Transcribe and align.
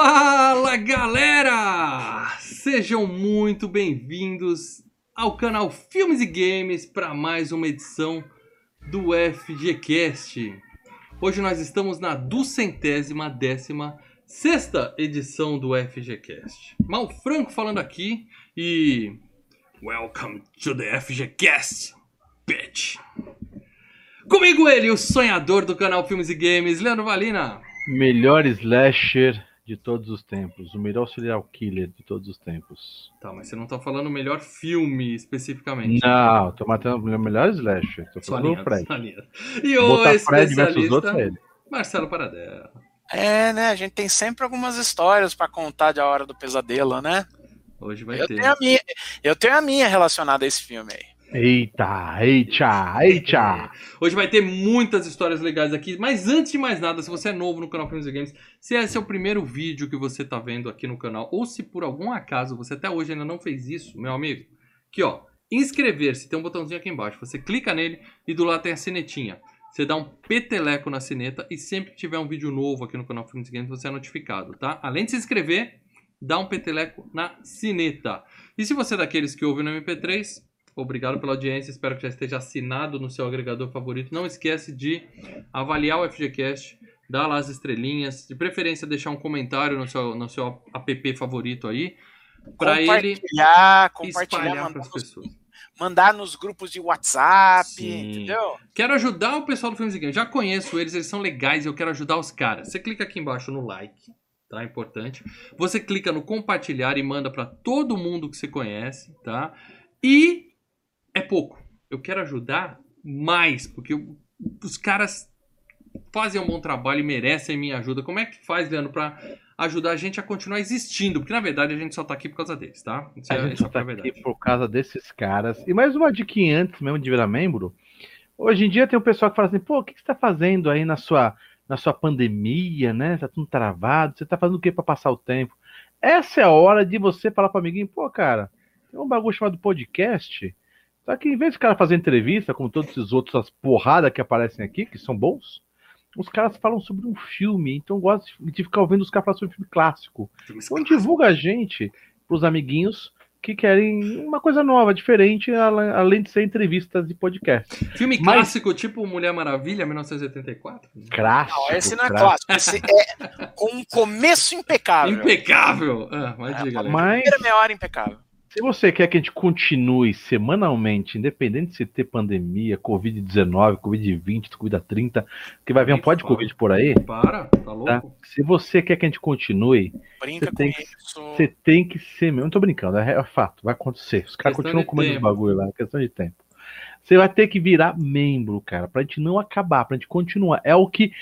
Fala 0.00 0.76
galera! 0.76 2.36
Sejam 2.38 3.04
muito 3.04 3.66
bem-vindos 3.66 4.84
ao 5.12 5.36
canal 5.36 5.72
Filmes 5.72 6.20
e 6.20 6.26
Games 6.26 6.86
para 6.86 7.12
mais 7.12 7.50
uma 7.50 7.66
edição 7.66 8.22
do 8.92 9.08
FGCast. 9.12 10.56
Hoje 11.20 11.40
nós 11.40 11.58
estamos 11.58 11.98
na 11.98 12.14
duzentésima 12.14 13.28
décima 13.28 13.98
sexta 14.24 14.94
edição 14.96 15.58
do 15.58 15.70
FGCast. 15.74 16.76
Mal 16.86 17.10
Franco 17.20 17.50
falando 17.50 17.78
aqui 17.78 18.28
e 18.56 19.16
Welcome 19.82 20.44
to 20.62 20.76
the 20.76 21.00
FGCast, 21.00 21.92
bitch! 22.46 22.98
Comigo 24.28 24.68
ele, 24.68 24.92
o 24.92 24.96
sonhador 24.96 25.64
do 25.64 25.74
canal 25.74 26.06
Filmes 26.06 26.30
e 26.30 26.36
Games, 26.36 26.80
Leandro 26.80 27.04
Valina. 27.04 27.60
Melhor 27.88 28.46
slasher 28.46 29.47
de 29.68 29.76
todos 29.76 30.08
os 30.08 30.22
tempos. 30.22 30.74
O 30.74 30.78
melhor 30.78 31.06
serial 31.06 31.42
killer 31.52 31.88
de 31.88 32.02
todos 32.02 32.26
os 32.26 32.38
tempos. 32.38 33.12
Tá, 33.20 33.30
mas 33.34 33.48
você 33.48 33.54
não 33.54 33.66
tá 33.66 33.78
falando 33.78 34.06
o 34.06 34.10
melhor 34.10 34.40
filme 34.40 35.14
especificamente. 35.14 36.00
Não, 36.02 36.52
tô 36.52 36.64
matando 36.66 37.04
o 37.04 37.18
melhor 37.18 37.50
slasher. 37.50 38.10
Tô 38.10 38.22
falando 38.22 38.44
Solinha, 38.44 38.60
o 38.60 38.64
Fred. 38.64 39.16
E 39.62 39.76
Botar 39.76 40.14
o 40.14 40.18
Fred 40.20 40.54
versus 40.54 40.90
outro 40.90 41.10
especialista, 41.10 41.20
é 41.20 41.26
ele. 41.26 41.36
Marcelo 41.70 42.08
Paradela. 42.08 42.72
É, 43.12 43.52
né? 43.52 43.68
A 43.68 43.74
gente 43.74 43.92
tem 43.92 44.08
sempre 44.08 44.42
algumas 44.42 44.78
histórias 44.78 45.34
pra 45.34 45.46
contar 45.46 45.92
de 45.92 46.00
A 46.00 46.06
Hora 46.06 46.24
do 46.24 46.34
Pesadelo, 46.34 47.02
né? 47.02 47.26
Hoje 47.78 48.04
vai 48.04 48.20
Eu 48.20 48.26
ter. 48.26 48.36
tenho, 48.36 48.50
a 48.50 48.56
minha, 48.58 48.80
eu 49.22 49.36
tenho 49.36 49.54
a 49.56 49.60
minha 49.60 49.86
relacionada 49.86 50.46
a 50.46 50.48
esse 50.48 50.62
filme 50.62 50.92
aí. 50.94 51.04
Eita, 51.30 52.24
eita, 52.24 52.96
eita. 53.02 53.70
Hoje 54.00 54.14
vai 54.14 54.28
ter 54.30 54.40
muitas 54.40 55.06
histórias 55.06 55.42
legais 55.42 55.74
aqui, 55.74 55.98
mas 55.98 56.26
antes 56.26 56.52
de 56.52 56.56
mais 56.56 56.80
nada, 56.80 57.02
se 57.02 57.10
você 57.10 57.28
é 57.28 57.32
novo 57.32 57.60
no 57.60 57.68
canal 57.68 57.86
Filmes 57.86 58.06
e 58.06 58.12
Games, 58.12 58.34
se 58.58 58.74
esse 58.74 58.96
é 58.96 59.00
o 59.00 59.04
primeiro 59.04 59.44
vídeo 59.44 59.90
que 59.90 59.96
você 59.96 60.24
tá 60.24 60.38
vendo 60.38 60.70
aqui 60.70 60.86
no 60.86 60.96
canal, 60.96 61.28
ou 61.30 61.44
se 61.44 61.62
por 61.62 61.84
algum 61.84 62.10
acaso 62.10 62.56
você 62.56 62.72
até 62.72 62.88
hoje 62.88 63.12
ainda 63.12 63.26
não 63.26 63.38
fez 63.38 63.68
isso, 63.68 64.00
meu 64.00 64.14
amigo, 64.14 64.46
aqui 64.90 65.02
ó, 65.02 65.20
inscrever-se, 65.52 66.30
tem 66.30 66.38
um 66.38 66.42
botãozinho 66.42 66.80
aqui 66.80 66.88
embaixo, 66.88 67.20
você 67.20 67.38
clica 67.38 67.74
nele 67.74 68.00
e 68.26 68.32
do 68.32 68.44
lado 68.44 68.62
tem 68.62 68.72
a 68.72 68.76
sinetinha. 68.76 69.38
Você 69.70 69.84
dá 69.84 69.96
um 69.96 70.04
peteleco 70.04 70.88
na 70.88 70.98
sineta 70.98 71.46
e 71.50 71.58
sempre 71.58 71.90
que 71.90 71.98
tiver 71.98 72.18
um 72.18 72.26
vídeo 72.26 72.50
novo 72.50 72.84
aqui 72.84 72.96
no 72.96 73.04
canal 73.04 73.28
Filmes 73.28 73.50
e 73.50 73.52
Games, 73.52 73.68
você 73.68 73.86
é 73.86 73.90
notificado, 73.90 74.54
tá? 74.54 74.80
Além 74.82 75.04
de 75.04 75.10
se 75.10 75.18
inscrever, 75.18 75.78
dá 76.22 76.38
um 76.38 76.46
peteleco 76.46 77.06
na 77.12 77.36
sineta. 77.42 78.24
E 78.56 78.64
se 78.64 78.72
você 78.72 78.94
é 78.94 78.96
daqueles 78.96 79.34
que 79.34 79.44
ouve 79.44 79.62
no 79.62 79.70
MP3, 79.70 80.47
Obrigado 80.80 81.18
pela 81.18 81.32
audiência, 81.32 81.70
espero 81.70 81.96
que 81.96 82.02
já 82.02 82.08
esteja 82.08 82.36
assinado 82.36 83.00
no 83.00 83.10
seu 83.10 83.26
agregador 83.26 83.70
favorito. 83.70 84.14
Não 84.14 84.24
esquece 84.24 84.72
de 84.72 85.02
avaliar 85.52 85.98
o 85.98 86.10
FGCast, 86.10 86.78
dar 87.10 87.26
lá 87.26 87.36
as 87.36 87.48
estrelinhas, 87.48 88.26
de 88.26 88.34
preferência 88.34 88.86
deixar 88.86 89.10
um 89.10 89.16
comentário 89.16 89.78
no 89.78 89.88
seu, 89.88 90.14
no 90.14 90.28
seu 90.28 90.62
app 90.74 91.16
favorito 91.16 91.66
aí, 91.66 91.96
para 92.56 92.80
ele 92.80 93.16
Compartilhar, 93.16 93.90
compartilhar, 93.90 94.22
espalhar 94.22 94.56
mandar 94.56 94.72
para 94.72 94.82
as 94.82 94.88
pessoas. 94.88 95.26
mandar 95.78 96.14
nos 96.14 96.36
grupos 96.36 96.70
de 96.70 96.80
WhatsApp, 96.80 97.68
Sim. 97.68 98.10
entendeu? 98.10 98.56
Quero 98.74 98.94
ajudar 98.94 99.36
o 99.36 99.44
pessoal 99.44 99.72
do 99.72 99.76
Filmes 99.76 99.94
e 99.94 99.98
Games. 99.98 100.14
Já 100.14 100.24
conheço 100.24 100.78
eles, 100.78 100.94
eles 100.94 101.06
são 101.06 101.20
legais 101.20 101.66
eu 101.66 101.74
quero 101.74 101.90
ajudar 101.90 102.16
os 102.16 102.30
caras. 102.30 102.70
Você 102.70 102.78
clica 102.78 103.04
aqui 103.04 103.18
embaixo 103.18 103.50
no 103.50 103.66
like, 103.66 104.12
tá? 104.48 104.62
Importante. 104.62 105.24
Você 105.58 105.80
clica 105.80 106.12
no 106.12 106.22
compartilhar 106.22 106.96
e 106.96 107.02
manda 107.02 107.30
para 107.30 107.46
todo 107.46 107.96
mundo 107.96 108.30
que 108.30 108.36
você 108.36 108.48
conhece, 108.48 109.12
tá? 109.24 109.52
E 110.02 110.47
é 111.18 111.22
pouco. 111.22 111.62
Eu 111.90 112.00
quero 112.00 112.20
ajudar 112.22 112.78
mais, 113.04 113.66
porque 113.66 113.94
o- 113.94 114.16
os 114.62 114.76
caras 114.76 115.28
fazem 116.12 116.40
um 116.40 116.46
bom 116.46 116.60
trabalho 116.60 117.00
e 117.00 117.02
merecem 117.02 117.56
minha 117.56 117.78
ajuda. 117.78 118.02
Como 118.02 118.18
é 118.18 118.26
que 118.26 118.44
faz, 118.44 118.68
Leandro, 118.70 118.92
pra 118.92 119.18
ajudar 119.56 119.90
a 119.92 119.96
gente 119.96 120.20
a 120.20 120.22
continuar 120.22 120.60
existindo? 120.60 121.20
Porque 121.20 121.32
na 121.32 121.40
verdade 121.40 121.74
a 121.74 121.78
gente 121.78 121.94
só 121.94 122.04
tá 122.04 122.14
aqui 122.14 122.28
por 122.28 122.36
causa 122.36 122.56
deles, 122.56 122.82
tá? 122.82 123.10
Isso 123.16 123.32
A 123.32 123.36
é, 123.36 123.42
gente 123.42 123.54
isso 123.54 123.62
só 123.62 123.68
é 123.68 123.70
tá 123.70 123.80
aqui 123.80 124.12
por 124.22 124.38
causa 124.38 124.68
desses 124.68 125.10
caras. 125.12 125.62
E 125.66 125.74
mais 125.74 125.96
uma 125.96 126.12
dica 126.12 126.40
antes 126.54 126.80
mesmo 126.80 126.98
de 126.98 127.10
virar 127.10 127.26
membro. 127.26 127.74
Hoje 128.36 128.66
em 128.66 128.70
dia 128.70 128.86
tem 128.86 128.98
um 128.98 129.02
pessoal 129.02 129.30
que 129.30 129.36
fala 129.36 129.48
assim, 129.48 129.58
pô, 129.58 129.78
o 129.78 129.84
que 129.84 129.94
que 129.94 130.00
você 130.00 130.06
tá 130.06 130.14
fazendo 130.14 130.70
aí 130.70 130.84
na 130.84 130.96
sua, 130.96 131.34
na 131.68 131.76
sua 131.76 131.92
pandemia, 131.92 132.92
né? 132.92 133.16
Tá 133.16 133.26
tudo 133.26 133.46
travado, 133.48 134.16
você 134.16 134.24
tá 134.24 134.36
fazendo 134.36 134.56
o 134.56 134.60
que 134.60 134.70
pra 134.70 134.84
passar 134.84 135.10
o 135.10 135.16
tempo? 135.16 135.56
Essa 136.00 136.42
é 136.42 136.44
a 136.44 136.50
hora 136.50 136.86
de 136.86 136.98
você 136.98 137.30
falar 137.30 137.48
pro 137.48 137.58
amiguinho, 137.58 137.88
pô, 137.88 138.08
cara, 138.08 138.48
tem 138.90 139.00
um 139.00 139.08
bagulho 139.08 139.34
chamado 139.36 139.58
podcast. 139.58 140.54
Só 141.08 141.16
que 141.16 141.26
em 141.30 141.38
vez 141.38 141.54
de 141.54 141.58
cara 141.58 141.74
fazer 141.74 141.94
entrevista, 141.94 142.52
como 142.52 142.68
todos 142.68 142.90
esses 142.90 143.14
outros, 143.14 143.34
as 143.34 143.48
porradas 143.48 144.12
que 144.12 144.20
aparecem 144.20 144.62
aqui, 144.62 144.84
que 144.84 144.98
são 144.98 145.16
bons, 145.16 145.62
os 146.18 146.28
caras 146.28 146.58
falam 146.58 146.78
sobre 146.80 147.06
um 147.06 147.14
filme, 147.14 147.74
então 147.78 147.96
eu 147.96 148.00
gosto 148.00 148.30
de 148.38 148.62
ficar 148.62 148.82
ouvindo 148.82 149.00
os 149.00 149.08
caras 149.08 149.24
falar 149.24 149.38
sobre 149.38 149.54
filme 149.54 149.70
clássico. 149.70 150.30
Então 150.50 150.82
divulga 150.84 151.28
a 151.28 151.32
gente 151.32 151.90
pros 152.26 152.44
amiguinhos 152.44 153.10
que 153.42 153.54
querem 153.54 154.20
uma 154.26 154.38
coisa 154.38 154.62
nova, 154.62 154.92
diferente, 154.92 155.50
além 155.50 156.22
de 156.22 156.30
ser 156.30 156.42
entrevistas 156.42 157.08
de 157.08 157.14
podcast. 157.14 157.72
Filme 157.96 158.18
Mas- 158.20 158.34
clássico, 158.34 158.74
tipo 158.74 159.06
Mulher 159.06 159.32
Maravilha, 159.32 159.86
1984? 159.86 160.90
Clássico. 161.10 161.58
Não, 161.70 161.76
esse 161.78 161.96
não 161.96 162.04
é 162.04 162.08
clássico. 162.10 162.46
clássico, 162.48 162.52
esse 162.52 162.76
é 163.40 163.46
com 163.54 163.76
um 163.76 163.82
começo 163.90 164.54
impecável. 164.54 165.14
Impecável! 165.14 166.06
Ah, 166.12 166.34
mas 166.36 166.60
É, 166.60 166.62
diga. 166.64 166.82
Mas 166.82 167.22
Primeira 167.22 167.38
meia 167.40 167.56
hora 167.56 167.72
impecável. 167.72 168.18
Se 168.48 168.60
você 168.60 168.90
quer 168.92 169.06
que 169.06 169.16
a 169.16 169.20
gente 169.20 169.32
continue 169.32 170.14
semanalmente, 170.14 171.18
independente 171.18 171.70
de 171.70 171.76
se 171.76 171.86
ter 171.86 172.04
pandemia, 172.04 172.78
Covid-19, 172.78 173.76
Covid-20, 173.78 174.48
Covid-30, 174.50 175.24
que 175.66 175.72
vai 175.72 175.84
vir 175.84 175.92
um 175.92 175.96
Nem 175.96 176.02
pó 176.02 176.14
de 176.14 176.22
fala. 176.22 176.34
Covid 176.34 176.54
por 176.54 176.72
aí, 176.72 176.94
Para, 176.94 177.44
tá 177.44 177.72
louco? 177.72 177.84
tá? 177.86 178.02
Se 178.24 178.42
você 178.42 178.80
quer 178.82 178.96
que 178.96 179.04
a 179.04 179.08
gente 179.08 179.20
continue, 179.20 179.92
Brinca 180.20 180.46
Você 180.46 180.50
com 180.50 180.56
tem 180.56 180.72
que- 180.72 180.82
isso. 180.82 181.20
Você 181.34 181.48
tem 181.62 181.86
que 181.86 181.98
ser 181.98 182.26
mesmo. 182.32 182.42
Não 182.42 182.50
tô 182.50 182.60
brincando, 182.60 182.98
é, 182.98 183.12
é 183.12 183.24
fato, 183.24 183.62
vai 183.62 183.72
acontecer. 183.74 184.24
Os 184.26 184.36
caras 184.36 184.56
continuam 184.56 184.84
comendo 184.84 185.10
os 185.10 185.16
tempo. 185.16 185.26
bagulho 185.28 185.56
lá, 185.56 185.66
é 185.68 185.72
questão 185.72 186.00
de 186.00 186.08
tempo. 186.08 186.34
Você 187.02 187.16
vai 187.16 187.28
ter 187.28 187.46
que 187.48 187.58
virar 187.58 187.96
membro, 187.98 188.60
cara, 188.60 188.86
pra 188.88 189.00
gente 189.02 189.20
não 189.20 189.38
acabar, 189.38 189.84
pra 189.84 189.96
gente 189.96 190.06
continuar. 190.08 190.60
É 190.64 190.74
o 190.74 190.86
que. 190.88 191.12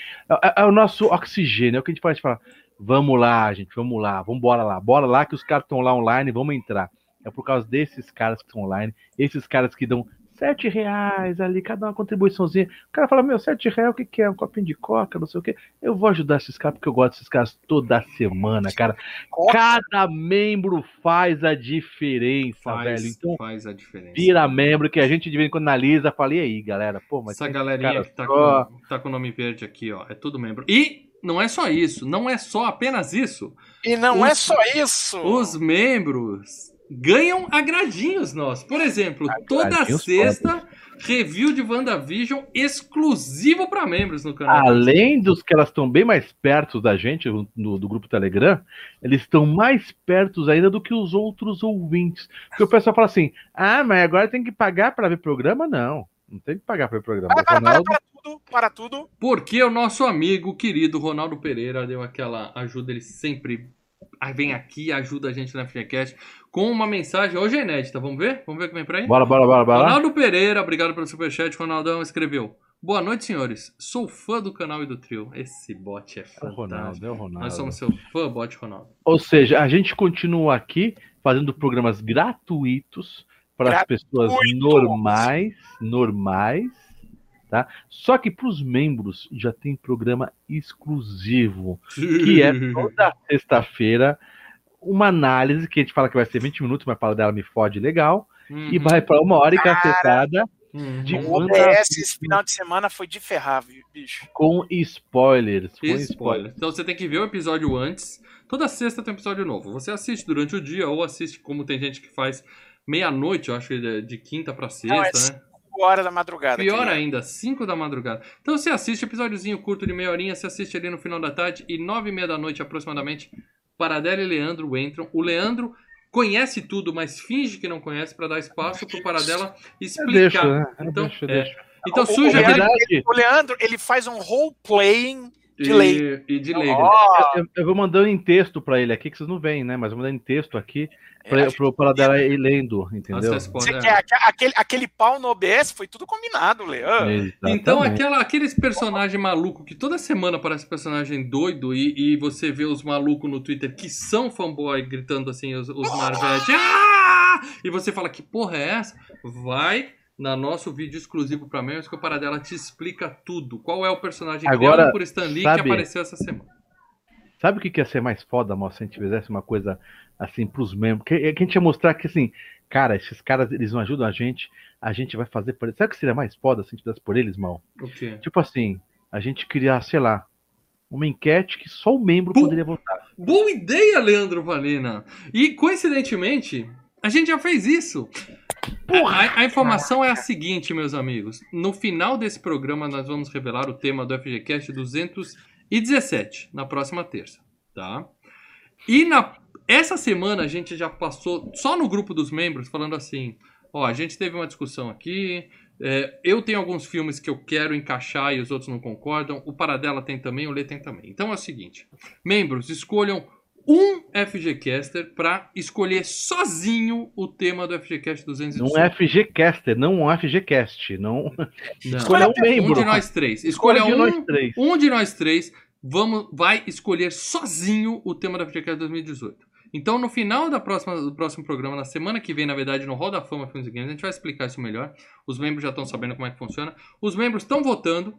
É, 0.43 0.61
é 0.61 0.65
o 0.65 0.71
nosso 0.71 1.05
oxigênio, 1.05 1.77
é 1.77 1.79
o 1.79 1.83
que 1.83 1.91
a 1.91 1.93
gente 1.93 2.01
pode 2.01 2.19
falar. 2.19 2.39
Vamos 2.79 3.19
lá, 3.19 3.51
gente, 3.53 3.69
vamos 3.75 4.01
lá, 4.01 4.21
vamos 4.21 4.41
bora 4.41 4.63
lá, 4.63 4.79
bora 4.79 5.05
lá 5.05 5.25
que 5.25 5.33
os 5.33 5.43
caras 5.43 5.63
estão 5.63 5.79
lá 5.81 5.95
online, 5.95 6.31
vamos 6.31 6.53
entrar. 6.55 6.89
É 7.27 7.31
por 7.31 7.43
causa 7.43 7.67
desses 7.67 8.09
caras 8.11 8.41
que 8.41 8.47
estão 8.47 8.63
online, 8.63 8.93
esses 9.17 9.45
caras 9.45 9.75
que 9.75 9.85
dão 9.85 10.07
sete 10.33 10.69
reais 10.69 11.41
ali, 11.41 11.63
cada 11.63 11.87
uma 11.87 11.93
contribuiçãozinha. 11.95 12.65
O 12.89 12.91
cara 12.91 13.07
fala, 13.07 13.23
meu, 13.23 13.39
sete 13.39 13.69
reais, 13.69 13.89
o 13.89 13.93
que, 13.95 14.05
que 14.05 14.21
é? 14.21 14.29
Um 14.29 14.35
copinho 14.35 14.67
de 14.67 14.75
coca, 14.75 15.17
não 15.17 15.25
sei 15.25 15.39
o 15.39 15.41
quê. 15.41 15.55
Eu 15.81 15.95
vou 15.95 16.07
ajudar 16.09 16.37
esses 16.37 16.59
caras 16.59 16.77
porque 16.77 16.87
eu 16.87 16.93
gosto 16.93 17.13
desses 17.13 17.27
caras 17.27 17.59
toda 17.67 18.03
semana, 18.15 18.71
cara. 18.71 18.95
Coca. 19.31 19.53
Cada 19.53 20.07
membro 20.07 20.83
faz 21.01 21.43
a 21.43 21.55
diferença, 21.55 22.59
Faz, 22.63 23.01
velho. 23.01 23.13
Então, 23.17 23.35
faz 23.35 23.65
a 23.65 23.73
diferença. 23.73 24.13
vira 24.15 24.47
membro 24.47 24.89
que 24.91 24.99
a 24.99 25.07
gente 25.07 25.27
de 25.29 25.35
vez 25.37 25.47
em 25.47 25.51
quando 25.51 25.63
analisa. 25.67 26.11
Fala, 26.11 26.35
e 26.35 26.39
aí, 26.39 26.61
galera? 26.61 27.01
Pô, 27.09 27.21
mas 27.23 27.35
Essa 27.41 27.47
galerinha 27.51 27.93
cara 27.93 28.03
que 28.05 28.11
tá 28.15 28.25
só- 28.27 28.65
com, 28.65 28.81
tá 28.87 28.99
com 28.99 29.09
o 29.09 29.11
nome 29.11 29.31
verde 29.31 29.65
aqui, 29.65 29.91
ó, 29.91 30.05
é 30.07 30.13
tudo 30.13 30.37
membro. 30.37 30.63
E 30.69 31.07
não 31.23 31.41
é 31.41 31.47
só 31.47 31.67
isso, 31.67 32.07
não 32.07 32.29
é 32.29 32.37
só 32.37 32.65
apenas 32.67 33.11
isso. 33.11 33.55
E 33.83 33.97
não 33.97 34.21
Os- 34.21 34.29
é 34.29 34.35
só 34.35 34.55
isso. 34.75 35.19
Os 35.19 35.57
membros 35.57 36.71
ganham 36.89 37.47
agradinhos 37.51 38.33
nossos. 38.33 38.63
Por 38.63 38.81
exemplo, 38.81 39.27
toda 39.47 39.67
Agradinhos 39.67 40.03
sexta, 40.03 40.67
review 40.99 41.53
de 41.53 41.61
WandaVision 41.61 42.43
exclusivo 42.53 43.69
para 43.69 43.85
membros 43.85 44.23
no 44.23 44.33
canal. 44.33 44.67
Além 44.67 45.19
dos 45.21 45.41
que 45.41 45.53
elas 45.53 45.69
estão 45.69 45.89
bem 45.89 46.05
mais 46.05 46.31
perto 46.41 46.81
da 46.81 46.95
gente, 46.97 47.29
no, 47.55 47.77
do 47.77 47.87
grupo 47.87 48.07
Telegram, 48.07 48.61
eles 49.01 49.21
estão 49.21 49.45
mais 49.45 49.91
perto 50.05 50.49
ainda 50.49 50.69
do 50.69 50.81
que 50.81 50.93
os 50.93 51.13
outros 51.13 51.63
ouvintes. 51.63 52.27
Porque 52.49 52.63
o 52.63 52.67
pessoal 52.67 52.95
fala 52.95 53.07
assim: 53.07 53.31
ah, 53.53 53.83
mas 53.83 54.03
agora 54.03 54.27
tem 54.27 54.43
que 54.43 54.51
pagar 54.51 54.95
para 54.95 55.09
ver 55.09 55.17
programa? 55.17 55.67
Não, 55.67 56.07
não 56.29 56.39
tem 56.39 56.57
que 56.57 56.65
pagar 56.65 56.87
para 56.87 56.99
ver 56.99 57.03
programa. 57.03 57.33
Para, 57.33 57.43
para, 57.43 57.61
para, 57.61 57.69
Ronaldo- 57.69 57.83
para 57.85 58.01
tudo, 58.23 58.41
para 58.51 58.69
tudo. 58.69 59.09
Porque 59.19 59.61
o 59.61 59.69
nosso 59.69 60.05
amigo 60.05 60.55
querido 60.55 60.99
Ronaldo 60.99 61.37
Pereira 61.37 61.85
deu 61.85 62.01
aquela 62.01 62.51
ajuda, 62.55 62.91
ele 62.91 63.01
sempre 63.01 63.69
ah, 64.19 64.31
vem 64.31 64.53
aqui 64.53 64.85
e 64.85 64.91
ajuda 64.91 65.29
a 65.29 65.33
gente 65.33 65.55
na 65.55 65.67
FGCast 65.67 66.15
com 66.57 66.71
uma 66.71 66.87
mensagem, 66.87 67.37
hoje 67.37 67.55
é 67.55 67.61
inédita, 67.61 67.99
vamos 67.99 68.17
ver? 68.17 68.41
Vamos 68.47 68.59
ver 68.59 68.65
o 68.65 68.69
que 68.69 68.73
vem 68.73 68.83
por 68.83 68.95
aí? 68.95 69.05
Bora, 69.05 69.23
bora, 69.27 69.45
bora, 69.45 69.63
bora. 69.63 69.83
Ronaldo 69.83 70.11
Pereira, 70.11 70.59
obrigado 70.59 70.91
pelo 70.95 71.05
superchat, 71.05 71.55
Ronaldão 71.55 72.01
escreveu. 72.01 72.55
Boa 72.81 72.99
noite, 72.99 73.25
senhores. 73.25 73.75
Sou 73.77 74.07
fã 74.07 74.41
do 74.41 74.51
canal 74.51 74.81
e 74.81 74.87
do 74.87 74.97
trio. 74.97 75.29
Esse 75.35 75.75
bot 75.75 76.19
é 76.19 76.23
É 76.23 76.45
o. 76.47 76.49
Ronaldo, 76.49 77.05
é 77.05 77.11
o 77.11 77.13
Ronaldo. 77.13 77.39
Nós 77.41 77.53
somos 77.53 77.75
seu 77.75 77.91
fã, 78.11 78.27
bot 78.27 78.57
Ronaldo. 78.57 78.87
Ou 79.05 79.19
seja, 79.19 79.59
a 79.59 79.67
gente 79.67 79.95
continua 79.95 80.55
aqui 80.55 80.95
fazendo 81.21 81.53
programas 81.53 82.01
gratuitos 82.01 83.23
para 83.55 83.77
as 83.77 83.85
pessoas 83.85 84.33
normais, 84.55 85.53
normais, 85.79 86.71
tá? 87.51 87.67
Só 87.87 88.17
que 88.17 88.31
para 88.31 88.47
os 88.47 88.63
membros 88.63 89.29
já 89.31 89.53
tem 89.53 89.75
programa 89.75 90.33
exclusivo, 90.49 91.79
que 91.93 92.41
é 92.41 92.51
toda 92.73 93.13
sexta-feira 93.29 94.17
uma 94.89 95.07
análise 95.07 95.67
que 95.67 95.79
a 95.79 95.83
gente 95.83 95.93
fala 95.93 96.09
que 96.09 96.15
vai 96.15 96.25
ser 96.25 96.39
20 96.41 96.61
minutos, 96.63 96.85
mas 96.85 96.97
fala 96.99 97.15
dela 97.15 97.31
me 97.31 97.43
fode 97.43 97.79
legal, 97.79 98.27
Uhum. 98.49 98.69
e 98.71 98.79
vai 98.79 99.01
para 99.01 99.21
uma 99.21 99.37
hora 99.37 99.55
e 99.55 99.57
cacetada 99.57 100.43
Hum. 100.73 101.01
De 101.03 101.15
O 101.15 101.31
OBS 101.31 101.89
esse 101.97 102.19
final 102.19 102.43
de 102.43 102.51
semana 102.51 102.89
foi 102.89 103.07
de 103.07 103.19
ferrar, 103.19 103.63
bicho. 103.93 104.27
Com 104.33 104.65
spoilers. 104.69 105.71
Com 105.79 105.85
Spoiler. 105.87 106.01
spoilers. 106.01 106.53
Então 106.57 106.69
você 106.71 106.83
tem 106.83 106.95
que 106.95 107.07
ver 107.07 107.19
o 107.19 107.23
episódio 107.23 107.75
antes. 107.75 108.21
Toda 108.47 108.67
sexta 108.67 109.01
tem 109.01 109.11
um 109.13 109.15
episódio 109.15 109.45
novo. 109.45 109.71
Você 109.71 109.89
assiste 109.91 110.25
durante 110.27 110.55
o 110.55 110.61
dia 110.61 110.87
ou 110.87 111.03
assiste 111.03 111.39
como 111.39 111.63
tem 111.63 111.79
gente 111.79 112.01
que 112.01 112.09
faz 112.09 112.43
meia-noite, 112.85 113.49
eu 113.49 113.55
acho 113.55 113.69
que 113.69 113.87
é 113.87 114.01
de 114.01 114.17
quinta 114.17 114.53
pra 114.53 114.69
sexta, 114.69 114.95
Não, 114.95 115.03
é 115.03 115.07
né? 115.07 115.11
5 115.13 115.83
horas 115.83 116.05
da 116.05 116.11
madrugada. 116.11 116.57
Pior 116.61 116.87
ainda, 116.87 117.21
5 117.21 117.65
da 117.65 117.75
madrugada. 117.75 118.21
Então 118.41 118.57
você 118.57 118.69
assiste 118.69 119.03
episódiozinho 119.03 119.57
curto 119.61 119.87
de 119.87 119.93
meia 119.93 120.11
horinha, 120.11 120.35
você 120.35 120.47
assiste 120.47 120.75
ali 120.77 120.89
no 120.89 120.97
final 120.97 121.19
da 121.19 121.31
tarde 121.31 121.65
e 121.67 121.77
nove 121.83 122.09
e 122.09 122.11
meia 122.11 122.27
da 122.27 122.37
noite 122.37 122.61
aproximadamente, 122.61 123.31
Paradela 123.77 124.21
e 124.21 124.25
Leandro 124.25 124.75
entram. 124.77 125.07
O 125.13 125.21
Leandro 125.21 125.73
conhece 126.11 126.61
tudo, 126.61 126.93
mas 126.93 127.19
finge 127.19 127.57
que 127.57 127.67
não 127.67 127.79
conhece 127.79 128.15
pra 128.15 128.27
dar 128.27 128.39
espaço 128.39 128.87
pro 128.87 129.03
Paradela 129.03 129.53
Eu 129.79 129.85
explicar. 129.87 130.11
deixo, 130.13 130.47
né? 130.47 130.65
Então, 130.81 131.07
deixo, 131.07 131.25
é. 131.25 131.55
Então 131.87 132.03
O- 132.03 132.07
surge 132.07 132.35
o 132.35 132.39
aquele... 132.39 132.59
verdade, 132.59 133.03
O 133.05 133.13
Leandro, 133.13 133.55
ele 133.59 133.77
faz 133.77 134.07
um 134.07 134.17
role-playing 134.17 135.31
de 135.59 135.69
e, 135.69 135.73
lei. 135.73 136.23
e 136.27 136.39
de 136.39 136.53
lei. 136.53 136.69
Ó, 136.69 137.33
eu, 137.35 137.45
eu 137.55 137.65
vou 137.65 137.75
mandando 137.75 138.07
em 138.07 138.17
texto 138.17 138.61
pra 138.61 138.79
ele 138.79 138.93
aqui, 138.93 139.09
que 139.09 139.17
vocês 139.17 139.29
não 139.29 139.39
veem, 139.39 139.63
né? 139.63 139.75
Mas 139.77 139.91
eu 139.91 139.97
vou 139.97 140.03
mandando 140.05 140.15
em 140.21 140.25
texto 140.25 140.57
aqui 140.57 140.89
pra, 141.29 141.41
é, 141.41 141.51
pro 141.51 141.73
Paradela 141.73 142.17
ir 142.21 142.37
lendo, 142.37 142.87
entendeu? 142.93 143.33
Você 143.39 143.73
é. 143.73 143.79
quer 143.79 143.93
aque- 143.97 144.15
aquele, 144.25 144.53
aquele 144.55 144.87
pau 144.87 145.19
no 145.19 145.27
OBS 145.29 145.71
foi 145.71 145.87
tudo 145.87 146.05
combinado, 146.05 146.65
Leandro. 146.65 147.09
Exatamente. 147.11 147.59
Então, 147.61 147.81
aquela, 147.81 148.19
aqueles 148.19 148.53
personagens 148.53 149.21
malucos 149.21 149.65
que 149.65 149.75
toda 149.75 149.97
semana 149.97 150.39
parece 150.39 150.65
personagem 150.67 151.29
doido 151.29 151.73
e, 151.73 152.13
e 152.13 152.17
você 152.17 152.51
vê 152.51 152.65
os 152.65 152.83
malucos 152.83 153.29
no 153.29 153.39
Twitter 153.39 153.75
que 153.75 153.89
são 153.89 154.29
fanboy 154.31 154.81
gritando 154.83 155.29
assim, 155.29 155.53
os, 155.55 155.69
os 155.69 155.89
Marvete. 155.95 156.51
Ah! 156.53 157.41
E 157.63 157.69
você 157.69 157.91
fala, 157.91 158.09
que 158.09 158.21
porra 158.21 158.57
é 158.57 158.69
essa? 158.69 158.95
Vai 159.23 159.89
na 160.17 160.35
nosso 160.35 160.73
vídeo 160.73 160.97
exclusivo 160.97 161.47
pra 161.47 161.61
membros 161.61 161.87
que 161.87 161.93
o 161.95 161.99
Paradela 161.99 162.39
te 162.39 162.55
explica 162.55 163.07
tudo. 163.07 163.59
Qual 163.59 163.85
é 163.85 163.89
o 163.89 163.97
personagem 163.97 164.49
Agora, 164.49 164.75
criado 164.77 164.91
por 164.91 165.01
Stan 165.03 165.25
Lee 165.25 165.35
que 165.35 165.43
sabe- 165.43 165.61
apareceu 165.69 166.01
essa 166.01 166.15
semana. 166.15 166.57
Sabe 167.39 167.59
o 167.59 167.61
que 167.61 167.69
que 167.69 167.79
ia 167.79 167.85
ser 167.85 168.01
mais 168.01 168.23
foda, 168.23 168.55
moça, 168.55 168.77
se 168.77 168.83
a 168.83 168.87
gente 168.87 168.97
fizesse 168.99 169.29
uma 169.29 169.43
coisa 169.43 169.79
assim 170.19 170.45
pros 170.47 170.73
membros? 170.73 171.05
Que, 171.05 171.33
que 171.33 171.43
a 171.43 171.45
gente 171.45 171.55
ia 171.55 171.61
mostrar 171.61 171.93
que, 171.93 172.07
assim, 172.07 172.31
cara, 172.69 172.95
esses 172.95 173.21
caras, 173.21 173.51
eles 173.51 173.71
não 173.71 173.79
ajudam 173.81 174.05
a 174.07 174.11
gente, 174.11 174.49
a 174.81 174.91
gente 174.93 175.15
vai 175.17 175.25
fazer 175.25 175.53
por 175.53 175.67
eles. 175.67 175.77
Sabe 175.77 175.87
o 175.87 175.89
que 175.91 175.97
seria 175.99 176.15
mais 176.15 176.35
foda 176.35 176.63
se 176.63 176.75
a 176.75 176.77
gente 176.77 177.01
por 177.01 177.17
eles, 177.17 177.37
mal? 177.37 177.61
O 177.81 177.87
quê? 177.87 178.17
Tipo 178.21 178.39
assim, 178.39 178.79
a 179.11 179.19
gente 179.19 179.45
criar, 179.45 179.81
sei 179.81 179.99
lá, 179.99 180.25
uma 180.89 181.05
enquete 181.07 181.57
que 181.59 181.67
só 181.67 181.95
o 181.95 181.99
membro 182.03 182.33
Pum. 182.33 182.41
poderia 182.41 182.63
votar. 182.63 183.07
Boa 183.17 183.49
ideia, 183.51 183.99
Leandro 183.99 184.41
Valina. 184.43 185.03
E 185.33 185.49
coincidentemente, 185.53 186.69
a 187.03 187.09
gente 187.09 187.27
já 187.27 187.37
fez 187.39 187.65
isso. 187.65 188.07
A, 188.89 188.97
a- 188.97 189.39
a 189.41 189.45
informação 189.45 190.03
é 190.03 190.09
a 190.09 190.15
seguinte, 190.15 190.73
meus 190.73 190.93
amigos. 190.93 191.41
No 191.51 191.73
final 191.73 192.17
desse 192.17 192.39
programa, 192.39 192.87
nós 192.87 193.05
vamos 193.07 193.27
revelar 193.29 193.69
o 193.69 193.73
tema 193.73 194.05
do 194.05 194.17
FGCast 194.17 194.71
217, 195.69 196.49
na 196.53 196.65
próxima 196.65 197.03
terça, 197.03 197.39
tá? 197.73 198.05
E 198.87 199.03
na 199.05 199.35
essa 199.67 199.97
semana 199.97 200.43
a 200.43 200.47
gente 200.47 200.75
já 200.77 200.89
passou 200.89 201.51
só 201.55 201.77
no 201.77 201.89
grupo 201.89 202.13
dos 202.13 202.31
membros 202.31 202.69
falando 202.69 202.95
assim: 202.95 203.35
ó, 203.73 203.85
a 203.85 203.93
gente 203.93 204.17
teve 204.17 204.35
uma 204.35 204.47
discussão 204.47 204.89
aqui. 204.89 205.49
é, 205.81 206.19
eu 206.23 206.41
tenho 206.41 206.57
alguns 206.57 206.85
filmes 206.85 207.19
que 207.19 207.29
eu 207.29 207.37
quero 207.37 207.75
encaixar 207.75 208.33
e 208.33 208.39
os 208.39 208.51
outros 208.51 208.69
não 208.69 208.79
concordam. 208.79 209.41
O 209.45 209.53
Paradela 209.53 210.01
tem 210.01 210.17
também, 210.19 210.47
o 210.47 210.51
Lê 210.51 210.63
tem 210.63 210.81
também. 210.81 211.09
Então 211.09 211.31
é 211.31 211.33
o 211.33 211.37
seguinte: 211.37 211.87
membros, 212.23 212.69
escolham 212.69 213.27
um 213.69 214.01
FGCaster 214.25 215.13
para 215.13 215.51
escolher 215.53 216.05
sozinho 216.05 217.11
o 217.13 217.27
tema 217.27 217.67
do 217.67 217.77
FGCast 217.77 218.25
218. 218.25 218.73
Não 218.73 218.81
é 218.81 218.89
FGCaster, 218.89 219.77
não 219.77 220.03
um 220.03 220.17
FGCast, 220.17 220.97
não. 220.97 221.33
Não. 221.85 221.97
Escolha 221.97 222.29
um 222.29 222.33
Um 222.37 222.41
membro. 222.41 222.73
de 222.75 222.85
nós 222.85 223.09
três. 223.09 223.43
Escolha 223.43 223.81
de 223.83 223.93
um, 223.93 223.97
nós 223.97 224.25
três. 224.25 224.53
um 224.57 224.77
de 224.77 224.89
nós 224.89 225.13
três 225.13 225.51
vamos, 225.83 226.27
vai 226.31 226.63
escolher 226.65 227.11
sozinho 227.11 228.01
o 228.03 228.15
tema 228.15 228.37
da 228.37 228.45
FGCast 228.45 228.77
2018. 228.79 229.46
Então, 229.73 229.97
no 229.97 230.09
final 230.09 230.49
da 230.49 230.59
próxima, 230.59 230.95
do 230.99 231.13
próximo 231.13 231.43
programa, 231.43 231.75
na 231.75 231.83
semana 231.83 232.19
que 232.19 232.33
vem, 232.33 232.45
na 232.45 232.55
verdade, 232.55 232.85
no 232.85 232.93
Hall 232.93 233.11
da 233.11 233.21
Fama 233.21 233.47
Filmes 233.47 233.67
e 233.67 233.71
Games, 233.71 233.89
a 233.89 233.91
gente 233.91 234.01
vai 234.01 234.09
explicar 234.09 234.45
isso 234.45 234.61
melhor. 234.61 234.93
Os 235.25 235.37
membros 235.37 235.63
já 235.63 235.69
estão 235.69 235.85
sabendo 235.85 236.15
como 236.15 236.25
é 236.25 236.31
que 236.31 236.37
funciona. 236.37 236.75
Os 237.01 237.15
membros 237.15 237.43
estão 237.43 237.61
votando 237.61 238.17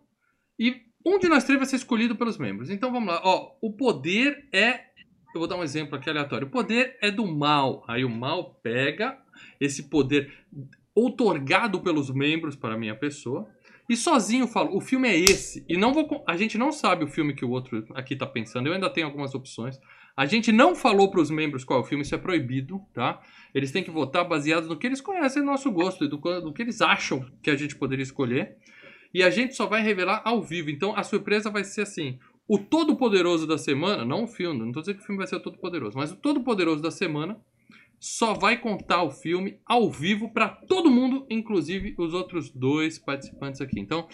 e 0.59 0.77
um 1.05 1.19
de 1.19 1.29
nós 1.29 1.45
três 1.45 1.59
vai 1.59 1.67
ser 1.67 1.77
escolhido 1.77 2.17
pelos 2.17 2.39
membros. 2.39 2.71
Então, 2.71 2.93
vamos 2.93 3.09
lá. 3.09 3.21
Ó, 3.25 3.57
o 3.63 3.73
poder 3.77 4.49
é... 4.53 4.89
Eu 5.35 5.41
vou 5.41 5.47
dar 5.47 5.57
um 5.57 5.63
exemplo 5.63 5.97
aqui 5.97 6.09
aleatório. 6.09 6.47
O 6.47 6.51
poder 6.51 6.97
é 7.03 7.11
do 7.11 7.27
mal. 7.27 7.85
Aí 7.87 8.05
o 8.05 8.11
mal 8.11 8.55
pega 8.63 9.19
esse 9.61 9.89
poder 9.89 10.33
outorgado 10.95 11.81
pelos 11.81 12.11
membros 12.11 12.57
para 12.57 12.75
a 12.75 12.79
minha 12.79 12.95
pessoa 12.95 13.49
e 13.89 13.97
sozinho 13.97 14.47
falo, 14.47 14.77
o 14.77 14.81
filme 14.81 15.09
é 15.09 15.19
esse. 15.19 15.65
E 15.67 15.77
não 15.77 15.95
vou. 15.95 16.23
A 16.27 16.37
gente 16.37 16.59
não 16.59 16.71
sabe 16.71 17.05
o 17.05 17.09
filme 17.09 17.35
que 17.35 17.45
o 17.45 17.51
outro 17.51 17.87
aqui 17.95 18.15
tá 18.15 18.27
pensando. 18.27 18.67
Eu 18.67 18.75
ainda 18.75 18.91
tenho 18.91 19.07
algumas 19.07 19.35
opções. 19.35 19.81
A 20.19 20.27
gente 20.27 20.51
não 20.51 20.75
falou 20.75 21.13
para 21.13 21.21
os 21.21 21.31
membros 21.31 21.63
qual 21.63 21.79
é 21.79 21.83
o 21.83 21.85
filme, 21.85 22.03
isso 22.03 22.13
é 22.13 22.19
proibido, 22.19 22.81
tá? 22.93 23.23
Eles 23.55 23.71
têm 23.71 23.85
que 23.85 23.91
votar 23.93 24.27
baseado 24.27 24.67
no 24.67 24.77
que 24.77 24.85
eles 24.85 25.01
conhecem 25.01 25.41
do 25.41 25.47
nosso 25.47 25.71
gosto 25.71 26.05
e 26.05 26.09
do, 26.09 26.17
do 26.17 26.53
que 26.53 26.61
eles 26.61 26.81
acham 26.81 27.25
que 27.41 27.49
a 27.49 27.55
gente 27.55 27.77
poderia 27.77 28.03
escolher. 28.03 28.57
E 29.15 29.23
a 29.23 29.31
gente 29.31 29.55
só 29.55 29.67
vai 29.67 29.81
revelar 29.81 30.21
ao 30.25 30.43
vivo. 30.43 30.71
Então 30.71 30.93
a 30.97 31.05
surpresa 31.05 31.51
vai 31.51 31.63
ser 31.63 31.83
assim: 31.83 32.19
o 32.49 32.59
Todo-Poderoso 32.59 33.47
da 33.47 33.57
semana, 33.57 34.05
não 34.05 34.25
o 34.25 34.27
filme, 34.27 34.59
não 34.59 34.73
tô 34.73 34.81
dizendo 34.81 34.97
que 34.97 35.05
o 35.05 35.07
filme 35.07 35.19
vai 35.19 35.29
ser 35.29 35.37
o 35.37 35.41
Todo-Poderoso, 35.41 35.97
mas 35.97 36.11
o 36.11 36.17
Todo-Poderoso 36.17 36.83
da 36.83 36.91
semana 36.91 37.41
só 38.01 38.35
vai 38.35 38.57
contar 38.57 39.05
o 39.05 39.13
filme 39.13 39.61
ao 39.65 39.89
vivo 39.89 40.33
para 40.33 40.49
todo 40.49 40.91
mundo, 40.91 41.29
inclusive 41.31 41.95
os 41.97 42.13
outros 42.13 42.51
dois 42.51 42.99
participantes 42.99 43.61
aqui. 43.61 43.79
Então, 43.79 44.09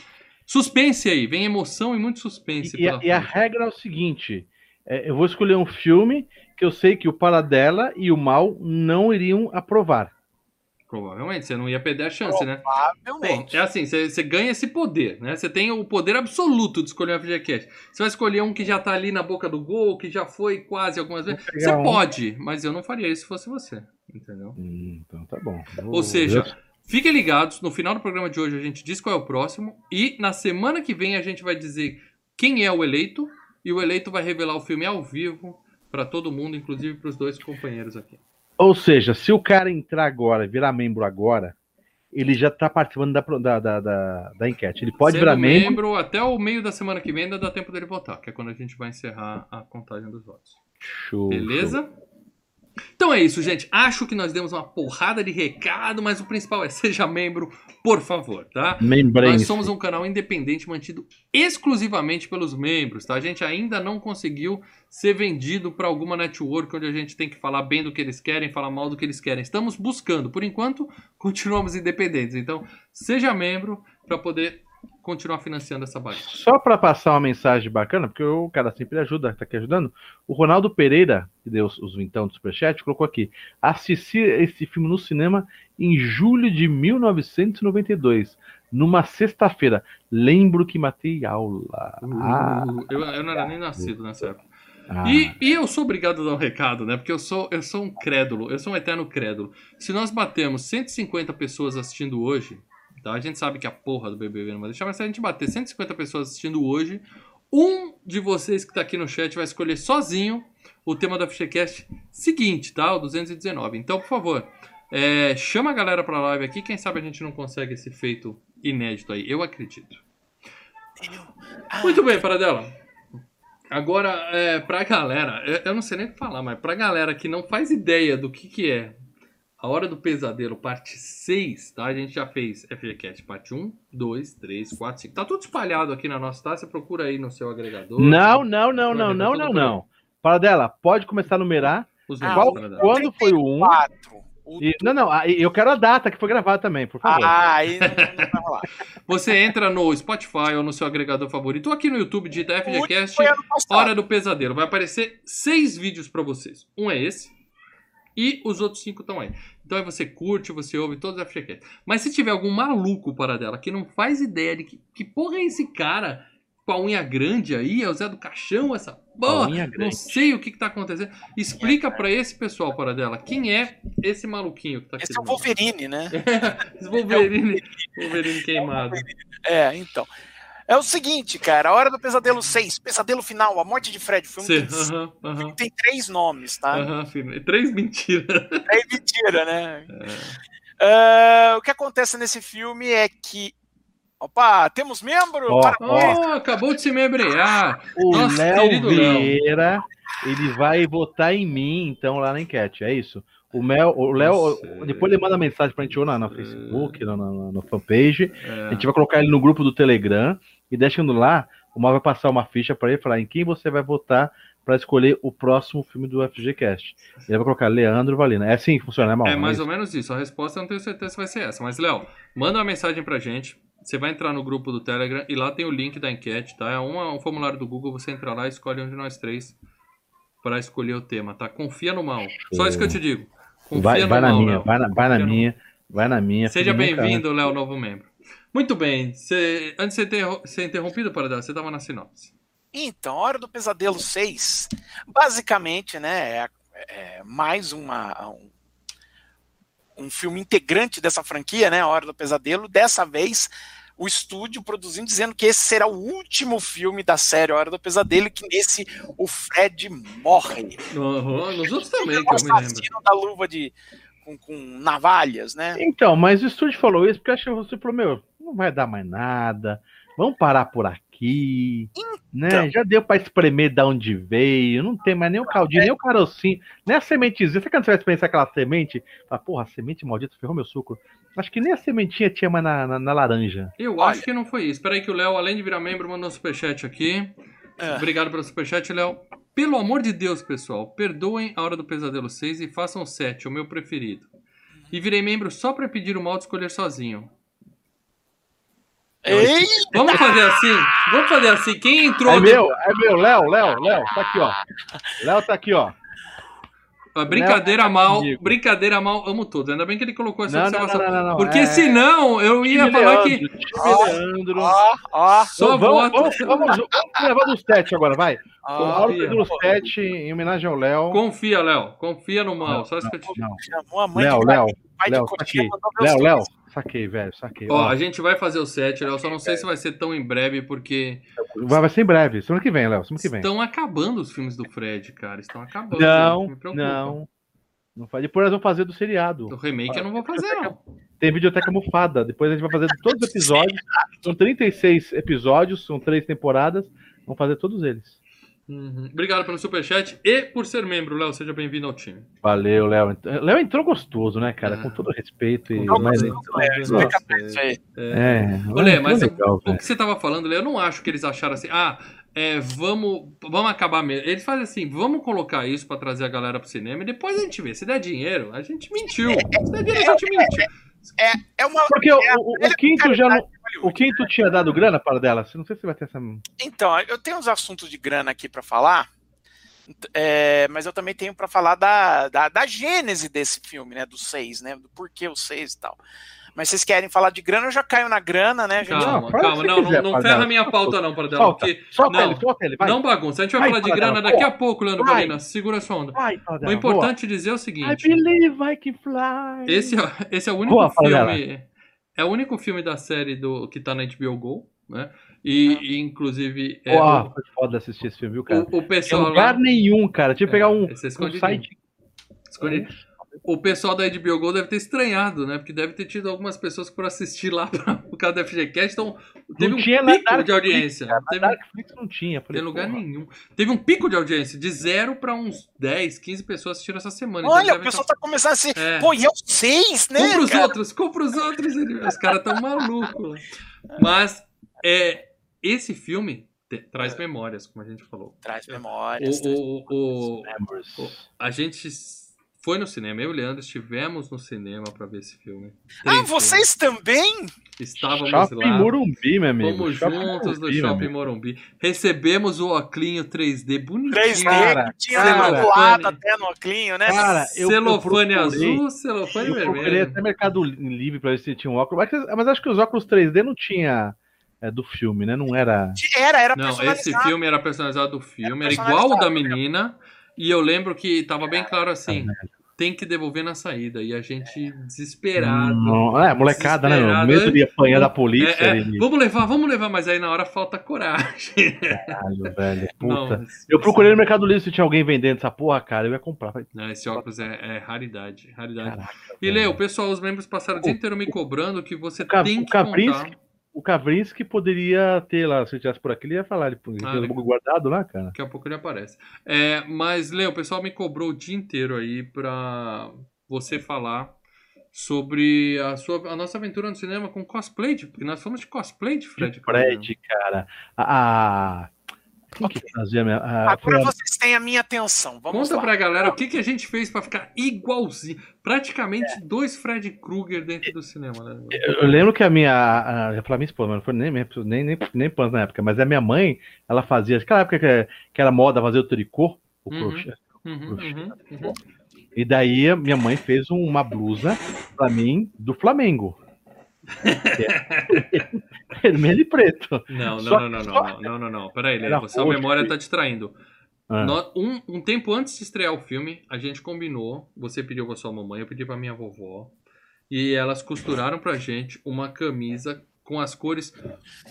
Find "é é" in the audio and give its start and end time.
246.39-247.23, 356.91-358.61, 487.39-487.79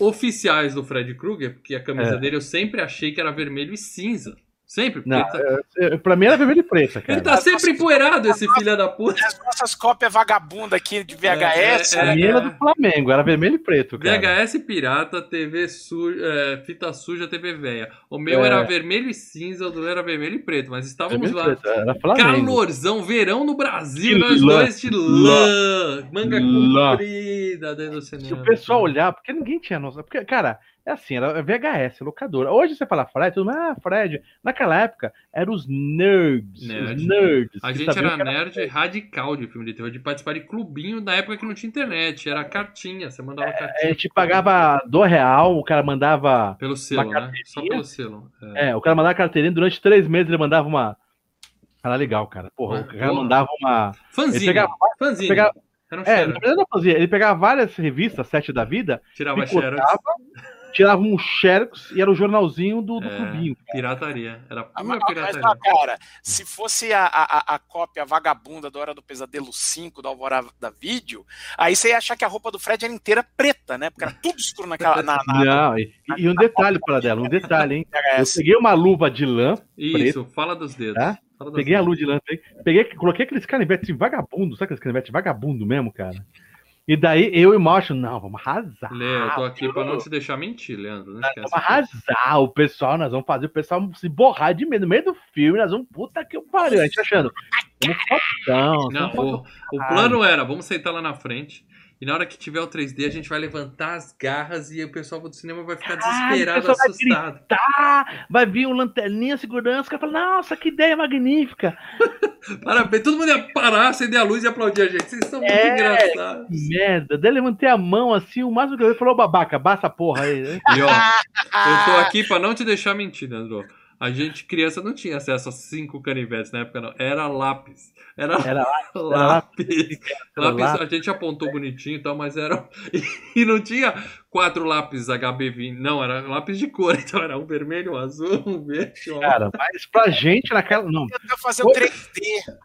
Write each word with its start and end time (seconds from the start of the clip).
oficiais 0.00 0.74
do 0.74 0.82
Fred 0.82 1.14
Krueger, 1.14 1.54
porque 1.54 1.74
a 1.74 1.82
camisa 1.82 2.14
É. 2.14 2.18
dele 2.18 2.36
eu 2.36 2.40
sempre 2.40 2.80
achei 2.80 3.12
que 3.12 3.20
era 3.20 3.30
vermelho 3.30 3.72
e 3.72 3.76
cinza. 3.78 4.36
Sempre. 4.74 5.02
porque 5.02 5.08
Não, 5.08 5.22
tá, 5.28 5.40
é, 5.78 5.96
pra 5.98 6.16
mim 6.16 6.26
era 6.26 6.36
vermelho 6.36 6.60
e 6.60 6.62
preto, 6.64 6.94
cara. 7.00 7.12
ele 7.12 7.20
tá 7.20 7.36
sempre 7.36 7.70
empoeirado, 7.70 8.28
esse 8.28 8.46
filho 8.54 8.76
da 8.76 8.88
puta. 8.88 9.24
As 9.24 9.38
nossas 9.38 9.74
cópias 9.74 10.12
vagabundas 10.12 10.72
aqui 10.72 11.04
de 11.04 11.14
VHS. 11.14 11.94
É, 11.94 11.98
é, 11.98 12.10
A 12.10 12.14
minha 12.16 12.28
era 12.30 12.40
do 12.40 12.50
Flamengo, 12.58 13.12
era 13.12 13.22
vermelho 13.22 13.54
e 13.54 13.58
preto, 13.58 13.96
cara. 13.98 14.18
VHS 14.44 14.58
pirata, 14.66 15.22
TV 15.22 15.68
suja, 15.68 16.18
é, 16.24 16.56
fita 16.66 16.92
suja, 16.92 17.28
TV 17.28 17.54
velha. 17.54 17.88
O 18.10 18.18
meu 18.18 18.42
É. 18.42 18.46
era 18.46 18.62
vermelho 18.64 19.08
e 19.08 19.14
cinza, 19.14 19.66
o 19.66 19.70
do 19.70 19.86
era 19.86 20.02
vermelho 20.02 20.34
e 20.34 20.38
preto, 20.40 20.70
mas 20.72 20.86
estávamos 20.86 21.30
Vermelho 21.30 21.36
lá. 21.50 21.56
preto, 21.56 21.68
era 21.80 21.94
Flamengo. 22.00 22.46
Calorzão, 22.46 23.02
verão 23.04 23.44
no 23.44 23.56
Brasil, 23.56 24.18
nós 24.18 24.40
lã. 24.42 24.54
dois 24.56 24.80
de 24.80 24.90
lã, 24.90 26.08
manga 26.12 26.38
Lã. 26.40 26.90
comprida 26.90 27.74
dentro 27.76 27.94
do 27.94 28.02
cinema. 28.02 28.26
Se 28.28 28.34
o 28.34 28.42
pessoal 28.42 28.82
olhar, 28.82 29.12
porque 29.12 29.32
ninguém 29.32 29.58
tinha 29.60 29.78
noção. 29.78 30.02
Porque, 30.02 30.24
cara, 30.24 30.58
é 30.86 30.92
assim, 30.92 31.16
era 31.16 31.42
VHS, 31.42 32.00
locadora. 32.00 32.52
Hoje 32.52 32.74
você 32.74 32.84
fala 32.86 33.06
Fred, 33.06 33.38
mundo, 33.38 33.50
ah, 33.50 33.74
Fred. 33.82 34.20
Naquela 34.42 34.78
época, 34.80 35.12
eram 35.32 35.52
os 35.54 35.66
nerds. 35.66 36.66
Nerd. 36.68 36.94
Os 36.96 37.06
nerds. 37.06 37.64
A 37.64 37.72
gente 37.72 37.98
era 37.98 38.16
nerd 38.16 38.66
radical 38.66 39.36
de 39.36 39.46
filme 39.46 39.66
de 39.66 39.74
terror, 39.74 39.90
de 39.90 39.98
participar 39.98 40.34
de 40.34 40.40
clubinho 40.40 41.00
na 41.00 41.14
época 41.14 41.36
que 41.38 41.46
não 41.46 41.54
tinha 41.54 41.68
internet, 41.68 42.28
era 42.28 42.44
cartinha, 42.44 43.10
você 43.10 43.22
mandava 43.22 43.48
A 43.50 43.52
cartinha 43.52 43.92
gente 43.92 44.08
pagava 44.08 44.80
do 44.86 45.02
real, 45.02 45.56
o 45.58 45.64
cara 45.64 45.82
mandava. 45.82 46.54
pelo 46.58 46.76
selo, 46.76 47.10
né? 47.10 47.32
Só 47.46 47.62
pelo 47.62 47.84
selo. 47.84 48.30
É. 48.54 48.70
É, 48.70 48.76
o 48.76 48.80
cara 48.80 48.94
mandava 48.94 49.14
carteirinha, 49.14 49.52
durante 49.52 49.80
três 49.80 50.06
meses 50.06 50.28
ele 50.28 50.38
mandava 50.38 50.68
uma. 50.68 50.96
Era 51.82 51.96
legal, 51.96 52.26
cara. 52.26 52.50
Porra, 52.56 52.80
o 52.80 52.84
cara 52.86 52.98
Porra. 53.08 53.12
mandava 53.14 53.48
uma. 53.60 53.92
Fanzine, 54.10 54.36
Ele 54.36 54.46
pegava- 54.46 54.74
fanzine. 54.98 55.28
pegava- 55.28 55.52
Era 55.92 56.00
um 56.00 56.04
É, 56.06 56.26
na 56.26 56.32
verdade 56.32 56.56
não 56.56 56.66
fazia. 56.72 56.96
Ele 56.96 57.06
pegava 57.06 57.38
várias 57.38 57.76
revistas, 57.76 58.26
sete 58.26 58.52
da 58.52 58.64
vida, 58.64 59.02
Tirava 59.14 59.46
xerox. 59.46 59.82
Tirava 60.74 61.00
um 61.00 61.16
xerox 61.18 61.90
e 61.92 62.00
era 62.02 62.10
o 62.10 62.14
jornalzinho 62.14 62.82
do, 62.82 63.00
do 63.00 63.08
É. 63.08 63.16
clubinho. 63.16 63.56
Pirataria. 63.72 64.40
Era 64.50 64.60
Ah, 64.62 64.64
pura 64.64 64.84
Mas, 64.84 64.98
mas, 64.98 65.06
pirataria. 65.06 65.42
ó, 65.48 65.56
cara, 65.56 65.98
se 66.22 66.44
fosse 66.44 66.92
a, 66.92 67.06
a, 67.06 67.54
a 67.54 67.58
cópia 67.58 68.04
vagabunda 68.04 68.70
da 68.70 68.78
Hora 68.80 68.94
do 68.94 69.02
Pesadelo 69.02 69.52
5 69.52 70.02
da 70.02 70.08
Alvorada 70.08 70.48
da 70.60 70.70
Vídeo, 70.70 71.24
aí 71.56 71.74
você 71.76 71.88
ia 71.88 71.98
achar 71.98 72.16
que 72.16 72.24
a 72.24 72.28
roupa 72.28 72.50
do 72.50 72.58
Fred 72.58 72.84
era 72.84 72.92
inteira 72.94 73.24
preta, 73.36 73.78
né? 73.78 73.88
Porque 73.90 74.04
era 74.04 74.12
tudo 74.22 74.38
escuro 74.38 74.68
naquela. 74.68 75.02
Na, 75.02 75.16
na, 75.16 75.22
na 75.26 75.44
Não, 75.44 75.78
e, 75.78 75.92
e 76.18 76.28
um 76.28 76.34
detalhe 76.34 76.78
para 76.78 77.00
dela, 77.00 77.22
um 77.22 77.28
detalhe, 77.28 77.76
hein? 77.76 77.86
Eu 77.92 78.18
VHS. 78.24 78.34
peguei 78.34 78.56
uma 78.56 78.72
luva 78.74 79.10
de 79.10 79.24
lã, 79.24 79.56
Isso, 79.78 80.24
fala 80.34 80.54
dos 80.56 80.74
dedos. 80.74 80.94
Tá? 80.94 81.18
Fala 81.38 81.50
dos 81.50 81.58
peguei 81.58 81.74
a 81.74 81.80
luva 81.80 81.96
de 81.96 82.04
lã, 82.06 82.18
peguei, 82.24 82.44
peguei- 82.64 82.84
coloquei 82.96 83.24
aqueles 83.24 83.46
canivetes 83.46 83.96
vagabundo, 83.96 84.54
sabe 84.56 84.64
aqueles 84.66 84.80
canivetes 84.80 85.10
vagabundo 85.12 85.64
mesmo, 85.66 85.92
cara? 85.92 86.24
E 86.86 86.96
daí 86.96 87.30
eu 87.32 87.54
e 87.54 87.56
o 87.56 87.60
Macho, 87.60 87.94
não, 87.94 88.20
vamos 88.20 88.40
arrasar. 88.40 88.92
Lê, 88.92 89.22
eu 89.22 89.30
tô 89.34 89.44
aqui 89.44 89.72
pra 89.72 89.84
não 89.86 89.96
te 89.96 90.10
deixar 90.10 90.36
mentir, 90.36 90.78
Leandro. 90.78 91.14
Não 91.14 91.20
esquece. 91.20 91.50
Vamos 91.50 91.52
arrasar 91.52 92.40
o 92.40 92.48
pessoal, 92.48 92.98
nós 92.98 93.10
vamos 93.10 93.26
fazer 93.26 93.46
o 93.46 93.50
pessoal 93.50 93.90
se 93.94 94.06
borrar 94.06 94.54
de 94.54 94.66
medo. 94.66 94.82
No 94.82 94.88
meio 94.88 95.04
do 95.04 95.16
filme, 95.32 95.58
nós 95.58 95.70
vamos, 95.70 95.86
puta 95.90 96.22
que 96.24 96.38
pariu. 96.40 96.80
A 96.80 96.84
gente 96.84 97.00
achando. 97.00 97.32
Não, 98.46 99.10
vamos 99.14 99.48
o, 99.72 99.76
o 99.76 99.88
plano 99.88 100.22
era, 100.22 100.44
vamos 100.44 100.66
sentar 100.66 100.92
lá 100.92 101.00
na 101.00 101.14
frente. 101.14 101.64
E 102.00 102.06
na 102.06 102.12
hora 102.14 102.26
que 102.26 102.36
tiver 102.36 102.60
o 102.60 102.66
3D, 102.66 103.06
a 103.06 103.10
gente 103.10 103.28
vai 103.28 103.38
levantar 103.38 103.94
as 103.94 104.14
garras 104.20 104.70
e 104.70 104.82
o 104.84 104.90
pessoal 104.92 105.20
do 105.22 105.32
cinema 105.34 105.62
vai 105.62 105.76
ficar 105.76 105.94
desesperado, 105.94 106.58
o 106.58 106.62
pessoal 106.62 106.76
vai 106.76 106.88
assustado. 106.88 107.34
gritar, 107.38 108.26
vai 108.28 108.44
vir 108.46 108.66
um 108.66 108.72
lanterninha 108.72 109.36
segurança, 109.36 109.86
o 109.86 109.90
cara 109.90 110.00
fala, 110.00 110.12
nossa, 110.12 110.56
que 110.56 110.68
ideia 110.68 110.96
magnífica. 110.96 111.78
Parabéns, 112.62 113.02
todo 113.02 113.16
mundo 113.16 113.28
ia 113.28 113.48
parar, 113.54 113.88
acender 113.88 114.20
a 114.20 114.22
luz 114.24 114.44
e 114.44 114.48
aplaudir 114.48 114.82
a 114.82 114.86
gente. 114.88 115.04
Vocês 115.04 115.24
são 115.26 115.40
muito 115.40 115.50
É. 115.52 115.72
engraçados. 115.74 116.68
Merda. 116.68 117.16
Daí 117.16 117.30
levantei 117.32 117.68
a 117.68 117.78
mão 117.78 118.12
assim, 118.12 118.42
o 118.42 118.50
máximo 118.50 118.76
que 118.76 118.84
eu 118.84 118.92
vi 118.92 118.98
falou, 118.98 119.16
babaca, 119.16 119.58
baixa 119.58 119.86
a 119.86 119.90
porra 119.90 120.24
aí. 120.24 120.42
né? 120.42 120.60
E 120.76 120.82
ó, 120.82 120.88
eu 120.90 121.84
tô 121.86 122.00
aqui 122.00 122.22
pra 122.24 122.38
não 122.38 122.54
te 122.54 122.64
deixar 122.64 122.94
mentir, 122.94 123.30
Leandro. 123.30 123.64
A 124.04 124.10
gente, 124.10 124.44
criança, 124.44 124.82
não 124.82 124.94
tinha 124.94 125.16
acesso 125.16 125.48
a 125.48 125.52
cinco 125.52 125.98
canivetes 126.02 126.52
na 126.52 126.58
época, 126.58 126.78
não. 126.78 126.94
Era 126.98 127.26
lápis. 127.26 127.90
Era, 128.18 128.34
Era 128.46 128.66
lápis. 128.94 129.98
Era 130.36 130.46
Lápis, 130.50 130.60
lápis. 130.60 130.80
a 130.82 130.86
gente 130.94 131.08
apontou 131.08 131.50
bonitinho 131.50 131.96
e 131.96 132.02
tal, 132.02 132.14
mas 132.14 132.36
era. 132.36 132.68
E 133.34 133.46
não 133.46 133.58
tinha 133.60 133.94
quatro 134.34 134.64
lápis 134.64 135.06
HB20. 135.06 135.78
Não, 135.78 136.02
era 136.02 136.20
lápis 136.22 136.58
de 136.58 136.66
cor. 136.66 136.96
Então 136.98 137.22
era 137.22 137.38
um 137.38 137.46
vermelho, 137.46 137.92
um 137.92 137.96
azul, 137.96 138.42
um 138.44 138.64
verde. 138.64 139.12
Um... 139.12 139.20
Cara, 139.20 139.48
mas 139.56 139.86
pra 139.86 140.10
gente 140.10 140.52
naquela. 140.52 140.90
Não, 140.90 141.02
Eu 141.02 141.18
ia 141.30 141.36
fazer 141.38 141.62
o 141.62 141.66
3D. 141.68 142.18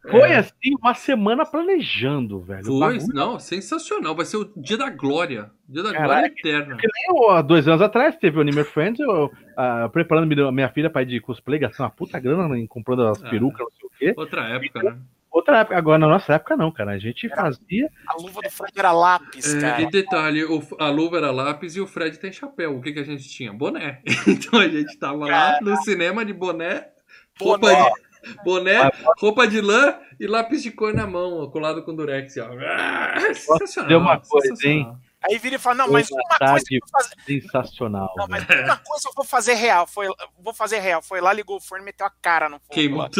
foi 0.09 0.33
assim 0.33 0.73
uma 0.81 0.95
semana 0.95 1.45
planejando, 1.45 2.41
velho. 2.41 2.65
Foi, 2.65 2.97
não, 3.13 3.37
sensacional. 3.39 4.15
Vai 4.15 4.25
ser 4.25 4.37
o 4.37 4.51
dia 4.57 4.77
da 4.79 4.89
glória. 4.89 5.51
Dia 5.67 5.83
da 5.83 5.91
Caraca. 5.93 6.07
glória 6.07 6.25
eterna. 6.35 6.75
Que 6.77 6.87
nem 6.87 7.15
eu, 7.23 7.29
há 7.29 7.41
dois 7.43 7.67
anos 7.67 7.81
atrás 7.83 8.15
teve 8.17 8.39
o 8.39 8.41
Anime 8.41 8.63
Friends, 8.63 8.99
eu 8.99 9.31
ah, 9.55 9.87
preparando 9.93 10.25
minha- 10.27 10.51
minha 10.51 10.69
filha 10.69 10.89
pra 10.89 11.03
ir 11.03 11.05
de 11.05 11.19
cosplay, 11.19 11.59
gastando 11.59 11.85
uma 11.85 11.91
puta 11.91 12.19
grana 12.19 12.57
em 12.57 12.65
comprando 12.65 13.03
as 13.07 13.23
Ah. 13.23 13.29
perucas, 13.29 13.59
não 13.59 13.69
sei 13.77 13.87
o 13.87 14.13
quê. 14.15 14.19
Outra 14.19 14.47
época, 14.47 14.81
né? 14.81 14.97
Outra 15.31 15.59
época, 15.59 15.77
agora 15.77 15.99
na 15.99 16.07
nossa 16.07 16.33
época 16.33 16.57
não, 16.57 16.71
cara. 16.71 16.91
A 16.91 16.97
gente 16.97 17.25
Era- 17.31 17.35
fazia. 17.43 17.89
A 18.07 18.15
luva 18.21 18.41
do 18.41 18.49
Fred 18.49 18.73
era 18.77 18.91
lápis, 18.91 19.53
É, 19.53 19.61
cara. 19.61 19.81
e 19.81 19.89
detalhe, 19.91 20.43
o- 20.43 20.61
a 20.79 20.89
luva 20.89 21.17
era 21.17 21.29
lápis 21.31 21.75
e 21.75 21.81
o 21.81 21.87
Fred 21.87 22.17
tem 22.17 22.31
chapéu. 22.31 22.75
O 22.77 22.81
que, 22.81 22.91
que 22.93 22.99
a 22.99 23.03
gente 23.03 23.27
tinha? 23.29 23.53
Boné. 23.53 24.01
Então 24.27 24.59
a 24.59 24.67
gente 24.67 24.97
tava 24.97 25.25
lá 25.27 25.59
no 25.61 25.75
cinema 25.83 26.25
de 26.25 26.33
boné, 26.33 26.87
roupa 27.39 27.59
Boné. 27.67 27.83
de, 28.23 28.43
boné, 28.43 28.91
roupa 29.19 29.47
de 29.47 29.61
lã 29.61 29.95
e 30.19 30.25
lápis 30.27 30.63
de 30.63 30.71
cor 30.71 30.93
na 30.93 31.05
mão, 31.07 31.43
ó, 31.43 31.47
colado 31.47 31.83
com 31.83 31.95
durex. 31.95 32.35
Ó. 32.37 32.49
Ah, 32.65 33.13
Sensacional. 33.33 33.87
dizer 33.87 33.95
uma 33.95 34.19
coisa, 34.19 34.47
sensacional. 34.55 34.97
Aí 35.23 35.37
vira 35.37 35.55
e 35.55 35.59
fala, 35.59 35.75
não, 35.75 35.91
mas 35.91 36.09
uma 36.11 36.21
coisa 36.39 36.65
eu 36.71 36.79
vou 36.79 37.01
fazer. 37.01 37.41
sensacional. 37.41 38.13
Não, 38.15 38.27
mas 38.27 38.43
uma 38.43 38.77
coisa 38.77 39.09
eu 39.09 39.13
vou 39.15 39.25
fazer 39.25 39.53
real. 39.55 39.85
Foi, 39.85 40.07
vou 40.41 40.53
fazer 40.53 40.79
real. 40.79 41.01
Foi 41.01 41.19
lá, 41.19 41.33
ligou 41.33 41.57
o 41.57 41.61
forno 41.61 41.83
e 41.83 41.85
meteu 41.85 42.05
a 42.07 42.09
cara 42.21 42.47
no 42.47 42.57
fogo. 42.59 42.73
Queimou. 42.73 43.09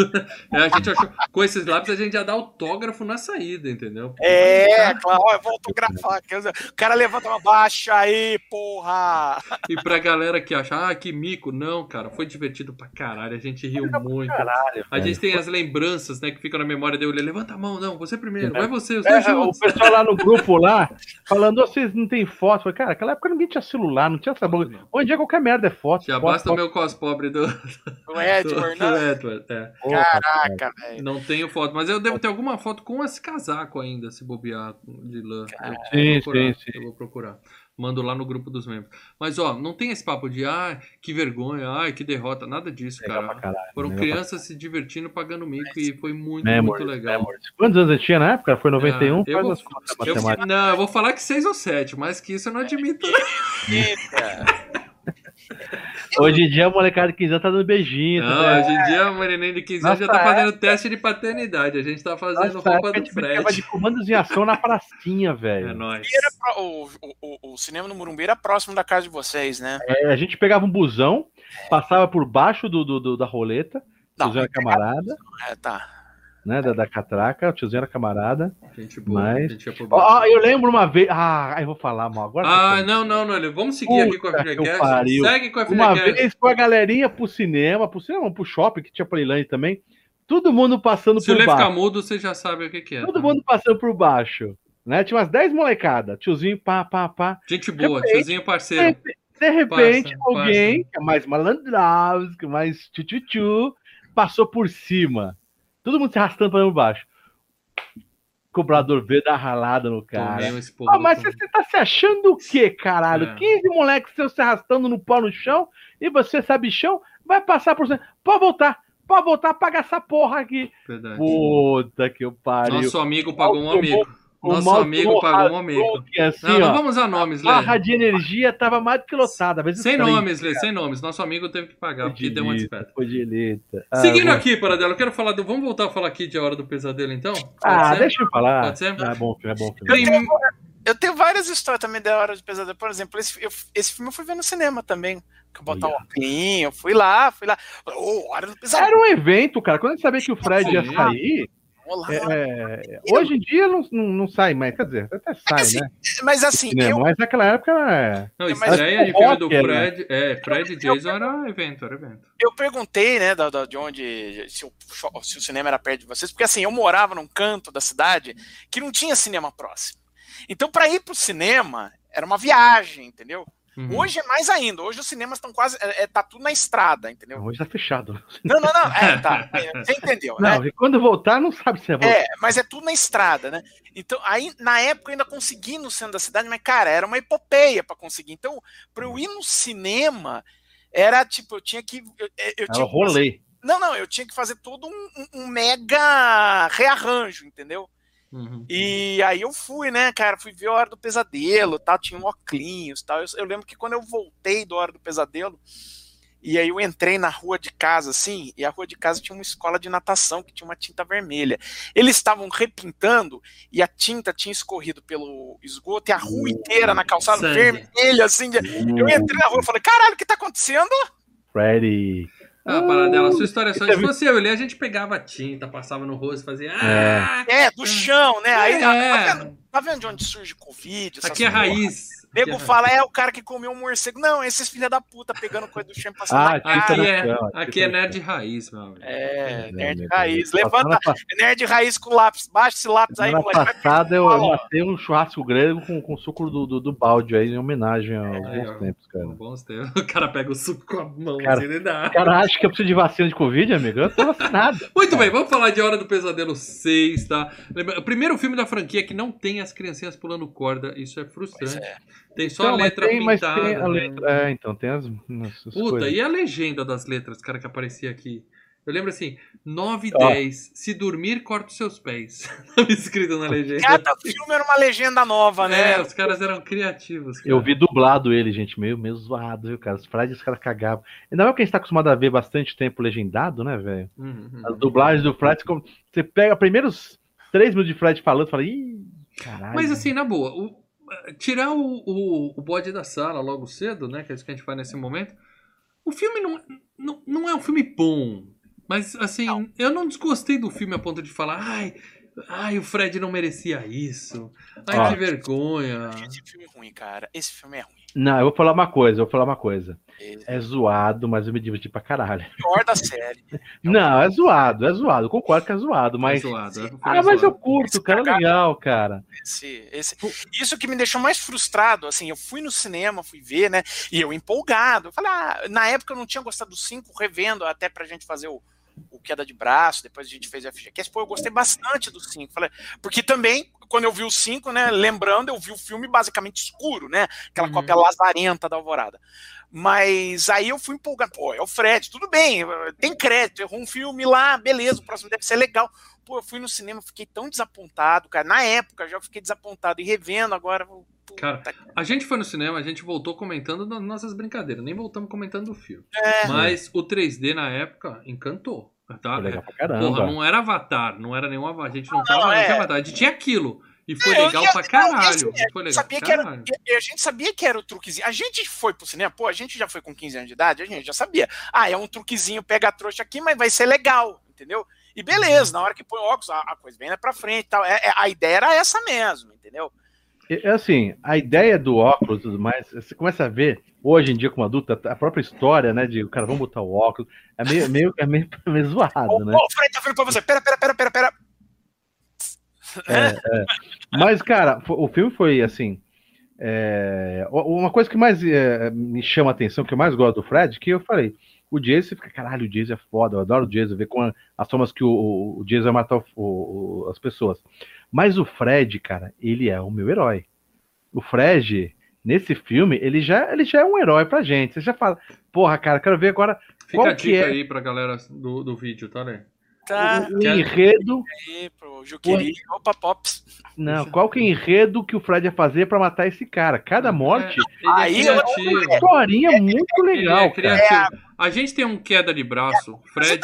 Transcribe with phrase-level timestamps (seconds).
[0.52, 4.16] É, a gente achou, com esses lápis a gente já dá autógrafo na saída, entendeu?
[4.22, 6.22] É, claro, ó, eu vou autografar.
[6.70, 9.42] O cara levanta uma baixa aí, porra!
[9.70, 11.52] E pra galera que acha, ah, que mico.
[11.52, 13.36] Não, cara, foi divertido pra caralho.
[13.36, 14.30] A gente riu muito.
[14.30, 17.12] Caralho, A gente tem as lembranças, né, que ficam na memória dele.
[17.12, 18.60] Ele levanta a mão, não, você primeiro, É.
[18.60, 20.90] vai você, os É, dois o pessoal lá no grupo lá,
[21.28, 22.64] falando, "Ô, vocês não tem foto.
[22.64, 24.72] Falei, cara, naquela época ninguém tinha celular, não tinha essa boca.
[24.92, 26.06] Hoje em dia qualquer merda é foto.
[26.06, 29.12] Já foto, basta o meu cos pobre do, Edward, do né?
[29.12, 29.46] Edward.
[29.50, 29.72] É.
[29.90, 31.04] Caraca, velho.
[31.04, 34.76] Não tenho foto, mas eu devo ter alguma foto com esse casaco ainda, se bobear
[34.86, 35.46] de lã.
[35.62, 36.72] Eu vou Sim, procurar, sim, sim.
[36.74, 37.40] Eu vou procurar.
[37.80, 38.90] Mando lá no grupo dos membros.
[39.18, 42.46] Mas, ó, não tem esse papo de, ah, que vergonha, ai, que derrota.
[42.46, 43.40] Nada disso, Legal cara.
[43.40, 43.74] caralho.
[43.74, 47.20] Foram crianças se divertindo, pagando mico e foi muito, Memories, muito legal.
[47.20, 47.50] memories.
[47.52, 48.58] Quantos anos você tinha na época?
[48.58, 49.20] Foi 91?
[49.20, 51.98] Ah, eu Faz vou- as contas Eu- não, eu vou falar que seis ou sete,
[51.98, 53.08] mas que isso eu não admito.
[53.70, 54.46] Eita.
[56.18, 58.24] Hoje em dia a molecada de 15 anos tá dando beijinho.
[58.24, 60.98] Não, tá hoje em dia o neném de 15 anos já tá fazendo teste de
[60.98, 61.78] paternidade.
[61.78, 63.68] A gente tá fazendo Nossa, roupa época a do gente brincava de Fred.
[63.70, 65.74] comandos em ação na pracinha, É velho.
[65.76, 66.08] nóis.
[66.40, 66.90] Pro- O,
[67.22, 69.78] o, o- cinema no Morumbi era próximo da casa de vocês, né?
[69.88, 71.28] É, a gente pegava um busão,
[71.70, 73.82] passava por baixo do, do- do- da roleta,
[74.18, 75.16] Não, camarada,
[75.50, 75.99] É, tá.
[76.46, 78.56] Né, da, da catraca, o tiozinho era camarada.
[78.78, 80.26] Gente boa, Mas- gente baixo.
[80.28, 83.54] eu lembro uma vez, ah, eu vou falar, mal, agora Ah, não, não, não.
[83.54, 85.24] Vamos seguir aqui com a Puta pariu.
[85.26, 86.12] Segue com a Uma FreeCast.
[86.22, 89.82] vez com a galerinha pro cinema, pro cinema, não, pro shopping, que tinha Playland também,
[90.26, 91.62] todo mundo passando Se o por baixo.
[91.62, 93.02] ficar mudo, você já sabe o que, que é.
[93.06, 93.20] Todo tá?
[93.20, 94.56] mundo passando por baixo.
[94.86, 95.04] Né?
[95.04, 96.18] Tinha umas 10 molecadas.
[96.20, 97.38] Tiozinho, pá, pá, pá.
[97.48, 98.98] Gente boa, Repente, tiozinho parceiro.
[99.40, 103.74] De repente, Passa, alguém, que é mais malandraus, que é mais tchutchu,
[104.16, 105.38] passou por cima.
[105.84, 107.06] Todo mundo se arrastando pra baixo.
[107.98, 110.40] O cobrador veio dar ralada no cara.
[110.88, 113.28] Ah, mas você tá se achando o quê, caralho?
[113.28, 113.36] É.
[113.36, 115.68] 15 moleques seus se arrastando no pau no chão
[116.02, 118.02] e você sabe chão, vai passar por cima.
[118.24, 120.72] Pode voltar, pode voltar, paga essa porra aqui.
[120.88, 121.18] Verdade.
[121.18, 122.82] Puta que eu pariu.
[122.82, 124.08] Nosso amigo pagou um amigo.
[124.42, 126.04] O Nosso mal amigo pagou um amigo.
[126.18, 127.48] assim, Não, não vamos usar nomes, Lê.
[127.52, 129.74] barra de energia tava mais do que lotada.
[129.76, 131.02] Sem nomes, Lê, sem nomes.
[131.02, 132.56] Nosso amigo teve que pagar, porque deu uma.
[132.96, 133.86] Foi dileta.
[133.92, 134.32] Ah, Seguindo bom.
[134.32, 135.44] aqui, Paradelo, eu quero falar do.
[135.44, 137.34] Vamos voltar a falar aqui de A Hora do Pesadelo, então?
[137.34, 138.00] Pode Ah, ser?
[138.00, 138.64] deixa eu falar.
[138.64, 138.96] Pode ser?
[138.98, 140.28] Ah, é bom filme, é bom filme.
[140.86, 142.78] Eu tenho várias histórias também da Hora de Pesadelo.
[142.78, 145.22] Por exemplo, esse, eu- esse filme eu fui ver no cinema também.
[145.54, 146.24] Que eu botar um
[146.62, 147.58] eu fui lá, fui lá.
[147.86, 148.88] Ô, Hora do Pesadelo.
[148.90, 149.78] Era um evento, cara.
[149.80, 151.50] Quando a gente sabia que o Fred ia sair,
[151.90, 152.34] Vamos lá.
[152.34, 154.76] é, é, hoje em dia não, não, não sai mais.
[154.76, 155.90] Quer dizer, até sai, assim, né?
[156.24, 158.32] Mas assim, Cinema, eu, Mas naquela época é.
[158.38, 159.62] Não, Mas estreia de o filme do né?
[159.62, 160.06] Fred.
[160.10, 162.28] É, Fred e Jason era evento, era evento.
[162.40, 164.72] eu perguntei, né, da, da- de onde, se o,
[165.24, 168.36] se o cinema era perto de vocês, porque assim, eu morava num canto da cidade
[168.70, 170.00] que não tinha cinema próximo.
[170.48, 173.46] Então, para ir pro cinema, era uma viagem, entendeu?
[173.80, 173.98] Uhum.
[173.98, 174.82] Hoje é mais ainda.
[174.82, 175.78] Hoje os cinemas estão quase.
[175.80, 177.42] É, é, tá tudo na estrada, entendeu?
[177.42, 178.14] Hoje tá fechado.
[178.44, 178.94] Não, não, não.
[178.94, 179.50] É, tá.
[179.54, 180.58] é, Você entendeu, né?
[180.58, 182.10] Não, e quando voltar, não sabe se é voltar.
[182.10, 183.64] É, mas é tudo na estrada, né?
[183.96, 187.18] Então, aí, na época, eu ainda consegui no centro da cidade, mas, cara, era uma
[187.18, 188.34] epopeia para conseguir.
[188.34, 188.62] Então,
[188.94, 190.44] para eu ir no cinema,
[190.92, 192.04] era tipo, eu tinha que.
[192.18, 193.40] Eu, eu tinha rolê.
[193.64, 197.90] não, não, eu tinha que fazer todo um- um mega rearranjo, entendeu?
[198.32, 198.64] Uhum.
[198.70, 202.24] E aí eu fui, né, cara, fui ver a Hora do Pesadelo, tal, tinha um
[202.26, 203.20] óculos, tal.
[203.20, 205.60] Eu, eu lembro que quando eu voltei do Hora do Pesadelo,
[206.42, 209.36] e aí eu entrei na rua de casa, assim, e a rua de casa tinha
[209.36, 211.60] uma escola de natação que tinha uma tinta vermelha.
[211.94, 217.04] Eles estavam repintando e a tinta tinha escorrido pelo esgoto e a rua inteira na
[217.04, 217.54] calçada Sangue.
[217.54, 218.50] vermelha, assim.
[218.50, 220.90] de- Eu entrei na rua e falei, caralho, o que tá acontecendo?
[221.52, 222.30] Freddy.
[222.66, 223.86] Ah, Paradela, a sua história é só.
[223.86, 226.72] Você Se fosse eu ali, a gente pegava tinta, passava no rosto, fazia.
[226.76, 228.54] Ah, É, do chão, né?
[228.54, 228.80] Aí, É.
[228.80, 231.20] tá, vendo, tá vendo de onde surge Covid?
[231.20, 231.60] essas aqui é porra?
[231.60, 232.19] raiz.
[232.34, 234.20] Nego é fala, é o cara que comeu um morcego.
[234.20, 236.74] Não, esses filha da puta pegando coisa do chão e passando Ah, na.
[236.76, 239.00] Aqui no é, chão, aqui é nerd raiz, meu amigo.
[239.02, 240.52] É, nerd É, raiz.
[240.52, 241.00] Levanta,
[241.40, 242.48] nerd raiz com lápis.
[242.52, 243.52] Baixa esse lápis aí, moleque.
[243.54, 247.58] passada eu matei um churrasco grego com, com suco do, do, do balde aí, em
[247.58, 249.26] homenagem aos Aí, bons tempos, cara.
[249.28, 249.90] Bons tempos.
[250.00, 252.08] O cara pega o suco com a mão, Cara, assim, dá.
[252.08, 254.00] O cara acha que eu preciso de vacina de Covid, amigo?
[254.00, 254.80] Eu tô vacinado.
[254.96, 257.52] Muito bem, vamos falar de Hora do Pesadelo 6, tá?
[257.74, 261.26] Lembra- o primeiro filme da franquia que não tem as criancinhas pulando corda, isso é
[261.26, 261.80] frustrante.
[262.40, 263.62] Tem só Então, a letra tem- pintada.
[263.62, 263.88] tem a né?
[263.90, 266.14] letra- É, então, tem as, as Puta, coisas.
[266.14, 268.42] e a legenda das letras, cara, que aparecia aqui?
[268.88, 270.30] Eu lembro assim, 9 e Ó.
[270.30, 272.50] 10, se dormir, corta os seus pés.
[272.78, 273.82] Tava escrito na legenda.
[273.82, 275.92] Cada filme era uma legenda nova, né?
[275.96, 277.40] É, os caras eram criativos.
[277.42, 277.50] cara.
[277.54, 279.98] Eu vi dublado ele, gente, meio, meio zoado, viu, cara?
[279.98, 281.04] Os Fred, os caras cagavam.
[281.30, 284.10] Ainda mais que a gente tá acostumado a ver bastante tempo legendado, né, velho?
[284.18, 284.62] Uhum, uhum.
[284.66, 287.20] As dublagens do Fred, como- você pega primeiros
[287.52, 288.98] três minutos de Fred falando e fala, ih,
[289.44, 289.76] caralho.
[289.76, 290.80] Mas assim, na boa, o-
[291.38, 294.24] tirar o, o, o bode da sala logo cedo, né?
[294.24, 295.36] Que é isso que a gente faz nesse momento.
[296.06, 296.62] O filme não,
[296.98, 298.48] não, não é um filme bom.
[298.88, 299.70] Mas assim, Não.
[299.78, 301.94] eu não desgostei do filme a ponto de falar, ai,
[302.48, 304.52] ai, o Fred não merecia isso.
[304.88, 305.10] Ai, Ó.
[305.10, 306.10] que vergonha.
[306.28, 307.30] Esse filme é ruim, cara.
[307.32, 307.99] Esse filme é ruim.
[308.16, 310.00] Não, eu vou falar uma coisa, eu vou falar uma coisa.
[310.20, 312.42] Esse É zoado, mas eu me diverti pra caralho.
[312.42, 313.44] é o pior da série.
[313.84, 315.26] Não, é zoado, é zoado.
[315.26, 316.44] Eu concordo que é zoado, mas.
[316.44, 319.24] É zoado, é Ah, mas eu curto, cara, é legal, cara.
[319.44, 320.18] Esse, esse...
[320.60, 323.84] Isso que me deixou mais frustrado, assim, eu fui no cinema, fui ver, né?
[324.12, 325.10] E eu empolgado.
[325.10, 328.26] Eu Falei, ah, na época eu não tinha gostado do 5, revendo até pra gente
[328.26, 328.62] fazer o,
[329.10, 331.12] o queda de braço, depois a gente fez a FGCast.
[331.12, 332.54] Pô, eu gostei bastante do 5.
[332.54, 332.70] Falei,
[333.02, 337.08] porque também, quando eu vi o 5, né, lembrando, eu vi o filme basicamente escuro,
[337.10, 337.28] né?
[337.50, 337.74] Aquela Uhum.
[337.74, 339.20] cópia lazarenta da Alvorada.
[339.72, 342.64] Mas aí eu fui empolgado, pô, é o Fred, tudo bem,
[343.00, 345.90] tem crédito, errou um filme lá, beleza, o próximo deve ser legal.
[346.26, 348.48] Pô, eu fui no cinema, fiquei tão desapontado, cara.
[348.48, 350.88] Na época já fiquei desapontado e revendo agora.
[351.38, 351.62] Cara,
[351.96, 355.70] A gente foi no cinema, a gente voltou comentando das nossas brincadeiras, nem voltamos comentando
[355.70, 356.06] o filme.
[356.16, 356.48] É.
[356.48, 358.94] Mas o 3D na época encantou.
[359.22, 359.36] Tá?
[359.36, 360.26] Foi legal pra Porra, caramba.
[360.32, 361.92] não era Avatar, não era nenhum Avatar.
[361.92, 362.72] A gente não Não, tava não, é.
[362.72, 362.98] Avatar.
[362.98, 363.82] A gente tinha aquilo.
[364.08, 365.36] E foi É, eu legal ia- pra não, caralho.
[365.36, 366.64] esse é, Foi legal sabia pra que era, caralho.
[366.96, 368.26] a gente sabia que era o truquezinho.
[368.28, 370.82] A gente foi pro cinema, pô, a gente já foi com 15 anos de idade,
[370.82, 371.48] a gente já sabia.
[371.74, 374.86] Ah, é um truquezinho, pega a trouxa aqui, mas vai ser legal, entendeu?
[375.16, 375.26] E Uhum.
[375.26, 377.70] beleza, na hora que põe o óculos, a, a coisa vem lá pra frente e
[377.70, 377.84] tal.
[377.86, 379.92] É, é- a ideia era essa mesmo, entendeu?
[380.50, 384.32] É é assim, a ideia do óculos e tudo mais, você começa a ver, hoje
[384.32, 387.32] em dia, como adulto, a própria história, né, de o cara, vamos botar o óculos,
[387.58, 389.54] é meio, meio, é meio, meio zoado, né?
[389.56, 390.42] ô, Fred, tá vendo pra você?
[390.42, 391.34] Pera, pera, pera, pera, pera.
[394.12, 396.02] Mas, cara, o filme foi assim.
[396.60, 400.48] é, uma coisa que mais é, me chama a atenção, que eu mais gosto do
[400.48, 401.36] Fred, que eu falei,
[401.72, 404.70] o Jason fica, caralho, o Jason é foda, eu adoro o Jason, ver com as
[404.70, 407.60] formas que o, o, o Jason vai matar o- o- o- as pessoas.
[408.12, 410.46] Mas o Fred, cara, ele é o meu herói.
[411.14, 414.74] O Fred, nesse filme, ele já, ele já é um herói pra gente.
[414.76, 415.18] Você já fala,
[415.52, 417.50] porra, cara, quero ver agora Fica qual a que dica é?
[417.52, 419.44] aí pra galera do, do vídeo, tá, né?
[419.88, 421.24] Tá o, o Quer- enredo.
[421.48, 422.52] aí pro Juqueri.
[422.76, 423.44] Opa, Pops.
[423.76, 426.78] Não, qual que é o enredo que o Fred ia fazer pra matar esse cara?
[426.78, 427.60] Cada morte.
[427.60, 428.94] É, Aí é criativo.
[428.94, 431.08] historinha muito Ele legal, é.
[431.38, 433.40] A gente tem um queda de braço, Fred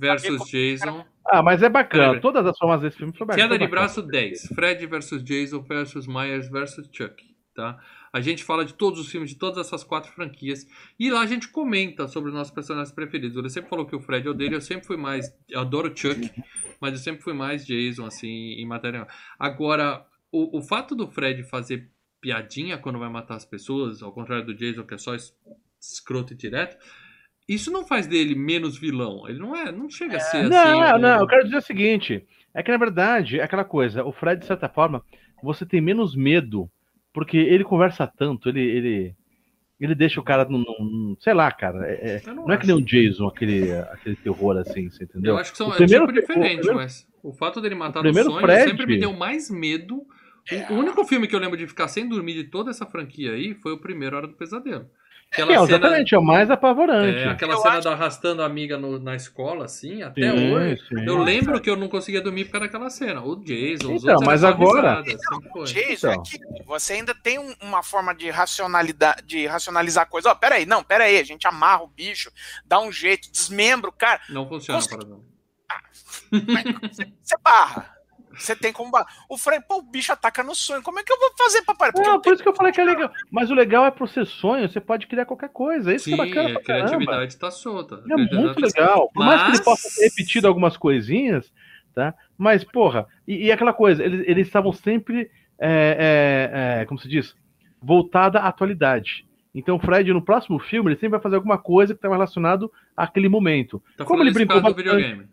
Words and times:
versus 0.00 0.50
Jason. 0.50 1.04
Ah, 1.28 1.42
mas 1.42 1.62
é 1.62 1.68
bacana. 1.68 2.20
Todas 2.20 2.46
as 2.46 2.56
formas 2.58 2.80
desse 2.80 2.96
filme 2.96 3.12
foi 3.16 3.26
bacana. 3.26 3.48
Queda 3.48 3.58
de 3.58 3.70
braço 3.70 4.02
10. 4.02 4.46
Fred 4.54 4.86
versus 4.86 5.22
Jason 5.22 5.60
versus 5.62 6.06
Myers 6.06 6.48
versus 6.48 6.88
Chuck, 6.92 7.22
tá? 7.54 7.78
A 8.12 8.20
gente 8.20 8.42
fala 8.44 8.64
de 8.64 8.72
todos 8.74 8.98
os 9.00 9.10
filmes 9.10 9.30
de 9.30 9.36
todas 9.36 9.58
essas 9.66 9.84
quatro 9.84 10.10
franquias 10.12 10.66
e 10.98 11.10
lá 11.10 11.20
a 11.20 11.26
gente 11.26 11.48
comenta 11.48 12.08
sobre 12.08 12.30
os 12.30 12.34
nossos 12.34 12.52
personagens 12.54 12.94
preferidos. 12.94 13.36
Ele 13.36 13.50
sempre 13.50 13.68
falou 13.68 13.84
que 13.84 13.94
o 13.94 14.00
Fred 14.00 14.26
é 14.26 14.30
o 14.30 14.34
dele, 14.34 14.54
eu 14.54 14.60
sempre 14.60 14.86
fui 14.86 14.96
mais, 14.96 15.30
eu 15.48 15.60
adoro 15.60 15.92
o 15.92 15.96
Chuck, 15.96 16.30
mas 16.80 16.92
eu 16.92 16.98
sempre 16.98 17.22
fui 17.22 17.34
mais 17.34 17.66
Jason 17.66 18.06
assim 18.06 18.52
em 18.54 18.66
matéria. 18.66 19.06
Agora, 19.38 20.06
o, 20.32 20.58
o 20.58 20.62
fato 20.62 20.94
do 20.94 21.08
Fred 21.10 21.42
fazer 21.42 21.90
piadinha 22.20 22.78
quando 22.78 22.98
vai 22.98 23.10
matar 23.10 23.34
as 23.36 23.44
pessoas, 23.44 24.02
ao 24.02 24.12
contrário 24.12 24.46
do 24.46 24.54
Jason 24.54 24.84
que 24.84 24.94
é 24.94 24.98
só 24.98 25.14
es- 25.14 25.34
escroto 25.80 26.32
e 26.32 26.36
direto, 26.36 26.76
isso 27.48 27.70
não 27.70 27.86
faz 27.86 28.06
dele 28.06 28.34
menos 28.34 28.76
vilão. 28.78 29.28
Ele 29.28 29.38
não 29.38 29.54
é, 29.54 29.70
não 29.72 29.88
chega 29.90 30.16
a 30.16 30.20
ser 30.20 30.38
assim. 30.38 30.48
Não, 30.48 30.96
um- 30.96 30.98
não, 30.98 31.20
eu 31.20 31.26
quero 31.26 31.44
dizer 31.44 31.56
o 31.58 31.62
seguinte: 31.62 32.24
é 32.54 32.62
que 32.62 32.70
na 32.70 32.76
verdade, 32.78 33.38
é 33.38 33.42
aquela 33.42 33.64
coisa, 33.64 34.04
o 34.04 34.12
Fred, 34.12 34.40
de 34.40 34.46
certa 34.46 34.68
forma, 34.68 35.02
você 35.42 35.64
tem 35.66 35.80
menos 35.80 36.14
medo, 36.16 36.68
porque 37.12 37.36
ele 37.36 37.64
conversa 37.64 38.06
tanto, 38.06 38.48
ele. 38.48 38.60
ele... 38.62 39.14
Ele 39.78 39.94
deixa 39.94 40.18
o 40.18 40.22
cara 40.24 40.46
num, 40.46 40.60
num- 40.60 41.16
sei 41.20 41.34
lá, 41.34 41.52
cara. 41.52 41.86
é- 41.86 42.22
é- 42.26 42.32
não 42.32 42.46
não 42.46 42.50
é 42.50 42.56
que 42.56 42.66
nem 42.66 42.74
um 42.74 42.80
Jason, 42.80 43.26
aquele, 43.26 43.70
aquele 43.72 44.16
terror 44.16 44.56
assim, 44.56 44.88
você 44.88 45.04
entendeu? 45.04 45.34
Eu 45.34 45.38
acho 45.38 45.52
que 45.52 45.58
são 45.58 45.68
O 45.68 45.72
é 45.74 45.76
primeiro- 45.76 46.06
tipo 46.06 46.18
diferente, 46.18 46.44
o 46.54 46.56
primeiro- 46.60 46.76
mas 46.76 47.06
o 47.22 47.30
fato 47.34 47.60
dele 47.60 47.74
matar 47.74 48.00
o 48.00 48.02
no 48.02 48.08
primeiro 48.08 48.30
sonho 48.30 48.40
Fred- 48.42 48.70
sempre 48.70 48.86
me 48.86 48.98
deu 48.98 49.12
mais 49.12 49.50
medo. 49.50 49.96
O- 50.70 50.72
O 50.72 50.78
único 50.78 51.04
filme 51.04 51.28
que 51.28 51.36
eu 51.36 51.38
lembro 51.38 51.58
de 51.58 51.66
ficar 51.66 51.88
sem 51.88 52.08
dormir 52.08 52.32
de 52.32 52.44
toda 52.44 52.70
essa 52.70 52.86
franquia 52.86 53.32
aí 53.32 53.52
foi 53.56 53.72
o 53.72 53.78
primeiro 53.78 54.16
Hora 54.16 54.26
do 54.26 54.32
Pesadelo. 54.32 54.86
Aquela 55.32 55.52
É, 55.52 55.54
cena, 55.56 55.64
exatamente, 55.68 56.14
é 56.14 56.18
o 56.18 56.22
mais 56.22 56.50
apavorante. 56.50 57.18
é, 57.18 57.28
aquela 57.28 57.54
Eu 57.54 57.58
cena 57.58 57.74
acho- 57.74 57.82
da 57.84 57.92
arrastando 57.92 58.42
a 58.42 58.46
amiga 58.46 58.78
no- 58.78 58.98
na 58.98 59.14
escola, 59.16 59.64
assim, 59.66 60.02
até 60.02 60.30
Sim, 60.30 60.54
hoje. 60.54 60.82
sim. 60.88 61.04
Eu 61.04 61.18
lembro 61.18 61.60
que 61.60 61.68
eu 61.68 61.76
não 61.76 61.88
conseguia 61.88 62.22
dormir 62.22 62.44
por 62.46 62.52
causa 62.52 62.66
daquela 62.66 62.88
cena. 62.88 63.22
O 63.22 63.36
Jason, 63.36 63.94
os 63.94 64.02
Então, 64.02 64.14
outros 64.14 64.22
mas 64.26 64.44
agora- 64.44 65.02
risadas, 65.02 65.20
sempre 65.28 65.50
foi. 65.50 65.64
Jason, 65.66 66.12
Então. 66.12 66.22
é 66.22 66.24
que 66.58 66.64
você 66.64 66.92
ainda 66.94 67.14
tem 67.14 67.38
um- 67.38 67.54
uma 67.60 67.82
forma 67.82 68.14
de 68.14 68.30
racionalidade, 68.30 69.22
de 69.26 69.46
racionalizar 69.46 70.04
a 70.04 70.06
coisa. 70.06 70.30
Ó, 70.30 70.34
peraí, 70.34 70.64
não, 70.64 70.82
peraí, 70.82 71.18
a 71.18 71.24
gente 71.24 71.46
amarra 71.46 71.82
o 71.82 71.88
bicho, 71.88 72.30
dá 72.64 72.80
um 72.80 72.90
jeito, 72.90 73.30
desmembra 73.30 73.90
o 73.90 73.92
cara, 73.92 74.20
Não 74.30 74.48
funciona 74.48 74.78
Consegui- 74.80 74.96
para 74.96 75.08
não. 75.08 75.22
você 77.22 77.36
barra. 77.42 77.95
Você 78.38 78.54
tem 78.54 78.72
como. 78.72 78.90
O 79.28 79.38
Fred, 79.38 79.64
pô, 79.66 79.78
o 79.78 79.82
bicho 79.82 80.12
ataca 80.12 80.42
no 80.42 80.54
sonho. 80.54 80.82
Como 80.82 80.98
é 80.98 81.02
que 81.02 81.12
eu 81.12 81.18
vou 81.18 81.30
fazer, 81.36 81.62
papai? 81.62 81.92
Porque 81.92 82.08
Não, 82.08 82.20
por 82.20 82.32
isso 82.32 82.42
que 82.42 82.48
eu 82.48 82.54
falei 82.54 82.72
que 82.72 82.80
é 82.80 82.84
legal. 82.84 83.10
Mas 83.30 83.50
o 83.50 83.54
legal 83.54 83.86
é 83.86 83.90
pro 83.90 84.06
ser 84.06 84.26
sonho, 84.26 84.68
você 84.68 84.80
pode 84.80 85.06
criar 85.06 85.24
qualquer 85.24 85.48
coisa. 85.48 85.94
Isso 85.94 86.06
Sim, 86.06 86.16
que 86.16 86.20
é 86.20 86.26
bacana 86.26 86.58
a 86.58 86.62
criatividade 86.62 87.36
tá 87.36 87.50
solta. 87.50 88.02
É 88.10 88.16
muito 88.16 88.60
legal. 88.60 89.10
Por 89.12 89.24
mais 89.24 89.42
que 89.42 89.50
ele 89.50 89.64
possa 89.64 89.88
ter 89.94 90.04
repetido 90.04 90.46
algumas 90.46 90.76
coisinhas, 90.76 91.52
tá? 91.94 92.14
Mas, 92.36 92.64
porra, 92.64 93.06
e, 93.26 93.46
e 93.46 93.52
aquela 93.52 93.72
coisa, 93.72 94.04
eles, 94.04 94.22
eles 94.26 94.46
estavam 94.46 94.72
sempre, 94.72 95.30
é, 95.58 96.50
é, 96.50 96.80
é, 96.80 96.84
como 96.84 97.00
se 97.00 97.08
diz, 97.08 97.34
voltada 97.80 98.40
à 98.40 98.48
atualidade. 98.48 99.26
Então, 99.54 99.76
o 99.76 99.80
Fred, 99.80 100.12
no 100.12 100.20
próximo 100.20 100.58
filme, 100.58 100.90
ele 100.90 100.96
sempre 100.96 101.12
vai 101.12 101.20
fazer 101.20 101.36
alguma 101.36 101.56
coisa 101.56 101.94
que 101.94 101.98
estava 101.98 102.14
relacionado 102.14 102.70
àquele 102.94 103.26
momento. 103.26 103.82
Tá 103.96 104.04
Como 104.04 104.22
ele 104.22 104.30
brincou 104.30 104.60
bastante. 104.60 104.76
videogame. 104.76 105.26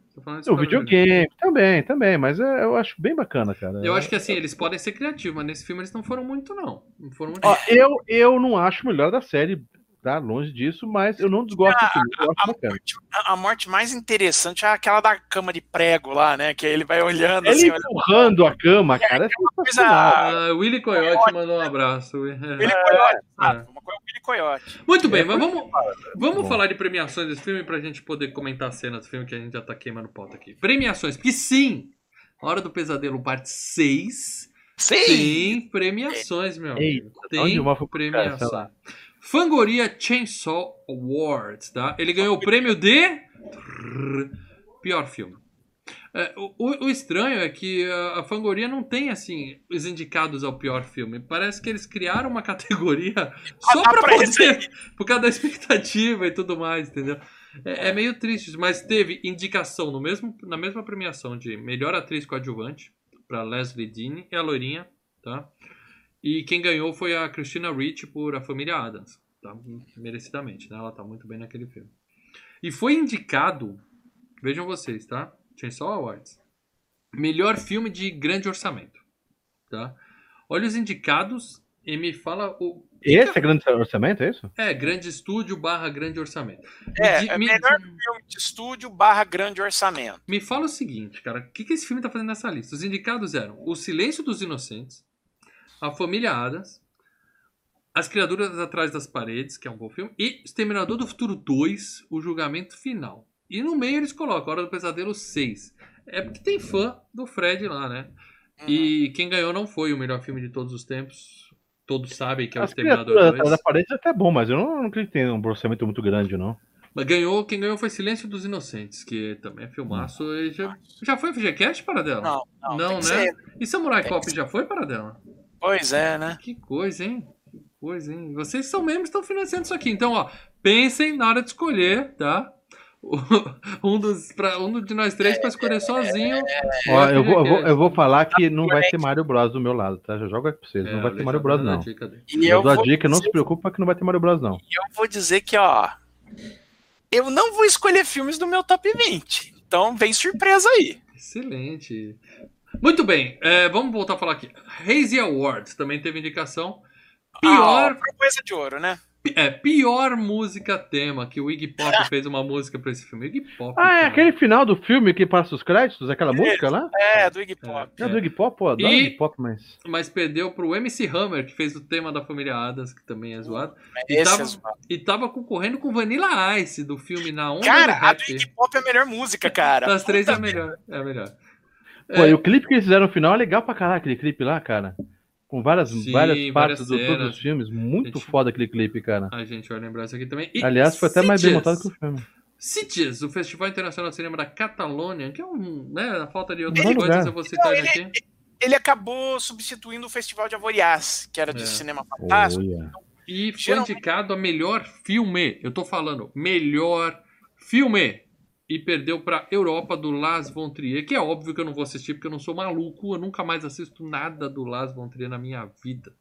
O 0.48 0.56
videogame, 0.56 1.28
também, 1.40 1.82
também, 1.84 2.18
mas 2.18 2.40
é, 2.40 2.64
eu 2.64 2.76
acho 2.76 2.94
bem 3.00 3.16
bacana, 3.16 3.56
cara. 3.56 3.80
Eu 3.84 3.96
acho 3.96 4.08
que 4.08 4.16
assim, 4.16 4.34
eles 4.34 4.54
podem 4.54 4.78
ser 4.78 4.92
criativos, 4.92 5.36
mas 5.38 5.46
nesse 5.46 5.66
filme 5.66 5.82
eles 5.82 5.92
não 5.92 6.04
foram 6.04 6.24
muito, 6.24 6.54
não. 6.54 6.84
Não 7.00 7.10
foram 7.12 7.32
muito. 7.32 7.46
Ó, 7.46 7.56
eu, 7.68 7.90
eu 8.08 8.40
não 8.40 8.56
acho 8.58 8.84
o 8.84 8.88
melhor 8.92 9.10
da 9.12 9.22
série, 9.22 9.64
tá? 10.04 10.20
Longe 10.20 10.52
disso, 10.54 10.86
mas 10.88 11.20
eu 11.20 11.30
não 11.30 11.44
desgosto 11.46 11.84
do 11.84 11.92
filme. 11.92 12.10
Eu 12.20 12.32
acho 12.32 12.34
a, 12.44 12.48
morte, 12.48 12.96
a- 13.12 13.34
a 13.34 13.36
morte 13.36 13.70
mais 13.70 13.92
interessante 13.92 14.66
é 14.66 14.68
aquela 14.70 15.02
da 15.02 15.18
cama 15.18 15.52
de 15.52 15.62
prego 15.62 16.14
lá, 16.14 16.38
né? 16.38 16.54
Que 16.54 16.68
ele 16.68 16.84
vai 16.86 17.02
olhando 17.02 17.48
Ele 17.48 17.56
assim, 17.56 17.72
olha- 17.72 17.80
empurrando 17.80 18.46
a 18.46 18.56
cama, 18.56 19.00
cara, 19.00 19.26
é 19.26 19.30
sensacional. 19.66 20.14
coisa. 20.14 20.38
Ah, 20.52 20.54
Willy 20.54 20.82
Coyote 20.82 21.34
mandou 21.34 21.58
um 21.58 21.62
abraço. 21.62 22.28
Ele 22.28 22.38
Coyote, 22.58 23.20
sabe? 23.36 23.73
Coisa, 23.84 24.00
o 24.02 24.06
Billy 24.06 24.22
Coyote. 24.22 24.80
Muito 24.88 25.08
bem, 25.10 25.22
É, 25.22 25.24
mas 25.26 25.38
vamos, 25.40 25.70
vamos 26.16 26.48
falar 26.48 26.68
de 26.68 26.76
premiações 26.76 27.28
desse 27.28 27.42
filme 27.42 27.64
pra 27.64 27.80
gente 27.80 28.02
poder 28.02 28.30
comentar 28.30 28.70
a 28.70 28.72
cena 28.72 29.00
do 29.00 29.06
filme 29.06 29.26
que 29.26 29.36
a 29.36 29.40
gente 29.40 29.54
já 29.54 29.62
tá 29.62 29.76
queimando 29.76 30.10
pauta 30.10 30.36
aqui. 30.36 30.56
Premiações, 30.56 31.16
porque 31.18 31.32
sim, 31.32 31.90
Hora 32.42 32.60
do 32.60 32.70
Pesadelo, 32.70 33.24
parte 33.24 33.50
6, 33.50 34.52
Sim! 34.76 34.96
tem 35.06 35.62
premiações, 35.70 36.58
meu 36.58 36.74
amigo. 36.74 37.08
Eita, 37.32 37.42
onde 37.42 37.62
Tem 37.78 37.88
premiação. 37.88 38.52
lá. 38.52 38.70
Fangoria 39.22 39.96
Chainsaw 39.98 40.76
Awards, 40.90 41.70
tá? 41.70 41.96
Ele 41.98 42.12
ganhou 42.12 42.36
o 42.36 42.40
prêmio 42.40 42.76
de... 42.76 43.22
Pior 44.82 45.08
filme. 45.08 45.38
É, 46.16 46.32
o, 46.38 46.86
o- 46.86 46.90
estranho 46.90 47.40
é 47.40 47.50
que 47.50 47.90
a, 47.90 48.20
a 48.20 48.24
Fangoria 48.24 48.68
não 48.68 48.84
tem, 48.84 49.10
assim, 49.10 49.60
os 49.72 49.84
indicados 49.86 50.44
ao 50.44 50.60
pior 50.60 50.84
filme. 50.84 51.20
Parece 51.20 51.60
que 51.60 51.70
eles 51.70 51.88
criaram 51.88 52.30
uma 52.30 52.42
categoria 52.44 53.34
só 53.60 53.82
dá 53.82 53.90
pra 53.90 54.02
pra 54.04 54.16
esse 54.18 54.38
poder... 54.38 54.70
Por 54.96 55.06
causa 55.08 55.24
da 55.24 55.28
expectativa 55.30 56.28
e 56.28 56.32
tudo 56.32 56.56
mais, 56.56 56.90
entendeu? 56.90 57.20
É, 57.66 57.90
é 57.90 57.94
meio 57.94 58.18
triste, 58.20 58.56
mas 58.58 58.82
teve 58.84 59.20
indicação 59.24 59.92
no 59.92 60.00
mesmo, 60.00 60.38
na 60.44 60.56
mesma 60.58 60.84
premiação 60.84 61.36
de 61.38 61.58
melhor 61.58 61.96
atriz 61.96 62.26
coadjuvante 62.28 62.94
pra 63.28 63.42
Leslie 63.42 63.88
Dean 63.88 64.24
e 64.32 64.36
a 64.36 64.42
loirinha, 64.44 64.88
tá? 65.24 65.50
E 66.24 66.44
quem 66.44 66.62
ganhou 66.62 66.94
foi 66.94 67.16
a 67.18 67.28
Christina 67.28 67.72
Ricci 67.74 68.06
por 68.06 68.36
A 68.36 68.42
Família 68.42 68.76
Adams, 68.78 69.20
tá? 69.42 69.56
Merecidamente, 69.98 70.70
né? 70.70 70.78
Ela 70.78 70.92
tá 70.92 71.04
muito 71.04 71.28
bem 71.28 71.40
naquele 71.40 71.66
filme. 71.66 71.90
E 72.62 72.72
foi 72.72 72.94
indicado, 72.94 73.80
vejam 74.42 74.66
vocês, 74.66 75.06
tá? 75.08 75.34
Chainsaw 75.56 75.92
Awards. 75.92 76.40
Melhor 77.14 77.58
filme 77.58 77.90
de 77.90 78.10
grande 78.10 78.48
orçamento, 78.48 79.00
tá? 79.70 79.96
Olha 80.50 80.68
os 80.68 80.76
indicados 80.76 81.62
e 81.86 81.96
me 81.98 82.12
fala 82.14 82.58
o... 82.60 82.88
Esse 83.02 83.38
é 83.38 83.42
grande 83.42 83.70
orçamento, 83.70 84.24
é 84.24 84.30
isso? 84.30 84.50
É, 84.58 84.74
grande 84.74 85.10
estúdio 85.10 85.58
barra 85.58 85.90
grande 85.90 86.20
orçamento. 86.20 86.62
Me 86.88 86.94
É, 87.06 87.26
é 87.28 87.38
me- 87.38 87.46
melhor 87.48 87.80
filme 87.82 88.24
de 88.28 88.38
estúdio 88.38 88.90
barra 88.90 89.24
grande 89.26 89.62
orçamento. 89.62 90.22
Me 90.28 90.40
fala 90.40 90.66
o 90.66 90.70
seguinte, 90.70 91.22
cara, 91.22 91.40
o 91.40 91.52
que, 91.52 91.66
que 91.66 91.74
esse 91.74 91.86
filme 91.86 92.02
tá 92.02 92.10
fazendo 92.10 92.28
nessa 92.30 92.50
lista? 92.50 92.76
Os 92.76 92.84
indicados 92.84 93.34
eram 93.36 93.62
O 93.68 93.76
Silêncio 93.76 94.24
dos 94.24 94.42
Inocentes, 94.42 95.04
A 95.82 95.92
Família 95.92 96.32
Adams, 96.32 96.82
As 97.94 98.08
Criaturas 98.08 98.58
Atrás 98.58 98.90
das 98.92 99.06
Paredes, 99.06 99.58
que 99.58 99.68
é 99.68 99.72
um 99.72 99.78
bom 99.78 99.90
filme, 99.90 100.12
e 100.18 100.42
Exterminador 100.46 100.98
do 100.98 101.06
Futuro 101.06 101.36
2, 101.36 102.06
O 102.10 102.22
Julgamento 102.22 102.78
Final. 102.78 103.28
E 103.50 103.62
no 103.62 103.76
meio 103.76 103.98
eles 103.98 104.12
colocam 104.14 104.52
Hora 104.52 104.62
do 104.64 104.70
Pesadelo 104.70 105.14
6. 105.14 105.74
É 106.08 106.22
porque 106.22 106.40
tem 106.40 106.60
fã 106.60 106.98
do 107.14 107.26
Fred 107.26 107.68
lá, 107.68 107.88
né? 107.88 108.08
Uhum. 108.62 108.70
E 108.70 109.10
quem 109.16 109.30
ganhou 109.30 109.54
não 109.54 109.68
foi 109.68 109.94
o 109.94 109.98
melhor 109.98 110.22
filme 110.22 110.42
de 110.42 110.50
todos 110.50 110.74
os 110.74 110.84
tempos. 110.84 111.52
Todos 111.86 112.16
sabem 112.16 112.50
que 112.50 112.58
é 112.58 112.62
o 112.62 112.64
As 112.64 112.72
Exterminador 112.72 113.06
criaturas 113.14 113.32
2. 113.32 113.40
atrás 113.42 113.52
da 113.58 113.64
parede 113.64 113.88
é 113.92 113.96
até 113.96 114.14
bom, 114.14 114.32
mas 114.32 114.50
eu 114.50 114.58
não, 114.58 114.82
não 114.82 114.88
acredito 114.88 115.12
que 115.12 115.20
tenha 115.20 115.34
um 115.34 115.46
orçamento 115.46 115.86
muito 115.86 116.02
grande, 116.02 116.38
não. 116.38 116.56
Mas 116.96 117.06
ganhou, 117.06 117.44
quem 117.44 117.60
ganhou 117.60 117.78
foi 117.78 117.90
Silêncio 117.90 118.28
dos 118.28 118.46
Inocentes, 118.46 119.04
que 119.04 119.36
também 119.42 119.66
é 119.66 119.68
filmaço. 119.68 120.24
E 120.36 120.52
já, 120.54 120.78
já 121.02 121.18
foi 121.18 121.34
FGCast 121.34 121.84
para 121.84 122.02
dela? 122.04 122.22
Não, 122.22 122.44
não, 122.62 122.78
Não, 122.78 122.96
né? 122.98 123.02
ser- 123.02 123.36
E 123.60 123.66
Samurai 123.66 124.08
Cop 124.08 124.30
já 124.34 124.46
foi 124.46 124.66
para 124.66 124.86
dela? 124.86 125.20
Pois 125.60 125.92
é, 125.92 126.18
né? 126.18 126.38
Que 126.40 126.54
coisa, 126.56 127.04
hein? 127.04 127.28
Que 127.52 127.60
coisa, 127.80 128.14
hein? 128.14 128.34
Vocês 128.34 128.68
são 128.68 128.84
membros 128.84 129.10
estão 129.10 129.24
financiando 129.24 129.64
isso 129.66 129.74
aqui. 129.74 129.90
Então, 129.90 130.14
ó, 130.14 130.30
pensem 130.62 131.18
na 131.18 131.28
hora 131.28 131.42
de 131.42 131.50
escolher, 131.50 132.14
tá? 132.16 132.50
um, 133.84 134.00
dos, 134.00 134.32
pra, 134.32 134.58
um 134.60 134.80
de 134.82 134.94
nós 134.94 135.14
três 135.14 135.38
para 135.38 135.50
escolher 135.50 135.82
sozinho. 135.82 136.42
Ó, 136.90 137.10
eu, 137.10 137.24
vou, 137.24 137.34
eu, 137.40 137.46
vou, 137.46 137.60
eu 137.68 137.78
vou 137.78 137.92
falar 137.92 138.26
que 138.26 138.50
não 138.50 138.66
vai 138.66 138.82
ter 138.90 138.98
Mario 138.98 139.24
Bros 139.26 139.52
do 139.52 139.60
meu 139.60 139.74
lado, 139.74 139.98
tá? 139.98 140.18
Já 140.18 140.28
jogo 140.28 140.48
aqui 140.48 140.60
pra 140.60 140.70
vocês. 140.70 140.86
É, 140.86 140.92
não 140.94 141.02
vai 141.02 141.12
o 141.12 141.16
ter 141.18 141.24
Mario 141.24 141.42
Bros, 141.42 141.60
a 141.60 141.64
não. 141.64 141.80
dica. 141.80 142.12
E 142.34 142.46
Eu 142.48 142.58
eu 142.58 142.62
dou 142.64 142.72
a 142.72 142.76
dica, 142.82 143.08
não 143.10 143.16
se 143.16 143.22
dizer, 143.24 143.32
preocupa 143.32 143.70
que 143.72 143.80
não 143.80 143.86
vai 143.86 143.96
ter 143.96 144.04
Mario 144.06 144.22
Bros, 144.22 144.42
não. 144.42 144.54
eu 144.54 144.84
vou 144.96 145.08
dizer 145.08 145.42
que, 145.42 145.58
ó. 145.58 145.90
Eu 147.12 147.30
não 147.30 147.54
vou 147.54 147.66
escolher 147.66 148.06
filmes 148.06 148.38
do 148.38 148.48
meu 148.48 148.64
top 148.64 148.92
20. 148.92 149.54
Então 149.68 149.96
vem 149.98 150.14
surpresa 150.14 150.68
aí. 150.70 150.98
Excelente. 151.16 152.16
Muito 152.82 153.04
bem, 153.04 153.38
é, 153.42 153.70
vamos 153.70 153.92
voltar 153.92 154.14
a 154.14 154.18
falar 154.18 154.32
aqui. 154.32 154.50
Hazy 154.82 155.20
Awards 155.20 155.76
também 155.76 156.02
teve 156.02 156.20
indicação. 156.20 156.82
Pior, 157.42 157.92
Ah, 157.92 158.16
coisa 158.18 158.42
de 158.44 158.54
ouro, 158.54 158.80
né? 158.80 158.98
É, 159.36 159.50
pior 159.50 160.18
música 160.18 160.78
tema, 160.78 161.26
que 161.26 161.40
o 161.40 161.50
Iggy 161.50 161.68
Pop 161.70 161.96
fez 162.10 162.26
uma 162.26 162.44
música 162.44 162.78
pra 162.78 162.92
esse 162.92 163.06
filme. 163.06 163.28
Iggy 163.28 163.42
Pop. 163.58 163.74
Ah, 163.78 163.82
é 163.82 164.02
cara. 164.02 164.08
aquele 164.08 164.32
final 164.34 164.66
do 164.66 164.76
filme 164.76 165.14
que 165.14 165.26
passa 165.26 165.56
os 165.56 165.64
créditos, 165.64 166.10
aquela 166.10 166.34
música 166.34 166.70
lá? 166.70 166.90
É, 167.00 167.30
do 167.30 167.42
Iggy 167.42 167.56
Pop. 167.56 167.90
É 168.00 168.08
do 168.08 168.18
Iggy 168.18 168.30
Pop, 168.30 168.58
pô, 168.58 168.68
adoro 168.70 168.92
E- 168.92 169.00
Iggy 169.08 169.18
Pop, 169.18 169.34
mas... 169.40 169.78
Mas 169.88 170.10
perdeu 170.10 170.52
pro 170.52 170.76
MC 170.76 171.08
Hammer, 171.08 171.46
que 171.46 171.54
fez 171.56 171.74
o 171.76 171.82
tema 171.82 172.12
da 172.12 172.22
família 172.26 172.54
Adams, 172.56 172.94
que 172.94 173.02
também 173.06 173.34
é 173.36 173.42
zoado. 173.42 173.74
E 174.10 174.14
Esse 174.16 174.24
tava, 174.32 174.42
é 174.42 174.46
zoado. 174.46 174.78
e 174.90 174.98
tava 174.98 175.30
concorrendo 175.30 175.78
com 175.78 175.94
Vanilla 175.94 176.60
Ice, 176.60 176.84
do 176.84 176.98
filme 176.98 177.32
Na 177.32 177.54
Onda 177.54 177.66
Cara, 177.66 178.00
do 178.00 178.06
a 178.06 178.14
do. 178.14 178.22
Iggy 178.30 178.48
Pop 178.48 178.76
é 178.76 178.80
a 178.80 178.84
melhor 178.84 179.06
música, 179.06 179.50
cara. 179.50 179.88
Das 179.88 180.04
três 180.04 180.28
é 180.28 180.32
a 180.32 180.36
Puta 180.36 180.46
melhor. 180.48 180.76
É 180.90 180.98
a 180.98 181.04
melhor. 181.04 181.30
Pô, 182.14 182.24
É. 182.26 182.30
e 182.30 182.34
o 182.34 182.40
clipe 182.40 182.68
que 182.68 182.74
eles 182.74 182.84
fizeram 182.84 183.08
no 183.08 183.12
final 183.14 183.34
é 183.34 183.38
legal 183.38 183.62
pra 183.62 183.74
caralho, 183.74 184.00
aquele 184.00 184.18
clipe 184.18 184.44
lá, 184.44 184.60
cara. 184.60 184.94
Com 185.54 185.62
várias, 185.62 185.90
Sim, 185.90 186.12
várias 186.12 186.52
várias 186.52 186.80
partes 186.80 186.88
do, 186.88 186.98
cenas. 186.98 187.08
todos 187.18 187.36
os 187.36 187.40
filmes. 187.40 187.70
Muito 187.70 188.18
Gente- 188.18 188.26
foda 188.32 188.50
aquele 188.50 188.68
clipe, 188.68 189.00
cara. 189.04 189.30
A 189.32 189.46
gente 189.46 189.70
vai 189.70 189.80
lembrar 189.80 190.06
isso 190.06 190.16
aqui 190.16 190.26
também. 190.26 190.50
E 190.52 190.66
Aliás, 190.66 190.98
foi 190.98 191.10
até 191.10 191.22
mais 191.22 191.44
bem 191.44 191.52
Sitges. 191.52 191.54
montado 191.68 191.80
que 191.80 191.88
o 191.90 191.92
filme. 192.00 192.26
Sitges, 192.58 193.22
o 193.22 193.30
Festival 193.30 193.68
Internacional 193.68 194.10
de 194.10 194.16
Cinema 194.16 194.36
da 194.36 194.48
Catalônia, 194.48 195.32
que 195.32 195.40
é 195.40 195.46
um, 195.46 195.88
né, 195.94 196.10
a 196.24 196.26
falta 196.26 196.56
de 196.56 196.66
outras 196.66 196.84
coisas, 196.84 197.04
lugar. 197.04 197.28
eu 197.28 197.32
vou 197.32 197.44
citar 197.44 197.68
Não, 197.68 197.74
ele 197.78 197.88
aqui. 197.88 198.10
Ele 198.60 198.74
acabou 198.74 199.40
substituindo 199.40 200.08
o 200.08 200.10
Festival 200.10 200.50
de 200.50 200.56
Avoriaz, 200.56 201.30
que 201.32 201.40
era 201.40 201.54
de 201.54 201.62
É. 201.62 201.66
cinema 201.68 202.04
fantástico. 202.04 202.66
Olha. 202.66 202.92
E 203.28 203.52
foi 203.52 203.62
Geralmente- 203.62 203.92
indicado 203.92 204.34
a 204.34 204.36
melhor 204.36 204.84
filme. 205.06 205.60
Eu 205.62 205.70
tô 205.72 205.86
falando, 205.86 206.32
melhor 206.34 207.16
filme. 207.58 208.23
E 208.74 208.80
perdeu 208.80 209.22
pra 209.22 209.48
Europa 209.52 209.96
do 209.96 210.10
Las 210.10 210.50
von 210.50 210.72
Trier, 210.72 211.06
que 211.06 211.14
é 211.14 211.22
óbvio 211.22 211.54
que 211.54 211.62
eu 211.62 211.66
não 211.66 211.76
vou 211.76 211.84
assistir 211.84 212.16
porque 212.16 212.26
eu 212.26 212.32
não 212.32 212.40
sou 212.40 212.56
maluco, 212.56 213.14
eu 213.14 213.20
nunca 213.20 213.44
mais 213.44 213.64
assisto 213.64 214.04
nada 214.04 214.50
do 214.50 214.64
Las 214.64 214.96
von 214.96 215.08
Trier 215.08 215.30
na 215.30 215.38
minha 215.38 215.64
vida. 215.84 216.12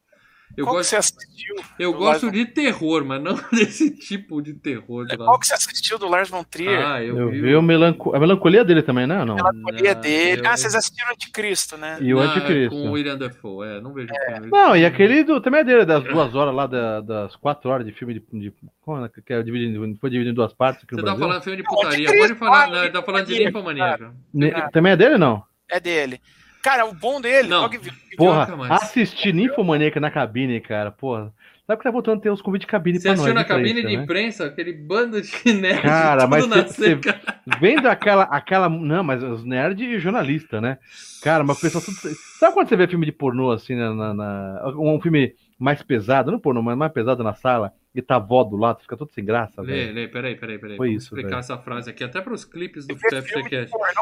Eu 0.55 0.65
Qual 0.65 0.75
que 0.75 0.79
gosto, 0.81 0.89
você 0.91 0.95
assistiu? 0.97 1.55
eu 1.79 1.93
gosto 1.93 2.25
Lars- 2.27 2.37
de 2.37 2.45
terror, 2.45 3.03
mas 3.03 3.21
não 3.23 3.33
desse 3.51 3.89
tipo 3.89 4.39
de 4.41 4.53
terror. 4.53 5.05
do 5.07 5.17
Qual 5.17 5.39
que 5.39 5.47
você 5.47 5.55
assistiu 5.55 5.97
do 5.97 6.07
Lars 6.07 6.29
von 6.29 6.43
Trier? 6.43 6.85
Ah, 6.85 7.03
eu, 7.03 7.17
Eu 7.17 7.29
vi. 7.31 7.41
vi 7.41 7.55
o 7.55 7.61
melanco... 7.61 8.15
a 8.15 8.19
melancolia 8.19 8.63
dele 8.63 8.83
também, 8.83 9.07
né? 9.07 9.25
Não. 9.25 9.33
Melancolia 9.35 9.95
Não, 9.95 10.01
dele. 10.01 10.41
eu- 10.41 10.47
Ah, 10.49 10.55
vocês 10.55 10.75
assistiram 10.75 11.11
Anticristo, 11.11 11.75
né? 11.75 11.97
E 11.99 12.13
o 12.13 12.17
Não, 12.17 12.23
Anticristo. 12.23 12.69
Com 12.75 12.89
o 12.89 12.91
William 12.91 13.17
Dafoe, 13.17 13.67
é, 13.67 13.81
não 13.81 13.93
vejo 13.93 14.09
filme. 14.27 14.49
Não, 14.51 14.75
e 14.75 14.85
aquele 14.85 15.23
do, 15.23 15.41
também 15.41 15.61
é 15.61 15.63
dele, 15.63 15.85
das 15.85 16.03
duas 16.03 16.33
horas 16.35 16.53
lá, 16.53 16.67
da- 16.67 17.01
das 17.01 17.35
quatro 17.35 17.71
horas 17.71 17.85
de 17.85 17.91
filme 17.91 18.13
de. 18.13 18.23
de 18.31 18.53
como 18.81 19.03
é 19.03 19.09
que 19.09 19.33
é 19.33 19.41
dividido, 19.41 19.97
foi 19.99 20.09
dividido 20.11 20.31
em 20.33 20.35
duas 20.35 20.53
partes 20.53 20.83
aqui 20.83 20.93
no 20.93 20.99
Você 20.99 21.05
tá 21.05 21.11
Brasil. 21.13 21.27
falando 21.27 21.43
filme 21.43 21.57
de 21.57 21.63
putaria, 21.63 22.07
pode 22.15 22.35
falar, 22.35 22.85
ah, 22.85 22.89
tá 22.91 23.01
falando 23.01 23.25
de 23.25 23.43
ninfomaníaca. 23.45 24.13
Ne- 24.33 24.51
Também 24.71 24.91
é 24.91 24.95
dele 24.97 25.17
não? 25.17 25.43
É 25.71 25.79
dele. 25.79 26.21
Cara, 26.63 26.85
o 26.85 26.93
bom 26.93 27.19
dele, 27.19 27.47
Não. 27.47 27.61
logo 27.61 27.77
vi- 27.79 27.91
Porra, 28.15 28.47
assistir 28.75 29.33
Ninfomaníaca 29.33 29.99
na 29.99 30.09
cabine, 30.09 30.59
cara, 30.61 30.89
porra. 30.91 31.33
Sabe 31.65 31.77
que 31.77 31.83
tá 31.85 31.91
voltando 31.91 32.17
a 32.19 32.21
ter 32.21 32.29
uns 32.29 32.41
convites 32.41 32.65
de 32.65 32.71
cabine 32.71 32.99
Você 32.99 33.03
pra 33.03 33.11
nós. 33.11 33.19
assistiu 33.21 33.33
na 33.33 33.41
de 33.41 33.45
imprensa, 33.45 33.73
cabine 33.73 33.87
de 33.87 33.97
né? 33.97 34.03
imprensa, 34.03 34.45
aquele 34.45 34.73
bando 34.73 35.21
de 35.21 35.31
nerds, 35.53 35.81
Cara, 35.81 36.27
mas 36.27 36.45
você- 36.45 36.61
você- 36.63 36.95
seca. 36.95 37.21
Vendo 37.59 37.87
aquela, 37.87 38.23
aquela. 38.23 38.67
Não, 38.69 39.03
mas 39.03 39.23
os 39.23 39.45
nerds 39.45 39.87
e 39.87 39.97
jornalista, 39.99 40.59
né? 40.59 40.77
Cara, 41.23 41.43
mas 41.43 41.57
o 41.57 41.61
pessoal 41.61 41.83
tudo. 41.83 41.95
Sabe 42.37 42.53
quando 42.53 42.67
você 42.67 42.75
vê 42.75 42.85
filme 42.87 43.05
de 43.05 43.11
pornô 43.13 43.51
assim, 43.51 43.75
na, 43.75 43.93
na- 43.93 44.13
na- 44.13 44.61
um 44.77 44.99
filme 45.01 45.33
mais 45.59 45.81
pesado, 45.83 46.31
não 46.31 46.39
pornô, 46.39 46.61
mas 46.61 46.77
mais 46.77 46.91
pesado 46.91 47.23
na 47.23 47.33
sala, 47.33 47.73
e 47.95 48.01
tá 48.01 48.15
a 48.15 48.19
vó 48.19 48.43
do 48.43 48.57
lado, 48.57 48.81
fica 48.81 48.97
todo 48.97 49.11
sem 49.13 49.23
graça, 49.23 49.61
Lê, 49.61 49.67
velho. 49.85 49.93
lê, 49.95 50.07
peraí, 50.07 50.35
peraí, 50.35 50.57
peraí. 50.57 50.77
Foi 50.77 50.87
Vamos 50.89 51.03
isso, 51.03 51.13
explicar 51.13 51.29
velho. 51.29 51.39
essa 51.39 51.57
frase 51.57 51.89
aqui, 51.89 52.03
até 52.03 52.21
para 52.21 52.33
os 52.33 52.43
clipes 52.43 52.87
do 52.87 52.95
pornô 52.95 53.17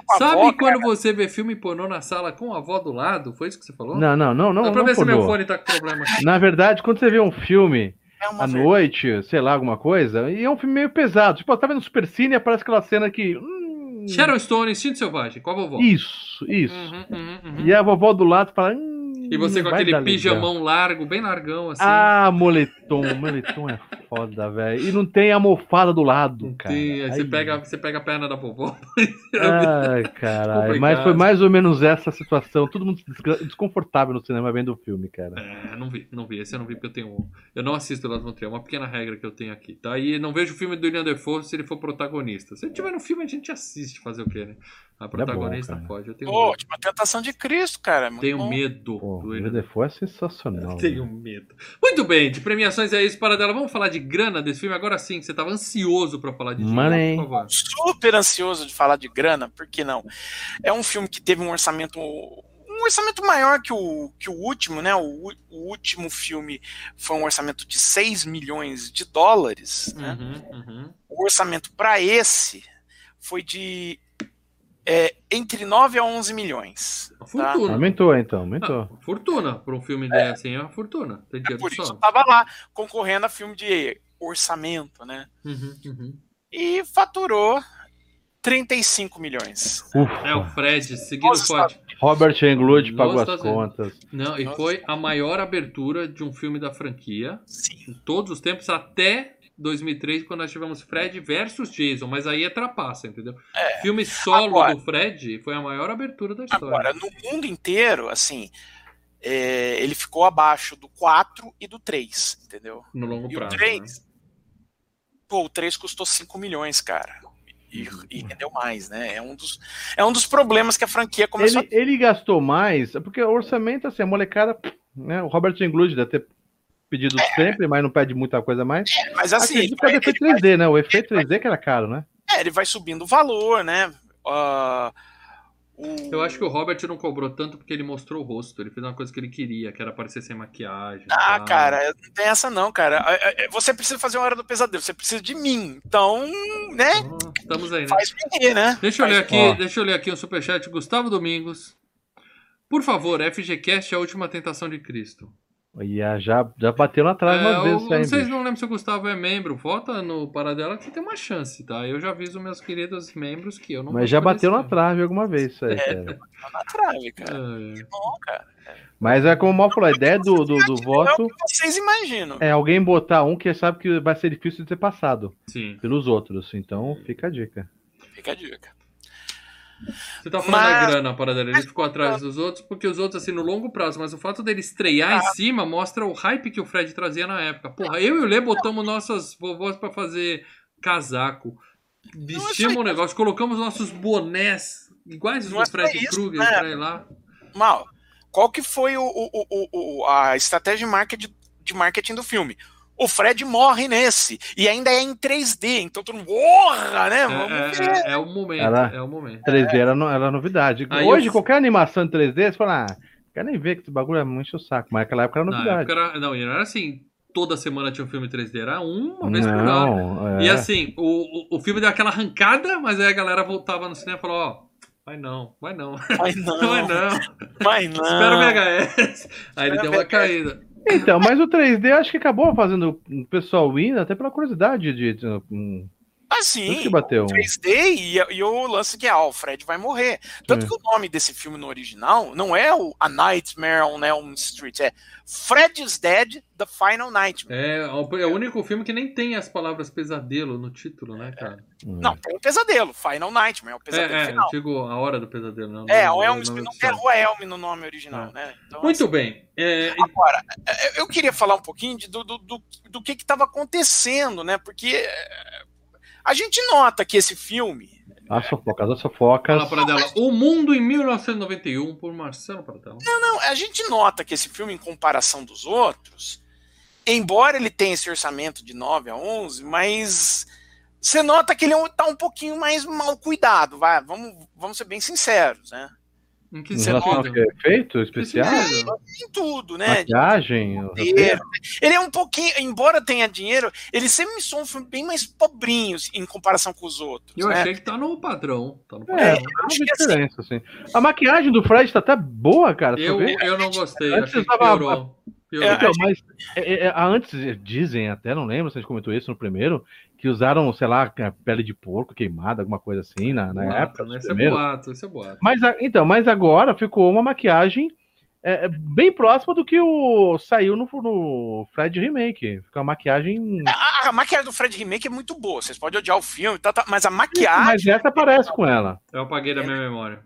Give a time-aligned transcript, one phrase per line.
[0.10, 0.80] a Sabe avó, quando cara.
[0.80, 3.34] você vê filme pornô na sala com a avó do lado?
[3.34, 3.98] Foi isso que você falou?
[3.98, 4.64] Não, não, não, não.
[4.64, 5.32] Dá pra não ver se meu pornô.
[5.32, 6.06] fone tá com problema.
[6.24, 10.44] Na verdade, quando você vê um filme É à noite, sei lá, alguma coisa, e
[10.44, 11.38] é um filme meio pesado.
[11.40, 13.36] Tipo, tá vendo Super Cine e aparece aquela cena que.
[13.38, 15.80] hum, Sharon Stone, Instinto Selvagem, com a vovó.
[15.80, 16.74] Isso, isso.
[16.76, 17.66] Uhum, uhum, uhum.
[17.66, 18.74] E a vovó do lado fala.
[18.74, 19.01] Hum,
[19.32, 20.14] E você com aquele dar legal.
[20.14, 21.82] pijamão largo, bem largão, assim.
[21.84, 23.02] Ah, moletom.
[23.16, 23.80] Moletom é
[24.10, 24.90] foda, velho.
[24.90, 26.76] E não tem a almofada do lado, cara.
[26.76, 28.78] Sim, aí você Ai, pega, você pega a perna da vovó.
[29.40, 30.80] Ai, caralho.
[30.80, 32.68] Mas foi mais ou menos essa situação.
[32.68, 33.02] Todo mundo
[33.42, 35.36] desconfortável no cinema vendo o filme, cara.
[35.40, 36.40] É, não vi, não vi.
[36.40, 37.30] Esse eu não vi porque eu tenho.
[37.56, 39.98] Eu não assisto Las Von Trier, é uma pequena regra que eu tenho aqui, tá?
[39.98, 42.56] E não vejo o filme do William Defoe se ele for protagonista.
[42.56, 44.56] Se ele tiver no filme, a gente assiste fazer o quê, né?
[45.00, 45.88] A protagonista cara.
[45.88, 46.08] pode.
[46.10, 46.58] Eu tenho Pô, medo.
[46.58, 48.08] tipo a tentação de Cristo, cara.
[48.08, 48.50] é Tenho bom.
[48.50, 49.00] medo.
[49.00, 49.21] Pô.
[49.24, 50.78] O William Defoe é sensacional.
[50.78, 51.56] Tenho medo.
[51.82, 53.54] Muito bem, de premiações é isso para dela.
[53.54, 57.00] Vamos falar de grana desse filme agora sim, você estava ansioso para falar de Money.
[57.00, 57.46] dinheiro, por favor.
[57.50, 60.04] Super ansioso de falar de grana, por que não?
[60.64, 62.00] É um filme que teve um orçamento
[62.82, 64.96] um orçamento maior que o, que o último, né?
[64.96, 66.60] O, o último filme
[66.98, 69.94] foi um orçamento de 6 milhões de dólares.
[69.96, 70.18] Né?
[70.20, 70.94] Uhum, uhum.
[71.08, 72.64] O orçamento para esse
[73.20, 74.00] foi de
[74.86, 77.14] é, entre 9 a 11 milhões.
[77.20, 77.26] Uma Tá?
[77.54, 77.74] fortuna.
[77.74, 78.82] Aumentou então, aumentou.
[78.82, 79.56] Ah, fortuna.
[79.60, 81.24] Para um filme desse assim, é uma fortuna.
[81.30, 85.28] Tem dinheiro Por isso estava lá concorrendo a filme de orçamento, né?
[85.46, 86.14] Uhum, uhum.
[86.52, 87.62] E faturou
[88.42, 89.84] 35 milhões.
[89.96, 90.28] Ufa.
[90.28, 91.80] É o Fred, seguindo Nossa, forte.
[92.00, 94.00] Robert Englund pagou as Estados contas.
[94.12, 94.58] Não, e Nossa.
[94.58, 97.92] foi a maior abertura de um filme da franquia Sim.
[97.92, 102.08] em todos os tempos, até 2003, quando nós tivemos Fred versus Jason.
[102.08, 103.36] Mas aí é trapaça, entendeu?
[103.82, 106.68] filme solo Agora- do Fred foi a maior abertura da história.
[106.68, 108.50] Agora, no mundo inteiro, assim,
[109.22, 112.84] é, ele ficou abaixo do 4 e do 3, entendeu?
[112.94, 113.58] no longo E o prazo.
[113.58, 114.06] 3, né?
[115.28, 117.20] pô, o 3 custou 5 milhões, cara.
[117.72, 119.16] E, e rendeu mais, né?
[119.16, 119.58] É um, dos,
[119.96, 123.88] é um dos problemas que a franquia começou Ele, ele gastou mais, porque o orçamento,
[123.88, 124.60] assim, a molecada,
[124.94, 125.24] né?
[125.24, 126.28] O Robert Englund deve ter
[126.92, 128.88] pedido sempre, mas não pede muita coisa mais.
[129.10, 129.16] a.
[129.16, 130.68] Mas assim, Acredito ele que é efeito ele vai- 3D, né?
[130.68, 132.06] O efeito 3D que era caro, né?
[132.30, 133.92] é, ele vai subindo o valor, né?
[134.28, 134.94] Ah,
[135.76, 138.62] o- Eu acho que o Robert não cobrou tanto porque ele mostrou o rosto.
[138.62, 141.08] Ele fez uma coisa que ele queria, que era aparecer sem maquiagem.
[141.10, 141.46] Ah, tá?
[141.46, 143.04] cara, não tem essa não, cara.
[143.08, 145.82] É, é, Você precisa fazer uma hora do pesadelo, você precisa de mim.
[145.86, 146.26] Então,
[146.74, 146.92] né?
[147.04, 147.88] Ah, Estamos aí, né?
[147.88, 148.78] Faz vender, né?
[148.82, 149.54] Deixa eu ler aqui, Ó.
[149.56, 150.70] deixa eu ler aqui um superchat.
[150.70, 151.76] Gustavo Domingos.
[152.70, 155.30] Por favor, FGCast é a última tentação de Cristo.
[155.80, 158.26] E a- já, já bateu na trave É, umas vezes eu aí, não sei se
[158.26, 158.30] bicho.
[158.30, 159.56] não lembro se o Gustavo é membro.
[159.56, 161.88] Vota no Paradela que você tem uma chance, tá?
[161.88, 165.02] Eu já aviso meus queridos membros que eu não vou Mas já bateu na trave
[165.02, 166.04] alguma vez isso aí, cara.
[166.42, 167.38] Tá na trave, cara.
[167.38, 167.84] É.
[167.90, 168.46] Bom, cara.
[169.00, 171.34] Mas é como o Mal falou, a ideia do, do, do É voto o que
[171.56, 172.38] vocês imaginam.
[172.40, 175.78] é alguém botar um que sabe que vai ser difícil de ser passado Sim.
[175.82, 176.54] pelos outros.
[176.54, 177.68] Então fica a dica.
[178.14, 178.70] Fica a dica.
[180.22, 181.50] Você tá falando Mas- da grana, Paradela.
[181.50, 184.00] Ele ficou atrás dos outros porque os outros, assim, no longo prazo.
[184.00, 185.18] Mas o fato dele estrear Ah.
[185.18, 187.70] em cima mostra o hype que o Fred trazia na época.
[187.72, 190.46] Porra, eu e o Lê botamos nossas vovós pra fazer
[190.82, 191.56] casaco.
[192.16, 196.58] Vestimos um negócio, colocamos nossos bonés iguais os do é só Fred Krueger né?
[196.60, 197.06] pra ir lá.
[197.56, 197.88] Mal,
[198.32, 202.58] qual que foi o, o- o- o- a estratégia de marketing, de marketing do filme?
[203.02, 204.38] O Fred morre nesse.
[204.56, 205.82] E ainda é em 3D.
[205.82, 206.28] Então todo mundo.
[206.28, 207.28] Porra, né?
[207.28, 207.90] Vamos É, ver.
[208.06, 209.42] é- é o momento, Era- é o momento.
[209.44, 210.86] 3D era, no- era novidade.
[210.90, 212.96] Aí Hoje, eu- qualquer animação em 3D, você fala, ah,
[213.34, 214.90] quero nem ver que esse bagulho é muito o saco.
[214.92, 215.82] Mas naquela época era Na novidade.
[215.82, 217.02] época era, não, e não era assim,
[217.34, 219.66] toda semana tinha um filme 3D, era uma vez por ano.
[219.66, 220.44] Não, é.
[220.44, 223.96] E assim, o, o, o filme deu aquela arrancada, mas aí a galera voltava no
[223.96, 224.60] cinema e falou, ó,
[225.06, 226.60] vai não, vai não, Vai não.
[226.60, 227.20] vai não,
[227.60, 228.04] Vai não.
[228.04, 229.30] espera o VHS.
[229.56, 230.08] Aí ele Espera deu o uma VHS.
[230.08, 230.62] caída.
[230.88, 235.14] Então, mas o 3D acho que acabou fazendo o pessoal indo, até pela curiosidade de.
[235.14, 235.90] de- isso
[236.40, 237.26] Assim, que bateu.
[237.26, 240.20] 3D e, e o lance que é, ó, o Fred vai morrer.
[240.48, 240.68] Tanto Sim.
[240.70, 244.80] que o nome desse filme no original não é o A Nightmare on Elm Street,
[244.80, 244.94] é
[245.26, 247.60] Fred is Dead, The Final Nightmare.
[247.60, 251.64] É, é o único filme que nem tem as palavras pesadelo no título, né, cara?
[251.84, 254.50] Não, tem um pesadelo, Final Nightmare, é o pesadelo É, é, final.
[254.50, 255.86] digo a hora do pesadelo, não.
[255.90, 258.54] É, não- o Elm Street não a Rua Elm no nome original, né?
[258.68, 259.46] Então, Muito bem.
[259.58, 260.42] É, e- Agora,
[260.96, 264.58] eu- eu queria falar um pouquinho de- do, do, do, do que estava acontecendo, né?
[264.58, 265.64] Porque é,
[266.24, 268.02] a gente nota que esse filme.
[268.30, 269.58] As fofocas, as fofocas.
[269.58, 270.12] fala para dela.
[270.16, 272.98] O Mundo em 1991, por Marcelo Pradella.
[273.04, 276.42] Não, a gente nota que esse filme, em comparação dos outros,
[277.06, 280.48] embora ele tenha esse orçamento de 9 a 11, mas
[281.02, 285.02] você nota que ele está um pouquinho mais mal cuidado, vai, vamos, vamos ser bem
[285.02, 285.90] sinceros, né?
[286.54, 287.32] Em que Em sentido?
[287.32, 288.92] que é efeito especial, sentido?
[289.24, 289.88] Em tudo, né?
[290.00, 291.40] maquiagem, dinheiro.
[291.82, 295.26] Ele é um pouquinho, embora tenha dinheiro, ele sempre me soa um filme bem mais
[295.26, 297.32] pobrinho em comparação com os outros.
[297.38, 297.62] Eu né?
[297.62, 298.80] achei que tá no padrão.
[298.90, 299.44] Tá no É, padrão.
[299.60, 300.62] não acho que assim- diferença, assim.
[300.94, 303.00] A maquiagem do Fred tá até boa, cara.
[303.00, 305.18] Eu, eu não gostei, Antes achei que piorou.
[305.52, 305.70] Piorou.
[305.70, 306.24] Então, mas
[306.56, 309.84] é, é, antes dizem, até não lembro se a gente comentou isso no primeiro,
[310.18, 314.06] que usaram, sei lá, pele de porco queimada, alguma coisa assim, na, na Boato, época.
[314.06, 314.18] né?
[314.18, 315.38] Isso é boato, isso é boato.
[315.42, 317.90] Mas, então, mas agora ficou uma maquiagem
[318.42, 322.62] é, é, bem próxima do que o saiu no, no Fred Remake.
[322.62, 323.62] Fica uma maquiagem.
[323.68, 325.62] A, a maquiagem do Fred Remake é muito boa.
[325.62, 327.66] Vocês podem odiar o filme, tá, tá, mas a maquiagem.
[327.66, 329.00] Mas essa parece com ela.
[329.12, 330.24] Eu apaguei da minha memória.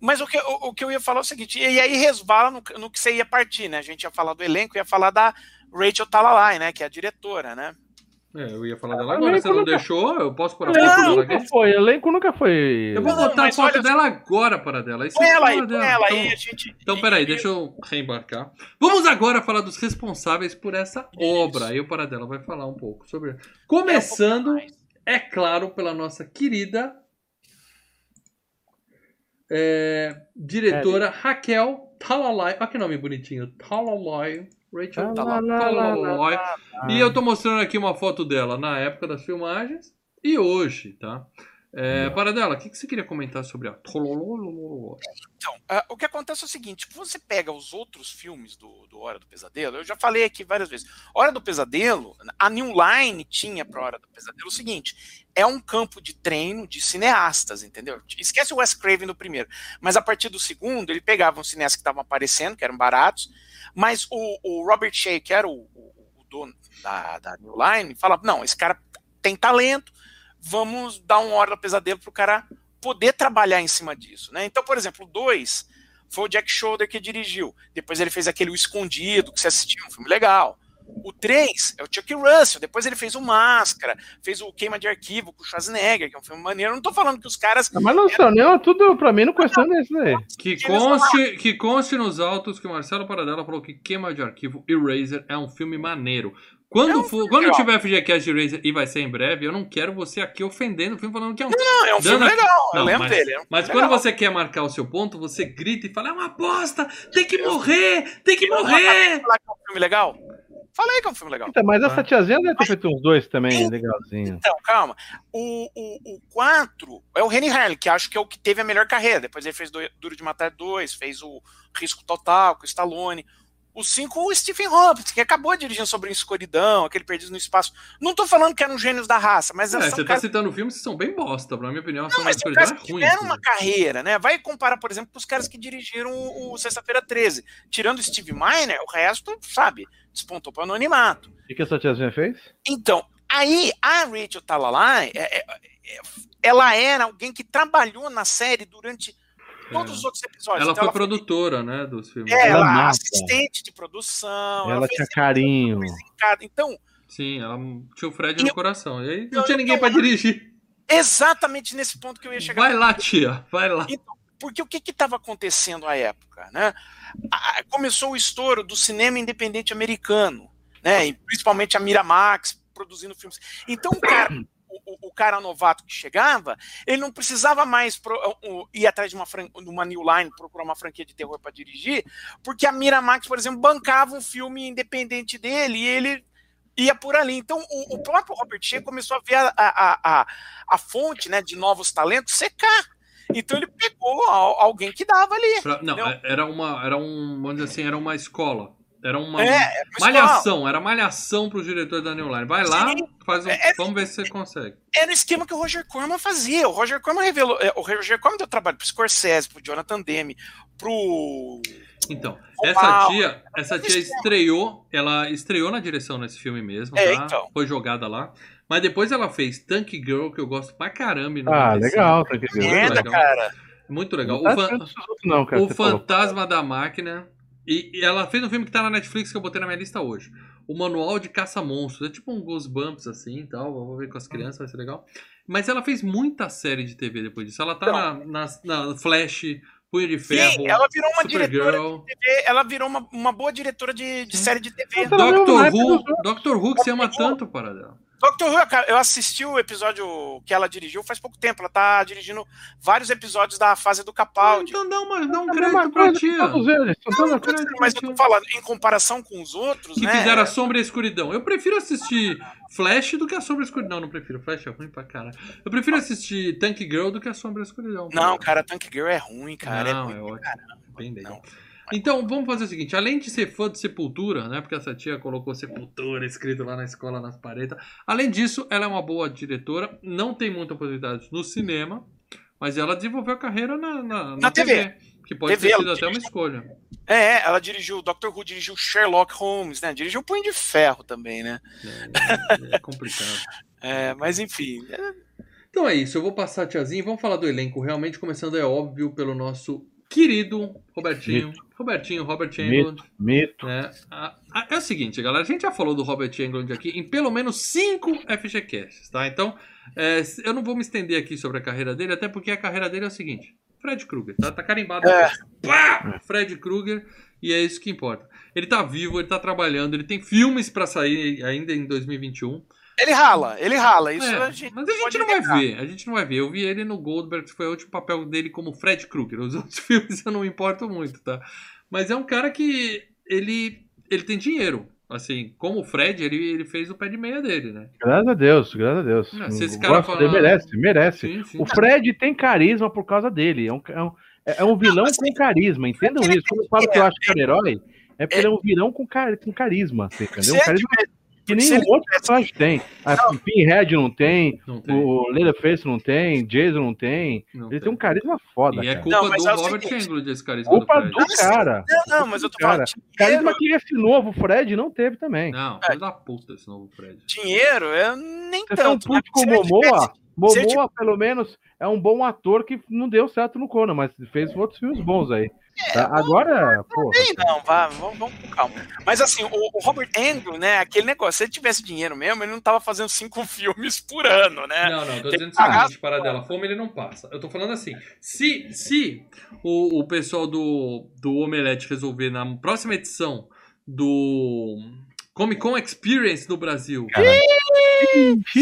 [0.00, 2.50] Mas o que, o, o que eu ia falar é o seguinte, e aí resvala
[2.50, 3.78] no, no que você ia partir, né?
[3.78, 5.34] A gente ia falar do elenco, ia falar da
[5.72, 6.72] Rachel Talalay, né?
[6.72, 7.74] Que é a diretora, né?
[8.36, 10.86] É, eu ia falar dela agora, você não nunca- deixou, eu posso pôr a Elenco
[10.90, 11.48] foto dela nunca aqui?
[11.48, 12.92] foi, elenco nunca foi.
[12.96, 15.06] Eu vou Não, botar a mas foto olha- dela agora para dela.
[15.14, 16.76] Põe ela aí, põe ela Então- aí, a gente.
[16.82, 18.50] Então, peraí, deixa eu reembarcar.
[18.80, 21.66] Vamos agora falar dos responsáveis por essa obra.
[21.68, 23.36] Aí o Paradela vai falar um pouco sobre.
[23.68, 24.56] Começando,
[25.06, 26.92] é claro, pela nossa querida
[29.50, 32.56] é, diretora Raquel Talalay.
[32.58, 33.46] Olha que nome bonitinho.
[33.52, 34.48] Talalay.
[34.72, 36.38] Rachel Talalay.
[36.88, 41.24] E eu tô mostrando aqui uma foto dela na época das filmagens e hoje, tá?
[41.76, 43.72] É, Paradela, o que, que você queria comentar sobre a?
[45.36, 49.00] Então, ah, o que acontece é o seguinte: você pega os outros filmes do, do
[49.00, 50.88] Hora do Pesadelo, eu já falei aqui várias vezes.
[51.14, 55.60] Hora do Pesadelo, a New Line tinha pra Hora do Pesadelo o seguinte: é um
[55.60, 58.00] campo de treino de cineastas, entendeu?
[58.18, 59.48] Esquece o Wes Craven do primeiro,
[59.80, 63.30] mas a partir do segundo, ele pegava uns cineastas que estavam aparecendo, que eram baratos,
[63.74, 67.96] mas o, o Robert Shea, que era o, o- o dono da, da New Line,
[67.96, 68.78] falava: não, esse cara
[69.20, 69.92] tem talento,
[70.44, 72.46] vamos dar um Hora do Pesadelo pro cara
[72.80, 74.44] poder trabalhar em cima disso, né?
[74.44, 75.66] Então, por exemplo, o 2
[76.10, 77.54] foi o Jack Shoulder que dirigiu.
[77.72, 80.58] Depois ele fez aquele O Escondido, que você assistiu, um filme legal.
[80.86, 84.86] O 3 é o Chuck Russell, depois ele fez o Máscara, fez o Queima de
[84.86, 86.72] Arquivo com o Schwarzenegger, que é um filme maneiro.
[86.72, 87.70] Eu não tô falando que os caras.
[87.72, 90.14] Mas não são, não, tudo pra mim não questiona isso daí.
[90.38, 94.62] Que conste, que conste nos autos que o Marcelo Paradela falou que Queima de Arquivo
[94.68, 96.34] Eraser é um filme maneiro.
[96.70, 97.56] Quando, É um for, quando legal.
[97.56, 100.96] tiver FGCast de Eraser, e vai ser em breve, eu não quero você aqui ofendendo
[100.96, 101.50] o filme, falando que é um.
[101.50, 103.32] Não, é um filme legal, eu Não, lembro mas- dele.
[103.32, 103.98] é um Mas filme quando legal.
[104.00, 106.88] você quer marcar o seu ponto, você grita e fala: é uma bosta!
[107.12, 108.20] Tem que morrer!
[108.24, 109.20] Tem que Eu morrer!
[109.20, 110.16] falar que é um filme legal?
[110.76, 111.48] Falei que é um filme legal.
[111.48, 112.02] Então, mas essa Ah.
[112.04, 114.34] tiazinha deve ter feito uns dois também, legalzinho.
[114.34, 114.96] Então, calma.
[115.32, 118.60] O, o, o 4 é o Rennie Harley, que acho que é o que teve
[118.60, 119.20] a melhor carreira.
[119.20, 121.40] Depois ele fez Duro de Matar 2, fez o
[121.78, 123.24] Risco Total com o Stallone.
[123.74, 127.72] O 5, o Stephen Hopkins, que acabou dirigindo sobre a escuridão, aquele Perdido no Espaço.
[128.00, 130.76] Não tô falando que eram gênios da raça, mas É, você tá caras citando filmes
[130.76, 132.06] que são bem bosta, na minha opinião.
[132.08, 133.00] Não, mas são Escuridão caras é que ruim.
[133.02, 133.26] tiveram assim.
[133.26, 134.16] uma carreira, né?
[134.18, 137.44] Vai comparar, por exemplo, com os caras que dirigiram o, o Sexta-feira 13.
[137.68, 141.28] Tirando o Steve Miner, o resto, sabe, despontou para o anonimato.
[141.42, 142.38] O que, que essa tiazinha fez?
[142.68, 145.44] Então, aí a Rachel Talalay, é- é-
[145.96, 146.00] é-
[146.40, 149.16] ela era alguém que trabalhou na série durante
[149.72, 149.94] todos É.
[149.96, 150.62] os outros episódios.
[150.62, 152.32] Ela Então, foi produtora, né, dos filmes.
[152.32, 154.70] É, Ela ela assistente de produção.
[154.70, 155.80] Ela fez tinha carinho.
[156.40, 157.56] Então, Sim, ela
[157.94, 159.04] tinha o Fred no eu- coração.
[159.04, 160.52] E aí eu- não tinha ninguém pra eu- dirigir.
[160.88, 162.60] exatamente nesse ponto que eu ia chegar.
[162.62, 163.86] Vai lá, tia, vai lá.
[164.38, 166.50] Porque o que estava acontecendo à época?
[166.52, 166.74] Né?
[167.70, 170.50] Começou o estouro do cinema independente americano,
[170.82, 171.06] né?
[171.06, 173.38] e principalmente a Miramax produzindo filmes.
[173.68, 174.34] Então, o cara,
[174.86, 176.56] o, o- cara novato que chegava,
[176.86, 180.64] ele não precisava mais pro- o- ir atrás de uma, de uma new line, procurar
[180.64, 182.04] uma franquia de terror para dirigir,
[182.42, 186.24] porque a Miramax, por exemplo, bancava um filme independente dele e ele
[186.76, 187.36] ia por ali.
[187.36, 190.26] Então, o, o próprio Robert Shea começou a ver a, a, a,
[190.68, 192.84] a fonte né, de novos talentos secar.
[193.32, 195.62] Então ele pegou al- alguém que dava ali.
[195.62, 198.72] Pra- não, é- era uma, era um, vamos dizer assim, era uma escola.
[199.04, 202.46] Era uma É, é uma malhação, era malhação pro diretor da New Line.
[202.46, 203.06] Vai lá, Sim.
[203.26, 204.76] faz um, É- é- vamos ver se você consegue.
[204.96, 206.66] Era o esquema que o Roger Corman fazia.
[206.66, 207.58] O Roger Corman revelou.
[207.60, 210.34] é, O Roger Corman deu trabalho pro Scorsese, pro Jonathan Demme,
[210.78, 211.60] pro.
[212.08, 212.40] Então, Uau.
[212.64, 217.24] essa tia, essa tia estreou, ela estreou na direção nesse filme mesmo, É, tá?
[217.24, 217.48] então.
[217.52, 218.32] Foi jogada lá.
[218.68, 221.40] Mas depois ela fez Tank Girl, que eu gosto pra caramba.
[221.46, 221.90] Ah, mereci.
[221.96, 222.58] legal, aqui.
[222.58, 223.12] Merda, legal.
[223.12, 223.54] cara.
[223.86, 224.42] Muito legal.
[224.42, 224.78] Não O, tá fan-
[225.24, 225.92] não, cara, o você falou.
[225.98, 227.28] Fantasma da Máquina.
[227.66, 229.78] E, e ela fez um filme que tá na Netflix que eu botei na minha
[229.78, 230.30] lista hoje.
[230.66, 232.08] O Manual de Caça-Monstros.
[232.08, 233.72] É tipo um Goosebumps assim e tal.
[233.72, 235.06] Vou ver com as crianças, vai ser legal.
[235.46, 237.60] Mas ela fez muita série de TV depois disso.
[237.60, 239.44] Ela tá na, na, na Flash,
[239.94, 241.98] Punho de Ferro, Sim, ela virou uma diretora Supergirl.
[241.98, 244.42] de TV, ela virou uma, uma boa diretora de, de Sim.
[244.42, 245.06] série de TV.
[245.06, 248.03] Doctor Who, Doctor Who que você ama tanto, para dela.
[248.20, 251.60] Doctor Who, cara, eu assisti o episódio que ela dirigiu faz pouco tempo.
[251.60, 252.46] Ela tá dirigindo
[252.80, 254.70] vários episódios da fase do Capaldi.
[254.70, 255.16] Então um É
[255.50, 256.48] a mesma crédito pra que tia.
[256.48, 256.96] todos eles.
[257.40, 260.12] crédito pra Mas eu tô falando, em comparação com os outros, Que né?
[260.18, 261.32] fizeram a Sombra e a Escuridão.
[261.32, 262.38] Eu prefiro assistir
[262.70, 263.96] Flash do que a Sombra e a Escuridão.
[264.00, 264.40] Não, não prefiro.
[264.40, 265.30] Flash é ruim pra cara.
[265.64, 268.08] Eu prefiro assistir Tank Girl do que a Sombra e a Escuridão.
[268.12, 269.92] Não, cara, Tank Girl é ruim, cara.
[269.92, 270.38] Não, é é ótimo.
[270.44, 270.54] É
[270.96, 271.34] Bem legal.
[271.34, 271.63] Não.
[271.96, 274.60] Então, vamos fazer o seguinte: além de ser fã de Sepultura, né?
[274.60, 277.76] Porque essa tia colocou Sepultura escrito lá na escola, nas paredes.
[278.06, 279.96] Além disso, ela é uma boa diretora.
[280.02, 282.04] Não tem muita oportunidade no cinema,
[282.60, 284.94] mas ela desenvolveu a carreira na, na, na Na TV.
[285.26, 286.64] Que pode TV, ter sido até uma escolha.
[287.06, 289.94] É, ela dirigiu Doctor Who, dirigiu Sherlock Holmes, né?
[289.94, 291.60] Dirigiu Punho de Ferro também, né?
[292.70, 293.28] É, é complicado.
[293.86, 294.82] É, mas enfim.
[294.90, 295.12] é-
[295.68, 297.82] Então é isso, eu vou passar a tiazinha e vamos falar do elenco.
[297.82, 301.52] Realmente, começando, é óbvio, pelo nosso querido Robertinho.
[301.76, 303.02] Robertinho, Robert Englund.
[303.02, 303.68] Mito, mito.
[303.68, 305.42] É, a- a- é o seguinte, galera.
[305.42, 309.26] A gente já falou do Robert Englund aqui em pelo menos cinco FGCasts, tá?
[309.26, 309.56] Então,
[309.96, 312.88] é, eu não vou me estender aqui sobre a carreira dele, até porque a carreira
[312.88, 314.52] dele é o seguinte: Fred Krueger, tá?
[314.52, 315.08] Tá carimbado.
[315.08, 315.30] É.
[315.62, 316.20] Pá!
[316.24, 317.04] Fred Krueger,
[317.42, 318.28] e é isso que importa.
[318.54, 322.62] Ele tá vivo, ele tá trabalhando, ele tem filmes pra sair ainda em 2021.
[322.98, 324.12] Ele rala, ele rala.
[324.12, 325.58] Isso É, a gente mas a gente não vai negar.
[325.58, 326.36] ver, a gente não vai ver.
[326.36, 329.40] Eu vi ele no Goldberg, que foi o último papel dele como Fred Krueger.
[329.40, 331.40] Os outros filmes eu não me importo muito, tá?
[331.90, 334.86] Mas é um cara que ele, ele tem dinheiro.
[335.10, 337.88] Assim, como o Fred, ele, ele fez o pé de meia dele, né?
[338.00, 339.32] Graças a Deus, graças a Deus.
[339.34, 341.18] Não, se esse cara gosto falar- merece, merece.
[341.20, 341.58] Sim, sim.
[341.60, 343.66] O Fred tem carisma por causa dele.
[343.66, 344.12] É um, é um,
[344.46, 346.42] é um vilão com carisma, entendam isso.
[346.48, 347.80] Quando eu falo que eu acho que é herói,
[348.18, 350.54] é porque ele é um vilão com, car com carisma, você entendeu?
[350.54, 350.88] Um carisma
[351.44, 352.80] que nenhum ele outro personagem tem.
[353.04, 354.94] A Pinhead não tem, Não tem.
[354.94, 357.44] o Leatherface não tem, Jason não tem.
[357.54, 359.80] não Ele tem um carisma foda, E é culpa Não, mas do é o Robert
[359.82, 361.84] seguinte, Englund esse carisma Culpa do do cara.
[362.08, 363.04] Não, não, mas eu tô Cara, falando.
[363.16, 365.52] Carisma que esse novo Fred não teve também.
[365.52, 367.18] Não, filho da puta esse novo Fred.
[367.26, 369.12] dinheiro eu nem Você tá um tanto.
[369.12, 369.20] né?
[369.20, 370.12] puto com o Momoa.
[370.36, 374.54] Momoa, pelo menos, é um bom ator que não deu certo no Conan, mas fez
[374.56, 375.50] outros filmes bons aí.
[375.92, 376.08] Tá?
[376.12, 377.10] Agora, pô.
[377.36, 378.74] Não, vá, vamos, vamos com calma.
[379.04, 382.52] Mas assim, o, o Robert Englund, né, aquele negócio, se ele tivesse dinheiro mesmo, ele
[382.52, 384.88] não tava fazendo cinco filmes por ano, né?
[384.88, 387.28] Não, não, tô Tem dizendo que pagar seguinte, para dela, fome ele não passa.
[387.30, 389.26] Eu tô falando assim, se, se
[389.62, 393.46] o, o pessoal do, do Omelete resolver na próxima edição
[393.86, 394.78] do
[395.34, 397.06] Comic Con Experience no Brasil,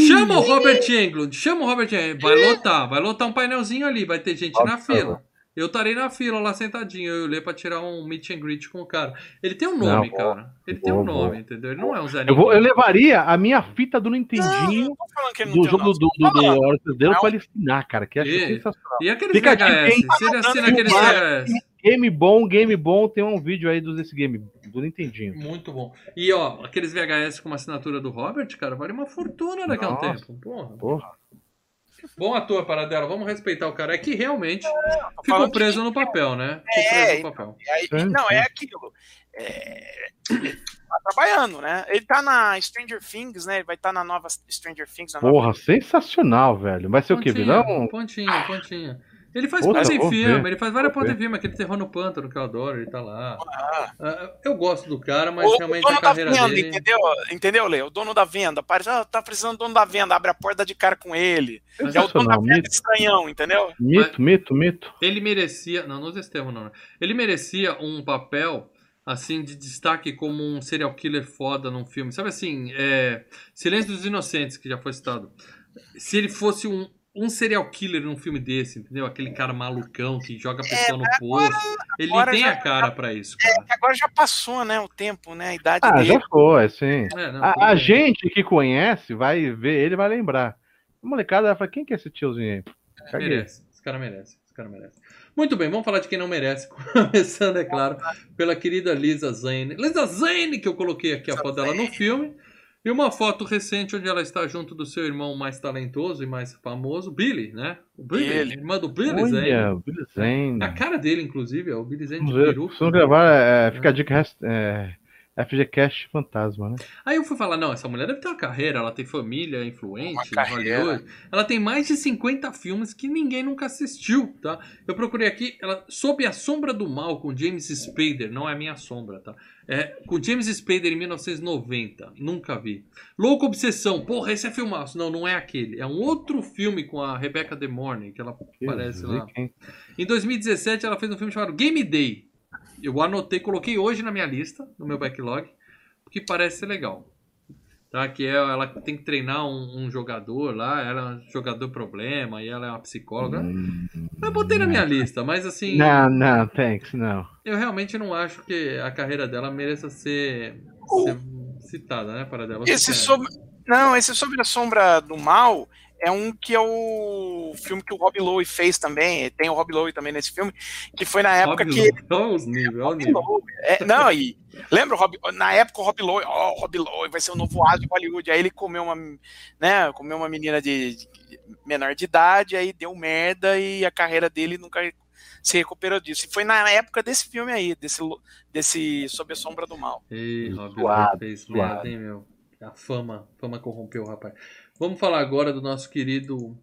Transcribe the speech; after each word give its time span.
chama 0.08 0.38
o 0.38 0.40
Robert 0.40 0.80
Englund, 0.88 1.34
chama 1.36 1.62
o 1.62 1.66
Robert 1.66 1.92
Englund, 1.92 2.20
vai 2.22 2.34
lotar, 2.46 2.88
vai 2.88 3.00
lotar 3.00 3.28
um 3.28 3.32
painelzinho 3.32 3.86
ali, 3.86 4.04
vai 4.04 4.18
ter 4.18 4.36
gente 4.36 4.62
na 4.64 4.78
fila. 4.78 5.22
Eu 5.54 5.66
estarei 5.66 5.94
na 5.94 6.08
fila 6.08 6.40
lá 6.40 6.54
sentadinho, 6.54 7.10
eu 7.12 7.24
o 7.24 7.26
Lê 7.26 7.38
pra 7.38 7.52
tirar 7.52 7.78
um 7.82 8.06
meet 8.08 8.30
and 8.30 8.38
greet 8.38 8.70
com 8.70 8.80
o 8.80 8.86
cara. 8.86 9.12
Ele 9.42 9.54
tem 9.54 9.68
um 9.68 9.76
nome, 9.76 10.08
Não, 10.08 10.16
cara. 10.16 10.50
Ele 10.66 10.78
tem 10.80 10.90
um 10.94 11.04
nome, 11.04 11.28
vou. 11.32 11.34
entendeu? 11.40 11.72
Ele 11.72 11.80
não 11.82 11.94
é 11.94 12.00
um 12.00 12.08
Zé 12.08 12.24
Eu, 12.26 12.34
vou, 12.34 12.50
eu 12.54 12.58
levaria 12.58 13.20
a 13.20 13.36
minha 13.36 13.62
fita 13.62 14.00
do 14.00 14.08
Nintendinho 14.08 14.88
Não 14.88 14.96
tô 14.96 15.04
falando 15.14 15.32
que 15.34 15.42
ele 15.42 15.50
não 15.54 15.62
do 15.62 15.68
jogo 15.68 15.84
do, 15.84 15.92
do, 15.92 16.08
do, 16.08 16.30
do 16.30 16.78
Pesadelo 16.82 17.12
Não. 17.12 17.20
pra 17.20 17.28
ele 17.28 17.36
ensinar, 17.36 17.86
cara, 17.86 18.06
que 18.06 18.18
E- 18.18 18.46
sensacional. 18.46 18.98
E 19.02 19.10
aqueles 19.10 19.32
Fica 19.36 19.54
VHS? 19.54 19.94
Se 20.16 20.24
ele 20.24 20.36
assina 20.38 20.66
Filmar. 20.74 21.44
VHS. 21.44 21.52
Game 21.82 22.08
bom, 22.10 22.46
game 22.46 22.76
bom, 22.76 23.08
tem 23.08 23.24
um 23.24 23.40
vídeo 23.40 23.68
aí 23.68 23.80
desse 23.80 24.14
game, 24.14 24.38
do 24.68 24.80
Nintendinho. 24.80 25.34
Muito 25.34 25.72
bom. 25.72 25.92
E 26.16 26.32
ó, 26.32 26.64
aqueles 26.64 26.92
VHS 26.92 27.40
com 27.40 27.48
uma 27.48 27.56
assinatura 27.56 28.00
do 28.00 28.10
Robert, 28.10 28.56
cara, 28.56 28.76
vale 28.76 28.92
uma 28.92 29.06
fortuna 29.06 29.64
um 29.64 29.66
Nossa. 29.76 30.14
tempo. 30.26 30.34
Porra. 30.40 30.76
Porra. 30.76 31.10
Bom 32.16 32.34
ator, 32.34 32.64
Paradela, 32.66 33.06
vamos 33.06 33.26
respeitar 33.26 33.68
o 33.68 33.72
cara. 33.72 33.94
É 33.94 33.98
que 33.98 34.14
realmente 34.14 34.66
ficou 34.66 35.24
falando 35.26 35.52
de 35.52 35.58
preso 35.58 35.84
no 35.84 35.92
papel, 35.92 36.34
né? 36.36 36.62
Ficou 36.72 36.82
É, 36.82 37.04
preso 37.06 37.22
no 37.22 37.30
papel. 37.32 37.56
Aí, 37.70 37.88
Sim, 37.88 38.06
não, 38.10 38.28
é 38.30 38.40
aquilo. 38.40 38.92
É, 39.34 40.08
tá 40.28 40.98
trabalhando, 41.04 41.60
né? 41.60 41.84
Ele 41.88 42.04
tá 42.04 42.20
na 42.20 42.60
Stranger 42.60 43.00
Things, 43.00 43.46
né? 43.46 43.56
Ele 43.56 43.64
vai 43.64 43.76
estar 43.76 43.92
na 43.92 44.02
nova 44.04 44.28
Stranger 44.28 44.88
Things. 44.88 45.12
Na 45.14 45.20
nova- 45.20 45.32
Porra, 45.32 45.54
sensacional, 45.54 46.56
velho. 46.58 46.90
Vai 46.90 47.02
ser 47.02 47.12
o 47.14 47.20
quê? 47.20 47.32
Pontinha, 47.32 47.62
Vilão? 47.62 47.86
Pontinha, 47.88 48.44
pontinha. 48.46 49.00
Ele 49.34 49.48
faz 49.48 49.64
Puta, 49.64 49.80
ponta 49.80 49.94
em 49.94 50.10
filme, 50.10 50.40
ver, 50.42 50.46
ele 50.48 50.58
faz 50.58 50.72
várias 50.72 50.92
pontas 50.92 51.12
em 51.12 51.16
filme, 51.16 51.36
aquele 51.36 51.54
terror 51.54 51.76
no 51.76 51.88
pântano 51.88 52.28
que 52.28 52.36
eu 52.36 52.42
adoro, 52.42 52.78
ele 52.80 52.90
tá 52.90 53.00
lá. 53.00 53.38
Ah. 53.40 53.92
Ah, 53.98 54.30
Eu 54.44 54.54
gosto 54.56 54.88
do 54.88 55.00
cara, 55.00 55.32
mas 55.32 55.46
O, 55.50 55.54
o 55.54 55.58
realmente 55.58 55.82
dono 55.82 55.92
a 55.96 56.00
da 56.00 56.06
carreira 56.08 56.30
venda, 56.32 56.48
dele. 56.48 56.68
entendeu? 56.68 56.98
Entendeu, 57.30 57.68
Lê? 57.68 57.82
O 57.82 57.90
dono 57.90 58.12
da 58.12 58.24
venda. 58.24 58.62
Parece, 58.62 58.90
ah, 58.90 59.04
tá 59.04 59.22
precisando 59.22 59.52
do 59.52 59.58
dono 59.60 59.74
da 59.74 59.84
venda, 59.84 60.14
abre 60.14 60.30
a 60.30 60.34
porta 60.34 60.64
de 60.66 60.74
cara 60.74 60.96
com 60.96 61.14
ele. 61.16 61.62
É 61.78 61.84
o 62.00 62.08
dono 62.08 62.28
da 62.28 62.36
venda 62.36 62.54
mito, 62.56 62.70
estranhão, 62.70 63.28
entendeu? 63.28 63.72
mito, 63.80 64.20
mito, 64.20 64.54
mito. 64.54 64.92
Ele 65.00 65.20
merecia. 65.20 65.86
Não, 65.86 66.00
nos 66.00 66.16
Estevam 66.16 66.52
não. 66.52 66.64
né? 66.64 66.70
Ele 67.00 67.14
merecia 67.14 67.76
um 67.80 68.04
papel 68.04 68.70
assim 69.04 69.42
de 69.42 69.56
destaque 69.56 70.12
como 70.12 70.42
um 70.44 70.60
serial 70.62 70.94
killer 70.94 71.24
foda 71.24 71.70
num 71.70 71.84
filme. 71.84 72.12
Sabe 72.12 72.28
assim, 72.28 72.70
é, 72.76 73.24
Silêncio 73.54 73.92
dos 73.92 74.04
Inocentes, 74.06 74.56
que 74.56 74.68
já 74.68 74.78
foi 74.78 74.92
citado. 74.92 75.32
Se 75.96 76.18
ele 76.18 76.28
fosse 76.28 76.68
um, 76.68 76.88
um 77.14 77.28
serial 77.28 77.68
killer 77.70 78.02
num 78.02 78.16
filme 78.16 78.38
desse, 78.40 78.78
entendeu? 78.78 79.04
Aquele 79.04 79.32
cara 79.32 79.52
malucão 79.52 80.18
que 80.18 80.38
joga 80.38 80.62
a 80.64 80.68
pessoa 80.68 80.96
no 80.98 81.04
poço. 81.18 81.76
Ele 81.98 82.10
agora 82.10 82.30
tem 82.30 82.40
já- 82.40 82.50
a 82.52 82.56
cara 82.56 82.90
pra 82.90 83.12
isso, 83.12 83.36
cara. 83.38 83.66
Agora 83.70 83.94
já 83.94 84.08
passou, 84.08 84.64
né? 84.64 84.80
O 84.80 84.88
tempo, 84.88 85.34
né? 85.34 85.48
A 85.50 85.54
idade 85.54 85.80
Ah, 85.86 85.92
dele. 85.92 86.06
já 86.06 86.20
foi, 86.30 86.68
sim. 86.70 87.08
É, 87.14 87.32
não, 87.32 87.44
A, 87.44 87.66
a 87.68 87.76
gente 87.76 88.28
que 88.30 88.42
conhece 88.42 89.14
vai 89.14 89.50
ver 89.50 89.84
ele 89.84 89.96
vai 89.96 90.08
lembrar. 90.08 90.56
A 91.02 91.06
molecada 91.06 91.48
vai 91.48 91.56
falar, 91.56 91.70
quem 91.70 91.84
que 91.84 91.92
é 91.92 91.96
esse 91.96 92.08
tiozinho 92.08 92.54
aí? 92.54 92.64
Caguei. 93.10 93.28
Merece. 93.28 93.62
Esse 93.70 93.82
cara 93.82 93.98
merece. 93.98 94.38
Esse 94.46 94.54
cara 94.54 94.68
merece. 94.68 94.98
Muito 95.36 95.56
bem, 95.56 95.68
vamos 95.70 95.84
falar 95.84 95.98
de 95.98 96.08
quem 96.08 96.18
não 96.18 96.28
merece. 96.28 96.68
Começando, 96.92 97.56
é 97.58 97.64
claro, 97.64 97.96
pela 98.36 98.54
querida 98.56 98.94
Lisa 98.94 99.32
Zane. 99.32 99.74
Lisa 99.74 100.06
Zane, 100.06 100.58
que 100.58 100.68
eu 100.68 100.74
coloquei 100.74 101.12
aqui 101.14 101.30
a 101.30 101.36
foto 101.36 101.56
dela 101.56 101.74
no 101.74 101.86
filme. 101.88 102.34
E 102.84 102.90
uma 102.90 103.12
foto 103.12 103.44
recente 103.44 103.94
onde 103.94 104.08
ela 104.08 104.20
está 104.22 104.46
junto 104.48 104.74
do 104.74 104.84
seu 104.84 105.04
irmão 105.04 105.36
mais 105.36 105.60
talentoso 105.60 106.22
e 106.22 106.26
mais 106.26 106.54
famoso, 106.62 107.12
Billy, 107.12 107.52
né? 107.52 107.78
O 107.96 108.02
Billy, 108.02 108.28
Billy. 108.28 108.52
irmã 108.54 108.76
do 108.78 108.88
Billy 108.88 109.24
Zane. 109.28 109.52
Olha, 109.52 109.74
Billy 109.86 110.04
Zane. 110.12 110.58
A 110.60 110.72
cara 110.72 110.96
dele, 110.98 111.22
inclusive, 111.22 111.70
é 111.70 111.76
o 111.76 111.84
Billy 111.84 112.06
Zane 112.06 112.26
de 112.26 112.32
ver. 112.32 112.46
peruca. 112.46 112.74
Se 112.74 112.80
não 112.80 112.90
gravar, 112.90 113.24
é, 113.32 113.70
fica 113.70 113.88
a 113.88 113.92
dica 113.92 114.14
rest- 114.16 114.42
é, 114.42 114.94
FGCast 115.36 116.08
Fantasma, 116.10 116.70
né? 116.70 116.76
Aí 117.04 117.16
eu 117.16 117.24
fui 117.24 117.36
falar, 117.36 117.56
não, 117.56 117.72
essa 117.72 117.88
mulher 117.88 118.06
deve 118.06 118.20
ter 118.20 118.28
uma 118.28 118.36
carreira, 118.36 118.80
ela 118.80 118.92
tem 118.92 119.06
família 119.06 119.64
influente. 119.64 120.30
Hollywood. 120.36 121.04
Ela 121.30 121.44
tem 121.44 121.58
mais 121.58 121.86
de 121.86 121.96
50 121.96 122.52
filmes 122.52 122.92
que 122.92 123.08
ninguém 123.08 123.42
nunca 123.42 123.66
assistiu, 123.66 124.34
tá? 124.42 124.58
Eu 124.86 124.94
procurei 124.94 125.26
aqui, 125.26 125.56
ela 125.60 125.84
Sob 125.88 126.26
a 126.26 126.32
Sombra 126.32 126.74
do 126.74 126.88
Mal 126.88 127.20
com 127.20 127.34
James 127.34 127.68
Spader, 127.68 128.30
não 128.30 128.48
é 128.48 128.52
a 128.52 128.56
minha 128.56 128.76
sombra, 128.76 129.20
tá? 129.20 129.34
É 129.66 129.84
com 130.06 130.22
James 130.22 130.46
Spader 130.46 130.92
em 130.92 130.96
1990, 130.96 132.12
nunca 132.18 132.58
vi. 132.58 132.84
Louco 133.18 133.46
Obsessão, 133.46 134.04
porra, 134.04 134.32
esse 134.32 134.46
é 134.46 134.50
filmaço. 134.50 134.98
Não, 134.98 135.08
não 135.08 135.26
é 135.26 135.34
aquele. 135.34 135.80
É 135.80 135.86
um 135.86 136.00
outro 136.00 136.42
filme 136.42 136.84
com 136.84 137.00
a 137.00 137.16
Rebecca 137.16 137.56
De 137.56 137.68
Mornay, 137.68 138.12
que 138.12 138.20
ela 138.20 138.36
aparece 138.62 139.06
lá. 139.06 139.26
Em 139.96 140.04
2017, 140.04 140.84
ela 140.84 140.98
fez 140.98 141.10
um 141.10 141.16
filme 141.16 141.32
chamado 141.32 141.54
Game 141.54 141.82
Day. 141.84 142.31
Eu 142.82 143.00
anotei, 143.00 143.40
coloquei 143.40 143.78
hoje 143.78 144.02
na 144.02 144.10
minha 144.10 144.26
lista, 144.26 144.68
no 144.78 144.86
meu 144.86 144.98
backlog, 144.98 145.48
porque 146.04 146.20
parece 146.20 146.58
ser 146.58 146.66
legal. 146.66 147.08
Tá? 147.90 148.08
Que 148.08 148.26
é, 148.26 148.34
ela 148.34 148.66
tem 148.66 148.96
que 148.96 149.04
treinar 149.04 149.46
um, 149.46 149.84
um 149.84 149.90
jogador 149.90 150.56
lá, 150.56 150.80
ela 150.82 151.00
é 151.00 151.14
um 151.14 151.30
jogador 151.30 151.68
problema, 151.68 152.42
e 152.42 152.48
ela 152.48 152.66
é 152.66 152.70
uma 152.70 152.80
psicóloga. 152.80 153.40
Hum, 153.40 153.86
Eu 154.22 154.32
botei 154.32 154.58
na 154.58 154.66
minha 154.66 154.84
lista, 154.84 155.22
mas 155.22 155.44
assim, 155.44 155.76
Não, 155.76 156.08
não, 156.08 156.46
thanks, 156.48 156.94
não. 156.94 157.26
eu 157.44 157.56
realmente 157.56 157.98
não 157.98 158.14
acho 158.14 158.42
que 158.44 158.78
a 158.78 158.90
carreira 158.90 159.28
dela 159.28 159.50
mereça 159.50 159.90
ser, 159.90 160.62
ser 161.04 161.18
citada, 161.60 162.14
né, 162.14 162.24
para 162.24 162.46
dela. 162.46 162.64
Esse 162.66 162.94
sobre... 162.94 163.28
Não, 163.68 163.94
esse 163.96 164.14
Sobre 164.14 164.40
a 164.40 164.44
Sombra 164.44 165.00
do 165.00 165.16
Mal 165.16 165.68
é 166.02 166.10
um 166.10 166.32
que 166.32 166.54
é 166.54 166.60
o 166.60 167.52
filme 167.56 167.82
que 167.82 167.94
o 167.94 167.96
Rob 167.96 168.18
Lowe 168.18 168.44
fez 168.44 168.76
também. 168.78 169.30
Tem 169.30 169.48
o 169.48 169.54
Rob 169.54 169.72
Lowe 169.72 169.92
também 169.92 170.12
nesse 170.12 170.32
filme, 170.32 170.52
que 170.96 171.04
foi 171.04 171.22
na 171.22 171.34
época 171.36 171.64
que 171.64 171.80
Olha 172.10 172.34
os 172.34 172.44
níveis, 172.46 172.74
olha 172.74 172.82
o 172.82 172.88
Rob 172.88 173.04
nível. 173.04 173.20
Lowe- 173.20 173.42
é, 173.62 173.84
não, 173.84 174.10
e 174.12 174.36
lembra 174.70 174.96
o 174.96 174.98
Rob, 174.98 175.16
na 175.32 175.52
época 175.54 175.80
o 175.80 175.84
Rob 175.84 176.02
Lowe, 176.02 176.24
ó, 176.26 176.52
o 176.52 176.60
Rob 176.60 176.76
Lowe 176.78 177.08
vai 177.08 177.20
ser 177.20 177.30
o 177.30 177.36
novo 177.36 177.64
astro 177.64 177.82
de 177.82 177.88
Hollywood. 177.88 178.30
Aí 178.30 178.38
ele 178.40 178.50
comeu 178.50 178.82
uma, 178.82 178.96
né, 179.60 179.92
comeu 179.94 180.16
uma 180.16 180.28
menina 180.28 180.60
de, 180.60 180.96
de 180.96 181.08
menor 181.64 181.94
de 181.94 182.04
idade, 182.04 182.56
aí 182.56 182.72
deu 182.72 182.94
merda 182.94 183.58
e 183.58 183.84
a 183.84 183.90
carreira 183.90 184.28
dele 184.28 184.58
nunca 184.58 184.80
se 185.42 185.56
recuperou 185.56 186.00
disso. 186.00 186.26
E 186.26 186.32
foi 186.32 186.44
na 186.44 186.68
época 186.70 187.02
desse 187.02 187.28
filme 187.28 187.52
aí, 187.52 187.74
desse 187.76 188.00
desse 188.52 189.08
Sob 189.08 189.32
a 189.32 189.36
Sombra 189.36 189.66
do 189.66 189.76
Mal. 189.78 190.02
Ei, 190.10 190.50
Rob 190.50 190.82
Lowe 190.82 191.18
fez 191.18 191.48
merda, 191.48 191.88
hein, 191.88 191.98
meu? 191.98 192.26
A 192.60 192.70
fama, 192.72 193.28
fama 193.38 193.58
corrompeu 193.58 194.04
o 194.04 194.06
rapaz. 194.08 194.34
Vamos 194.82 194.98
falar 194.98 195.20
agora 195.20 195.52
do 195.52 195.62
nosso 195.62 195.88
querido 195.88 196.58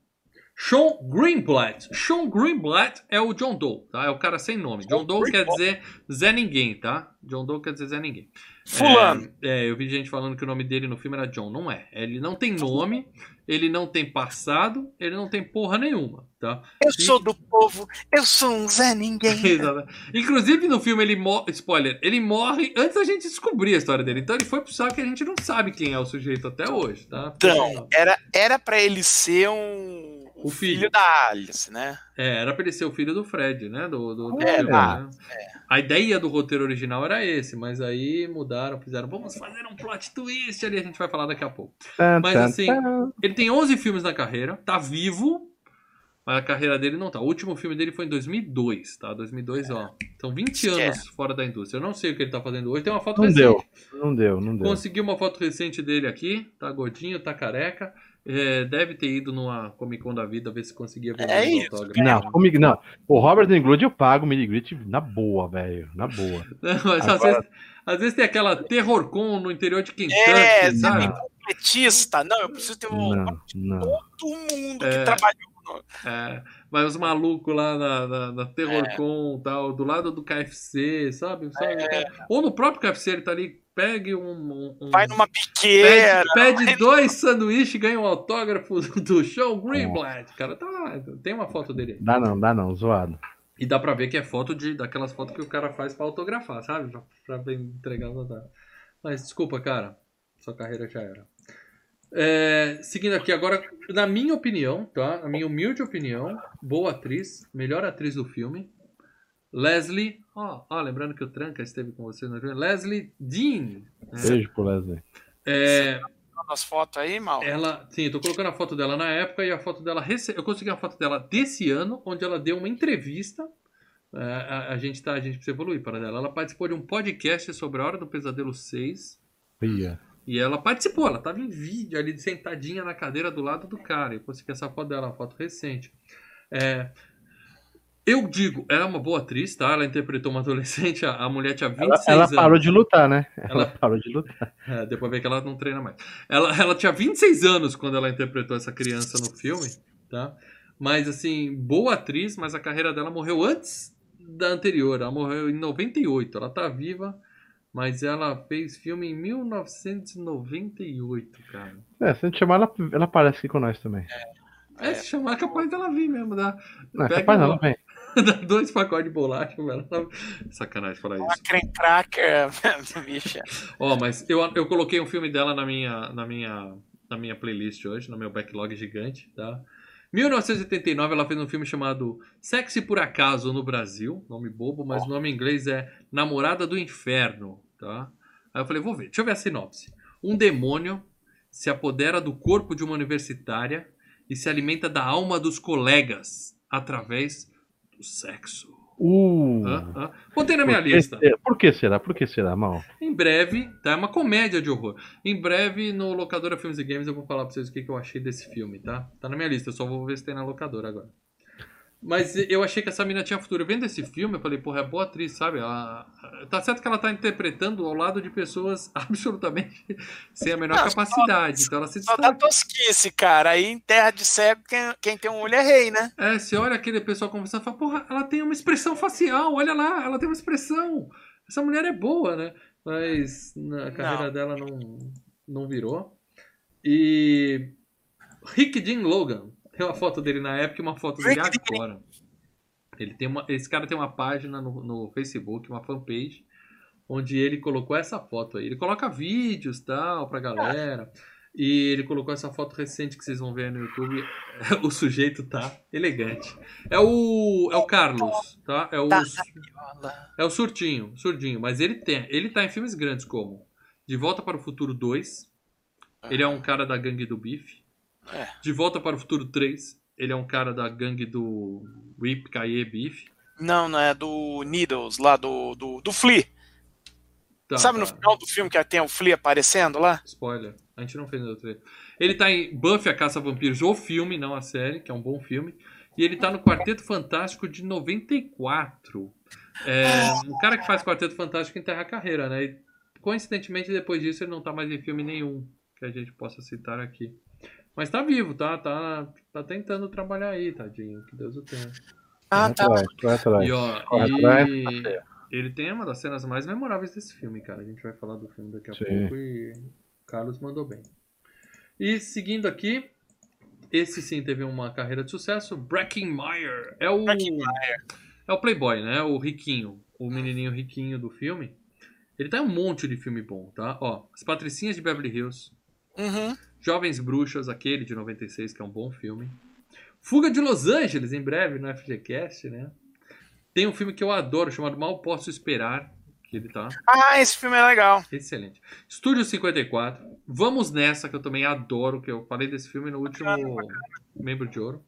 Sean 0.62 0.97
Greenblatt. 1.03 1.88
Sean 1.93 2.30
Greenblatt 2.30 3.01
é 3.07 3.20
o 3.22 3.34
John 3.34 3.55
Doe, 3.55 3.88
tá? 3.89 4.03
É 4.03 4.10
o 4.10 4.20
cara 4.20 4.38
sem 4.38 4.57
nome. 4.57 4.86
John 4.86 5.05
Doe 5.05 5.32
quer 5.32 5.45
dizer 5.45 5.82
Zé 6.12 6.34
Ninguém, 6.34 6.76
tá? 6.76 7.10
John 7.24 7.45
Doe 7.45 7.62
quer 7.62 7.72
dizer 7.72 7.88
Zé 7.88 7.99
Ninguém. 7.99 8.30
Fulano. 8.68 9.32
É, 9.41 9.62
é, 9.62 9.70
eu 9.70 9.78
vi 9.78 9.89
gente 9.89 10.10
falando 10.10 10.36
que 10.36 10.43
o 10.43 10.47
nome 10.47 10.66
dele 10.66 10.86
no 10.86 10.97
filme 10.97 11.16
era 11.16 11.26
John. 11.26 11.49
Não 11.49 11.72
é. 11.72 11.88
Ele 11.93 12.20
não 12.20 12.36
tem 12.36 12.53
nome, 12.53 13.07
ele 13.47 13.70
não 13.70 13.88
tem 13.88 14.12
passado, 14.12 14.91
ele 14.99 15.16
não 15.16 15.30
tem 15.30 15.41
porra 15.43 15.78
nenhuma, 15.78 16.28
tá? 16.39 16.62
Eu 16.84 16.91
sou 16.91 17.20
do 17.20 17.34
povo, 17.34 17.88
eu 18.12 18.24
sou 18.24 18.51
um 18.51 18.68
Zé 18.68 18.93
Ninguém. 18.93 19.39
Exatamente. 19.47 19.93
Inclusive 20.14 20.68
no 20.68 20.82
filme 20.82 21.01
ele 21.01 21.16
morre. 21.16 21.51
Spoiler, 21.51 21.97
ele 22.03 22.20
morre 22.20 22.74
antes 22.78 22.95
da 22.95 23.03
gente 23.05 23.24
descobrir 23.24 23.76
a 23.76 23.78
história 23.78 24.03
dele. 24.03 24.20
Então 24.20 24.36
ele 24.36 24.45
foi 24.45 24.60
pro 24.60 24.74
saco 24.74 24.93
que 24.93 25.01
a 25.01 25.05
gente 25.05 25.24
não 25.24 25.36
sabe 25.41 25.72
quem 25.72 25.93
é 25.93 25.99
o 25.99 26.05
sujeito 26.05 26.49
até 26.49 26.70
hoje, 26.70 27.07
tá? 27.07 27.34
Então, 27.38 27.88
era, 27.91 28.20
era 28.34 28.60
pra 28.60 28.80
ele 28.80 29.01
ser 29.01 29.49
um. 29.49 30.18
O 30.44 30.50
filho. 30.50 30.78
filho 30.80 30.92
da 30.92 31.30
Alice, 31.30 31.72
né? 31.72 31.98
É, 32.18 32.38
era 32.38 32.54
pra 32.54 32.64
ele 32.64 32.72
ser 32.72 32.86
o 32.86 32.92
filho 32.92 33.14
do 33.14 33.24
Fred, 33.24 33.68
né? 33.70 33.88
Do, 33.88 34.16
do, 34.16 34.32
do 34.32 34.42
É, 34.42 34.58
filme, 34.58 34.72
né? 34.72 35.10
A 35.70 35.80
ideia 35.80 36.20
do 36.20 36.28
roteiro 36.28 36.64
original 36.64 37.04
era 37.06 37.24
esse, 37.26 37.56
mas 37.56 37.80
aí 37.82 38.28
mudaram, 38.28 38.80
fizeram, 38.80 39.08
vamos 39.08 39.36
fazer 39.38 39.66
um 39.66 39.76
plot 39.76 40.14
twist 40.14 40.66
ali, 40.66 40.80
a 40.80 40.84
gente 40.84 40.98
vai 40.98 41.08
falar 41.10 41.28
daqui 41.28 41.44
a 41.44 41.50
pouco. 41.50 41.74
Tan, 41.98 42.20
Mas 42.22 42.34
tan, 42.34 42.46
assim, 42.46 42.66
tan. 42.68 43.12
Ele 43.22 43.34
tem 43.34 43.52
11 43.52 43.78
filmes 43.78 44.02
na 44.04 44.14
carreira, 44.14 44.58
tá 44.58 44.78
vivo, 44.80 45.48
mas 46.26 46.38
a 46.38 46.42
carreira 46.42 46.78
dele 46.80 46.98
não 46.98 47.10
tá. 47.12 47.20
O 47.20 47.26
último 47.26 47.56
filme 47.56 47.76
dele 47.76 47.92
foi 47.92 48.06
em 48.06 48.10
2002, 48.10 48.98
tá? 48.98 49.14
2002, 49.14 49.70
ó. 49.70 49.96
São 50.20 50.34
20 50.34 50.54
Esquece. 50.54 50.82
anos 50.82 51.08
fora 51.10 51.34
da 51.34 51.46
indústria. 51.46 51.78
Eu 51.80 51.82
não 51.84 51.94
sei 51.94 52.12
o 52.12 52.16
que 52.16 52.24
ele 52.24 52.32
tá 52.32 52.42
fazendo 52.42 52.72
hoje. 52.72 52.84
Tem 52.84 52.94
uma 52.94 53.00
foto 53.02 53.18
Não 53.20 53.26
recente. 53.28 53.42
deu, 53.42 53.64
não 53.94 54.16
deu, 54.16 54.42
não 54.42 54.56
deu. 54.56 54.68
Consegui 54.68 55.02
uma 55.02 55.18
foto 55.18 55.40
recente 55.40 55.82
dele 55.82 56.08
aqui. 56.08 56.52
Tá 56.60 56.72
gordinho, 56.72 57.20
tá 57.20 57.34
careca. 57.34 57.94
É, 58.26 58.65
deve 58.65 58.93
ter 58.95 59.07
ido 59.09 59.32
numa 59.34 59.72
Comic 59.72 60.03
Con 60.03 60.13
da 60.13 60.26
vida 60.26 60.51
ver 60.51 60.63
se 60.63 60.74
conseguia 60.74 61.13
ver 61.13 61.30
É 61.30 61.45
isso, 61.45 61.74
autógrafos. 61.74 62.03
Não, 62.03 62.22
comigo 62.32 62.59
não. 62.59 62.78
O 63.07 63.20
Robert 63.20 63.49
Englund 63.51 63.82
eu 63.84 63.89
pago 63.89 64.26
o 64.26 64.28
Minigrit 64.30 64.76
na 64.86 64.99
boa, 64.99 65.47
velho. 65.49 65.89
Na 65.95 66.07
boa. 66.07 66.45
Não, 66.61 66.74
mas 66.86 67.07
às, 67.07 67.15
Agora- 67.15 67.34
vezes, 67.39 67.49
às 67.86 67.97
vezes 67.99 68.13
tem 68.13 68.26
aquela 68.26 68.55
Terror-Con 68.55 69.39
no 69.39 69.49
interior 69.51 69.82
de 69.82 69.93
Kentucky, 69.93 70.20
É, 70.30 70.72
sabe? 70.74 70.78
sabe? 71.03 71.13
Completista. 71.39 72.24
Não, 72.24 72.41
eu 72.41 72.49
preciso 72.49 72.78
ter 72.78 72.91
um. 72.91 73.15
Não, 73.15 73.39
não. 73.55 73.80
Todo 74.17 74.57
mundo 74.57 74.86
É. 74.86 74.89
que 74.99 75.05
trabalhou. 75.05 75.49
É, 76.05 76.41
vai 76.72 76.84
os 76.84 76.97
malucos 76.97 77.55
lá 77.55 77.78
na, 77.78 78.07
na, 78.07 78.32
na 78.32 78.45
Terrorcon 78.47 79.39
tal, 79.43 79.72
do 79.72 79.84
lado 79.84 80.11
do 80.11 80.24
KFC, 80.24 81.11
sabe? 81.13 81.49
Sabe? 81.53 81.76
Ou 82.28 82.41
no 82.41 82.51
próprio 82.51 82.82
KFC 82.91 83.11
ele 83.11 83.22
tá 83.22 83.32
ali, 83.32 83.61
pegue 83.80 84.14
um. 84.14 84.30
um- 84.32 84.78
um- 84.82 84.90
Vai 84.92 85.08
numa 85.08 85.26
pede, 85.28 85.48
piqueira. 85.54 86.24
pede 86.34 86.76
dois 86.76 87.14
sanduíches 87.14 87.76
e 87.76 87.78
ganha 87.78 88.00
um 88.00 88.06
autógrafo 88.06 88.80
do, 89.02 89.24
show 89.24 89.60
Greenblatt. 89.62 90.34
Cara, 90.36 90.56
tá 90.56 90.66
lá. 90.66 91.00
Tem 91.24 91.34
uma 91.34 91.48
foto 91.48 91.74
dele 91.74 91.94
aí. 91.94 91.98
Dá 92.02 92.20
não, 92.20 92.38
dá 92.38 92.54
não, 92.54 92.76
zoado. 92.76 93.18
E 93.58 93.66
dá 93.66 93.80
pra 93.80 93.94
ver 93.94 94.08
que 94.10 94.18
é 94.18 94.24
foto 94.24 94.54
de 94.54 94.74
daquelas 94.74 95.14
fotos 95.14 95.34
que 95.34 95.42
o 95.42 95.48
cara 95.48 95.72
faz 95.72 95.94
pra 95.94 96.06
autografar, 96.06 96.62
sabe? 96.64 96.92
Pra, 97.26 97.40
pra 97.40 97.54
entregar 97.54 98.10
os 98.10 98.18
autógrafos. 98.18 98.52
Mas 99.02 99.22
desculpa, 99.24 99.60
cara. 99.62 99.98
Sua 100.40 100.54
carreira 100.54 100.88
já 100.88 101.02
era. 101.02 101.26
É, 102.12 102.80
seguindo 102.82 103.14
aqui, 103.16 103.32
agora, 103.32 103.62
na 103.90 104.08
minha 104.08 104.34
opinião, 104.34 104.86
tá? 104.86 105.20
Na 105.22 105.30
minha 105.30 105.46
humilde 105.46 105.82
opinião, 105.84 106.38
boa 106.62 106.92
atriz, 106.92 107.48
melhor 107.54 107.86
atriz 107.86 108.16
do 108.16 108.26
filme. 108.26 108.70
Leslie. 109.52 110.20
Ó, 110.36 110.64
ó, 110.70 110.82
lembrando 110.82 111.14
que 111.14 111.24
o 111.24 111.30
Tranca 111.30 111.62
esteve 111.64 111.91
com 111.91 112.04
vocês 112.04 112.30
no 112.32 112.39
filme. 112.39 112.56
Leslie 112.56 113.12
Dean. 113.20 113.82
né? 114.12 114.22
Beijo 114.28 114.50
pro 114.54 114.64
Leslie. 114.64 115.02
É, 115.45 116.00
As 116.50 116.64
fotos 116.64 116.97
aí, 117.02 117.20
mal. 117.20 117.41
ela, 117.43 117.86
sim, 117.89 118.04
eu 118.04 118.12
tô 118.12 118.20
colocando 118.20 118.47
a 118.50 118.54
foto 118.54 118.76
dela 118.76 118.95
na 118.95 119.10
época 119.10 119.43
e 119.45 119.52
a 119.52 119.60
foto 119.60 119.82
dela. 119.84 120.02
rece- 120.02 120.34
Eu 120.38 120.43
consegui 120.43 120.70
a 120.70 120.78
foto 120.78 120.97
dela 120.97 121.18
desse 121.20 121.70
ano, 121.72 122.02
onde 122.06 122.24
ela 122.24 122.39
deu 122.39 122.58
uma 122.58 122.70
entrevista. 122.70 123.47
É, 124.14 124.24
a, 124.24 124.70
a 124.74 124.78
gente 124.78 125.02
tá, 125.04 125.14
a 125.14 125.20
gente 125.20 125.36
precisa 125.36 125.52
evoluir 125.56 125.82
para 125.84 126.00
dela. 126.00 126.20
Ela 126.20 126.32
participou 126.32 126.68
de 126.68 126.74
um 126.74 126.82
podcast 126.82 127.54
sobre 127.54 127.82
a 127.82 127.86
Hora 127.86 127.97
do 127.97 128.08
Pesadelo 128.08 128.54
6. 128.54 129.20
Ia. 129.62 130.00
E 130.26 130.38
ela 130.39 130.60
participou, 130.62 131.08
ela 131.08 131.18
tava 131.20 131.39
em 131.39 131.50
vídeo 131.50 131.97
ali, 131.97 132.16
sentadinha 132.18 132.84
na 132.84 132.93
cadeira 132.93 133.32
do 133.32 133.41
lado 133.41 133.68
do 133.68 133.78
cara. 133.78 134.14
Eu 134.14 134.20
consegui 134.20 134.52
essa 134.52 134.70
foto 134.70 134.89
dela, 134.89 135.08
uma 135.08 135.16
foto 135.16 135.36
recente. 135.38 135.91
É, 136.52 136.91
eu 138.10 138.28
digo, 138.28 138.66
ela 138.70 138.84
é 138.84 138.86
uma 138.86 138.99
boa 138.99 139.20
atriz, 139.20 139.55
tá? 139.55 139.72
Ela 139.74 139.86
interpretou 139.86 140.32
uma 140.32 140.41
adolescente, 140.41 141.05
a, 141.05 141.16
a 141.16 141.30
mulher 141.30 141.53
tinha 141.53 141.70
26 141.70 141.89
Ela, 141.89 142.03
ela 142.16 142.24
anos. 142.26 142.36
parou 142.36 142.60
de 142.60 142.70
lutar, 142.70 143.07
né? 143.10 143.26
Ela, 143.38 143.51
Ela- 143.64 143.68
parou 143.80 143.97
de 143.99 144.10
lutar. 144.12 144.53
É, 144.68 144.86
pra 144.86 145.07
ver 145.07 145.22
que 145.22 145.28
ela 145.28 145.41
não 145.41 145.55
treina 145.57 145.82
mais. 145.82 145.95
Ela, 146.28 146.55
ela 146.60 146.76
tinha 146.76 146.91
26 146.91 147.43
anos 147.43 147.76
quando 147.76 147.95
ela 147.97 148.10
interpretou 148.10 148.55
essa 148.57 148.72
criança 148.72 149.18
no 149.20 149.30
filme, 149.38 149.70
tá? 150.10 150.34
Mas, 150.78 151.07
assim, 151.10 151.53
boa 151.55 151.93
atriz, 151.95 152.38
mas 152.38 152.53
a 152.55 152.60
carreira 152.60 152.93
dela 152.93 153.10
morreu 153.12 153.43
antes 153.43 153.93
da 154.20 154.47
anterior. 154.47 155.01
Ela 155.01 155.12
morreu 155.12 155.49
em 155.49 155.53
98. 155.53 156.38
Ela 156.38 156.49
tá 156.49 156.70
viva, 156.70 157.18
mas 157.74 158.01
ela 158.01 158.36
fez 158.47 158.78
filme 158.78 159.07
em 159.10 159.14
1998, 159.16 161.39
cara. 161.51 161.76
É, 162.01 162.14
se 162.14 162.26
a 162.26 162.30
gente 162.30 162.39
chamar 162.39 162.55
ela, 162.55 162.72
ela 162.91 163.05
aparece 163.05 163.38
aqui 163.39 163.47
com 163.47 163.60
nós 163.60 163.80
também. 163.80 164.05
É, 164.80 164.93
se 164.93 165.07
chamar, 165.07 165.34
é 165.34 165.36
capaz 165.36 165.70
dela 165.70 165.89
vir 165.91 166.07
mesmo. 166.07 166.36
Dá, 166.36 166.55
Não, 166.93 167.05
é 167.05 167.10
Pega 167.10 167.22
capaz 167.22 167.41
ela 167.41 167.57
vem. 167.57 167.76
dá 168.26 168.34
dois 168.34 168.72
pacotes 168.72 169.05
de 169.05 169.10
bolacha. 169.12 169.55
Ela 169.57 169.84
tá... 169.84 170.05
Sacanagem 170.51 171.01
falar 171.01 171.18
Uma 171.18 171.34
isso. 171.34 171.43
creme 171.43 171.72
cracker, 171.74 172.49
bicha. 173.05 173.43
Ó, 173.80 173.95
mas 173.95 174.28
eu, 174.30 174.39
eu 174.55 174.66
coloquei 174.68 174.99
um 174.99 175.05
filme 175.05 175.30
dela 175.30 175.53
na 175.53 175.66
minha, 175.66 176.10
na, 176.10 176.26
minha, 176.26 176.76
na 177.10 177.18
minha 177.18 177.36
playlist 177.36 177.86
hoje, 177.86 178.10
no 178.10 178.18
meu 178.18 178.30
backlog 178.30 178.76
gigante, 178.76 179.30
tá? 179.36 179.62
1989 180.12 181.14
ela 181.14 181.28
fez 181.28 181.39
um 181.39 181.47
filme 181.47 181.66
chamado 181.66 182.20
Sexy 182.41 182.82
por 182.82 182.97
Acaso 182.97 183.53
no 183.53 183.62
Brasil, 183.62 184.26
nome 184.28 184.49
bobo, 184.49 184.84
mas 184.84 185.03
o 185.03 185.07
nome 185.07 185.30
em 185.30 185.34
inglês 185.34 185.68
é 185.68 185.91
Namorada 186.12 186.66
do 186.66 186.80
Inferno, 186.80 187.62
tá? 187.78 188.12
Aí 188.51 188.62
eu 188.62 188.66
falei, 188.66 188.82
vou 188.82 188.95
ver, 188.95 189.05
deixa 189.05 189.22
eu 189.22 189.26
ver 189.26 189.32
a 189.32 189.36
sinopse. 189.36 189.93
Um 190.24 190.36
demônio 190.36 191.03
se 191.51 191.70
apodera 191.70 192.20
do 192.20 192.34
corpo 192.34 192.76
de 192.76 192.84
uma 192.84 192.93
universitária 192.93 193.88
e 194.28 194.36
se 194.36 194.49
alimenta 194.49 194.89
da 194.89 195.03
alma 195.03 195.39
dos 195.39 195.60
colegas 195.60 196.57
através 196.70 197.49
do 198.00 198.04
sexo. 198.04 198.74
Uh, 198.97 199.66
Hã? 199.66 199.93
Hã? 199.95 200.12
Botei 200.34 200.58
na 200.58 200.66
minha 200.66 200.80
lista. 200.80 201.20
por 201.43 201.58
que 201.58 201.72
será? 201.72 202.00
Por 202.00 202.14
que 202.16 202.26
será, 202.26 202.56
mal? 202.56 202.84
Em 203.00 203.14
breve, 203.14 203.70
tá? 203.84 203.91
É 203.91 203.95
uma 203.95 204.08
comédia 204.08 204.62
de 204.62 204.70
horror. 204.70 204.95
Em 205.24 205.39
breve, 205.39 205.93
no 205.93 206.14
Locadora 206.14 206.58
Filmes 206.58 206.80
e 206.80 206.84
Games, 206.84 207.08
eu 207.08 207.14
vou 207.14 207.26
falar 207.26 207.45
pra 207.45 207.54
vocês 207.54 207.70
o 207.70 207.74
que, 207.74 207.84
que 207.84 207.89
eu 207.89 207.97
achei 207.97 208.20
desse 208.20 208.50
filme, 208.54 208.80
tá? 208.80 209.10
Tá 209.20 209.30
na 209.30 209.36
minha 209.36 209.47
lista, 209.47 209.70
eu 209.70 209.74
só 209.74 209.86
vou 209.86 210.06
ver 210.06 210.18
se 210.18 210.24
tem 210.26 210.34
na 210.34 210.43
locadora 210.43 210.89
agora. 210.89 211.10
Mas 212.02 212.34
eu 212.36 212.64
achei 212.64 212.82
que 212.82 212.88
essa 212.88 213.04
mina 213.04 213.24
tinha 213.24 213.39
futuro. 213.39 213.66
Vendo 213.66 213.86
esse 213.86 214.04
filme, 214.04 214.38
eu 214.38 214.39
falei, 214.39 214.58
porra, 214.58 214.80
é 214.80 214.84
boa 214.84 215.04
atriz, 215.04 215.34
sabe? 215.34 215.60
Ela... 215.60 216.06
Tá 216.50 216.62
certo 216.62 216.82
que 216.82 216.88
ela 216.88 216.97
tá 216.97 217.12
interpretando 217.12 217.86
ao 217.86 217.93
lado 217.93 218.22
de 218.22 218.30
pessoas 218.30 218.89
absolutamente 218.95 219.86
sem 220.34 220.54
a 220.54 220.58
menor 220.58 220.78
Não, 220.78 220.86
capacidade. 220.86 221.64
Então 221.64 221.80
ela 221.80 221.88
se 221.88 222.02
Só 222.02 222.16
dá 222.16 222.34
tosquice, 222.34 223.12
cara. 223.12 223.52
Aí 223.52 223.66
em 223.66 223.80
terra 223.80 224.12
de 224.12 224.24
cego, 224.24 224.62
quem, 224.68 224.95
quem 225.02 225.18
tem 225.18 225.30
um 225.30 225.41
olho 225.41 225.56
é 225.56 225.62
rei, 225.62 225.91
né? 225.91 226.12
É, 226.18 226.39
você 226.39 226.56
olha 226.56 226.76
aquele 226.76 227.02
pessoal 227.02 227.30
conversando 227.30 227.62
e 227.62 227.66
fala, 227.66 227.78
porra, 227.78 228.06
ela 228.10 228.24
tem 228.24 228.41
uma 228.41 228.54
expressão 228.54 228.95
facial, 228.95 229.54
olha 229.54 229.74
lá, 229.74 230.06
ela 230.06 230.18
tem 230.18 230.30
uma 230.30 230.34
expressão. 230.34 231.10
Essa 231.50 231.62
mulher 231.62 231.84
é 231.84 231.91
boa, 231.91 232.38
né? 232.38 232.54
Mas 232.86 233.54
na 233.58 233.91
carreira 233.91 234.26
Não. 234.28 234.32
dela 234.32 234.56
não, 234.56 235.00
não 235.45 235.68
virou. 235.68 236.18
E 236.82 237.74
Rick 238.56 238.80
Dean 238.80 239.02
Logan, 239.02 239.52
tem 239.80 239.86
uma 239.86 239.96
foto 239.96 240.22
dele 240.22 240.42
na 240.42 240.58
época 240.58 240.82
e 240.82 240.84
uma 240.84 240.98
foto 240.98 241.22
dele 241.24 241.40
agora. 241.40 242.02
Ele 242.98 243.14
tem 243.14 243.30
uma, 243.30 243.46
esse 243.48 243.70
cara 243.70 243.88
tem 243.88 243.96
uma 243.96 244.12
página 244.12 244.62
no, 244.62 244.84
no 244.84 245.10
Facebook, 245.14 245.70
uma 245.70 245.82
fanpage, 245.82 246.46
onde 247.08 247.38
ele 247.38 247.60
colocou 247.60 247.96
essa 247.96 248.20
foto 248.20 248.58
aí. 248.58 248.66
Ele 248.66 248.76
coloca 248.76 249.08
vídeos 249.08 249.80
tal 249.80 250.28
pra 250.28 250.42
galera. 250.42 251.10
E 251.56 251.94
ele 251.94 252.04
colocou 252.04 252.34
essa 252.34 252.52
foto 252.52 252.76
recente 252.76 253.18
que 253.18 253.24
vocês 253.24 253.40
vão 253.40 253.54
ver 253.54 253.66
aí 253.66 253.72
no 253.72 253.80
YouTube. 253.80 254.22
O 254.84 254.92
sujeito 254.92 255.44
tá 255.44 255.74
elegante. 255.94 256.54
É 256.90 257.00
o 257.00 257.70
é 257.72 257.78
o 257.78 257.86
Carlos, 257.86 258.60
tá? 258.66 258.90
É 258.92 259.00
o 259.00 259.08
Tá. 259.08 260.30
é 260.38 260.44
o 260.44 260.50
surtinho, 260.50 261.14
surdinho, 261.16 261.60
mas 261.60 261.80
ele 261.80 261.96
tem, 261.96 262.28
ele 262.30 262.50
tá 262.50 262.64
em 262.66 262.70
filmes 262.70 262.94
grandes 262.94 263.24
como 263.24 263.66
De 264.06 264.18
Volta 264.18 264.42
para 264.42 264.58
o 264.58 264.60
Futuro 264.60 264.94
2. 264.94 265.50
Ele 266.30 266.44
é 266.44 266.48
um 266.48 266.62
cara 266.62 266.86
da 266.86 266.98
gangue 266.98 267.26
do 267.26 267.38
Bife. 267.38 267.79
É. 268.34 268.48
De 268.62 268.72
Volta 268.72 269.00
para 269.00 269.16
o 269.16 269.20
Futuro 269.20 269.46
3. 269.46 270.00
Ele 270.18 270.34
é 270.34 270.36
um 270.36 270.46
cara 270.46 270.74
da 270.74 270.90
gangue 270.90 271.26
do 271.26 271.84
Whip 272.20 272.50
Kaye 272.50 272.84
Beef. 272.86 273.26
Não, 273.60 273.90
não 273.90 274.00
é 274.00 274.14
do 274.14 274.64
Needles, 274.64 275.18
lá 275.18 275.36
do, 275.36 275.76
do, 275.76 276.02
do 276.02 276.12
Flea. 276.12 276.46
Tá, 277.68 277.78
Sabe 277.78 278.00
no 278.00 278.06
tá. 278.06 278.16
final 278.16 278.38
do 278.38 278.48
filme 278.48 278.70
que 278.70 278.84
tem 278.84 279.00
o 279.00 279.08
Flea 279.08 279.36
aparecendo 279.36 280.00
lá? 280.00 280.22
Spoiler. 280.26 280.76
A 280.98 281.02
gente 281.02 281.18
não 281.18 281.28
fez 281.28 281.42
no 281.42 281.56
trailer. 281.56 281.82
Ele 282.20 282.34
tá 282.34 282.52
em 282.52 282.76
Buffy 282.76 283.10
a 283.10 283.16
Caça 283.16 283.40
a 283.40 283.42
Vampiros, 283.42 283.82
o 283.82 283.96
filme, 283.96 284.38
não 284.38 284.54
a 284.54 284.62
série, 284.62 285.00
que 285.00 285.12
é 285.12 285.14
um 285.14 285.22
bom 285.22 285.40
filme. 285.40 285.74
E 286.18 286.24
ele 286.24 286.36
tá 286.36 286.52
no 286.52 286.60
Quarteto 286.60 287.04
Fantástico 287.04 287.68
de 287.68 287.84
94. 287.84 289.34
É, 289.86 290.34
um 290.46 290.58
cara 290.58 290.78
que 290.78 290.86
faz 290.86 291.02
Quarteto 291.02 291.36
Fantástico 291.36 291.80
enterra 291.80 292.02
a 292.02 292.06
carreira, 292.06 292.50
né? 292.50 292.64
E, 292.64 292.78
coincidentemente, 293.22 293.92
depois 293.92 294.22
disso, 294.22 294.44
ele 294.44 294.52
não 294.52 294.62
tá 294.62 294.74
mais 294.74 294.92
em 294.92 295.02
filme 295.02 295.24
nenhum 295.24 295.66
que 295.96 296.06
a 296.06 296.12
gente 296.12 296.34
possa 296.34 296.62
citar 296.62 297.00
aqui. 297.00 297.34
Mas 298.00 298.10
tá 298.10 298.24
vivo, 298.24 298.54
tá? 298.54 298.78
Tá, 298.78 299.28
tá 299.52 299.62
tentando 299.62 300.08
trabalhar 300.08 300.52
aí, 300.52 300.72
tadinho. 300.72 301.22
Que 301.26 301.36
Deus 301.36 301.58
o 301.58 301.62
tenha. 301.62 301.91
Ah, 302.50 302.74
tá. 302.74 302.86
E, 303.62 303.72
ó, 303.74 304.26
e 304.26 304.41
tá 304.41 305.20
ele 305.52 305.70
tem 305.72 305.91
uma 305.91 306.06
das 306.06 306.22
cenas 306.22 306.45
mais 306.45 306.66
memoráveis 306.66 307.14
desse 307.14 307.34
filme, 307.34 307.60
cara. 307.60 307.82
A 307.82 307.84
gente 307.84 308.02
vai 308.02 308.14
falar 308.14 308.38
do 308.38 308.47
filme 308.47 308.72
daqui 308.72 308.89
a 308.89 308.93
Sim. 308.93 309.04
pouco 309.04 309.36
e 309.36 309.74
o 309.74 310.26
Carlos 310.26 310.60
mandou 310.60 310.86
bem. 310.86 311.02
E 312.00 312.22
seguindo 312.22 312.70
aqui, 312.70 313.04
esse 313.91 314.22
sim 314.22 314.41
teve 314.41 314.64
uma 314.64 314.93
carreira 314.93 315.22
de 315.22 315.32
sucesso. 315.32 315.76
Breckenmeyer 315.76 316.95
é 317.02 317.10
o 317.10 317.26
Breckenmeyer. 317.26 318.06
é 318.47 318.54
o 318.54 318.62
playboy, 318.62 319.04
né? 319.04 319.22
O 319.24 319.38
riquinho, 319.38 320.02
o 320.18 320.30
menininho 320.30 320.72
riquinho 320.72 321.20
do 321.20 321.30
filme. 321.30 321.76
Ele 322.39 322.47
tá 322.47 322.60
em 322.60 322.62
um 322.62 322.70
monte 322.70 323.10
de 323.10 323.18
filme 323.18 323.41
bom, 323.41 323.74
tá? 323.76 323.97
Ó, 324.00 324.26
As 324.34 324.41
Patricinhas 324.41 324.95
de 324.95 325.02
Beverly 325.02 325.36
Hills, 325.36 325.78
Uhum. 326.18 326.58
Jovens 326.82 327.20
Bruxas, 327.20 327.68
aquele 327.70 328.06
de 328.06 328.16
96, 328.16 328.74
que 328.74 328.82
é 328.82 328.86
um 328.86 328.90
bom 328.90 329.12
filme. 329.12 329.50
Fuga 330.22 330.50
de 330.52 330.60
Los 330.60 330.88
Angeles, 330.88 331.34
em 331.34 331.42
breve 331.42 331.80
no 331.80 331.94
FGCast, 331.96 332.70
né? 332.70 332.92
Tem 333.74 333.88
um 333.88 333.94
filme 333.94 334.14
que 334.14 334.24
eu 334.24 334.32
adoro, 334.32 334.72
chamado 334.72 334.98
Mal 334.98 335.20
Posso 335.22 335.50
Esperar, 335.50 336.12
que 336.44 336.58
ele 336.58 336.70
tá 336.70 336.90
Ah, 337.08 337.40
esse 337.40 337.56
filme 337.58 337.78
é 337.78 337.86
legal. 337.86 338.24
excelente. 338.32 338.82
Estúdio 339.08 339.46
54, 339.46 340.26
Vamos 340.48 340.92
Nessa, 340.92 341.30
que 341.30 341.36
eu 341.36 341.42
também 341.42 341.66
adoro, 341.66 342.22
que 342.22 342.32
eu 342.32 342.46
falei 342.48 342.68
desse 342.68 342.90
filme 342.90 343.12
no 343.12 343.20
último 343.20 343.50
Membro 344.36 344.68
de 344.68 344.80
Ouro. 344.80 345.04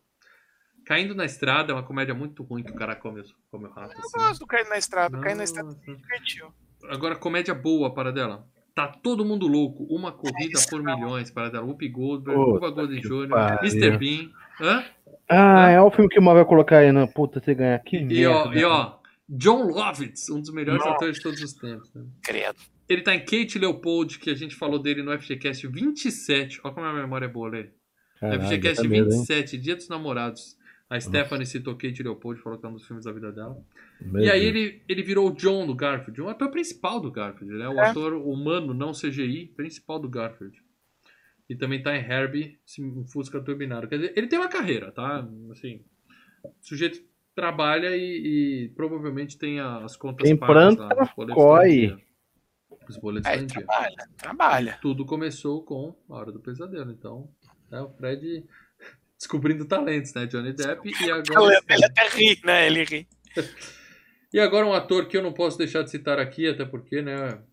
Caindo 0.86 1.16
na 1.16 1.26
Estrada 1.26 1.72
é 1.72 1.76
uma 1.76 1.84
comédia 1.84 2.14
muito 2.14 2.44
ruim 2.44 2.64
que 2.64 2.72
o 2.72 2.76
cara 2.76 2.96
come, 2.96 3.24
come 3.50 3.66
o 3.68 3.72
rato. 3.72 3.94
Eu 3.94 4.00
assim. 4.00 4.18
gosto 4.18 4.40
do 4.40 4.48
Cair 4.48 4.68
na 4.68 4.78
Estrada. 4.78 5.20
Cair 5.20 5.36
na 5.36 5.44
Estrada 5.44 5.70
Nossa. 5.70 5.80
me 5.92 5.96
divertiu. 5.96 6.54
Agora, 6.90 7.16
comédia 7.16 7.54
boa 7.54 7.94
para 7.94 8.12
dela. 8.12 8.48
Tá 8.74 8.88
todo 8.88 9.26
mundo 9.26 9.48
louco. 9.48 9.84
Uma 9.90 10.12
corrida 10.12 10.58
isso 10.58 10.70
por 10.70 10.82
não. 10.82 10.96
milhões 10.96 11.30
para 11.30 11.50
dela. 11.50 11.66
Whoopi 11.66 11.90
Goldberg, 11.90 12.40
Puta 12.40 12.54
Cuba 12.54 12.70
Golding 12.72 13.02
que 13.02 13.08
Jr.. 13.08 13.60
Mr. 13.62 13.98
Bean. 13.98 14.30
Hã? 14.62 14.84
Ah, 15.30 15.70
é 15.70 15.82
o 15.82 15.92
filme 15.92 16.10
que 16.10 16.20
o 16.20 16.22
Mal 16.22 16.36
vai 16.36 16.46
colocar 16.46 16.80
aí 16.80 16.92
na 16.92 17.08
puta, 17.08 17.40
você 17.40 17.54
ganhar 17.54 17.76
aqui. 17.76 17.98
E 17.98 18.26
ó, 18.26 18.52
e 18.54 18.64
ó, 18.64 18.94
John 19.30 19.64
Lovitz, 19.64 20.30
um 20.30 20.40
dos 20.42 20.52
melhores 20.54 20.84
Nossa. 20.84 20.96
atores 20.96 21.18
de 21.18 21.24
todos 21.24 21.42
os 21.42 21.54
tempos. 21.54 21.94
né? 21.94 22.04
Credo. 22.22 22.60
Ele 22.88 23.02
tá 23.02 23.16
em 23.16 23.20
Kate 23.20 23.58
Leopold, 23.58 24.20
que 24.20 24.30
a 24.30 24.36
gente 24.36 24.56
falou 24.56 24.78
dele 24.78 25.02
no 25.02 25.18
FGCast 25.18 25.66
27. 25.68 26.60
Olha 26.64 26.74
como 26.74 26.86
a 26.86 26.92
minha 26.92 27.04
memória 27.04 27.26
é 27.26 27.30
boa, 27.30 27.50
Lê. 27.50 27.70
FGCast 28.20 28.88
27, 28.88 29.58
Dia 29.58 29.76
dos 29.76 29.88
Namorados. 29.88 30.58
A 30.92 31.00
Stephanie 31.00 31.46
citou 31.46 31.78
Kate 31.78 32.04
Leopold, 32.04 32.42
falou 32.42 32.60
que 32.60 32.66
é 32.66 32.70
um 32.70 32.74
dos 32.74 32.86
filmes 32.86 33.06
da 33.06 33.14
vida 33.14 33.32
dela. 33.32 33.58
E 34.20 34.30
aí 34.30 34.44
ele, 34.46 34.84
ele 34.90 35.02
virou 35.02 35.30
o 35.30 35.34
John 35.34 35.66
do 35.66 35.74
Garfield, 35.74 36.22
o 36.22 36.28
ator 36.28 36.52
principal 36.52 37.00
do 37.00 37.10
Garfield, 37.10 37.54
né? 37.56 37.70
O 37.70 37.80
É. 37.80 37.90
ator 37.92 38.14
humano, 38.14 38.74
não 38.74 38.92
CGI, 38.92 39.54
principal 39.56 39.98
do 40.00 40.10
Garfield. 40.10 40.62
E 41.50 41.56
também 41.56 41.82
tá 41.82 41.96
em 41.96 42.04
Herbie, 42.04 42.60
um 42.80 43.06
Fusca 43.06 43.40
turbinado. 43.40 43.88
Quer 43.88 44.00
dizer, 44.00 44.14
ele 44.18 44.28
tem 44.28 44.38
uma 44.38 44.50
carreira, 44.50 44.92
tá? 44.92 45.26
Assim, 45.50 45.82
o 46.44 46.50
sujeito 46.60 47.02
trabalha 47.34 47.96
e, 47.96 48.66
e 48.66 48.70
provavelmente 48.76 49.38
tem 49.38 49.62
as 49.62 49.96
contas 49.96 50.28
Tem 50.28 50.36
pagas 50.36 50.76
planta, 50.76 50.94
lá, 50.94 51.04
os 51.04 51.14
boletos 51.16 51.36
coi. 51.44 52.04
Os 52.90 52.98
boletos 52.98 53.30
É, 53.32 53.46
trabalha, 53.46 54.10
trabalha. 54.18 54.80
Tudo 54.82 55.06
começou 55.06 55.64
com 55.64 55.96
A 56.10 56.16
Hora 56.16 56.34
do 56.34 56.40
Pesadelo. 56.42 56.92
Então, 56.92 57.30
né, 57.70 57.80
o 57.82 57.90
Fred 57.92 58.46
descobrindo 59.22 59.66
talentos, 59.66 60.14
né? 60.16 60.26
Johnny 60.26 60.52
Depp 60.52 60.90
e 60.90 61.12
agora... 61.12 61.62
Ele, 61.70 61.86
até 61.86 62.10
ri, 62.10 62.40
né? 62.44 62.66
Ele 62.66 62.84
ri. 62.84 63.08
E 64.34 64.40
agora 64.40 64.66
um 64.66 64.72
ator 64.72 65.10
que 65.10 65.18
eu 65.18 65.22
não 65.22 65.34
posso 65.34 65.58
deixar 65.58 65.84
de 65.84 65.92
citar 65.92 66.18
aqui, 66.18 66.48
até 66.48 66.64
porque, 66.64 67.02
né, 67.02 67.44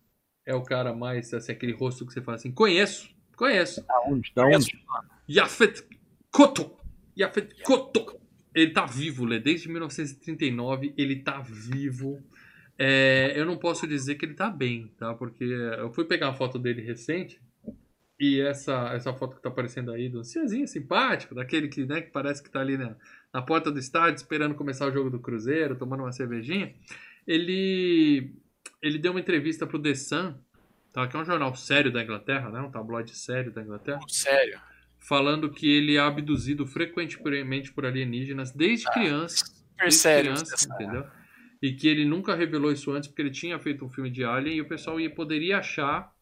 é 0.45 0.55
o 0.55 0.63
cara 0.63 0.95
mais, 0.95 1.33
assim, 1.33 1.51
aquele 1.51 1.73
rosto 1.73 2.05
que 2.05 2.13
você 2.13 2.21
fala 2.21 2.37
assim, 2.37 2.53
conheço, 2.53 3.09
conheço. 3.35 3.85
Da 3.85 4.01
onde? 4.07 4.31
Da 4.33 4.45
onde? 4.45 4.71
Yafet 5.29 5.83
Koto. 6.31 6.71
Yafet 7.19 7.53
Koto. 7.63 8.17
Ele 8.55 8.71
tá 8.71 8.85
vivo, 8.85 9.25
Lê, 9.25 9.41
desde 9.41 9.67
1939 9.67 10.93
ele 10.97 11.17
tá 11.17 11.41
vivo. 11.41 12.23
É, 12.77 13.33
eu 13.35 13.45
não 13.45 13.57
posso 13.57 13.85
dizer 13.85 14.15
que 14.15 14.25
ele 14.25 14.33
tá 14.33 14.49
bem, 14.49 14.87
tá? 14.97 15.13
Porque 15.13 15.43
eu 15.43 15.91
fui 15.91 16.05
pegar 16.05 16.27
uma 16.27 16.37
foto 16.37 16.57
dele 16.57 16.81
recente 16.81 17.41
e 18.19 18.41
essa, 18.41 18.91
essa 18.93 19.13
foto 19.13 19.37
que 19.37 19.41
tá 19.41 19.47
aparecendo 19.47 19.91
aí 19.91 20.09
do 20.09 20.23
senhorzinho 20.23 20.67
simpático, 20.67 21.33
daquele 21.33 21.69
que, 21.69 21.85
né, 21.85 22.01
que 22.01 22.11
parece 22.11 22.43
que 22.43 22.49
tá 22.49 22.59
ali 22.59 22.77
na, 22.77 22.95
na 23.33 23.41
porta 23.41 23.71
do 23.71 23.79
estádio 23.79 24.17
esperando 24.17 24.55
começar 24.55 24.87
o 24.87 24.91
jogo 24.91 25.09
do 25.09 25.19
Cruzeiro, 25.19 25.77
tomando 25.77 26.03
uma 26.03 26.11
cervejinha. 26.11 26.73
Ele, 27.25 28.33
ele 28.81 28.97
deu 28.97 29.11
uma 29.11 29.21
entrevista 29.21 29.65
pro 29.65 29.81
The 29.81 29.95
Sun, 29.95 30.35
tá? 30.91 31.07
que 31.07 31.15
é 31.15 31.19
um 31.19 31.23
jornal 31.23 31.55
sério 31.55 31.93
da 31.93 32.03
Inglaterra, 32.03 32.49
né? 32.49 32.59
um 32.59 32.69
tabloide 32.69 33.15
sério 33.15 33.53
da 33.53 33.61
Inglaterra 33.61 34.01
Sério. 34.09 34.59
falando 34.97 35.49
que 35.49 35.69
ele 35.69 35.95
é 35.95 35.99
abduzido 35.99 36.67
frequentemente 36.67 37.71
por 37.71 37.85
alienígenas 37.85 38.51
desde 38.51 38.91
criança. 38.91 39.45
Super 39.45 39.59
Desde 39.79 39.99
sério. 39.99 40.33
criança, 40.33 40.67
entendeu? 40.73 41.05
E 41.61 41.71
que 41.71 41.87
ele 41.87 42.03
nunca 42.03 42.35
revelou 42.35 42.69
isso 42.69 42.91
antes 42.91 43.07
porque 43.07 43.21
ele 43.21 43.31
tinha 43.31 43.57
feito 43.59 43.85
um 43.85 43.89
filme 43.89 44.09
de 44.09 44.25
Alien 44.25 44.57
e 44.57 44.61
o 44.61 44.67
pessoal 44.67 44.99
ia, 44.99 45.09
poderia 45.09 45.59
achar 45.59 46.13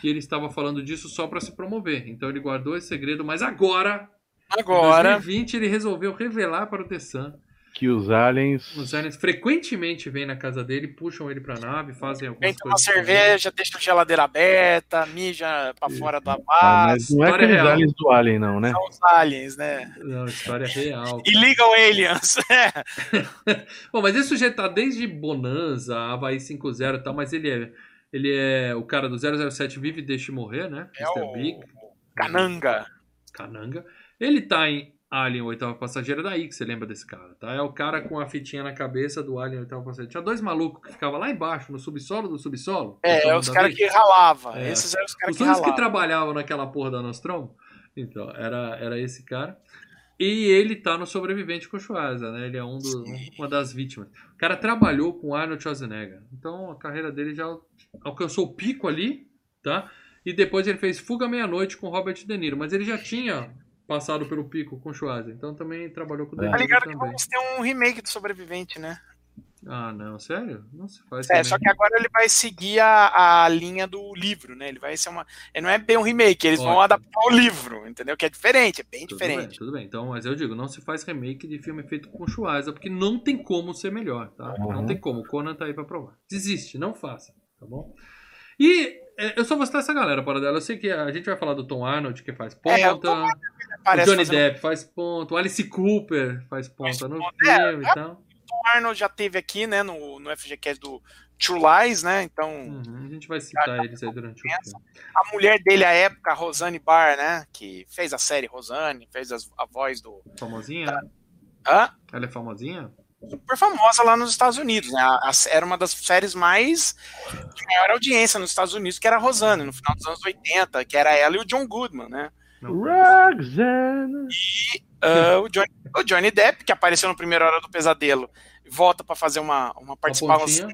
que 0.00 0.08
ele 0.08 0.18
estava 0.18 0.50
falando 0.50 0.82
disso 0.82 1.08
só 1.08 1.26
para 1.26 1.40
se 1.40 1.54
promover. 1.56 2.08
Então 2.08 2.28
ele 2.28 2.40
guardou 2.40 2.76
esse 2.76 2.88
segredo, 2.88 3.24
mas 3.24 3.42
agora, 3.42 4.08
em 4.56 4.60
Agora, 4.60 5.12
2020, 5.14 5.54
ele 5.54 5.68
resolveu 5.68 6.12
revelar 6.12 6.66
para 6.66 6.82
o 6.82 6.88
The 6.88 6.98
Sun. 6.98 7.32
Que 7.72 7.88
os 7.88 8.10
aliens. 8.10 8.76
Os 8.76 8.92
aliens 8.94 9.14
frequentemente 9.14 10.10
vêm 10.10 10.26
na 10.26 10.34
casa 10.34 10.62
dele, 10.64 10.88
puxam 10.88 11.30
ele 11.30 11.40
para 11.40 11.54
a 11.54 11.60
nave, 11.60 11.94
fazem 11.94 12.26
algumas 12.26 12.50
vem 12.50 12.54
tomar 12.58 12.74
coisas. 12.74 12.86
com 12.92 12.98
ele. 12.98 13.06
cerveja, 13.06 13.52
deixa 13.54 13.78
a 13.78 13.80
geladeira 13.80 14.24
aberta, 14.24 15.06
mija 15.06 15.72
pra 15.78 15.88
fora 15.88 16.20
da 16.20 16.32
Ah, 16.32 16.38
base. 16.88 17.16
mas 17.16 17.16
não 17.16 17.24
é 17.24 17.28
história 17.28 17.44
aqueles 17.46 17.62
real. 17.62 17.72
aliens 17.72 17.92
do 17.96 18.10
Alien, 18.10 18.38
não, 18.40 18.58
né? 18.60 18.72
São 18.72 18.88
os 18.88 19.02
aliens, 19.04 19.56
né? 19.56 19.94
Não, 19.98 20.24
história 20.26 20.66
real. 20.74 21.22
E 21.24 21.30
ligam 21.38 21.72
aliens. 21.72 22.36
Bom, 23.92 24.02
mas 24.02 24.16
esse 24.16 24.28
sujeito 24.28 24.56
tá 24.56 24.66
desde 24.66 25.06
Bonanza, 25.06 25.96
Havaí 25.96 26.36
5.0 26.38 26.96
e 26.96 27.02
tal, 27.04 27.14
mas 27.14 27.32
ele 27.32 27.48
é, 27.50 27.70
ele 28.12 28.34
é 28.34 28.74
o 28.74 28.82
cara 28.82 29.08
do 29.08 29.16
007 29.18 29.78
Vive 29.78 30.00
e 30.00 30.04
Deixe 30.04 30.32
Morrer, 30.32 30.68
né? 30.68 30.88
É 30.96 31.02
Mr. 31.02 31.20
o 31.20 31.32
Big, 31.32 31.60
Cananga. 32.16 32.86
Cananga. 33.32 33.84
Ele 34.18 34.42
tá 34.42 34.68
em 34.68 34.94
Alien, 35.10 35.42
Oitava 35.42 35.74
Passageira 35.74 36.22
daí, 36.22 36.46
que 36.46 36.54
você 36.54 36.64
lembra 36.64 36.86
desse 36.86 37.04
cara, 37.06 37.34
tá? 37.40 37.52
É 37.52 37.60
o 37.60 37.72
cara 37.72 38.00
com 38.00 38.20
a 38.20 38.28
fitinha 38.28 38.62
na 38.62 38.72
cabeça 38.72 39.22
do 39.22 39.38
Alien, 39.40 39.60
Oitava 39.62 39.82
Passageira. 39.82 40.10
Tinha 40.10 40.22
dois 40.22 40.40
malucos 40.40 40.82
que 40.82 40.92
ficavam 40.92 41.18
lá 41.18 41.28
embaixo, 41.30 41.72
no 41.72 41.78
subsolo 41.78 42.28
do 42.28 42.38
subsolo. 42.38 42.98
É, 43.02 43.28
é 43.28 43.36
os 43.36 43.48
caras 43.48 43.74
que 43.74 43.86
ralavam. 43.86 44.54
É. 44.54 44.70
Esses 44.70 44.94
eram 44.94 45.04
os 45.04 45.14
caras 45.14 45.34
Os 45.34 45.38
que 45.38 45.42
únicos 45.42 45.60
que 45.60 45.66
ralavam. 45.66 45.90
trabalhavam 45.90 46.34
naquela 46.34 46.66
porra 46.66 46.92
da 46.92 47.02
Nostromo. 47.02 47.56
Então, 47.96 48.30
era, 48.30 48.76
era 48.80 49.00
esse 49.00 49.24
cara. 49.24 49.58
E 50.20 50.44
ele 50.50 50.76
tá 50.76 50.98
no 50.98 51.06
Sobrevivente 51.06 51.66
com 51.66 51.78
o 51.78 51.80
Schwarza, 51.80 52.30
né? 52.30 52.46
Ele 52.46 52.58
é 52.58 52.62
um 52.62 52.76
do, 52.76 53.04
uma 53.38 53.48
das 53.48 53.72
vítimas. 53.72 54.06
O 54.34 54.36
cara 54.36 54.54
trabalhou 54.54 55.14
com 55.14 55.34
Arnold 55.34 55.62
Schwarzenegger. 55.62 56.20
Então, 56.30 56.70
a 56.70 56.76
carreira 56.76 57.10
dele 57.10 57.34
já 57.34 57.46
alcançou 58.04 58.44
o 58.44 58.54
pico 58.54 58.86
ali, 58.86 59.26
tá? 59.62 59.90
E 60.24 60.34
depois 60.34 60.66
ele 60.66 60.76
fez 60.76 60.98
Fuga 60.98 61.26
Meia-Noite 61.26 61.78
com 61.78 61.88
Robert 61.88 62.14
De 62.22 62.36
Niro. 62.36 62.54
Mas 62.58 62.74
ele 62.74 62.84
já 62.84 62.98
tinha 62.98 63.50
passado 63.86 64.26
pelo 64.26 64.44
pico 64.44 64.78
com 64.78 64.90
o 64.90 64.94
Schwarza. 64.94 65.30
Então, 65.32 65.54
também 65.54 65.88
trabalhou 65.88 66.26
com 66.26 66.36
o 66.36 66.38
De 66.38 66.44
Tá 66.44 66.50
Tá 66.50 66.56
Niro 66.58 66.66
ligado 66.68 66.82
que 66.82 66.92
também. 66.92 67.06
vamos 67.08 67.26
ter 67.26 67.38
um 67.58 67.62
remake 67.62 68.02
do 68.02 68.08
Sobrevivente, 68.10 68.78
né? 68.78 69.00
Ah, 69.66 69.92
não. 69.92 70.18
Sério? 70.18 70.64
Não 70.72 70.88
se 70.88 71.02
faz 71.08 71.26
É, 71.28 71.34
também. 71.34 71.44
só 71.44 71.58
que 71.58 71.68
agora 71.68 71.94
ele 71.98 72.08
vai 72.08 72.28
seguir 72.28 72.80
a, 72.80 73.44
a 73.44 73.48
linha 73.48 73.86
do 73.86 74.14
livro, 74.14 74.56
né? 74.56 74.68
Ele 74.68 74.78
vai 74.78 74.96
ser 74.96 75.10
uma. 75.10 75.26
Ele 75.54 75.64
não 75.66 75.70
é 75.70 75.78
bem 75.78 75.98
um 75.98 76.02
remake, 76.02 76.46
eles 76.46 76.58
vão 76.60 76.68
Ótimo. 76.70 76.82
adaptar 76.82 77.20
o 77.26 77.30
livro, 77.30 77.86
entendeu? 77.86 78.16
Que 78.16 78.26
é 78.26 78.30
diferente, 78.30 78.80
é 78.80 78.84
bem 78.90 79.06
Tudo 79.06 79.18
diferente. 79.18 79.48
bem, 79.48 79.58
tudo 79.58 79.72
bem. 79.72 79.84
Então, 79.84 80.06
mas 80.06 80.24
eu 80.24 80.34
digo, 80.34 80.54
não 80.54 80.66
se 80.66 80.80
faz 80.80 81.02
remake 81.04 81.46
de 81.46 81.58
filme 81.62 81.82
feito 81.82 82.08
com 82.08 82.26
Schwarza, 82.26 82.72
porque 82.72 82.88
não 82.88 83.18
tem 83.18 83.36
como 83.42 83.74
ser 83.74 83.92
melhor, 83.92 84.30
tá? 84.30 84.54
Não 84.58 84.68
Uhum. 84.80 84.86
tem 84.86 84.98
como. 84.98 85.20
O 85.20 85.26
Conan 85.26 85.54
tá 85.54 85.66
aí 85.66 85.74
pra 85.74 85.84
provar. 85.84 86.14
Desiste, 86.30 86.78
não 86.78 86.94
faça, 86.94 87.32
tá 87.58 87.66
bom? 87.66 87.94
E 88.58 88.98
é, 89.18 89.38
eu 89.38 89.44
só 89.44 89.56
vou 89.56 89.66
citar 89.66 89.80
essa 89.82 89.92
galera, 89.92 90.22
para 90.22 90.40
dela. 90.40 90.56
Eu 90.58 90.60
sei 90.62 90.78
que 90.78 90.90
a 90.90 91.10
gente 91.12 91.24
vai 91.26 91.36
falar 91.36 91.54
do 91.54 91.66
Tom 91.66 91.84
Arnold, 91.84 92.22
que 92.22 92.32
faz 92.32 92.54
ponta. 92.54 92.78
É, 92.78 92.90
o 92.90 92.98
Tom 92.98 93.26
Johnny 94.04 94.06
fazer 94.06 94.22
um- 94.22 94.24
Depp 94.24 94.60
faz 94.60 94.84
ponto. 94.84 95.34
O 95.34 95.36
Alice 95.36 95.64
Cooper 95.64 96.46
faz 96.48 96.68
ponta 96.68 97.08
no 97.08 97.18
ponta. 97.18 97.50
É, 97.50 97.68
filme 97.70 97.84
e 97.86 97.94
tal. 97.94 98.22
O 98.52 98.66
Arnold 98.68 98.98
já 98.98 99.08
teve 99.08 99.38
aqui, 99.38 99.66
né, 99.66 99.82
no, 99.82 100.18
no 100.18 100.30
FGCast 100.36 100.80
do 100.80 101.02
True 101.38 101.60
Lies, 101.60 102.02
né? 102.02 102.22
Então, 102.22 102.50
Uhum, 102.50 103.06
a 103.06 103.08
gente 103.08 103.26
vai 103.28 103.40
citar 103.40 103.84
eles 103.84 104.02
aí 104.02 104.12
durante 104.12 104.38
o 104.38 104.42
filme. 104.42 104.84
a 105.14 105.32
mulher 105.32 105.58
dele 105.62 105.84
à 105.84 105.92
época, 105.92 106.30
a 106.32 106.34
Rosane 106.34 106.78
Barr, 106.78 107.16
né? 107.16 107.46
Que 107.52 107.86
fez 107.88 108.12
a 108.12 108.18
série 108.18 108.46
Rosane, 108.46 109.08
fez 109.12 109.32
as- 109.32 109.50
a 109.58 109.64
voz 109.66 110.00
do. 110.02 110.22
Famosinha? 110.38 110.86
Hã? 111.66 111.90
Ela 112.12 112.24
é 112.26 112.28
famosinha? 112.28 112.90
Super 113.28 113.56
famosa 113.56 114.02
lá 114.02 114.16
nos 114.16 114.30
Estados 114.30 114.56
Unidos, 114.58 114.90
né? 114.92 115.00
A- 115.00 115.28
a- 115.28 115.48
era 115.50 115.64
uma 115.64 115.76
das 115.78 115.90
séries 115.92 116.34
mais 116.34 116.94
de 117.54 117.66
maior 117.66 117.90
audiência 117.90 118.40
nos 118.40 118.50
Estados 118.50 118.72
Unidos, 118.74 118.98
que 118.98 119.06
era 119.06 119.16
a 119.16 119.18
Rosane, 119.18 119.62
no 119.62 119.72
final 119.72 119.94
dos 119.94 120.06
anos 120.06 120.24
80, 120.24 120.84
que 120.84 120.96
era 120.96 121.14
ela 121.14 121.36
e 121.36 121.38
o 121.38 121.44
John 121.44 121.66
Goodman, 121.66 122.08
né? 122.08 122.30
Roxanne. 122.62 124.28
Ah, 125.02 125.38
o, 125.40 125.48
Johnny, 125.48 125.68
o 125.96 126.02
Johnny 126.02 126.30
Depp, 126.30 126.64
que 126.64 126.72
apareceu 126.72 127.08
no 127.08 127.16
primeiro 127.16 127.44
Hora 127.44 127.60
do 127.60 127.70
Pesadelo, 127.70 128.30
volta 128.70 129.02
pra 129.02 129.16
fazer 129.16 129.40
uma, 129.40 129.72
uma 129.78 129.96
participação 129.96 130.68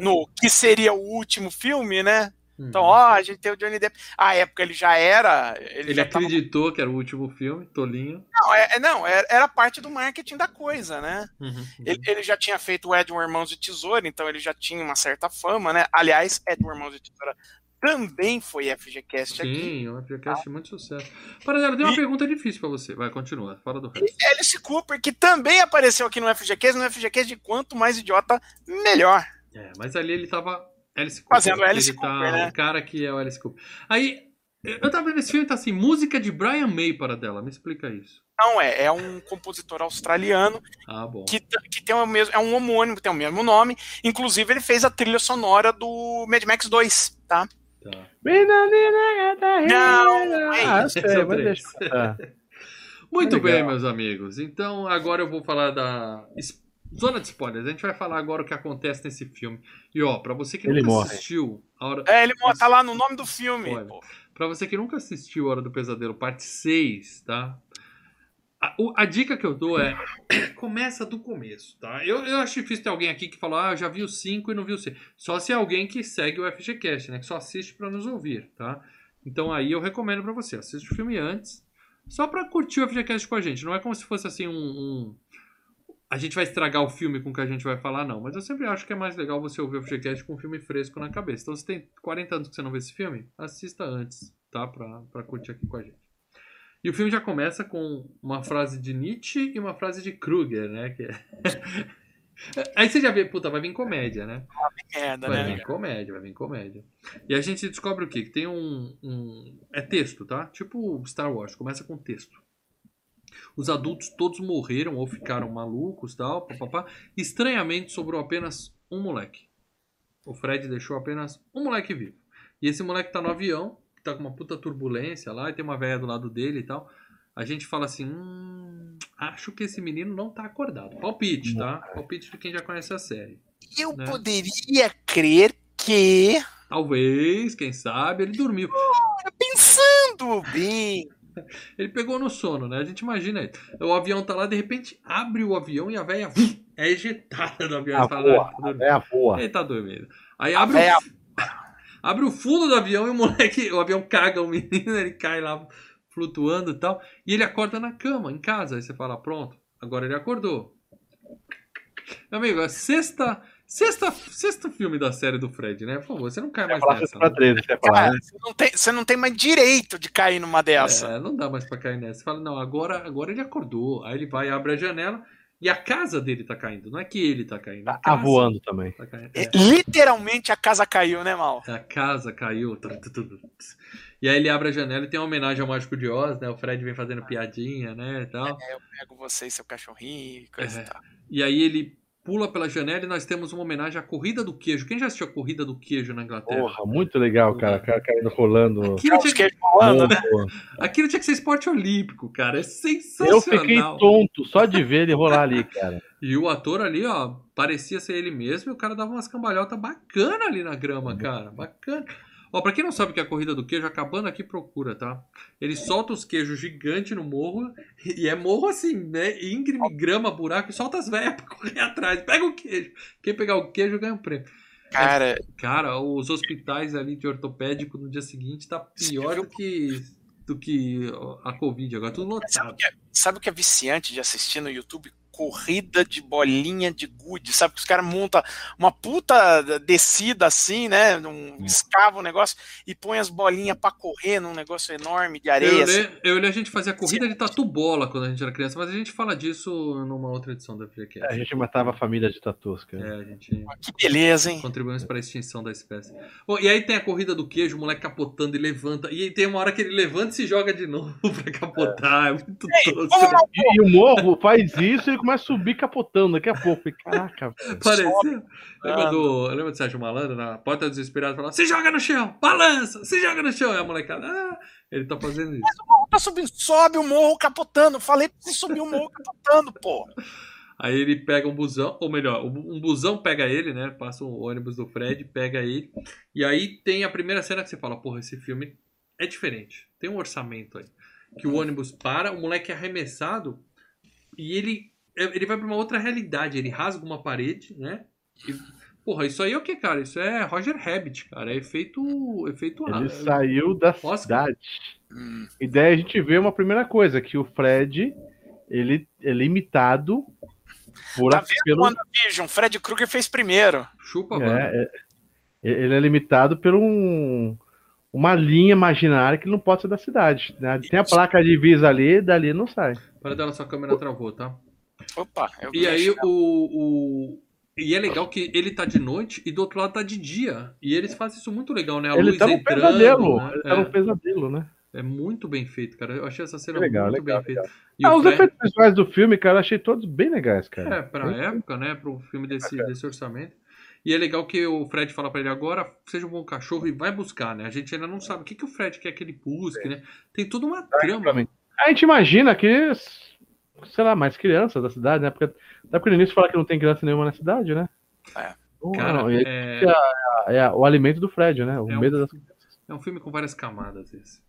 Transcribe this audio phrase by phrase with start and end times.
[0.00, 2.32] no que seria o último filme, né?
[2.62, 3.98] Então, ó, a gente tem o Johnny Depp.
[4.18, 5.56] À época ele já era.
[5.58, 8.22] Ele, Ele já tava- acreditou que era o último filme, Tolinho.
[8.30, 11.26] Não, é, é- não, era, era parte do marketing da coisa, né?
[11.40, 11.66] Uhum.
[11.86, 14.94] Ele, ele já tinha feito o Edward Irmãos de Tesoura, então ele já tinha uma
[14.94, 15.86] certa fama, né?
[15.90, 17.34] Aliás, Edward Irmãos de Tesoura
[17.80, 19.54] também foi FGCast aqui.
[19.54, 21.10] Sim, o FGCast é muito sucesso.
[21.44, 22.94] Paradelo, tem uma E- pergunta difícil pra você.
[22.94, 23.60] Vai, continua.
[23.64, 24.16] Fala do resto.
[24.34, 29.24] Alice Cooper, que também apareceu aqui no FGCast, no FGCast de quanto mais idiota, melhor.
[29.54, 30.64] É, mas ali ele tava
[30.96, 31.36] Alice Cooper.
[31.36, 32.48] Fazendo Alice ele Cooper, tá, né?
[32.48, 33.62] O cara que é o Alice Cooper.
[33.88, 34.28] Aí,
[34.62, 37.40] eu tava vendo esse filme, tá assim, música de Brian May para dela.
[37.42, 38.20] Me explica isso.
[38.38, 41.24] Não, é, é um compositor australiano Ah, bom.
[41.26, 43.76] que, que tem o mesmo, é um homônimo, tem o mesmo nome.
[44.04, 47.46] Inclusive, ele fez a trilha sonora do Mad Max 2, tá?
[47.82, 48.06] Tá.
[49.68, 51.62] Não, é Ah, sei, mas deixa.
[51.88, 52.16] Tá.
[53.10, 54.38] Muito bem, meus amigos.
[54.38, 56.24] Então, agora eu vou falar da
[56.94, 57.66] zona de spoilers.
[57.66, 59.60] A gente vai falar agora o que acontece nesse filme.
[59.94, 61.08] E ó, pra você que Ele nunca morre.
[61.08, 63.70] assistiu a hora É, ele tá lá no nome do filme.
[64.34, 67.58] Pra você que nunca assistiu Hora do Pesadelo, parte 6, tá?
[68.60, 69.96] A, a dica que eu dou é
[70.56, 72.04] começa do começo, tá?
[72.04, 74.54] Eu, eu acho difícil ter alguém aqui que fala, ah, já vi o 5 e
[74.54, 74.96] não vi o 6.
[75.16, 77.18] Só se é alguém que segue o FGCast, né?
[77.18, 78.84] Que só assiste pra nos ouvir, tá?
[79.24, 81.64] Então aí eu recomendo pra você, assiste o filme antes,
[82.06, 83.64] só pra curtir o FGCast com a gente.
[83.64, 85.14] Não é como se fosse assim um, um-
[86.10, 88.20] A gente vai estragar o filme com o que a gente vai falar, não.
[88.20, 90.58] Mas eu sempre acho que é mais legal você ouvir o FGCast com um filme
[90.58, 91.44] fresco na cabeça.
[91.44, 94.66] Então, se tem 40 anos que você não vê esse filme, assista antes, tá?
[94.66, 96.09] Pra, pra curtir aqui com a gente.
[96.82, 100.68] E o filme já começa com uma frase de Nietzsche e uma frase de Kruger,
[100.68, 100.90] né?
[100.90, 101.24] Que é-
[102.74, 104.46] Aí você já vê, puta, vai vir comédia, né?
[104.94, 105.56] Merda, Vai né?
[105.56, 106.82] vir comédia, vai vir comédia.
[107.28, 108.22] E a gente descobre o quê?
[108.22, 110.46] Que tem um, um- É texto, tá?
[110.46, 112.40] Tipo Star Wars, começa com texto.
[113.54, 116.86] Os adultos todos morreram ou ficaram malucos tal, papapá.
[117.14, 119.48] Estranhamente sobrou apenas um moleque.
[120.24, 122.16] O Fred deixou apenas um moleque vivo.
[122.62, 125.62] E esse moleque tá no avião, que tá com uma puta turbulência lá, e tem
[125.64, 126.90] uma velha do lado dele e tal.
[127.36, 130.96] A gente fala assim, hum, acho que esse menino não tá acordado.
[130.98, 131.76] Palpite, tá?
[131.94, 133.38] Palpite de quem já conhece a série.
[133.78, 134.06] Eu né?
[134.06, 136.42] poderia crer que.
[136.68, 138.68] Talvez, quem sabe, ele dormiu.
[139.38, 141.08] Pensando bem.
[141.78, 142.78] Ele pegou no sono, né?
[142.78, 143.50] A gente imagina aí.
[143.80, 146.28] O avião tá lá, de repente abre o avião e a velha
[146.76, 148.00] é ejetada do avião.
[148.00, 149.38] A "Ah, tá dormindo." é a boa.
[149.38, 150.08] Ele tá dormindo.
[150.36, 151.19] Aí abre, véia- o,
[152.02, 155.40] abre o fundo do avião e o moleque, o avião caga o menino, ele cai
[155.40, 155.66] lá
[156.10, 157.00] flutuando e tal.
[157.26, 158.76] E ele acorda na cama, em casa.
[158.76, 160.76] Aí você fala, pronto, agora ele acordou.
[162.30, 165.98] Meu amigo, é sexta, sexta, sexto filme da série do Fred, né?
[165.98, 167.18] Por favor, você não cai mais nessa.
[167.18, 167.34] pra né?
[167.34, 168.18] 13, você ia falar, Cara, né?
[168.20, 171.06] você não, tem, você não tem mais direito de cair numa dessa.
[171.06, 172.20] É, não dá mais pra cair nessa.
[172.20, 174.04] Você fala, não, agora, agora ele acordou.
[174.04, 175.22] Aí ele vai, abre a janela
[175.60, 176.90] e a casa dele tá caindo.
[176.90, 177.84] Não é que ele tá caindo.
[177.84, 178.92] Tá casa voando também.
[178.92, 179.30] tá caindo.
[179.34, 181.62] É, Literalmente a casa caiu, né, Mal?
[181.66, 182.78] A casa caiu.
[184.22, 186.48] E aí ele abre a janela e tem uma homenagem ao Mágico de Oz, né?
[186.48, 188.22] O Fred vem fazendo piadinha, né?
[188.22, 188.46] E, tal.
[188.60, 190.82] É, eu pego você e seu cachorrinho, coisa É.
[190.82, 191.00] e tal.
[191.30, 191.98] e aí ele
[192.30, 194.86] pula pela janela e nós temos uma homenagem à Corrida do Queijo.
[194.86, 196.60] Quem já assistiu a Corrida do Queijo na Inglaterra?
[196.60, 197.78] Porra, muito legal, cara.
[197.78, 198.94] O cara caindo rolando.
[198.94, 200.22] Aquilo tinha, queijos rolando, né?
[200.30, 200.46] Pô,
[200.78, 202.58] aquilo tinha que ser esporte olímpico, cara.
[202.58, 203.40] É Eu sensacional.
[203.40, 206.00] fiquei tonto só de ver ele rolar ali, cara.
[206.22, 209.80] E o ator ali, ó, parecia ser ele mesmo e o cara dava umas cambalhotas
[209.80, 211.50] bacana ali na grama, cara.
[211.50, 212.04] Bacana.
[212.52, 214.94] Ó, pra quem não sabe o que é a corrida do queijo, acabando aqui procura,
[214.94, 215.22] tá?
[215.60, 217.72] Ele solta os queijos gigantes no morro
[218.04, 219.40] e é morro assim, né?
[219.40, 222.22] Íngreme, grama, buraco e solta as velhas pra correr atrás.
[222.22, 222.92] Pega o queijo.
[223.22, 224.46] Quem pegar o queijo ganha um prêmio.
[224.90, 230.02] Cara, Cara, os hospitais ali de ortopédico no dia seguinte tá pior do que,
[230.44, 231.02] do que
[231.44, 232.76] a Covid agora, tudo lotado.
[233.12, 235.12] sabe o que é viciante de assistir no YouTube?
[235.40, 237.72] Corrida de bolinha de gude, sabe?
[237.72, 238.42] Que os caras montam
[238.78, 241.16] uma puta descida assim, né?
[241.16, 245.54] Um, escava o negócio e põe as bolinhas pra correr num negócio enorme de Eu
[245.54, 245.72] areia.
[245.78, 246.08] e assim.
[246.22, 248.90] eu e a gente fazia corrida de tatu bola quando a gente era criança, mas
[248.90, 249.70] a gente fala disso
[250.06, 251.32] numa outra edição da FGCast.
[251.32, 253.02] A gente matava a família de tatus, cara.
[253.02, 254.60] É, a gente Que beleza, hein?
[254.60, 256.12] contribuímos para a extinção da espécie.
[256.46, 259.10] Bom, e aí tem a corrida do queijo, o moleque capotando e levanta.
[259.10, 262.26] E aí tem uma hora que ele levanta e se joga de novo pra capotar.
[262.26, 263.48] É, muito tosco.
[263.54, 266.88] E, e o morro faz isso e ele começa a subir capotando daqui a pouco.
[266.88, 267.54] E, Caraca.
[267.82, 268.12] Pareceu.
[268.84, 272.00] Lembra Ah, do, lembra do Sérgio Malandro na porta dos desesperados falando: se joga no
[272.00, 273.72] chão, balança, se joga no chão.
[273.74, 274.58] E a molecada, ah,
[274.90, 275.62] ele tá fazendo isso.
[276.10, 278.00] Tá subindo, sobe o morro capotando.
[278.00, 280.06] Falei pra você subir o morro capotando, pô.
[280.82, 283.90] Aí ele pega um busão, ou melhor, um busão pega ele, né?
[283.90, 285.92] Passa o ônibus do Fred, pega ele.
[286.34, 288.78] E aí tem a primeira cena que você fala, porra, esse filme
[289.18, 289.86] é diferente.
[289.98, 290.86] Tem um orçamento aí.
[291.38, 293.62] Que o ônibus para, o moleque é arremessado
[294.38, 294.89] e ele,
[295.24, 296.58] ele vai pra uma outra realidade.
[296.58, 298.04] Ele rasga uma parede, né?
[298.48, 298.52] E
[299.04, 300.00] Porra, isso aí é o que, cara?
[300.00, 301.52] Isso é Roger Rabbit, cara.
[301.52, 302.00] É efeito.
[302.48, 304.18] efeito Ele saiu da Oscar.
[304.18, 304.58] cidade.
[305.10, 305.48] Hum.
[305.60, 308.14] E daí a gente vê uma primeira coisa, que o Fred,
[308.68, 310.24] ele é limitado
[311.16, 312.46] por Tá vendo pelo, WandaVision?
[312.46, 313.86] Fred Krueger fez primeiro.
[313.98, 314.52] Chupa, mano.
[314.52, 314.90] é, é,
[315.62, 317.56] ele é limitado por um,
[318.12, 320.54] uma linha imaginária que não pode ser da cidade.
[320.60, 320.78] né?
[320.78, 322.94] Tem a placa de visa ali, dali não sai.
[323.20, 324.54] Para dela, sua câmera travou, tá?
[325.16, 327.42] Opa, eu E aí o, o.
[327.76, 330.72] E é legal que ele tá de noite e do outro lado tá de dia.
[330.82, 332.10] E eles fazem isso muito legal, né?
[332.10, 332.80] A ele luz tá no entrando.
[332.82, 333.36] pesadelo.
[333.38, 333.50] né?
[333.54, 334.66] Ele tá É, no pesadelo, né?
[334.92, 336.14] é muito bem feito, cara.
[336.14, 337.70] Eu achei essa cena Legal, muito legal, bem feita.
[337.98, 340.68] E Ah, o os Fred- efeitos visuais do filme, cara, eu achei todos bem legais,
[340.68, 340.96] cara.
[340.96, 341.94] É, pra época, né?
[341.94, 343.56] Pra um filme desse, desse orçamento.
[344.04, 346.92] E é legal que o Fred fala pra ele agora, seja um bom cachorro e
[346.92, 347.66] vai buscar, né?
[347.66, 350.02] A gente ainda não sabe o que, que o Fred quer que ele busque, né?
[350.32, 351.46] Tem toda uma trama.
[351.78, 352.90] A gente imagina que,
[353.88, 355.30] sei lá, mais crianças da cidade, né?
[355.30, 357.88] Porque até porque no início fala que não tem criança nenhuma na cidade, né?
[358.36, 358.54] É.
[358.82, 359.82] Não, Cara, não, aí é,
[360.48, 361.78] é o alimento do Fred, né?
[361.80, 362.30] O É um- medo das
[362.88, 364.42] é um filme com várias camadas esse.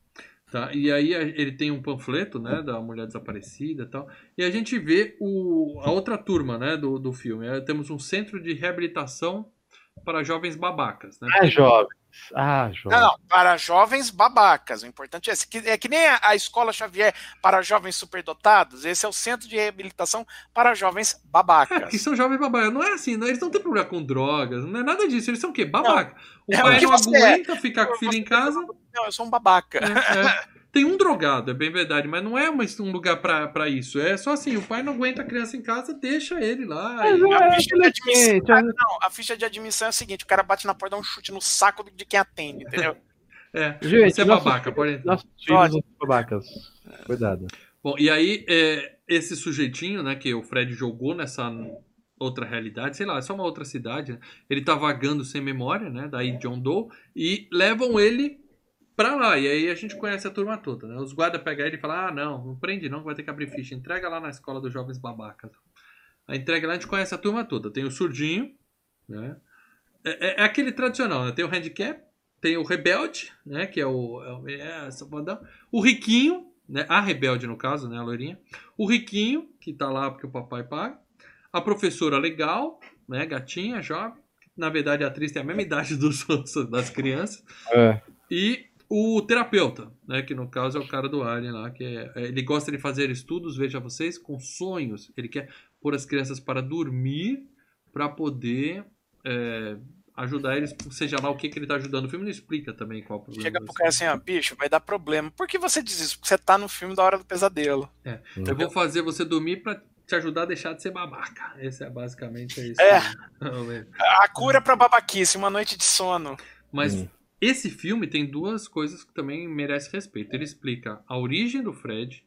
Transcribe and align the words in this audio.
Tá? 0.51 0.69
E 0.73 0.91
aí 0.91 1.13
ele 1.13 1.53
tem 1.53 1.71
um 1.71 1.81
panfleto, 1.81 2.37
né, 2.37 2.61
da 2.61 2.81
mulher 2.81 3.05
desaparecida 3.05 3.83
e 3.83 3.85
tal. 3.85 4.09
E 4.37 4.43
a 4.43 4.51
gente 4.51 4.77
vê 4.77 5.15
o, 5.21 5.79
a 5.81 5.91
outra 5.91 6.17
turma, 6.17 6.57
né, 6.57 6.75
do, 6.75 6.99
do 6.99 7.13
filme. 7.13 7.47
É, 7.47 7.61
temos 7.61 7.89
um 7.89 7.97
centro 7.97 8.41
de 8.41 8.53
reabilitação 8.53 9.49
para 10.03 10.23
jovens 10.23 10.57
babacas, 10.57 11.19
né? 11.21 11.29
Ah, 11.39 11.45
jovens. 11.45 12.00
Ah, 12.35 12.69
jovens. 12.73 12.99
Não, 12.99 13.07
não, 13.07 13.19
para 13.27 13.57
jovens 13.57 14.09
babacas. 14.09 14.83
O 14.83 14.87
importante 14.87 15.29
é 15.29 15.33
esse. 15.33 15.47
que- 15.47 15.57
É 15.69 15.77
que 15.77 15.87
nem 15.89 16.07
a, 16.07 16.19
a 16.23 16.35
escola 16.35 16.71
Xavier 16.73 17.13
para 17.41 17.61
jovens 17.61 17.95
superdotados. 17.95 18.85
Esse 18.85 19.05
é 19.05 19.09
o 19.09 19.13
centro 19.13 19.47
de 19.47 19.55
reabilitação 19.55 20.25
para 20.53 20.73
jovens 20.73 21.13
É, 21.13 21.15
que 21.17 21.27
babacas. 21.31 22.01
são 22.01 22.15
jovens 22.15 22.39
babacas. 22.39 22.73
Não 22.73 22.83
é 22.83 22.93
assim, 22.93 23.17
não, 23.17 23.27
eles 23.27 23.39
não 23.39 23.49
têm 23.49 23.61
problema 23.61 23.87
com 23.87 24.03
drogas, 24.03 24.63
não 24.65 24.79
é 24.79 24.83
nada 24.83 25.07
disso. 25.07 25.29
Eles 25.29 25.39
são 25.39 25.49
o 25.49 25.53
quê? 25.53 25.65
Babaca. 25.65 26.15
O 26.47 26.53
É, 26.53 26.61
pai 26.61 26.75
o 26.75 26.79
que 26.79 26.85
não 26.85 27.15
é? 27.15 27.33
aguenta 27.33 27.55
ficar 27.57 27.85
com 27.87 27.93
o 27.93 27.97
filho 27.97 28.13
em 28.15 28.23
casa. 28.23 28.59
Não, 28.93 29.05
eu 29.05 29.11
sou 29.11 29.25
um 29.25 29.29
babaca. 29.29 29.79
É, 29.79 29.81
é. 30.47 30.51
Tem 30.71 30.85
um 30.85 30.95
drogado, 30.95 31.51
é 31.51 31.53
bem 31.53 31.69
verdade, 31.69 32.07
mas 32.07 32.23
não 32.23 32.37
é 32.37 32.49
uma- 32.49 32.63
um 32.79 32.91
lugar 32.91 33.17
pra, 33.21 33.47
pra 33.47 33.67
isso. 33.67 33.99
É 33.99 34.15
só 34.15 34.31
assim, 34.31 34.55
o 34.55 34.61
pai 34.61 34.81
não 34.81 34.93
aguenta 34.93 35.21
a 35.21 35.25
criança 35.25 35.57
em 35.57 35.61
casa, 35.61 35.93
deixa 35.93 36.41
ele 36.41 36.63
lá. 36.65 36.95
Mas 36.95 37.19
e- 37.19 37.23
é, 37.23 37.35
A 37.35 37.51
ficha, 37.51 37.67
de 37.67 37.73
adolescente, 37.75 38.51
admissão, 38.51 38.55
é- 38.55 38.59
ah, 38.59 38.63
não, 38.63 38.97
a 39.01 39.09
ficha 39.09 39.37
de 39.37 39.45
admissão 39.45 39.87
é 39.87 39.89
o 39.89 39.93
seguinte: 39.93 40.23
o 40.23 40.27
cara 40.27 40.43
bate 40.43 40.65
na 40.65 40.73
porta, 40.73 40.95
dá 40.95 40.99
um 41.01 41.03
chute 41.03 41.31
no 41.31 41.41
saco 41.41 41.83
de 41.93 42.05
quem 42.05 42.19
atende, 42.19 42.63
entendeu? 42.63 42.95
É, 43.53 43.77
Gente, 43.81 44.15
você 44.15 44.21
é 44.21 44.25
babaca, 44.25 44.71
pode. 44.71 45.05
Nossos 45.05 45.27
filhos 45.43 45.59
Pode. 45.59 45.73
são 45.73 45.83
babacas. 45.99 46.45
Cuidado. 47.05 47.47
Bom, 47.83 47.95
e 47.99 48.09
aí, 48.09 48.45
é, 48.47 48.95
esse 49.09 49.35
sujeitinho, 49.35 50.01
né, 50.01 50.15
que 50.15 50.33
o 50.33 50.41
Fred 50.41 50.71
jogou 50.73 51.13
nessa 51.13 51.51
outra 52.17 52.45
realidade, 52.45 52.95
sei 52.95 53.05
lá, 53.05 53.17
é 53.17 53.21
só 53.21 53.33
uma 53.33 53.43
outra 53.43 53.65
cidade, 53.65 54.13
né? 54.13 54.19
Ele 54.49 54.61
tá 54.61 54.73
vagando 54.73 55.25
sem 55.25 55.41
memória, 55.41 55.89
né, 55.89 56.07
daí 56.09 56.37
John 56.37 56.57
Doe, 56.57 56.87
e 57.13 57.49
levam 57.51 57.99
ele 57.99 58.39
pra 59.01 59.15
lá. 59.15 59.37
E 59.37 59.47
aí 59.47 59.69
a 59.69 59.75
gente 59.75 59.95
conhece 59.95 60.27
a 60.27 60.31
turma 60.31 60.57
toda, 60.57 60.87
né? 60.87 60.95
Os 60.95 61.13
guardas 61.13 61.41
pegam 61.41 61.65
ele 61.65 61.77
e 61.77 61.79
falam, 61.79 61.97
ah, 62.07 62.11
não, 62.11 62.45
não 62.45 62.55
prende 62.55 62.89
não, 62.89 63.03
vai 63.03 63.15
ter 63.15 63.23
que 63.23 63.29
abrir 63.29 63.47
ficha. 63.47 63.73
Entrega 63.75 64.07
lá 64.09 64.19
na 64.19 64.29
escola 64.29 64.61
dos 64.61 64.71
jovens 64.71 64.97
babacas. 64.97 65.51
A 66.27 66.35
entrega 66.35 66.67
lá, 66.67 66.73
a 66.73 66.75
gente 66.75 66.87
conhece 66.87 67.13
a 67.13 67.17
turma 67.17 67.43
toda. 67.43 67.71
Tem 67.71 67.83
o 67.83 67.91
surdinho, 67.91 68.51
né? 69.07 69.35
É, 70.03 70.27
é- 70.27 70.41
é 70.41 70.43
aquele 70.43 70.71
tradicional, 70.71 71.25
né? 71.25 71.31
Tem 71.31 71.43
o 71.45 71.47
handicap, 71.53 72.01
tem 72.39 72.57
o 72.57 72.63
rebelde, 72.63 73.31
né? 73.45 73.67
Que 73.67 73.79
é 73.81 73.85
o... 73.85 74.23
É, 74.23 74.33
o- 74.33 74.49
é, 74.49 74.89
o 75.71 75.81
riquinho, 75.81 76.47
né? 76.67 76.85
A 76.87 77.01
rebelde, 77.01 77.47
no 77.47 77.57
caso, 77.57 77.89
né? 77.89 77.97
A 77.97 78.03
loirinha. 78.03 78.39
O 78.77 78.87
riquinho, 78.89 79.49
que 79.59 79.73
tá 79.73 79.89
lá 79.89 80.09
porque 80.09 80.25
o 80.25 80.31
papai 80.31 80.63
paga. 80.63 80.97
A 81.51 81.59
professora 81.59 82.17
legal, 82.17 82.79
né? 83.07 83.25
Gatinha, 83.25 83.81
jovem. 83.81 84.21
Na 84.55 84.69
verdade, 84.69 85.03
a 85.03 85.07
atriz 85.07 85.31
tem 85.31 85.41
a 85.41 85.45
mesma 85.45 85.61
idade 85.61 85.95
dos, 85.97 86.25
das 86.69 86.89
crianças. 86.89 87.43
É. 87.71 88.01
E 88.29 88.65
o 88.93 89.21
terapeuta, 89.21 89.89
né? 90.05 90.21
Que 90.21 90.35
no 90.35 90.49
caso 90.49 90.77
é 90.77 90.81
o 90.81 90.87
cara 90.87 91.07
do 91.07 91.23
Alien 91.23 91.53
lá, 91.53 91.69
que 91.71 91.81
é, 91.81 92.11
é, 92.13 92.23
ele 92.23 92.41
gosta 92.41 92.69
de 92.69 92.77
fazer 92.77 93.09
estudos, 93.09 93.55
veja 93.55 93.79
vocês, 93.79 94.17
com 94.17 94.37
sonhos. 94.37 95.09
Ele 95.15 95.29
quer 95.29 95.49
pôr 95.79 95.95
as 95.95 96.05
crianças 96.05 96.41
para 96.41 96.61
dormir 96.61 97.47
para 97.93 98.09
poder 98.09 98.83
é, 99.23 99.77
ajudar 100.17 100.57
eles, 100.57 100.75
seja 100.89 101.15
lá 101.21 101.29
o 101.29 101.37
que, 101.37 101.47
que 101.47 101.57
ele 101.57 101.67
tá 101.67 101.75
ajudando. 101.75 102.03
O 102.03 102.09
filme 102.09 102.25
não 102.25 102.31
explica 102.31 102.73
também 102.73 103.01
qual 103.01 103.19
é 103.19 103.21
o 103.21 103.23
problema. 103.23 103.43
Chega 103.43 103.63
pro 103.63 103.73
cara 103.73 103.89
assim, 103.89 104.05
ó, 104.07 104.17
bicho, 104.17 104.57
vai 104.57 104.67
dar 104.67 104.81
problema. 104.81 105.31
Por 105.31 105.47
que 105.47 105.57
você 105.57 105.81
diz 105.81 106.01
isso? 106.01 106.17
Porque 106.17 106.27
você 106.27 106.37
tá 106.37 106.57
no 106.57 106.67
filme 106.67 106.93
da 106.93 107.01
Hora 107.01 107.17
do 107.17 107.23
Pesadelo. 107.23 107.89
Eu 108.35 108.55
vou 108.57 108.69
fazer 108.69 109.01
você 109.01 109.23
dormir 109.23 109.63
para 109.63 109.81
te 110.05 110.15
ajudar 110.15 110.41
a 110.41 110.47
deixar 110.47 110.73
de 110.73 110.81
ser 110.81 110.91
babaca. 110.91 111.55
Esse 111.59 111.85
é 111.85 111.89
basicamente 111.89 112.59
é 112.59 112.67
isso. 112.67 112.81
É. 112.81 112.99
A 114.21 114.27
cura 114.27 114.61
pra 114.61 114.75
babaquice, 114.75 115.37
uma 115.37 115.49
noite 115.49 115.77
de 115.77 115.85
sono. 115.85 116.35
Mas 116.69 116.93
Hum. 116.93 117.07
Esse 117.41 117.69
filme 117.69 118.05
tem 118.07 118.25
duas 118.25 118.67
coisas 118.67 119.03
que 119.03 119.13
também 119.13 119.47
merecem 119.47 119.91
respeito. 119.93 120.33
Ele 120.33 120.43
explica 120.43 121.01
a 121.07 121.17
origem 121.17 121.61
do 121.63 121.73
Fred 121.73 122.23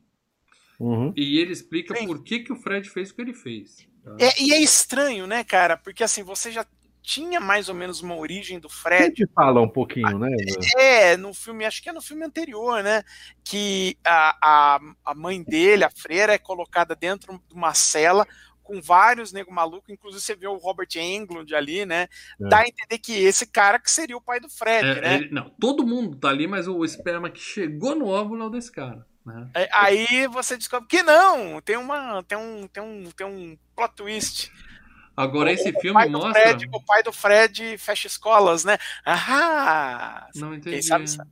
Uhum. 0.79 1.13
e 1.17 1.39
ele 1.39 1.53
explica 1.53 1.97
Sim. 1.97 2.07
por 2.07 2.25
que, 2.25 2.41
que 2.41 2.53
o 2.53 2.57
Fred 2.57 2.91
fez 2.91 3.11
o 3.11 3.15
que 3.15 3.23
ele 3.23 3.33
fez. 3.33 3.87
tá? 4.03 4.17
É, 4.19 4.43
e 4.43 4.53
é 4.53 4.61
estranho, 4.61 5.25
né, 5.27 5.45
cara? 5.45 5.77
Porque 5.77 6.03
assim, 6.03 6.25
você 6.25 6.51
já 6.51 6.67
tinha 7.01 7.39
mais 7.39 7.69
ou 7.69 7.75
menos 7.75 8.01
uma 8.01 8.17
origem 8.17 8.59
do 8.59 8.67
A 8.67 8.71
Fred. 8.71 9.05
gente 9.17 9.31
fala 9.35 9.61
um 9.61 9.69
pouquinho, 9.69 10.19
né? 10.19 10.31
É, 10.77 11.17
no 11.17 11.33
filme, 11.35 11.65
acho 11.65 11.83
que 11.83 11.89
é 11.91 11.93
no 11.93 12.01
filme 12.01 12.25
anterior, 12.25 12.83
né? 12.83 13.05
Que 13.45 13.97
a, 14.03 14.37
a, 14.43 14.81
a 15.05 15.15
mãe 15.15 15.43
dele, 15.43 15.85
a 15.85 15.91
freira, 15.91 16.33
é 16.33 16.39
colocada 16.39 16.97
dentro 16.97 17.41
de 17.49 17.55
uma 17.55 17.73
cela 17.75 18.27
com 18.65 18.81
vários 18.83 19.31
nego 19.33 19.53
maluco, 19.53 19.93
inclusive 19.93 20.21
você 20.25 20.35
vê 20.35 20.49
o 20.49 20.57
Robert 20.57 20.89
Englund 20.97 21.55
ali, 21.55 21.87
né? 21.87 22.09
É. 22.41 22.49
Dá 22.49 22.59
a 22.61 22.67
entender 22.67 22.99
que 22.99 23.13
esse 23.13 23.47
cara 23.47 23.79
que 23.79 23.91
seria 23.91 24.17
o 24.17 24.21
pai 24.21 24.41
do 24.41 24.49
Fred, 24.49 24.99
É, 24.99 25.01
né? 25.01 25.15
ele- 25.17 25.29
não, 25.31 25.49
todo 25.61 25.87
mundo 25.87 26.17
tá 26.17 26.31
ali, 26.31 26.47
mas 26.49 26.67
o 26.67 26.85
esperma 26.85 27.31
que 27.31 27.39
chegou 27.41 27.95
no 27.95 28.09
óvulo 28.09 28.43
é 28.43 28.47
o 28.47 28.51
desse 28.51 28.73
cara. 28.73 29.07
Né? 29.25 29.49
É, 29.55 29.69
Aí 29.73 30.27
você 30.27 30.57
descobre 30.57 30.89
que 30.89 31.03
não, 31.03 31.61
tem 31.61 31.77
uma 31.77 32.23
tem 32.25 32.37
um 32.37 32.67
tem 32.67 32.83
um 32.83 33.11
tem 33.17 33.27
um 33.27 33.57
plot 33.77 33.95
twist. 33.95 34.51
Agora, 35.17 35.53
esse 35.53 35.71
o 35.71 35.81
filme 35.81 36.09
mostra. 36.09 36.33
Fred, 36.43 36.69
o 36.73 36.81
pai 36.85 37.03
do 37.03 37.13
Fred 37.13 37.79
fecha 37.79 38.09
escolas, 38.09 38.65
né? 38.65 38.77
Ah, 39.07 40.27
Não 40.35 40.49
quem 40.51 40.59
entendi. 40.59 40.83
sabe 40.83 41.09
sabe. 41.09 41.31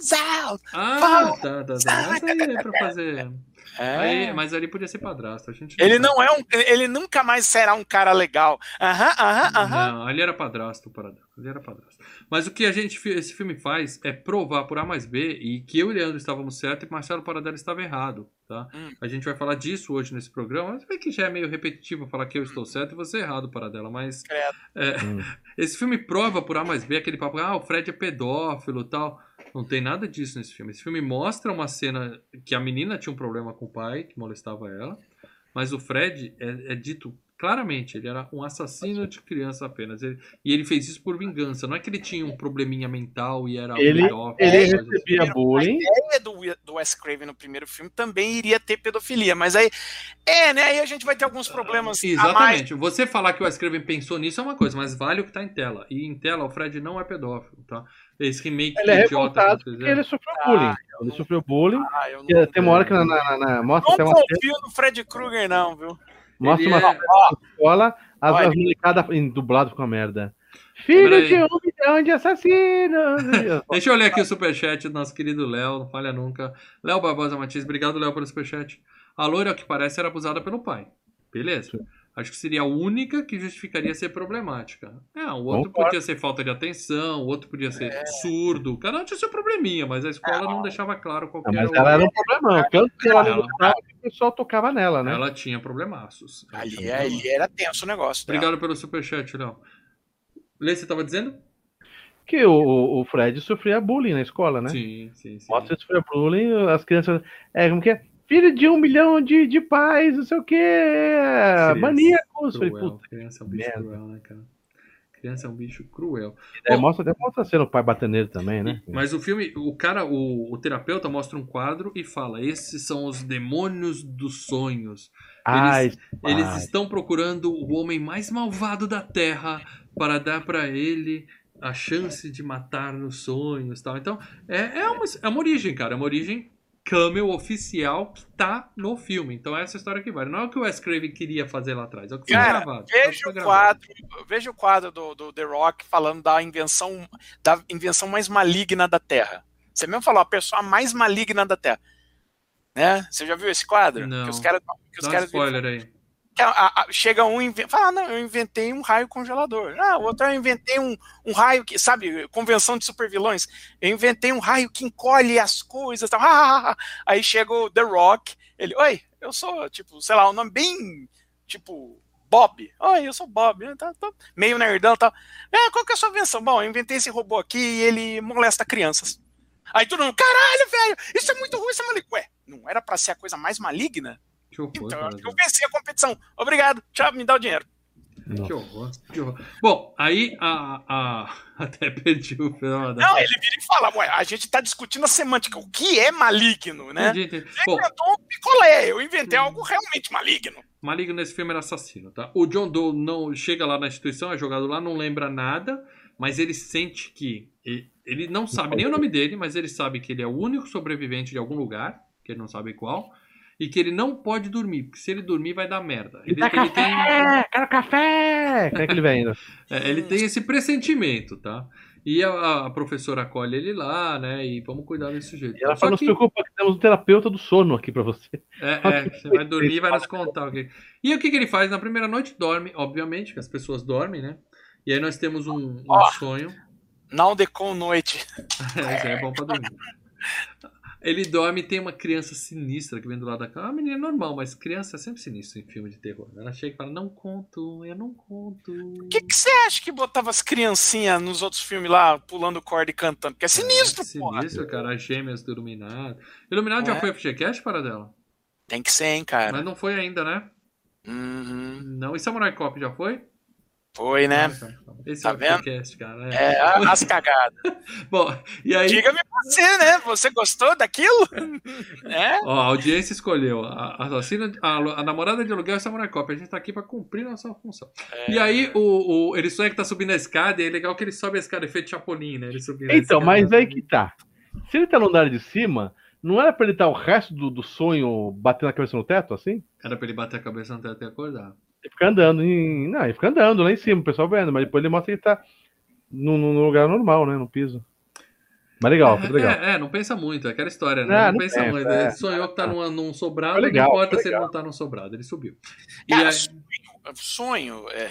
School's 0.00 0.12
out. 0.12 0.62
Ah, 0.72 1.32
tá, 1.40 1.64
tá, 1.64 1.74
tá. 1.78 2.08
Mas 2.08 2.22
aí 2.24 2.40
é 2.40 2.62
pra 2.62 2.72
fazer. 2.78 3.32
É. 3.78 3.96
Aí, 3.96 4.32
mas 4.32 4.52
ali 4.52 4.66
podia 4.66 4.88
ser 4.88 4.98
padrasto. 4.98 5.50
A 5.50 5.54
gente 5.54 5.76
Ele 5.78 5.94
sabe. 5.94 5.98
não 6.08 6.20
é 6.20 6.32
um. 6.32 6.42
Ele 6.52 6.88
nunca 6.88 7.22
mais 7.22 7.46
será 7.46 7.74
um 7.74 7.84
cara 7.84 8.12
legal. 8.12 8.58
Aham, 8.80 9.12
aham, 9.18 9.50
aham. 9.54 9.92
Não, 9.92 10.06
ali 10.06 10.20
era 10.20 10.34
padrasto, 10.34 10.88
o 10.88 10.92
paradão. 10.92 11.22
Ali 11.36 11.48
era 11.48 11.60
padrasto. 11.60 12.02
Mas 12.28 12.46
o 12.46 12.50
que 12.50 12.66
a 12.66 12.72
gente, 12.72 12.98
esse 13.08 13.34
filme 13.34 13.54
faz 13.56 14.00
é 14.02 14.10
provar 14.12 14.64
por 14.64 14.78
A 14.78 14.84
mais 14.84 15.06
B 15.06 15.32
e 15.40 15.60
que 15.60 15.78
eu 15.78 15.92
e 15.92 15.94
Leandro 15.94 16.16
estávamos 16.16 16.58
certos 16.58 16.88
e 16.88 16.90
Marcelo 16.92 17.22
Paradela 17.22 17.54
estava 17.54 17.80
errado, 17.80 18.28
tá? 18.48 18.66
Hum. 18.74 18.90
A 19.00 19.06
gente 19.06 19.24
vai 19.24 19.36
falar 19.36 19.54
disso 19.54 19.92
hoje 19.92 20.12
nesse 20.12 20.30
programa. 20.30 20.72
Mas 20.72 20.84
é 20.90 20.96
que 20.98 21.12
já 21.12 21.26
é 21.26 21.30
meio 21.30 21.48
repetitivo 21.48 22.08
falar 22.08 22.26
que 22.26 22.36
eu 22.38 22.42
estou 22.42 22.64
certo 22.64 22.92
e 22.92 22.96
você 22.96 23.18
errado, 23.18 23.48
Paradela. 23.50 23.88
Mas 23.90 24.24
é, 24.74 24.96
Hum. 25.04 25.22
esse 25.56 25.76
filme 25.78 25.98
prova 25.98 26.42
por 26.42 26.56
A 26.56 26.64
mais 26.64 26.82
B 26.84 26.96
aquele 26.96 27.16
papo, 27.18 27.38
ah, 27.38 27.54
o 27.56 27.60
Fred 27.60 27.88
é 27.90 27.92
pedófilo 27.92 28.80
e 28.80 28.88
tal. 28.88 29.22
Não 29.54 29.64
tem 29.64 29.80
nada 29.80 30.06
disso 30.06 30.38
nesse 30.38 30.52
filme. 30.54 30.72
Esse 30.72 30.82
filme 30.82 31.00
mostra 31.00 31.52
uma 31.52 31.68
cena 31.68 32.20
que 32.44 32.54
a 32.54 32.60
menina 32.60 32.98
tinha 32.98 33.12
um 33.12 33.16
problema 33.16 33.52
com 33.52 33.66
o 33.66 33.70
pai, 33.70 34.04
que 34.04 34.18
molestava 34.18 34.70
ela. 34.70 34.98
Mas 35.54 35.72
o 35.72 35.78
Fred 35.78 36.34
é, 36.38 36.72
é 36.72 36.74
dito 36.74 37.16
claramente, 37.38 37.96
ele 37.96 38.08
era 38.08 38.28
um 38.32 38.42
assassino 38.42 39.06
de 39.06 39.20
criança 39.22 39.64
apenas. 39.66 40.02
Ele- 40.02 40.18
e 40.44 40.52
ele 40.52 40.64
fez 40.64 40.88
isso 40.88 41.02
por 41.02 41.16
vingança. 41.16 41.66
Não 41.66 41.76
é 41.76 41.78
que 41.78 41.88
ele 41.88 42.00
tinha 42.00 42.26
um 42.26 42.36
probleminha 42.36 42.88
mental 42.88 43.48
e 43.48 43.56
era 43.56 43.74
um 43.74 43.78
Ele- 43.78 44.02
pedófilo. 44.02 44.36
Ele 44.38 44.50
coisa 44.58 44.76
assim. 44.76 44.90
recebia 44.90 45.26
bullying. 45.32 45.78
A 45.78 46.06
ideia 46.06 46.20
do, 46.20 46.34
do 46.64 46.74
Wes 46.74 46.94
Craven 46.94 47.26
no 47.26 47.34
primeiro 47.34 47.66
filme 47.66 47.90
também 47.90 48.32
iria 48.34 48.58
ter 48.58 48.76
pedofilia, 48.78 49.34
mas 49.34 49.54
aí. 49.54 49.70
É, 50.26 50.52
né? 50.52 50.62
Aí 50.64 50.80
a 50.80 50.86
gente 50.86 51.06
vai 51.06 51.16
ter 51.16 51.24
alguns 51.24 51.48
problemas 51.48 51.98
a 51.98 52.06
mais. 52.06 52.12
Exatamente. 52.18 52.74
Você 52.74 53.06
falar 53.06 53.32
que 53.32 53.42
o 53.42 53.46
Wes 53.46 53.56
Craven 53.56 53.80
pensou 53.80 54.18
nisso 54.18 54.40
é 54.40 54.44
uma 54.44 54.54
coisa, 54.56 54.76
mas 54.76 54.94
vale 54.96 55.20
o 55.20 55.24
que 55.24 55.32
tá 55.32 55.42
em 55.42 55.48
tela. 55.48 55.86
E 55.88 56.04
em 56.06 56.18
tela 56.18 56.44
o 56.44 56.50
Fred 56.50 56.80
não 56.80 57.00
é 57.00 57.04
pedófilo, 57.04 57.62
tá? 57.66 57.84
Esse 58.18 58.42
remake 58.42 58.74
Ele 58.80 58.90
é 58.90 59.04
idiota 59.04 59.56
ele 59.66 60.02
sofreu 60.02 60.34
bullying. 60.44 60.74
Ele 61.00 61.10
sofreu 61.12 61.40
bullying. 61.46 61.82
Ah, 61.92 62.10
eu 62.10 62.24
E 62.28 62.34
não, 62.34 62.46
Tem 62.46 62.60
uma 62.62 62.72
hora 62.72 62.84
que 62.84 62.92
na, 62.92 63.04
na- 63.04 63.38
na- 63.38 63.62
mostra 63.62 63.88
não 63.88 63.94
até 63.94 64.04
uma 64.04 64.26
confio 64.28 64.52
no 64.62 64.70
Fred 64.72 65.04
Krueger, 65.04 65.48
não, 65.48 65.76
viu? 65.76 65.98
Mostra 66.38 66.64
Ele 66.66 66.74
uma 66.74 66.88
é- 66.90 66.98
escola, 67.52 67.94
As, 68.20 68.34
Olha. 68.34 68.48
as 68.48 68.54
molecadas 68.54 69.10
em 69.10 69.28
dublado 69.28 69.70
ficou 69.70 69.84
uma 69.84 69.90
merda. 69.90 70.34
Filho 70.84 71.26
de 71.26 71.34
um 71.34 71.48
milhão 71.64 72.02
de 72.02 72.10
assassinos. 72.10 73.22
Deixa 73.70 73.90
eu 73.90 73.96
ler 73.96 74.06
aqui 74.06 74.20
o 74.20 74.24
superchat 74.24 74.88
do 74.88 74.94
nosso 74.94 75.14
querido 75.14 75.46
Léo, 75.46 75.80
não 75.80 75.88
falha 75.88 76.12
nunca. 76.12 76.52
Léo 76.82 77.00
Barbosa 77.00 77.36
Matias, 77.36 77.64
obrigado, 77.64 77.98
Léo, 77.98 78.12
pelo 78.12 78.26
superchat. 78.26 78.80
A 79.16 79.26
loira, 79.26 79.54
que 79.54 79.64
parece, 79.64 79.98
era 79.98 80.08
abusada 80.08 80.40
pelo 80.40 80.60
pai. 80.60 80.86
Beleza. 81.32 81.78
Acho 82.20 82.32
que 82.32 82.36
seria 82.36 82.62
a 82.62 82.64
única 82.64 83.22
que 83.24 83.38
justificaria 83.38 83.94
ser 83.94 84.08
problemática. 84.08 84.92
É, 85.14 85.24
o 85.26 85.44
outro 85.44 85.70
Concordo. 85.70 85.90
podia 85.90 86.00
ser 86.00 86.16
falta 86.18 86.42
de 86.42 86.50
atenção, 86.50 87.22
o 87.22 87.26
outro 87.26 87.48
podia 87.48 87.70
ser 87.70 87.92
surdo. 88.20 88.76
Cada 88.78 88.98
um 88.98 89.04
tinha 89.04 89.16
seu 89.16 89.28
probleminha, 89.30 89.86
mas 89.86 90.04
a 90.04 90.10
escola 90.10 90.40
não 90.42 90.60
deixava 90.60 90.96
claro 90.96 91.28
qual 91.28 91.44
que 91.44 91.52
Não, 91.52 91.60
era 91.60 91.68
mas 91.70 91.78
o... 91.78 91.80
ela 91.80 91.92
era 91.92 92.04
um 92.04 92.10
problemão. 92.10 92.64
Tanto 92.72 92.96
que 92.98 93.08
ela 93.08 93.22
não 93.22 93.30
Ela- 93.34 93.42
gostava 93.46 93.74
que 93.86 93.94
o 93.94 93.98
pessoal 94.00 94.32
tocava 94.32 94.72
nela, 94.72 95.04
né? 95.04 95.12
Ela 95.14 95.30
tinha 95.30 95.60
problemaços. 95.60 96.44
Ela 96.52 96.62
Ali, 96.62 96.76
tinha 96.76 96.96
ali 96.98 97.28
era 97.28 97.46
tenso 97.48 97.84
o 97.84 97.88
negócio. 97.88 98.26
dela. 98.26 98.36
Obrigado 98.38 98.60
pelo 98.60 98.74
superchat, 98.74 99.36
Léo. 99.36 99.56
Lê, 100.58 100.74
você 100.74 100.86
tava 100.86 101.04
dizendo? 101.04 101.36
Que 102.26 102.44
o, 102.44 103.00
o 103.00 103.04
Fred 103.04 103.40
sofria 103.40 103.80
bullying 103.80 104.14
na 104.14 104.22
escola, 104.22 104.60
né? 104.60 104.70
Sim, 104.70 105.10
sim, 105.14 105.38
sim. 105.38 105.46
Mostra 105.52 105.76
que 105.76 105.82
sofria 105.82 106.02
bullying, 106.12 106.66
as 106.68 106.84
crianças. 106.84 107.22
É, 107.54 107.68
como 107.70 107.80
que 107.80 107.90
é? 107.90 108.02
Filho 108.28 108.54
de 108.54 108.68
um 108.68 108.78
milhão 108.78 109.20
de, 109.22 109.46
de 109.46 109.58
pais, 109.60 110.16
não 110.16 110.22
sei 110.22 110.38
o 110.38 110.44
quê. 110.44 110.54
Criança 110.54 111.74
Maníacos. 111.76 112.56
Falei, 112.56 112.70
Cruel. 112.70 112.90
puta, 112.90 113.08
Criança 113.08 113.42
é 113.42 113.46
um 113.46 113.50
bicho 113.50 113.72
cruel, 113.72 114.06
né, 114.08 114.20
cara? 114.22 114.40
Criança 115.14 115.46
é 115.46 115.50
um 115.50 115.54
bicho 115.54 115.84
cruel. 115.84 116.36
é, 116.64 116.76
Bom. 116.76 116.82
mostra 116.82 117.10
até 117.10 117.18
mostra 117.18 117.44
sendo 117.44 117.64
o 117.64 117.66
pai 117.66 117.82
batendo 117.82 118.12
nele 118.12 118.28
também, 118.28 118.62
né? 118.62 118.82
Mas 118.86 119.12
o 119.12 119.18
filme, 119.18 119.52
o 119.56 119.74
cara, 119.74 120.04
o, 120.04 120.52
o 120.52 120.58
terapeuta 120.58 121.08
mostra 121.08 121.38
um 121.38 121.44
quadro 121.44 121.90
e 121.96 122.04
fala: 122.04 122.40
esses 122.40 122.86
são 122.86 123.06
os 123.06 123.22
demônios 123.22 124.02
dos 124.04 124.44
sonhos. 124.44 125.10
Ai, 125.44 125.86
Eles 126.22 126.46
pai. 126.46 126.58
estão 126.58 126.86
procurando 126.86 127.50
o 127.50 127.72
homem 127.72 127.98
mais 127.98 128.30
malvado 128.30 128.86
da 128.86 129.00
Terra 129.00 129.60
para 129.96 130.18
dar 130.18 130.44
para 130.44 130.68
ele 130.68 131.26
a 131.60 131.72
chance 131.72 132.30
de 132.30 132.42
matar 132.42 132.92
nos 132.92 133.24
sonhos, 133.24 133.80
tal. 133.82 133.96
Então 133.96 134.18
é, 134.46 134.80
é, 134.80 134.90
uma, 134.90 135.04
é 135.22 135.28
uma 135.28 135.38
origem, 135.38 135.74
cara, 135.74 135.94
é 135.94 135.96
uma 135.96 136.04
origem 136.04 136.50
camel 136.88 137.28
oficial 137.30 138.12
que 138.12 138.24
tá 138.36 138.70
no 138.76 138.96
filme. 138.96 139.34
Então 139.34 139.56
é 139.56 139.62
essa 139.62 139.76
história 139.76 140.02
que 140.02 140.10
vale. 140.10 140.30
Não 140.30 140.40
é 140.40 140.44
o 140.44 140.50
que 140.50 140.58
o 140.58 140.62
Wes 140.62 140.80
Craven 140.80 141.12
queria 141.12 141.46
fazer 141.46 141.74
lá 141.74 141.84
atrás, 141.84 142.10
é 142.10 142.14
o 142.14 142.18
que 142.18 142.32
foi 142.32 142.42
Cara, 142.42 142.60
gravado. 142.64 142.86
é 142.90 143.06
Veja 143.08 143.28
o 143.28 143.32
gravado. 143.32 143.80
quadro, 143.80 144.26
veja 144.26 144.50
o 144.50 144.54
quadro 144.54 144.90
do, 144.90 145.14
do 145.14 145.32
The 145.32 145.44
Rock 145.44 145.84
falando 145.84 146.22
da 146.22 146.42
invenção, 146.42 147.08
da 147.42 147.60
invenção 147.68 148.08
mais 148.08 148.28
maligna 148.28 148.88
da 148.88 148.98
Terra. 148.98 149.44
Você 149.74 149.86
mesmo 149.86 150.02
falou 150.02 150.20
a 150.20 150.24
pessoa 150.26 150.62
mais 150.62 150.92
maligna 150.92 151.44
da 151.44 151.56
Terra. 151.56 151.80
Né? 152.74 153.06
Você 153.10 153.26
já 153.26 153.34
viu 153.36 153.50
esse 153.50 153.66
quadro? 153.66 154.06
Não. 154.06 154.24
Que 154.24 154.30
os 154.30 154.40
caras, 154.40 154.60
que 154.92 155.00
os 155.00 155.06
Dá 155.06 155.10
caras 155.12 155.26
spoiler 155.26 155.64
aí. 155.64 155.92
Que 156.38 156.42
a- 156.42 156.72
a- 156.74 156.86
chega 156.92 157.24
um 157.24 157.42
e 157.42 157.52
fala, 157.68 157.88
ah, 157.88 157.92
não, 157.92 158.10
eu 158.10 158.20
inventei 158.20 158.72
um 158.72 158.80
raio 158.80 159.08
congelador. 159.08 159.74
Ah, 159.80 159.98
o 159.98 160.02
outro 160.04 160.24
eu 160.26 160.34
inventei 160.34 160.78
um, 160.78 160.96
um 161.24 161.32
raio 161.32 161.64
que, 161.64 161.76
sabe, 161.78 162.28
convenção 162.28 162.78
de 162.78 162.84
supervilões. 162.84 163.48
Eu 163.80 163.90
inventei 163.90 164.32
um 164.32 164.38
raio 164.38 164.70
que 164.70 164.84
encolhe 164.84 165.38
as 165.38 165.62
coisas. 165.62 166.08
Tal. 166.08 166.20
Ah, 166.22 166.70
ah. 166.72 166.76
Aí 167.06 167.22
chega 167.24 167.52
o 167.52 167.68
The 167.68 167.82
Rock, 167.82 168.36
ele, 168.56 168.74
oi, 168.76 169.02
eu 169.20 169.32
sou, 169.32 169.68
tipo, 169.68 170.00
sei 170.00 170.14
lá, 170.14 170.30
um 170.30 170.32
nome 170.32 170.50
bem, 170.52 171.08
tipo, 171.46 172.00
Bob. 172.30 172.70
Oi, 172.78 173.08
eu 173.08 173.12
sou 173.12 173.26
Bob. 173.26 173.64
Ah, 173.66 173.74
tá, 173.76 173.92
tá. 173.98 174.10
Meio 174.36 174.58
nerdão 174.58 174.94
e 174.94 174.96
tal. 174.96 175.12
Ah, 175.52 175.70
qual 175.72 175.84
que 175.84 175.92
é 175.92 175.94
a 175.94 175.96
sua 175.96 176.10
invenção? 176.10 176.40
Bom, 176.42 176.62
eu 176.62 176.68
inventei 176.70 176.98
esse 176.98 177.10
robô 177.10 177.36
aqui 177.38 177.58
e 177.58 177.82
ele 177.82 178.20
molesta 178.20 178.64
crianças. 178.64 179.20
Aí 179.74 179.86
todo 179.86 180.04
mundo, 180.04 180.14
caralho, 180.14 180.70
velho, 180.70 180.96
isso 181.16 181.32
é 181.32 181.34
muito 181.34 181.58
ruim, 181.58 181.70
isso 181.70 181.82
é 181.82 181.86
maligno. 181.86 182.08
Ué, 182.12 182.26
não 182.46 182.68
era 182.70 182.80
pra 182.80 182.96
ser 182.96 183.10
a 183.10 183.14
coisa 183.16 183.36
mais 183.36 183.58
maligna? 183.58 184.20
Que 184.58 184.62
horror, 184.62 184.72
Então, 184.74 184.82
eu 184.84 184.88
cara. 184.88 185.08
acho 185.08 185.16
que 185.18 185.28
eu 185.28 185.34
venci 185.34 185.64
a 185.64 185.70
competição. 185.70 186.18
Obrigado. 186.36 186.82
Tchau, 186.92 187.12
me 187.12 187.24
dá 187.24 187.34
o 187.34 187.38
dinheiro. 187.38 187.64
Que 188.46 188.52
horror, 188.52 188.90
que 189.10 189.20
horror. 189.20 189.40
Bom, 189.62 189.94
aí 189.96 190.36
a. 190.38 190.82
a... 190.86 191.34
Até 191.64 191.90
perdi 191.90 192.36
o 192.40 192.52
final 192.54 192.94
da. 192.94 193.06
Não, 193.06 193.18
ele 193.18 193.26
vira 193.26 193.56
e 193.58 193.64
fala, 193.66 193.96
ué, 193.96 194.08
a 194.08 194.22
gente 194.22 194.48
tá 194.48 194.60
discutindo 194.60 195.04
a 195.04 195.08
semântica. 195.08 195.58
O 195.58 195.68
que 195.70 195.98
é 195.98 196.12
maligno, 196.12 196.92
né? 196.92 197.08
Entendi, 197.08 197.24
entendi. 197.24 197.50
Você 197.50 197.62
Bom, 197.66 197.78
inventou 197.78 198.12
um 198.12 198.26
picolé, 198.26 198.92
eu 198.92 199.00
inventei 199.00 199.38
algo 199.38 199.62
realmente 199.62 200.12
maligno. 200.12 200.62
Maligno 200.80 201.14
nesse 201.14 201.34
filme 201.34 201.50
era 201.50 201.58
assassino, 201.60 202.10
tá? 202.12 202.30
O 202.34 202.46
John 202.46 202.68
Doe 202.68 202.92
não 202.94 203.34
chega 203.34 203.66
lá 203.66 203.78
na 203.78 203.88
instituição, 203.88 204.32
é 204.32 204.38
jogado 204.38 204.66
lá, 204.66 204.80
não 204.80 204.96
lembra 204.96 205.28
nada, 205.30 205.82
mas 206.18 206.38
ele 206.38 206.54
sente 206.54 207.10
que 207.10 207.50
ele, 207.64 207.90
ele 208.06 208.28
não 208.28 208.46
sabe 208.46 208.76
nem 208.76 208.86
o 208.86 208.90
nome 208.90 209.08
dele, 209.08 209.36
mas 209.36 209.56
ele 209.56 209.68
sabe 209.68 210.00
que 210.00 210.12
ele 210.12 210.22
é 210.22 210.26
o 210.26 210.36
único 210.36 210.68
sobrevivente 210.68 211.32
de 211.32 211.38
algum 211.38 211.56
lugar, 211.56 212.00
que 212.24 212.30
ele 212.30 212.38
não 212.38 212.46
sabe 212.46 212.74
qual, 212.74 213.10
e 213.58 213.68
que 213.68 213.78
ele 213.78 213.90
não 213.90 214.14
pode 214.14 214.48
dormir, 214.48 214.84
porque 214.84 214.98
se 214.98 215.10
ele 215.10 215.22
dormir 215.22 215.52
vai 215.52 215.68
dar 215.68 215.82
merda. 215.82 216.22
Me 216.24 216.32
Ele, 216.32 216.40
dá 216.40 216.46
ele 216.46 216.70
tem, 216.70 216.84
café! 216.84 217.48
Quero 217.50 217.68
café! 217.68 218.70
Como 218.70 218.82
é 218.82 218.86
que 218.86 218.92
ele 218.92 219.00
vem 219.00 219.18
ainda? 219.18 219.32
é, 219.68 219.88
ele 219.88 220.02
tem 220.02 220.24
esse 220.24 220.40
pressentimento, 220.42 221.36
tá? 221.36 221.66
E 222.06 222.22
a, 222.22 222.66
a 222.66 222.70
professora 222.70 223.22
acolhe 223.22 223.56
ele 223.56 223.72
lá, 223.72 224.18
né? 224.18 224.46
E 224.46 224.60
vamos 224.60 224.86
cuidar 224.86 225.10
desse 225.10 225.36
jeito. 225.36 225.58
E 225.58 225.64
ela 225.64 225.74
Só 225.74 225.80
fala, 225.80 225.90
não 225.90 225.98
se 225.98 226.04
preocupa, 226.04 226.42
que 226.42 226.54
temos 226.56 226.76
um 226.76 226.78
terapeuta 226.78 227.28
do 227.28 227.36
sono 227.36 227.74
aqui 227.74 227.90
pra 227.90 228.02
você. 228.02 228.30
É, 228.62 228.80
é, 228.88 229.10
você 229.10 229.28
vai 229.28 229.44
dormir 229.44 229.74
e 229.74 229.80
vai 229.80 229.90
nos 229.90 230.06
contar 230.06 230.48
o 230.48 230.52
que. 230.52 230.70
E 231.02 231.14
o 231.14 231.18
que, 231.18 231.30
que 231.30 231.36
ele 231.36 231.48
faz? 231.48 231.70
Na 231.70 231.78
primeira 231.78 232.06
noite 232.06 232.36
dorme, 232.38 232.72
obviamente, 232.76 233.34
que 233.34 233.40
as 233.40 233.48
pessoas 233.48 233.82
dormem, 233.82 234.22
né? 234.22 234.38
E 234.86 234.92
aí 234.92 235.00
nós 235.00 235.18
temos 235.18 235.46
um, 235.46 235.58
um 235.58 235.84
Ó. 235.88 236.10
sonho. 236.12 236.54
Não 237.12 237.34
decom 237.34 237.74
noite. 237.74 238.24
É, 238.76 238.96
isso 238.96 239.06
aí 239.06 239.12
é 239.12 239.20
bom 239.20 239.32
pra 239.32 239.44
dormir. 239.44 239.68
Ele 241.08 241.24
dorme 241.24 241.60
e 241.60 241.62
tem 241.62 241.80
uma 241.80 241.92
criança 241.92 242.34
sinistra 242.34 243.00
que 243.00 243.08
vem 243.08 243.18
do 243.18 243.24
lado 243.24 243.38
da 243.38 243.48
cama. 243.48 243.68
Uma 243.68 243.72
menina 243.74 243.96
normal, 243.96 244.36
mas 244.36 244.54
criança 244.54 244.96
é 244.96 244.98
sempre 244.98 245.20
sinistra 245.22 245.58
em 245.58 245.64
filme 245.66 245.88
de 245.88 245.96
terror. 245.96 246.28
Ela 246.36 246.52
chega 246.52 246.74
e 246.74 246.76
fala: 246.76 246.90
Não 246.90 247.08
conto, 247.08 247.84
eu 247.84 247.94
não 247.96 248.12
conto. 248.12 248.70
O 249.04 249.08
que 249.08 249.20
que 249.22 249.34
você 249.34 249.48
acha 249.66 249.82
que 249.82 249.90
botava 249.90 250.28
as 250.28 250.42
criancinhas 250.42 251.20
nos 251.22 251.40
outros 251.40 251.62
filmes 251.62 251.90
lá, 251.90 252.18
pulando 252.18 252.60
corda 252.60 252.90
e 252.90 252.94
cantando? 252.94 253.34
Porque 253.34 253.46
é 253.46 253.48
sinistro, 253.48 254.02
é. 254.02 254.04
Sinistro, 254.04 254.66
cara. 254.66 254.94
As 254.94 255.02
gêmeas 255.02 255.42
do 255.42 255.52
Iluminado. 255.52 256.18
Iluminado 256.50 256.86
já 256.86 256.96
É. 256.96 257.00
foi 257.00 257.12
FGCast 257.14 257.62
para 257.62 257.80
dela? 257.82 258.12
Tem 258.66 258.82
que 258.82 258.92
ser, 258.92 259.06
hein, 259.06 259.24
cara. 259.24 259.52
Mas 259.52 259.64
não 259.64 259.74
foi 259.74 259.94
ainda, 259.94 260.22
né? 260.22 260.50
Uhum. 261.06 261.80
Não. 261.98 262.14
E 262.14 262.20
Samurai 262.20 262.54
Cop 262.54 262.78
já 262.78 262.92
foi? 262.92 263.22
Foi, 263.98 264.28
né? 264.28 264.46
Esse 265.04 265.22
Tá 265.24 265.30
é 265.30 265.32
o 265.32 265.36
vendo? 265.36 265.58
FGCast, 265.58 265.96
cara. 265.98 266.28
É, 266.32 266.60
a- 266.60 266.92
as 266.92 267.02
cagadas. 267.02 267.58
Bom, 268.08 268.32
e 268.64 268.76
aí. 268.76 268.86
Diga-me 268.86 269.18
você, 269.42 269.60
né? 269.78 269.98
Você 270.04 270.30
gostou 270.30 270.76
daquilo? 270.76 271.26
É? 272.04 272.40
Ó, 272.44 272.52
a 272.60 272.64
audiência 272.66 273.12
escolheu 273.12 273.64
a, 273.64 273.96
a 273.98 274.06
assassina, 274.06 274.52
a, 274.62 274.76
a 274.76 275.02
namorada 275.02 275.44
de 275.44 275.52
aluguel 275.52 275.74
e 275.74 275.78
o 275.78 275.80
Samurai 275.80 276.08
Cop. 276.08 276.32
A 276.32 276.36
gente 276.36 276.48
tá 276.48 276.56
aqui 276.56 276.72
pra 276.72 276.82
cumprir 276.82 277.24
nossa 277.24 277.52
função. 277.54 277.88
É. 278.12 278.30
E 278.32 278.38
aí, 278.38 278.70
o, 278.74 279.30
o, 279.30 279.36
ele 279.36 279.50
sonha 279.50 279.68
que 279.68 279.76
tá 279.76 279.84
subindo 279.84 280.10
a 280.12 280.14
escada 280.16 280.62
e 280.62 280.66
é 280.66 280.70
legal 280.70 280.94
que 280.94 281.02
ele 281.04 281.12
sobe 281.12 281.36
a 281.38 281.40
escada, 281.40 281.64
efeito 281.66 281.90
Chapolin, 281.90 282.38
né? 282.38 282.48
Ele 282.48 282.60
subindo 282.60 282.90
a 282.90 282.96
Então, 282.96 283.20
mas 283.20 283.52
aí 283.52 283.66
que 283.66 283.82
tá. 283.82 284.14
Se 284.70 284.76
ele 284.76 284.86
tá 284.86 284.98
no 284.98 285.08
andar 285.08 285.28
de 285.28 285.40
cima, 285.40 285.92
não 286.22 286.40
era 286.40 286.52
pra 286.52 286.64
ele 286.64 286.72
estar 286.72 286.86
o 286.88 286.92
resto 286.92 287.34
do, 287.34 287.50
do 287.50 287.62
sonho 287.62 288.30
batendo 288.32 288.68
a 288.68 288.72
cabeça 288.72 288.96
no 288.96 289.04
teto, 289.04 289.34
assim? 289.34 289.62
Era 289.84 289.96
pra 289.96 290.06
ele 290.06 290.14
bater 290.14 290.36
a 290.36 290.42
cabeça 290.42 290.74
no 290.74 290.80
teto 290.82 291.02
e 291.02 291.06
acordar. 291.06 291.52
Ele 291.82 291.90
fica 291.92 292.08
andando 292.08 292.42
em. 292.42 292.88
Não, 292.88 293.04
ele 293.04 293.12
fica 293.14 293.28
andando 293.28 293.62
lá 293.62 293.70
em 293.72 293.76
cima, 293.76 294.00
o 294.00 294.04
pessoal 294.04 294.28
vendo, 294.28 294.52
mas 294.52 294.64
depois 294.64 294.82
ele 294.82 294.90
mostra 294.90 295.06
que 295.06 295.10
ele 295.12 295.20
tá 295.22 295.42
no, 296.10 296.36
no- 296.36 296.52
no 296.52 296.64
lugar 296.66 296.88
normal, 296.88 297.26
né? 297.26 297.36
No 297.36 297.48
piso. 297.48 297.84
Mas 298.80 298.92
legal, 298.92 299.16
é, 299.16 299.20
foi 299.20 299.30
legal. 299.30 299.50
É, 299.52 299.74
é, 299.74 299.78
não 299.78 299.88
pensa 299.88 300.14
muito, 300.14 300.46
é 300.46 300.52
aquela 300.52 300.68
história, 300.68 301.04
né? 301.04 301.14
Ah, 301.16 301.24
não, 301.26 301.32
não 301.32 301.38
pensa 301.38 301.60
pensa, 301.60 301.70
muito. 301.72 301.88
é. 301.90 302.02
Ele 302.02 302.10
sonhou 302.12 302.48
que 302.48 302.54
tá 302.56 302.66
num, 302.66 302.90
num 302.90 303.12
sobrado, 303.12 303.54
Foi 303.54 303.62
legal, 303.62 303.88
não 303.88 303.94
importa 303.96 304.18
se 304.18 304.28
ele 304.28 304.38
não 304.38 304.50
tá 304.50 304.62
num 304.62 304.72
sobrado, 304.72 305.14
ele 305.16 305.24
subiu. 305.24 305.56
E 306.08 306.12
Cara, 306.12 306.28
aí, 306.28 306.32
sonho, 306.32 306.62
sonho, 307.14 307.90
é, 307.90 308.08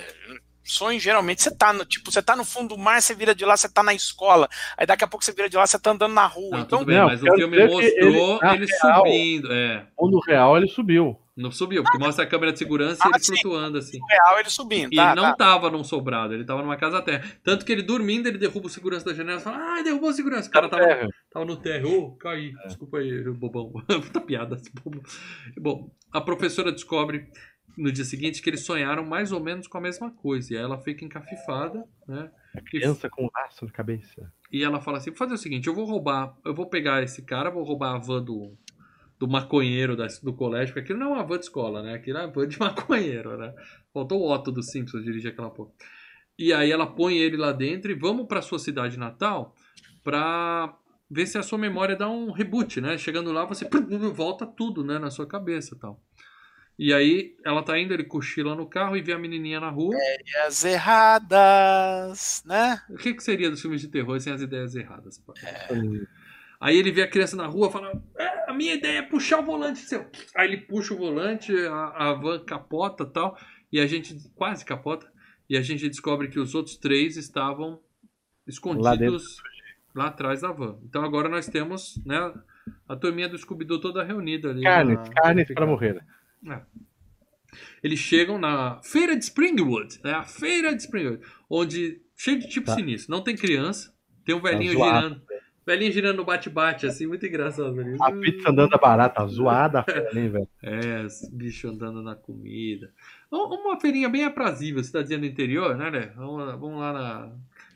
sonho 0.63 0.99
geralmente 0.99 1.41
você 1.41 1.55
tá 1.55 1.71
no 1.71 1.85
tipo, 1.85 2.11
você 2.11 2.21
tá 2.21 2.35
no 2.35 2.43
fundo 2.43 2.75
do 2.75 2.77
mar, 2.81 3.01
você 3.01 3.15
vira 3.15 3.33
de 3.33 3.45
lá, 3.45 3.55
você 3.55 3.69
tá 3.69 3.81
na 3.81 3.93
escola. 3.93 4.49
Aí 4.77 4.85
daqui 4.85 5.05
a 5.05 5.07
pouco 5.07 5.23
você 5.23 5.31
vira 5.31 5.49
de 5.49 5.55
lá, 5.55 5.65
você 5.65 5.79
tá 5.79 5.91
andando 5.91 6.13
na 6.13 6.25
rua. 6.25 6.49
não, 6.51 6.59
então, 6.59 6.79
tudo 6.79 6.87
bem, 6.87 6.97
Não, 6.97 7.05
mas 7.05 7.23
o 7.23 7.33
filme 7.33 7.59
mostrou 7.65 7.81
ele- 7.85 8.17
ele, 8.19 8.39
na 8.41 8.51
real- 8.53 9.05
subindo. 9.05 9.53
É, 9.53 9.85
O 9.97 10.05
mundo 10.05 10.19
real 10.19 10.57
ele 10.57 10.67
subiu. 10.67 11.17
Não 11.37 11.51
subiu, 11.51 11.83
porque 11.83 11.97
mostra 11.99 12.23
a 12.23 12.27
câmera 12.27 12.51
de 12.51 12.59
segurança 12.59 13.01
e 13.03 13.07
Ah, 13.07 13.11
ele 13.15 13.23
sim. 13.23 13.33
flutuando 13.33 13.77
assim. 13.77 13.99
no 13.99 14.05
real 14.07 14.39
ele 14.39 14.49
subindo, 14.49 14.91
E 14.91 14.95
tá? 14.95 15.05
ele 15.11 15.15
não 15.21 15.29
tá. 15.31 15.35
tava 15.35 15.69
num 15.69 15.83
sobrado, 15.83 16.33
ele 16.33 16.43
tava 16.43 16.61
numa 16.61 16.75
casa 16.77 17.01
terra. 17.01 17.23
Tanto 17.43 17.63
que 17.65 17.71
ele 17.71 17.83
dormindo, 17.83 18.27
ele 18.27 18.37
derruba 18.37 18.67
o 18.67 18.69
segurança 18.69 19.05
da 19.05 19.13
janela 19.13 19.39
e 19.39 19.43
fala: 19.43 19.57
Ai, 19.57 19.83
derrubou 19.83 20.09
o 20.09 20.13
segurança. 20.13 20.49
O 20.49 20.51
cara 20.51 20.67
tava, 20.67 20.83
É, 20.83 21.07
tava 21.31 21.45
no 21.45 21.55
terra. 21.55 21.87
Ô, 21.87 22.11
caí. 22.17 22.51
Desculpa 22.65 22.97
aí, 22.97 23.23
bobão. 23.31 23.71
Puta 23.87 24.19
piada. 24.21 24.55
esse 24.55 24.71
bobo. 24.73 25.01
Bom, 25.57 25.91
a 26.11 26.19
professora 26.21 26.71
descobre 26.71 27.27
no 27.77 27.91
dia 27.91 28.03
seguinte 28.03 28.41
que 28.41 28.49
eles 28.49 28.65
sonharam 28.65 29.05
mais 29.05 29.31
ou 29.31 29.39
menos 29.39 29.67
com 29.67 29.77
a 29.77 29.81
mesma 29.81 30.09
coisa. 30.09 30.53
E 30.53 30.57
aí 30.57 30.63
ela 30.63 30.79
fica 30.79 31.05
encafifada, 31.05 31.83
né? 32.07 32.31
E, 32.57 32.61
criança 32.61 33.07
com 33.09 33.25
um 33.25 33.29
laço 33.35 33.65
na 33.65 33.71
cabeça. 33.71 34.33
e 34.51 34.63
ela 34.63 34.81
fala 34.81 34.97
assim: 34.97 35.11
vou 35.11 35.17
fazer 35.17 35.35
o 35.35 35.37
seguinte, 35.37 35.67
eu 35.67 35.75
vou 35.75 35.85
roubar, 35.85 36.35
eu 36.43 36.55
vou 36.55 36.65
pegar 36.67 37.03
esse 37.03 37.21
cara, 37.21 37.51
vou 37.51 37.63
roubar 37.63 37.93
a 37.93 37.99
van 37.99 38.23
do. 38.23 38.57
Do 39.19 39.27
maconheiro 39.27 39.95
da- 39.95 40.07
do 40.21 40.33
colégio, 40.33 40.73
porque 40.75 40.91
aquilo 40.91 40.99
não 40.99 41.11
é 41.13 41.15
uma 41.19 41.23
van 41.25 41.37
de 41.39 41.45
escola, 41.45 41.81
né? 41.81 41.93
Aquilo 41.95 42.19
é 42.19 42.25
uma 42.25 42.31
van 42.31 42.47
de 42.47 42.59
maconheiro, 42.59 43.37
né? 43.37 43.53
Faltou 43.93 44.21
o 44.21 44.31
Otto 44.31 44.51
dos 44.51 44.69
Simpsons 44.71 45.03
dirigir 45.03 45.31
aquela 45.31 45.49
porra. 45.49 45.71
E 46.37 46.53
aí 46.53 46.71
ela 46.71 46.85
põe 46.85 47.17
ele 47.17 47.35
lá 47.35 47.51
dentro 47.51 47.89
e 47.91 47.95
vamos 47.95 48.27
pra 48.27 48.41
sua 48.43 48.59
cidade 48.59 48.97
natal 48.99 49.55
pra 50.03 50.77
ver 51.09 51.25
se 51.25 51.37
a 51.37 51.41
sua 51.43 51.57
memória 51.57 51.95
dá 51.95 52.07
um 52.09 52.31
reboot, 52.31 52.79
né? 52.79 52.95
Chegando 52.97 53.31
lá, 53.31 53.43
você 53.45 53.67
volta 54.13 54.45
tudo, 54.45 54.83
né, 54.83 54.99
na 54.99 55.09
sua 55.09 55.25
cabeça 55.25 55.73
e 55.73 55.79
tal. 55.79 55.99
E 56.77 56.93
aí 56.93 57.35
ela 57.43 57.63
tá 57.63 57.79
indo, 57.79 57.91
ele 57.91 58.03
cochila 58.03 58.53
no 58.53 58.67
carro 58.69 58.95
e 58.95 59.01
vê 59.01 59.13
a 59.13 59.17
menininha 59.17 59.59
na 59.59 59.69
rua. 59.71 59.95
Ideias 59.95 60.63
erradas, 60.63 62.43
né? 62.45 62.81
O 62.89 62.97
que, 62.97 63.15
que 63.15 63.23
seria 63.23 63.49
dos 63.49 63.61
filmes 63.61 63.81
de 63.81 63.87
terror 63.87 64.19
sem 64.19 64.31
as 64.31 64.41
ideias 64.41 64.75
erradas? 64.75 65.17
pô? 65.17 65.33
Aí 66.59 66.77
ele 66.77 66.91
vê 66.91 67.03
a 67.03 67.09
criança 67.09 67.35
na 67.35 67.47
rua 67.47 67.67
e 67.69 67.71
fala: 67.71 67.91
"É, 68.17 68.36
minha 68.57 68.73
ideia 68.73 68.99
é 68.99 69.01
puxar 69.01 69.39
o 69.39 69.45
volante 69.45 69.79
seu. 69.79 70.05
Aí 70.35 70.47
ele 70.47 70.57
puxa 70.57 70.93
o 70.93 70.97
volante, 70.97 71.53
a, 71.67 72.09
a 72.09 72.13
van 72.13 72.43
capota 72.43 73.03
e 73.03 73.07
tal. 73.13 73.37
E 73.71 73.79
a 73.79 73.85
gente 73.87 74.15
quase 74.35 74.65
capota. 74.65 75.09
E 75.49 75.55
a 75.55 75.61
gente 75.61 75.87
descobre 75.87 76.27
que 76.27 76.39
os 76.39 76.53
outros 76.55 76.75
três 76.77 77.15
estavam 77.15 77.79
escondidos 78.45 79.37
lá, 79.95 80.07
atrás 80.07 80.41
da 80.41 80.51
van. 80.51 80.77
Então 80.83 81.03
agora 81.03 81.29
nós 81.29 81.47
temos 81.47 82.01
né, 82.05 82.33
a 82.87 82.95
turminha 82.95 83.29
do 83.29 83.37
Scooby-Doo 83.37 83.79
toda 83.79 84.03
reunida 84.03 84.49
ali. 84.51 84.63
Carnes, 84.63 84.97
na- 84.97 85.09
carnes 85.13 85.47
para 85.53 85.65
morrer. 85.65 86.03
É. 86.49 86.61
Eles 87.81 87.99
chegam 87.99 88.37
na 88.37 88.81
feira 88.83 89.15
de 89.15 89.23
Springwood, 89.23 89.99
né? 90.03 90.11
A 90.13 90.23
feira 90.23 90.75
de 90.75 90.81
Springwood, 90.81 91.21
onde 91.49 92.01
cheio 92.15 92.39
de 92.39 92.47
tipo 92.47 92.67
Tá. 92.67 92.75
sinistro. 92.75 93.11
Não 93.11 93.23
tem 93.23 93.35
criança, 93.35 93.93
tem 94.25 94.35
um 94.35 94.41
velhinho 94.41 94.73
zoado. 94.73 95.07
girando. 95.07 95.21
Velhinho 95.67 95.91
girando 95.91 96.17
no 96.17 96.23
bate-bate, 96.23 96.85
assim, 96.87 97.05
muito 97.05 97.25
engraçado. 97.25 97.73
velhinho. 97.75 98.01
A 98.01 98.09
pizza 98.11 98.49
andando 98.49 98.73
a 98.73 98.77
barata, 98.77 99.27
zoada 99.27 99.79
a 99.81 99.83
fera, 99.83 100.09
hein, 100.17 100.29
velho? 100.29 100.47
É, 100.63 101.03
os 101.05 101.29
bichos 101.29 101.69
andando 101.69 102.01
na 102.01 102.15
comida. 102.15 102.89
Um- 103.31 103.53
Uma 103.53 103.77
feirinha 103.79 104.07
bem 104.07 104.23
aprazível, 104.23 104.81
cidadezinha 104.81 105.19
do 105.19 105.25
interior, 105.25 105.75
né, 105.75 105.91
né? 105.91 106.11
Vamos 106.15 106.39
lá, 106.39 106.55
lá 106.55 106.93
na 106.93 107.29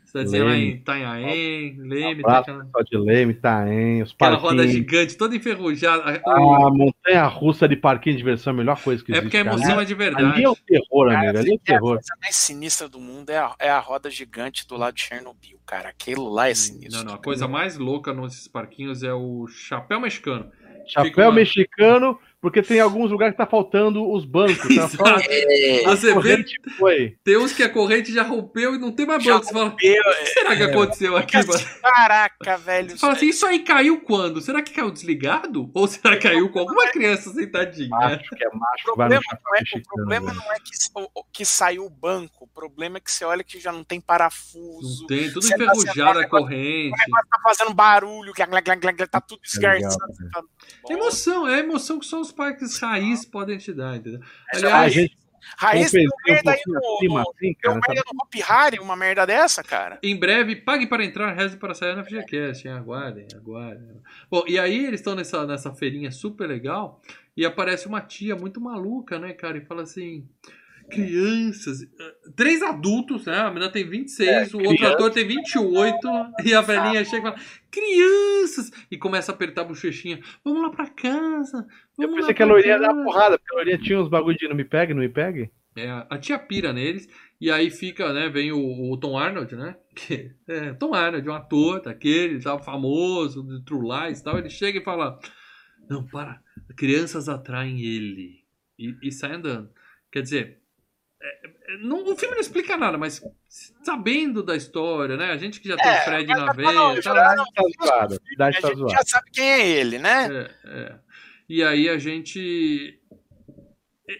cidadezinha 0.06 0.44
lá 0.46 0.52
Leme. 0.52 0.64
em 0.66 0.70
Itanhaém, 0.76 1.76
Leme, 1.78 1.90
tem 2.16 2.20
Abraço, 2.26 2.42
aquela, 2.50 2.64
pessoal 2.66 2.84
de 2.86 2.98
Leme, 2.98 3.32
Itaém, 3.34 4.02
os 4.04 4.12
aquela 4.14 4.36
roda 4.38 4.56
parquinhos. 4.56 4.72
gigante, 4.72 5.18
toda 5.18 5.36
enferrujada. 5.36 6.22
A 6.26 6.72
montanha 7.06 7.26
russa 7.28 7.68
de 7.68 7.76
parquinho 7.76 8.16
de 8.16 8.22
diversão 8.22 8.52
é 8.52 8.54
a 8.54 8.58
melhor 8.58 8.82
coisa 8.82 9.04
que 9.04 9.12
é 9.12 9.16
existe. 9.18 9.24
porque 9.26 9.38
a 9.38 9.44
cara. 9.44 9.56
emoção 9.58 9.80
é 9.82 9.86
de 9.86 9.94
verdade. 9.94 10.26
Ali 10.26 10.44
é 10.44 10.50
o 10.50 10.56
terror, 10.56 11.12
amigo. 11.14 11.38
Ali 11.40 11.50
é 11.50 11.54
o 11.54 11.54
É 11.54 11.56
a 11.56 11.60
terror. 11.66 11.94
coisa 11.96 12.14
mais 12.22 12.36
sinistra 12.36 12.88
do 12.90 13.00
mundo 13.00 13.30
é 13.30 13.38
a, 13.38 13.56
é 13.60 13.70
a 13.70 13.80
roda 13.80 14.10
gigante 14.10 14.68
do 14.68 14.78
lado 14.78 14.96
de 14.96 15.02
Chernobyl, 15.02 15.60
cara. 15.66 15.90
Aquilo 15.90 16.30
lá 16.30 16.50
é 16.50 16.54
sinistro. 16.54 17.00
Não, 17.00 17.06
não, 17.12 17.14
a 17.16 17.18
coisa 17.22 17.48
mais 17.48 17.78
louca 17.78 18.14
nesses 18.14 18.48
parquinhos 18.48 19.04
é 19.04 19.14
o 19.14 19.48
chapéu 19.48 20.00
mexicano. 20.00 20.52
Chapéu 20.88 21.10
Fica 21.10 21.22
uma- 21.28 21.32
mexicano, 21.32 22.20
porque 22.42 22.62
tem 22.64 22.80
alguns 22.80 23.12
lugares 23.12 23.34
que 23.34 23.38
tá 23.38 23.46
faltando 23.46 24.10
os 24.12 24.26
bancos. 24.26 24.58
Tá 24.58 24.74
Exato. 24.74 24.98
só 24.98 25.18
É, 25.20 25.96
vê, 25.96 26.14
corrente 26.14 26.56
foi. 26.78 27.16
tem 27.24 27.38
uns 27.38 27.54
que 27.54 27.62
a 27.64 27.70
corrente 27.70 28.12
já 28.12 28.24
rompeu 28.24 28.76
e 28.76 28.78
não 28.80 28.92
tem 28.92 29.06
mais 29.06 29.24
Já 29.24 29.34
banco. 29.34 29.46
Você 29.46 29.54
fala, 29.54 29.66
o 29.70 29.86
eu- 29.86 30.04
que 30.04 30.26
será 30.28 30.56
que 30.56 30.64
É. 30.64 30.66
aconteceu 30.66 31.16
aqui? 31.18 31.38
mano? 31.38 31.60
Caraca, 31.82 32.58
velho. 32.58 32.90
Você 32.90 32.98
fala 32.98 33.14
assim, 33.14 33.28
isso 33.30 33.46
aí 33.46 33.60
caiu 33.60 34.02
quando? 34.02 34.42
Será 34.42 34.62
que 34.62 34.74
caiu 34.74 34.90
desligado? 34.92 35.70
Ou 35.74 35.88
será 35.88 36.18
que 36.18 36.24
caiu 36.28 36.50
com 36.50 36.60
alguma 36.60 36.88
criança 36.88 37.32
sentadinha? 37.32 37.90
né? 37.90 38.16
Macho 38.18 38.36
que 38.36 38.44
é 38.44 38.50
macho, 38.50 38.82
O 38.82 38.96
problema, 38.96 39.22
não 39.46 39.56
é, 39.56 39.62
o 39.78 39.84
problema 39.96 40.28
velho. 40.32 40.42
não 40.44 40.52
é 40.54 40.56
que, 40.58 40.72
o- 40.96 41.24
que 41.32 41.46
saiu 41.46 41.86
o 41.86 41.90
banco, 41.90 42.46
o 42.46 42.48
problema 42.48 42.98
é 42.98 43.00
que 43.02 43.12
você 43.12 43.24
olha 43.24 43.44
que 43.44 43.60
já 43.60 43.72
não 43.72 43.84
tem 43.84 44.02
parafuso, 44.02 45.02
Não 45.02 45.08
tem, 45.08 45.32
tudo 45.32 45.48
tá 45.48 45.56
enferrujado 45.56 46.20
a 46.20 46.28
corrente. 46.28 46.96
tá 47.30 47.40
fazendo 47.44 47.74
barulho, 47.74 48.34
que 48.34 48.44
glá, 48.46 48.62
glá, 48.62 48.76
glá, 48.76 48.92
glá, 48.92 49.08
tá 49.08 49.22
tudo 49.22 49.42
legal, 49.56 49.76
esgarçado. 49.78 50.14
velho. 50.18 50.32
tá 50.32 50.42
bom. 50.42 50.94
Emoção, 50.94 51.48
é 51.48 51.56
a 51.56 51.60
emoção 51.60 52.00
que 52.00 52.06
só 52.06 52.20
os 52.20 52.31
parques 52.32 52.80
raiz 52.80 53.26
podem 53.26 53.58
te 53.58 53.74
dar, 53.74 53.98
entendeu? 53.98 54.22
É, 54.54 54.58
A 54.58 54.60
Aliás, 54.60 54.94
gente 54.94 55.22
Raiz 55.58 55.92
deu 55.92 56.04
um 56.04 56.32
merda 56.32 56.52
aí 56.52 56.62
no, 56.68 56.96
acima, 56.96 57.22
assim, 57.22 57.56
deu 57.62 57.72
cara. 57.74 57.82
merda 57.88 58.04
no 58.14 58.20
Hopi 58.24 58.42
Hari, 58.42 58.80
uma 58.80 58.96
merda 58.96 59.26
dessa, 59.26 59.64
cara. 59.64 60.00
Em 60.04 60.18
breve, 60.18 60.56
pague 60.56 60.88
para 60.88 61.04
entrar, 61.04 61.34
reze 61.34 61.58
para 61.58 61.74
sair 61.74 61.96
na 61.96 62.04
FGCast, 62.04 62.68
hein? 62.68 62.74
Aguardem, 62.76 63.28
aguardem. 63.36 64.02
Bom, 64.30 64.44
e 64.48 64.60
aí 64.60 64.86
eles 64.86 65.00
estão 65.00 65.16
nessa, 65.16 65.46
nessa 65.46 65.74
feirinha 65.74 66.12
super 66.12 66.48
legal 66.48 67.02
e 67.36 67.46
aparece 67.46 67.88
uma 67.88 68.02
tia 68.02 68.36
muito 68.36 68.62
maluca, 68.62 69.18
né, 69.18 69.34
cara? 69.34 69.58
E 69.58 69.66
fala 69.66 69.82
assim: 69.84 70.28
crianças, 70.92 71.82
eh, 71.82 72.16
três 72.36 72.62
adultos, 72.62 73.26
né? 73.26 73.38
A 73.38 73.50
menina 73.50 73.72
tem 73.72 73.88
26, 73.88 74.54
o 74.54 74.60
outro 74.60 74.88
ator 74.88 75.10
tem 75.12 75.26
28 75.26 75.98
e 76.46 76.54
a 76.54 76.62
velhinha 76.62 77.04
chega 77.06 77.30
e 77.30 77.32
fala: 77.32 77.46
crianças! 77.72 78.72
E 78.92 78.98
começa 78.98 79.32
a 79.32 79.36
apertar 79.36 79.62
a 79.62 79.66
bochechinha: 79.66 80.20
vamos 80.44 80.62
lá 80.62 80.70
pra 80.70 80.88
casa. 80.88 81.66
Eu 81.98 82.14
pensei 82.14 82.34
que 82.34 82.44
a 82.44 82.48
casa." 82.48 82.92
uma 82.92 83.04
porrada, 83.04 83.40
porque 83.40 83.72
a 83.72 83.78
tinha 83.78 84.00
uns 84.00 84.10
bagulho 84.10 84.38
de 84.38 84.48
não 84.48 84.56
me 84.56 84.66
pegue, 84.66 84.94
não 84.94 85.02
me 85.02 85.10
pegue. 85.10 85.50
É, 85.76 85.90
a 86.10 86.18
tia 86.18 86.38
pira 86.38 86.74
neles, 86.74 87.08
e 87.40 87.50
aí 87.50 87.70
fica, 87.72 88.12
né, 88.12 88.28
vem 88.28 88.52
o, 88.52 88.92
o 88.92 88.98
Tom 88.98 89.18
Arnold, 89.18 89.56
né, 89.56 89.78
que 89.96 90.32
é 90.46 90.74
Tom 90.74 90.94
Arnold, 90.94 91.30
um 91.30 91.34
ator 91.34 91.82
daquele, 91.82 92.42
tal, 92.42 92.62
famoso, 92.62 93.42
de 93.42 93.64
True 93.64 93.88
Lies 93.88 94.20
e 94.20 94.24
tal, 94.24 94.38
ele 94.38 94.50
chega 94.50 94.80
e 94.80 94.84
fala, 94.84 95.18
não, 95.90 96.06
para, 96.06 96.42
crianças 96.76 97.30
atraem 97.30 97.80
ele, 97.80 98.44
e, 98.78 98.98
e 99.02 99.12
sai 99.12 99.34
andando. 99.34 99.70
Quer 100.12 100.24
dizer, 100.24 100.61
é, 101.22 101.48
é, 101.74 101.78
não, 101.80 102.04
o 102.04 102.16
filme 102.16 102.34
não 102.36 102.42
explica 102.42 102.76
nada, 102.78 102.98
mas 102.98 103.22
sabendo 103.84 104.42
da 104.44 104.56
história, 104.56 105.16
né, 105.18 105.32
a 105.32 105.38
gente 105.38 105.60
que 105.62 105.68
já 105.68 105.78
tem 105.78 105.88
É, 105.92 106.02
o 106.02 106.04
Fred 106.04 106.28
mas- 106.28 106.38
na 106.46 106.54
veia, 106.54 106.72
Tá. 107.02 108.08
A 108.12 108.34
idade 108.34 108.58
A 108.64 108.68
gente 108.68 108.92
já 108.92 109.02
sabe 109.06 109.30
quem 109.32 109.50
é 109.50 109.70
ele, 109.70 110.00
né? 110.00 110.28
É, 110.66 110.70
é. 110.80 111.00
E 111.50 111.64
aí 111.64 111.90
a 111.90 111.98
gente. 111.98 113.00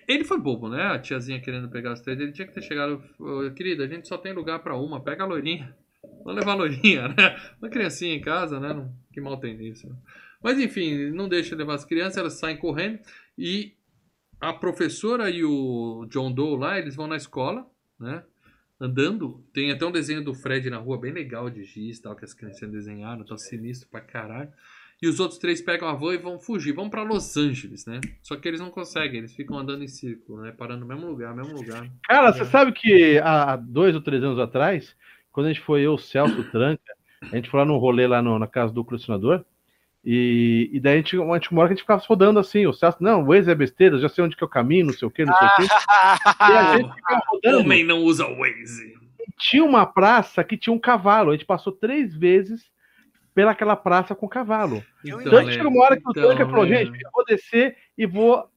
Ele 0.08 0.24
foi 0.24 0.40
bobo, 0.40 0.70
né? 0.70 0.84
A 0.84 1.00
tiazinha 1.00 1.42
querendo 1.42 1.70
pegar 1.70 1.92
as 1.94 2.02
três. 2.02 2.20
Ele 2.20 2.32
tinha 2.32 2.48
que 2.48 2.54
ter 2.54 2.62
chegado. 2.62 3.04
"Ô, 3.20 3.52
Querida, 3.52 3.84
a 3.84 3.88
gente 3.88 4.08
só 4.08 4.18
tem 4.18 4.32
lugar 4.34 4.60
pra 4.60 4.76
uma. 4.78 5.04
Pega 5.04 5.24
a 5.24 5.28
loirinha. 5.28 5.76
Vamos 6.24 6.36
levar 6.40 6.52
a 6.54 6.56
loirinha, 6.56 7.08
né? 7.18 7.36
Uma 7.62 7.70
criancinha 7.70 8.14
em 8.16 8.22
casa, 8.22 8.60
né? 8.60 8.74
Não- 8.74 8.94
Que 9.14 9.20
mal 9.20 9.38
tem 9.40 9.58
nisso. 9.58 9.88
né? 9.90 9.96
Mas 10.42 10.60
enfim, 10.60 11.12
não 11.12 11.28
deixa 11.30 11.56
levar 11.56 11.76
as 11.76 11.86
crianças, 11.86 12.18
elas 12.18 12.34
saem 12.40 12.58
correndo. 12.58 13.00
E 13.38 13.74
a 14.42 14.52
professora 14.54 15.30
e 15.30 15.44
o 15.44 16.06
John 16.10 16.32
Doe 16.32 16.58
lá, 16.58 16.80
eles 16.80 16.96
vão 16.96 17.08
na 17.08 17.16
escola, 17.16 17.66
né? 18.00 18.24
Andando. 18.80 19.44
Tem 19.54 19.72
até 19.72 19.86
um 19.86 19.92
desenho 19.92 20.24
do 20.24 20.34
Fred 20.34 20.70
na 20.70 20.78
rua, 20.78 21.00
bem 21.00 21.14
legal 21.14 21.50
de 21.50 21.64
giz, 21.64 22.00
tal, 22.00 22.16
que 22.16 22.26
as 22.26 22.34
crianças 22.34 22.70
desenharam, 22.70 23.24
tá 23.24 23.38
sinistro 23.38 23.88
pra 23.90 24.02
caralho. 24.02 24.50
E 25.00 25.08
os 25.08 25.20
outros 25.20 25.40
três 25.40 25.62
pegam 25.62 25.88
a 25.88 25.94
van 25.94 26.14
e 26.14 26.18
vão 26.18 26.40
fugir, 26.40 26.74
vão 26.74 26.90
pra 26.90 27.04
Los 27.04 27.36
Angeles, 27.38 27.86
né? 27.86 28.02
Só 28.22 28.36
que 28.36 28.48
eles 28.48 28.60
não 28.60 28.70
conseguem, 28.70 29.20
eles 29.20 29.36
ficam 29.36 29.58
andando 29.58 29.84
em 29.84 29.88
círculo, 29.88 30.42
né? 30.42 30.52
Parando 30.52 30.82
no 30.82 30.88
mesmo 30.88 31.08
lugar, 31.08 31.36
mesmo 31.36 31.56
lugar. 31.56 31.88
Cara, 32.04 32.32
você 32.34 32.46
sabe 32.46 32.72
que 32.72 33.20
há 33.20 33.56
dois 33.56 33.96
ou 33.96 34.02
três 34.02 34.24
anos 34.24 34.40
atrás, 34.40 34.96
quando 35.32 35.48
a 35.48 35.54
gente 35.54 35.64
foi 35.64 35.82
eu, 35.82 35.94
o 35.94 35.98
Celso, 35.98 36.44
Tranca, 36.52 36.82
a 37.32 37.36
gente 37.36 37.50
foi 37.50 37.60
lá 37.60 37.66
num 37.66 37.78
rolê 37.78 38.06
lá 38.08 38.22
no- 38.22 38.38
na 38.38 38.48
casa 38.48 38.74
do 38.74 38.84
colecionador, 38.86 39.44
e, 40.04 40.70
e 40.74 40.80
daí 40.80 40.96
a 40.96 40.98
gente, 40.98 41.16
a 41.16 41.34
gente, 41.36 41.52
uma 41.52 41.62
hora 41.62 41.70
que 41.70 41.74
a 41.74 41.76
gente 41.76 41.84
ficava 41.84 42.04
rodando 42.08 42.40
assim, 42.40 42.66
o 42.66 42.74
Celso, 42.74 42.98
não, 43.02 43.22
o 43.22 43.28
Waze 43.28 43.52
é 43.52 43.56
besteira, 43.56 44.00
já 44.00 44.10
sei 44.10 44.24
onde 44.24 44.36
que 44.36 44.44
é 44.44 44.48
o 44.48 44.50
caminho, 44.50 44.88
não 44.88 44.94
sei 44.94 45.08
o 45.08 45.12
que, 45.12 45.24
não 45.24 45.36
sei 45.36 45.48
o 45.48 45.56
que. 45.56 45.64
E 45.64 46.58
a 46.58 46.78
gente 46.78 46.94
ficava 46.96 47.22
rodando. 47.28 47.60
Homem 47.60 47.84
não 47.84 48.00
usa 48.00 48.26
Waze. 48.26 48.96
Tinha 49.38 49.64
uma 49.64 49.86
praça 49.86 50.44
que 50.44 50.58
tinha 50.58 50.74
um 50.74 50.80
cavalo, 50.80 51.30
a 51.30 51.34
gente 51.34 51.46
passou 51.46 51.72
três 51.72 52.16
vezes 52.16 52.72
pelaquela 53.34 53.76
praça 53.76 54.16
com 54.16 54.28
cavalo. 54.28 54.84
Eu 55.06 55.22
Então, 55.22 55.34
Léo, 55.34 55.52
chegou 55.52 55.72
uma 55.72 55.84
hora 55.84 55.96
que 55.96 56.08
o 56.08 56.12
então, 56.12 56.50
falou, 56.50 56.66
Léo. 56.66 56.86
gente, 56.86 57.04
eu 57.04 57.12
vou 57.14 57.26
descer 57.26 57.78
e 57.98 58.06
vou 58.06 58.51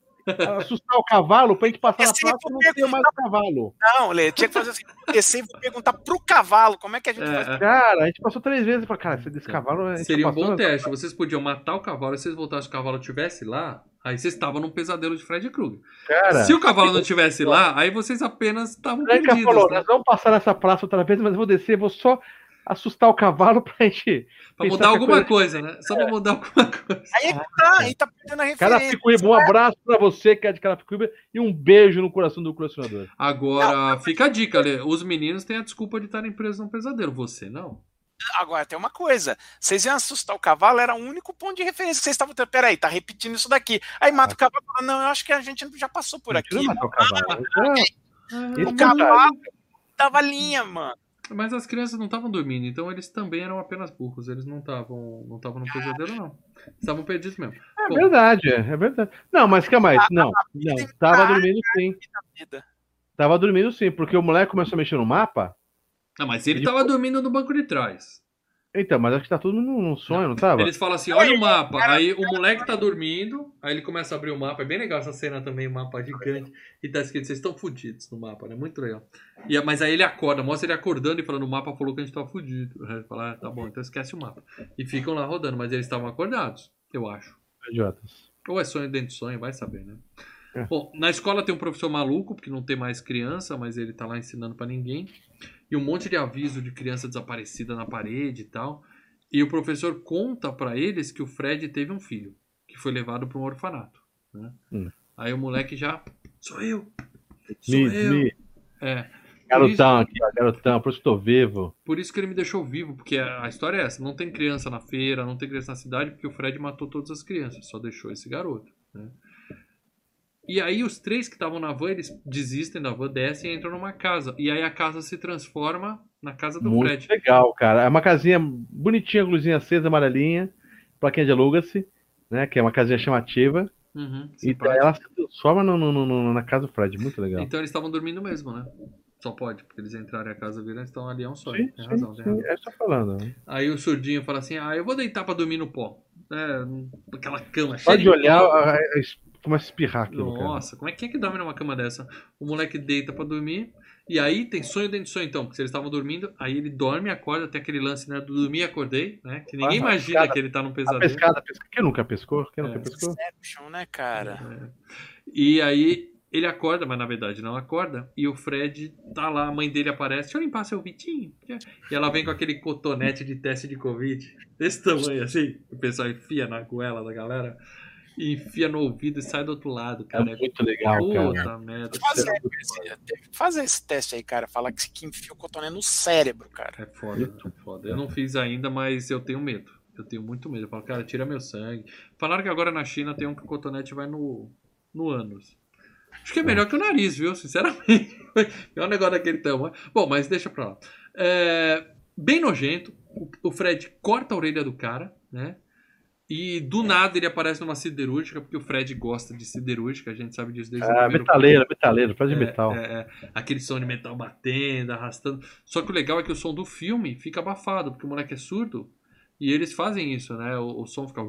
assustar 0.59 0.99
o 0.99 1.05
cavalo 1.05 1.57
pra 1.57 1.69
gente 1.69 1.79
passar 1.79 2.05
na 2.05 2.11
Esse 2.11 2.21
praça 2.21 2.39
e 2.49 2.53
não 2.53 2.59
ter 2.75 2.87
mais 2.87 3.05
cavalo. 3.15 3.75
Não, 3.81 4.11
Lê, 4.11 4.33
tinha 4.33 4.49
que 4.49 4.55
fazer 4.55 4.71
assim, 4.71 4.83
descer 5.13 5.39
e 5.39 5.43
vou 5.43 5.61
perguntar 5.61 5.93
pro 5.93 6.19
cavalo 6.21 6.79
como 6.79 6.97
é 6.97 7.01
que 7.01 7.11
a 7.11 7.13
gente 7.13 7.25
É, 7.29 7.45
faz. 7.45 7.59
Cara, 7.59 8.03
a 8.03 8.07
gente 8.07 8.21
passou 8.21 8.41
três 8.41 8.65
vezes 8.65 8.85
e 8.85 8.87
falou, 8.87 9.03
cara, 9.03 9.21
esse 9.21 9.41
cavalo... 9.41 9.87
a 9.87 9.97
gente 9.97 10.07
Seria 10.07 10.29
um 10.29 10.33
bom 10.33 10.57
teste. 10.57 10.89
Vocês 10.89 11.13
podiam 11.13 11.41
matar 11.41 11.75
o 11.75 11.81
cavalo, 11.81 12.15
e 12.15 12.19
se 12.19 12.25
vocês 12.25 12.35
voltassem 12.35 12.69
o 12.69 12.73
cavalo 12.73 12.99
estivesse 12.99 13.45
lá, 13.45 13.83
aí 14.03 14.19
vocês 14.19 14.35
estavam 14.35 14.61
num 14.61 14.71
pesadelo 14.71 15.17
de 15.17 15.25
Fred 15.25 15.49
Krueger. 15.51 15.79
Cara, 16.07 16.45
Se 16.45 16.55
o 16.55 16.61
cavalo 16.61 16.93
não 16.93 17.01
estivesse 17.01 17.45
lá, 17.45 17.79
aí 17.79 17.91
vocês 17.91 18.23
apenas 18.23 18.71
estavam 18.71 19.05
o 19.05 19.07
perdidos. 19.07 19.43
falou, 19.43 19.69
né? 19.69 19.77
nós 19.79 19.87
vamos 19.87 20.05
passar 20.05 20.31
nessa 20.31 20.55
praça 20.55 20.87
outra 20.87 21.05
vez, 21.05 21.21
mas 21.21 21.33
eu 21.33 21.39
vou 21.39 21.47
descer, 21.47 21.77
vou 21.77 21.91
só 21.91 22.21
assustar 22.67 23.09
o 23.09 23.15
cavalo 23.15 23.63
pra 23.63 23.75
gente... 23.87 24.27
Pra 24.57 24.67
mudar 24.67 24.89
alguma 24.89 25.25
coisa- 25.25 25.25
coisa, 25.27 25.63
né? 25.63 25.79
Só 25.83 25.97
pra 25.97 26.07
mudar 26.09 26.31
alguma 26.33 26.53
coisa. 26.71 27.03
Aí 27.15 27.27
é 27.29 27.33
que 27.33 27.39
tá, 27.57 27.79
aí 27.79 27.95
tá 27.95 28.07
perdendo 28.07 28.41
a 28.41 28.45
referência. 28.45 28.79
Carapicuíba, 28.79 29.27
um 29.29 29.35
abraço 29.35 29.77
pra 29.85 29.99
você 29.99 30.37
que 30.37 30.47
é 30.47 30.53
de 30.53 30.61
Carapicuíba 30.61 31.11
e 31.33 31.41
um 31.41 31.53
beijo 31.53 32.01
no 32.01 32.11
coração 32.11 32.43
do 32.43 32.55
colecionador. 32.55 33.09
Agora, 33.19 33.99
fica 34.01 34.27
a 34.27 34.29
dica, 34.29 34.61
Lê. 34.61 34.81
Os 34.81 35.03
meninos 35.03 35.45
têm 35.45 35.57
a 35.59 35.63
desculpa 35.63 35.99
de 35.99 36.07
estarem 36.07 36.31
presos 36.33 36.61
num 36.61 36.69
pesadelo. 36.69 37.13
Você 37.13 37.51
não. 37.51 37.81
Agora 38.37 38.65
tem 38.65 38.79
uma 38.79 38.89
coisa: 38.91 39.37
vocês 39.59 39.85
iam 39.85 39.97
assustar 39.97 40.35
o 40.37 40.39
cavalo, 40.39 40.79
era 40.79 40.95
o 40.95 40.99
único 40.99 41.35
ponto 41.35 41.57
de 41.57 41.65
referência 41.65 41.99
que 41.99 42.05
vocês 42.05 42.15
estavam 42.15 42.33
tendo. 42.33 42.47
Peraí, 42.47 42.77
tá 42.77 42.87
repetindo 42.89 43.35
isso 43.35 43.49
daqui. 43.49 43.81
Aí 44.01 44.13
mata 44.13 44.35
o 44.35 44.37
cavalo 44.39 44.63
e 44.63 44.67
fala: 44.67 44.87
Não, 44.87 45.03
eu 45.03 45.09
acho 45.09 45.25
que 45.25 45.33
a 45.33 45.41
gente 45.41 45.69
já 45.77 45.89
passou 45.89 46.21
por 46.21 46.37
aqui. 46.37 46.63
matar 46.65 46.87
o 46.87 46.91
cavalo. 46.91 47.45
Ah, 47.59 47.75
Esse 47.75 47.95
O 48.31 48.55
detalhe. 48.55 48.77
cavalo 48.77 49.37
tava 49.97 50.21
linha, 50.21 50.65
mano. 50.65 50.95
Mas 51.31 51.53
as 51.55 51.67
crianças 51.67 51.99
não 51.99 52.05
estavam 52.05 52.31
dormindo, 52.31 52.67
então 52.67 52.91
eles 52.93 53.09
também 53.09 53.41
eram 53.43 53.59
apenas 53.59 53.91
burros. 53.91 54.29
Eles 54.29 54.45
não 54.45 54.59
estavam 54.59 55.25
não 55.29 55.37
estavam 55.37 55.61
no 55.61 55.73
pesadelo, 55.73 56.15
não. 56.15 56.39
Estavam 56.79 57.03
perdidos 57.05 57.39
mesmo. 57.39 57.55
É 57.79 57.89
Bom. 57.89 57.95
verdade, 57.95 58.51
é 58.53 58.57
é 58.61 58.77
verdade. 58.77 59.11
Não, 59.33 59.49
mas 59.49 59.67
calma 59.69 59.91
aí. 59.91 59.99
Não, 60.11 60.31
não. 60.55 60.75
Tava 60.99 61.27
dormindo 61.27 61.61
sim. 61.75 61.95
Tava 63.17 63.39
dormindo 63.39 63.73
sim, 63.73 63.91
porque 63.91 64.17
o 64.17 64.23
moleque 64.23 64.51
começou 64.51 64.75
a 64.77 64.79
mexer 64.79 64.97
no 64.97 65.07
mapa. 65.07 65.55
Ah, 66.19 66.27
mas 66.27 66.47
ele 66.47 66.59
Ele- 66.59 66.67
estava 66.67 66.85
dormindo 66.85 67.23
no 67.23 67.31
banco 67.31 67.53
de 67.55 67.65
trás. 67.65 68.23
Então, 68.77 68.99
mas 68.99 69.15
acho 69.15 69.23
que 69.23 69.29
tá 69.29 69.39
tudo 69.39 69.61
num 69.61 69.97
sonho, 69.97 70.29
não 70.29 70.35
tava? 70.35 70.61
Eles 70.61 70.77
falam 70.77 70.97
assim, 70.97 71.13
olha 71.13 71.33
o 71.33 71.39
mapa. 71.39 71.79
Aí 71.93 72.13
o 72.13 72.23
moleque 72.23 72.67
tá 72.67 72.75
dormindo, 72.75 73.55
aí 73.63 73.73
ele 73.73 73.83
começa 73.83 74.15
a 74.15 74.19
abrir 74.19 74.33
o 74.33 74.39
mapa. 74.39 74.63
É 74.63 74.65
bem 74.65 74.79
legal 74.79 74.99
essa 74.99 75.13
cena 75.13 75.41
também, 75.41 75.69
o 75.69 75.71
mapa 75.71 76.03
gigante. 76.03 76.53
E 76.83 76.89
tá 76.89 77.01
escrito, 77.01 77.27
vocês 77.27 77.39
estão 77.39 77.57
fudidos 77.57 78.11
no 78.11 78.19
mapa, 78.19 78.49
né? 78.49 78.57
Muito 78.57 78.81
legal. 78.81 79.07
E, 79.49 79.61
mas 79.63 79.81
aí 79.81 79.93
ele 79.93 80.03
acorda, 80.03 80.43
mostra 80.43 80.67
ele 80.67 80.73
acordando 80.73 81.21
e 81.21 81.25
falando, 81.25 81.45
o 81.45 81.49
mapa 81.49 81.73
falou 81.77 81.95
que 81.95 82.01
a 82.01 82.05
gente 82.05 82.13
tava 82.13 82.27
fudido. 82.27 82.85
Aí 82.87 82.97
ele 82.97 83.05
fala, 83.05 83.31
ah, 83.31 83.37
tá 83.37 83.49
bom, 83.49 83.69
então 83.69 83.81
esquece 83.81 84.13
o 84.15 84.19
mapa. 84.19 84.43
E 84.77 84.85
ficam 84.85 85.15
lá 85.15 85.25
rodando, 85.25 85.57
mas 85.57 85.71
eles 85.71 85.87
estavam 85.87 86.09
acordados, 86.09 86.73
eu 86.93 87.09
acho. 87.09 87.37
Idiotas. 87.71 88.33
Ou 88.49 88.61
é 88.61 88.65
sonho 88.65 88.91
dentro 88.91 89.09
de 89.09 89.15
sonho, 89.15 89.39
vai 89.39 89.53
saber, 89.53 89.85
né? 89.85 89.95
É. 90.55 90.65
Bom, 90.65 90.93
na 90.95 91.11
escola 91.11 91.45
tem 91.45 91.55
um 91.55 91.59
professor 91.59 91.89
maluco, 91.89 92.35
porque 92.35 92.51
não 92.51 92.63
tem 92.63 92.77
mais 92.77 93.01
criança, 93.01 93.57
mas 93.57 93.77
ele 93.77 93.93
tá 93.93 94.07
lá 94.07 94.19
ensinando 94.19 94.55
pra 94.55 94.67
ninguém. 94.67 95.09
E 95.71 95.77
um 95.77 95.85
monte 95.85 96.09
de 96.09 96.17
aviso 96.17 96.61
de 96.63 96.71
criança 96.71 97.09
desaparecida 97.09 97.75
na 97.75 97.87
parede 97.87 98.43
e 98.43 98.45
tal. 98.45 98.83
E 99.33 99.43
o 99.43 99.49
professor 99.49 100.03
conta 100.03 100.53
pra 100.53 100.77
eles 100.77 101.11
que 101.11 101.23
o 101.23 101.27
Fred 101.27 101.69
teve 101.69 101.91
um 101.93 101.99
filho, 102.01 102.35
que 102.69 102.77
foi 102.79 102.93
levado 102.93 103.27
pra 103.27 103.39
um 103.39 103.43
orfanato. 103.43 104.01
né? 104.33 104.53
Hum. 104.73 104.91
Aí 105.17 105.33
o 105.33 105.39
moleque 105.39 105.77
já. 105.77 106.03
Sou 106.41 106.61
eu! 106.61 106.87
Sou 107.61 107.75
Me, 107.75 107.95
eu! 107.95 108.13
me. 108.13 108.35
É. 108.81 109.11
Garotão 109.49 109.99
aqui, 109.99 110.19
ó, 110.23 110.33
garotão, 110.35 110.81
por 110.81 110.89
isso 110.91 110.99
que 110.99 111.05
tô 111.05 111.19
vivo. 111.19 111.77
Por 111.85 111.99
isso 111.99 112.13
que 112.13 112.19
ele 112.19 112.27
me 112.27 112.35
deixou 112.35 112.65
vivo, 112.65 112.95
porque 112.97 113.19
a 113.19 113.45
a 113.45 113.49
história 113.49 113.77
é 113.79 113.83
essa: 113.83 114.03
não 114.03 114.15
tem 114.17 114.31
criança 114.33 114.71
na 114.71 114.81
feira, 114.81 115.25
não 115.27 115.37
tem 115.37 115.49
criança 115.49 115.73
na 115.73 115.77
cidade, 115.77 116.11
porque 116.13 116.27
o 116.27 116.31
Fred 116.33 116.59
matou 116.59 116.89
todas 116.89 117.11
as 117.11 117.23
crianças, 117.23 117.67
só 117.69 117.79
deixou 117.79 118.11
esse 118.11 118.29
garoto. 118.29 118.73
né? 118.93 119.09
E 120.49 120.61
aí 120.61 120.83
os 120.85 120.99
três 120.99 121.29
que 121.29 121.35
estavam 121.35 121.59
na 121.59 121.73
van, 121.73 121.91
eles 121.91 122.11
desistem 122.25 122.81
da 122.83 122.91
van, 122.93 123.09
descem 123.11 123.53
e 123.53 123.57
entram 123.57 123.71
numa 123.71 123.93
casa. 123.93 124.35
E 124.39 124.51
aí 124.51 124.63
a 124.63 124.71
casa 124.71 125.01
se 125.01 125.17
transforma 125.17 126.01
na 126.23 126.33
casa 126.33 126.61
do 126.61 126.71
Muito 126.71 126.87
Fred. 126.89 127.09
legal, 127.09 127.53
cara. 127.55 127.83
É 127.83 127.89
uma 127.89 128.03
casinha 128.03 128.39
bonitinha, 128.41 129.25
luzinha 129.25 129.57
acesa, 129.57 129.89
amarelinha, 129.89 130.51
plaquinha 131.01 131.27
de 131.27 131.33
aluga-se, 131.33 131.87
né? 132.31 132.47
Que 132.47 132.59
é 132.59 132.63
uma 132.63 132.73
casinha 132.73 132.99
chamativa. 132.99 133.71
Uhum, 133.95 134.29
E 134.43 134.57
ela 134.61 134.93
se 134.95 135.01
transforma 135.15 135.63
no, 135.63 135.79
no- 135.79 135.93
no- 136.05 136.35
na 136.35 136.43
casa 136.43 136.67
do 136.67 136.73
Fred. 136.73 136.99
Muito 136.99 137.21
legal. 137.21 137.43
Então 137.43 137.61
eles 137.61 137.71
estavam 137.71 137.91
dormindo 137.91 138.21
mesmo, 138.21 138.53
né? 138.53 138.65
Só 139.23 139.31
pode, 139.31 139.65
porque 139.65 139.81
eles 139.81 139.95
entraram 139.95 140.29
e 140.29 140.33
a 140.33 140.35
casa 140.35 140.63
viram, 140.63 140.83
estão 140.83 141.09
ali, 141.09 141.23
é 141.23 141.29
um 141.29 141.35
sonho. 141.37 141.65
Sim, 141.65 141.69
tem 141.73 141.85
sim, 141.85 141.91
razão, 141.91 142.15
tem 142.15 142.25
sim, 142.25 142.31
razão. 142.31 142.47
é 142.47 142.57
só 142.59 142.71
falando. 142.73 143.19
né? 143.25 143.33
Aí 143.47 143.71
o 143.71 143.79
surdinho 143.79 144.23
fala 144.23 144.41
assim: 144.41 144.59
ah, 144.59 144.77
eu 144.77 144.85
vou 144.85 144.95
deitar 144.97 145.25
pra 145.25 145.33
dormir 145.33 145.57
no 145.57 145.71
pó. 145.73 145.99
É, 146.31 147.17
aquela 147.17 147.41
cama 147.41 147.79
cheia 147.79 147.97
de 147.97 148.03
de 148.05 148.11
olhar, 148.11 148.39
a- 148.41 148.75
a- 148.75 148.79
começa 149.45 149.65
a 149.65 149.69
espirrar 149.69 150.05
aquilo, 150.05 150.33
cara. 150.35 150.45
Nossa, 150.45 150.77
como 150.77 150.89
é 150.89 150.93
que 150.93 151.05
é 151.05 151.09
que 151.09 151.19
dorme 151.19 151.39
numa 151.39 151.55
cama 151.55 151.77
dessa? 151.77 152.09
O 152.41 152.47
moleque 152.47 152.79
deita 152.79 153.13
pra 153.13 153.25
dormir. 153.25 153.73
E 154.09 154.19
aí 154.19 154.45
tem 154.45 154.63
sonho 154.63 154.89
dentro 154.89 155.05
de 155.05 155.11
sonho, 155.11 155.27
então, 155.27 155.45
porque 155.45 155.57
se 155.57 155.63
eles 155.63 155.71
estavam 155.71 155.89
dormindo, 155.89 156.31
aí 156.39 156.59
ele 156.59 156.69
dorme 156.69 157.09
e 157.09 157.13
acorda, 157.13 157.49
tem 157.49 157.61
aquele 157.61 157.81
lance 157.81 158.09
né, 158.11 158.21
do 158.21 158.35
dormir 158.35 158.59
e 158.59 158.65
acordei, 158.65 159.19
né? 159.25 159.41
Que 159.49 159.57
ninguém 159.57 159.79
Ah, 159.79 159.83
imagina 159.83 160.21
pescada. 160.21 160.33
que 160.33 160.39
ele 160.39 160.51
tá 160.51 160.63
num 160.63 160.69
A 160.71 160.73
pesadelo. 160.73 161.01
pescada, 161.01 161.41
pesca... 161.43 161.67
quem 161.73 161.83
nunca 161.83 162.05
pescou? 162.05 162.45
Quem 162.53 162.65
nunca 162.65 162.79
É. 162.79 162.83
pescou? 162.83 163.11
Inception, 163.13 163.71
né, 163.71 163.87
cara? 163.91 164.73
E 165.33 165.61
aí 165.63 166.11
ele 166.31 166.47
acorda, 166.47 166.85
mas 166.85 166.99
na 166.99 167.07
verdade 167.07 167.41
não 167.41 167.57
acorda. 167.57 168.11
E 168.17 168.27
o 168.29 168.35
Fred 168.35 168.93
tá 169.15 169.31
lá, 169.31 169.47
a 169.47 169.53
mãe 169.53 169.71
dele 169.71 169.89
aparece, 169.89 170.25
deixa 170.25 170.39
eu 170.39 170.43
limpar 170.43 170.65
seu 170.65 170.83
Vitinho. 170.83 171.33
E 171.91 171.95
ela 171.95 172.11
vem 172.11 172.25
com 172.25 172.31
aquele 172.31 172.57
cotonete 172.57 173.25
de 173.25 173.37
teste 173.37 173.67
de 173.69 173.77
Covid, 173.77 174.37
desse 174.59 174.83
tamanho 174.83 175.23
assim. 175.23 175.57
O 175.71 175.79
pessoal 175.79 176.11
enfia 176.11 176.47
na 176.47 176.61
goela 176.61 177.03
da 177.03 177.13
galera. 177.13 177.57
E 178.17 178.33
enfia 178.35 178.69
no 178.69 178.79
ouvido 178.81 179.19
e 179.19 179.23
sai 179.23 179.43
do 179.45 179.51
outro 179.51 179.71
lado, 179.71 180.05
É 180.05 180.07
cara. 180.07 180.25
muito 180.25 180.63
legal, 180.65 180.99
cara. 181.13 181.29
Puta 181.33 181.59
merda. 181.59 181.99
Fazer, 181.99 182.31
esse- 182.61 182.97
teve 183.05 183.23
que 183.29 183.37
fazer 183.37 183.65
esse 183.65 183.87
teste 183.87 184.15
aí, 184.15 184.23
cara. 184.23 184.47
Falar 184.47 184.71
que, 184.73 184.89
que 184.91 185.07
enfia 185.07 185.33
o 185.33 185.37
cotonete 185.37 185.73
no 185.75 185.83
cérebro, 185.83 186.49
cara. 186.51 186.73
É 186.79 186.87
foda, 186.87 187.25
é 187.25 187.51
foda. 187.63 187.89
Eu 187.89 187.97
não 187.97 188.09
fiz 188.09 188.37
ainda, 188.37 188.71
mas 188.71 189.11
eu 189.11 189.21
tenho 189.21 189.41
medo. 189.41 189.71
Eu 189.99 190.05
tenho 190.05 190.23
muito 190.23 190.49
medo. 190.49 190.65
Eu 190.65 190.69
falo, 190.69 190.83
cara, 190.85 191.03
tira 191.05 191.25
meu 191.27 191.41
sangue. 191.41 191.85
Falaram 192.19 192.43
que 192.43 192.49
agora 192.49 192.71
na 192.71 192.85
China 192.85 193.15
tem 193.17 193.27
um 193.27 193.35
que 193.35 193.43
o 193.43 193.47
cotonete 193.47 193.95
vai 193.95 194.07
no, 194.07 194.51
no 194.93 195.09
ânus. 195.11 195.57
Acho 196.23 196.33
que 196.33 196.41
é 196.41 196.43
melhor 196.45 196.67
que 196.69 196.77
o 196.77 196.79
nariz, 196.79 197.17
viu? 197.19 197.35
Sinceramente. 197.35 198.23
É 198.75 198.83
um 198.83 198.89
negócio 198.89 199.13
daquele 199.13 199.39
tamanho. 199.39 199.73
Bom, 199.93 200.09
mas 200.09 200.27
deixa 200.27 200.51
pra 200.51 200.71
lá. 200.71 200.79
É, 201.17 201.87
bem 202.17 202.41
nojento. 202.41 202.93
O, 203.11 203.31
o 203.45 203.53
Fred 203.53 203.93
corta 204.03 204.35
a 204.35 204.37
orelha 204.37 204.65
do 204.65 204.73
cara, 204.73 205.15
né? 205.31 205.57
E 206.29 206.59
do 206.61 206.83
nada 206.83 207.19
ele 207.19 207.27
aparece 207.27 207.61
numa 207.61 207.75
siderúrgica, 207.75 208.41
porque 208.41 208.57
o 208.57 208.61
Fred 208.61 208.95
gosta 208.95 209.35
de 209.37 209.45
siderúrgica, 209.45 210.11
a 210.11 210.15
gente 210.15 210.35
sabe 210.35 210.53
disso 210.55 210.71
desde 210.71 210.89
o 210.91 210.93
Ah, 210.93 210.99
primeiro 211.01 211.25
metaleiro, 211.25 211.67
metaleiro, 211.69 212.17
faz 212.17 212.31
de 212.31 212.37
é, 212.37 212.39
metal. 212.39 212.73
é, 212.73 212.77
é. 213.23 213.31
aquele 213.35 213.61
som 213.61 213.79
de 213.79 213.85
metal 213.85 214.17
batendo, 214.17 214.93
arrastando. 214.93 215.45
Só 215.65 215.83
que 215.83 215.91
o 215.91 215.95
legal 215.95 216.19
é 216.19 216.23
que 216.23 216.33
o 216.33 216.37
som 216.37 216.55
do 216.55 216.65
filme 216.65 217.17
fica 217.17 217.41
abafado, 217.41 217.91
porque 217.93 218.07
o 218.07 218.09
moleque 218.09 218.33
é 218.35 218.37
surdo. 218.39 218.91
E 219.39 219.53
eles 219.53 219.73
fazem 219.75 220.15
isso, 220.15 220.35
né? 220.37 220.57
O, 220.57 220.83
o 220.83 220.87
som 220.87 221.07
fica. 221.07 221.23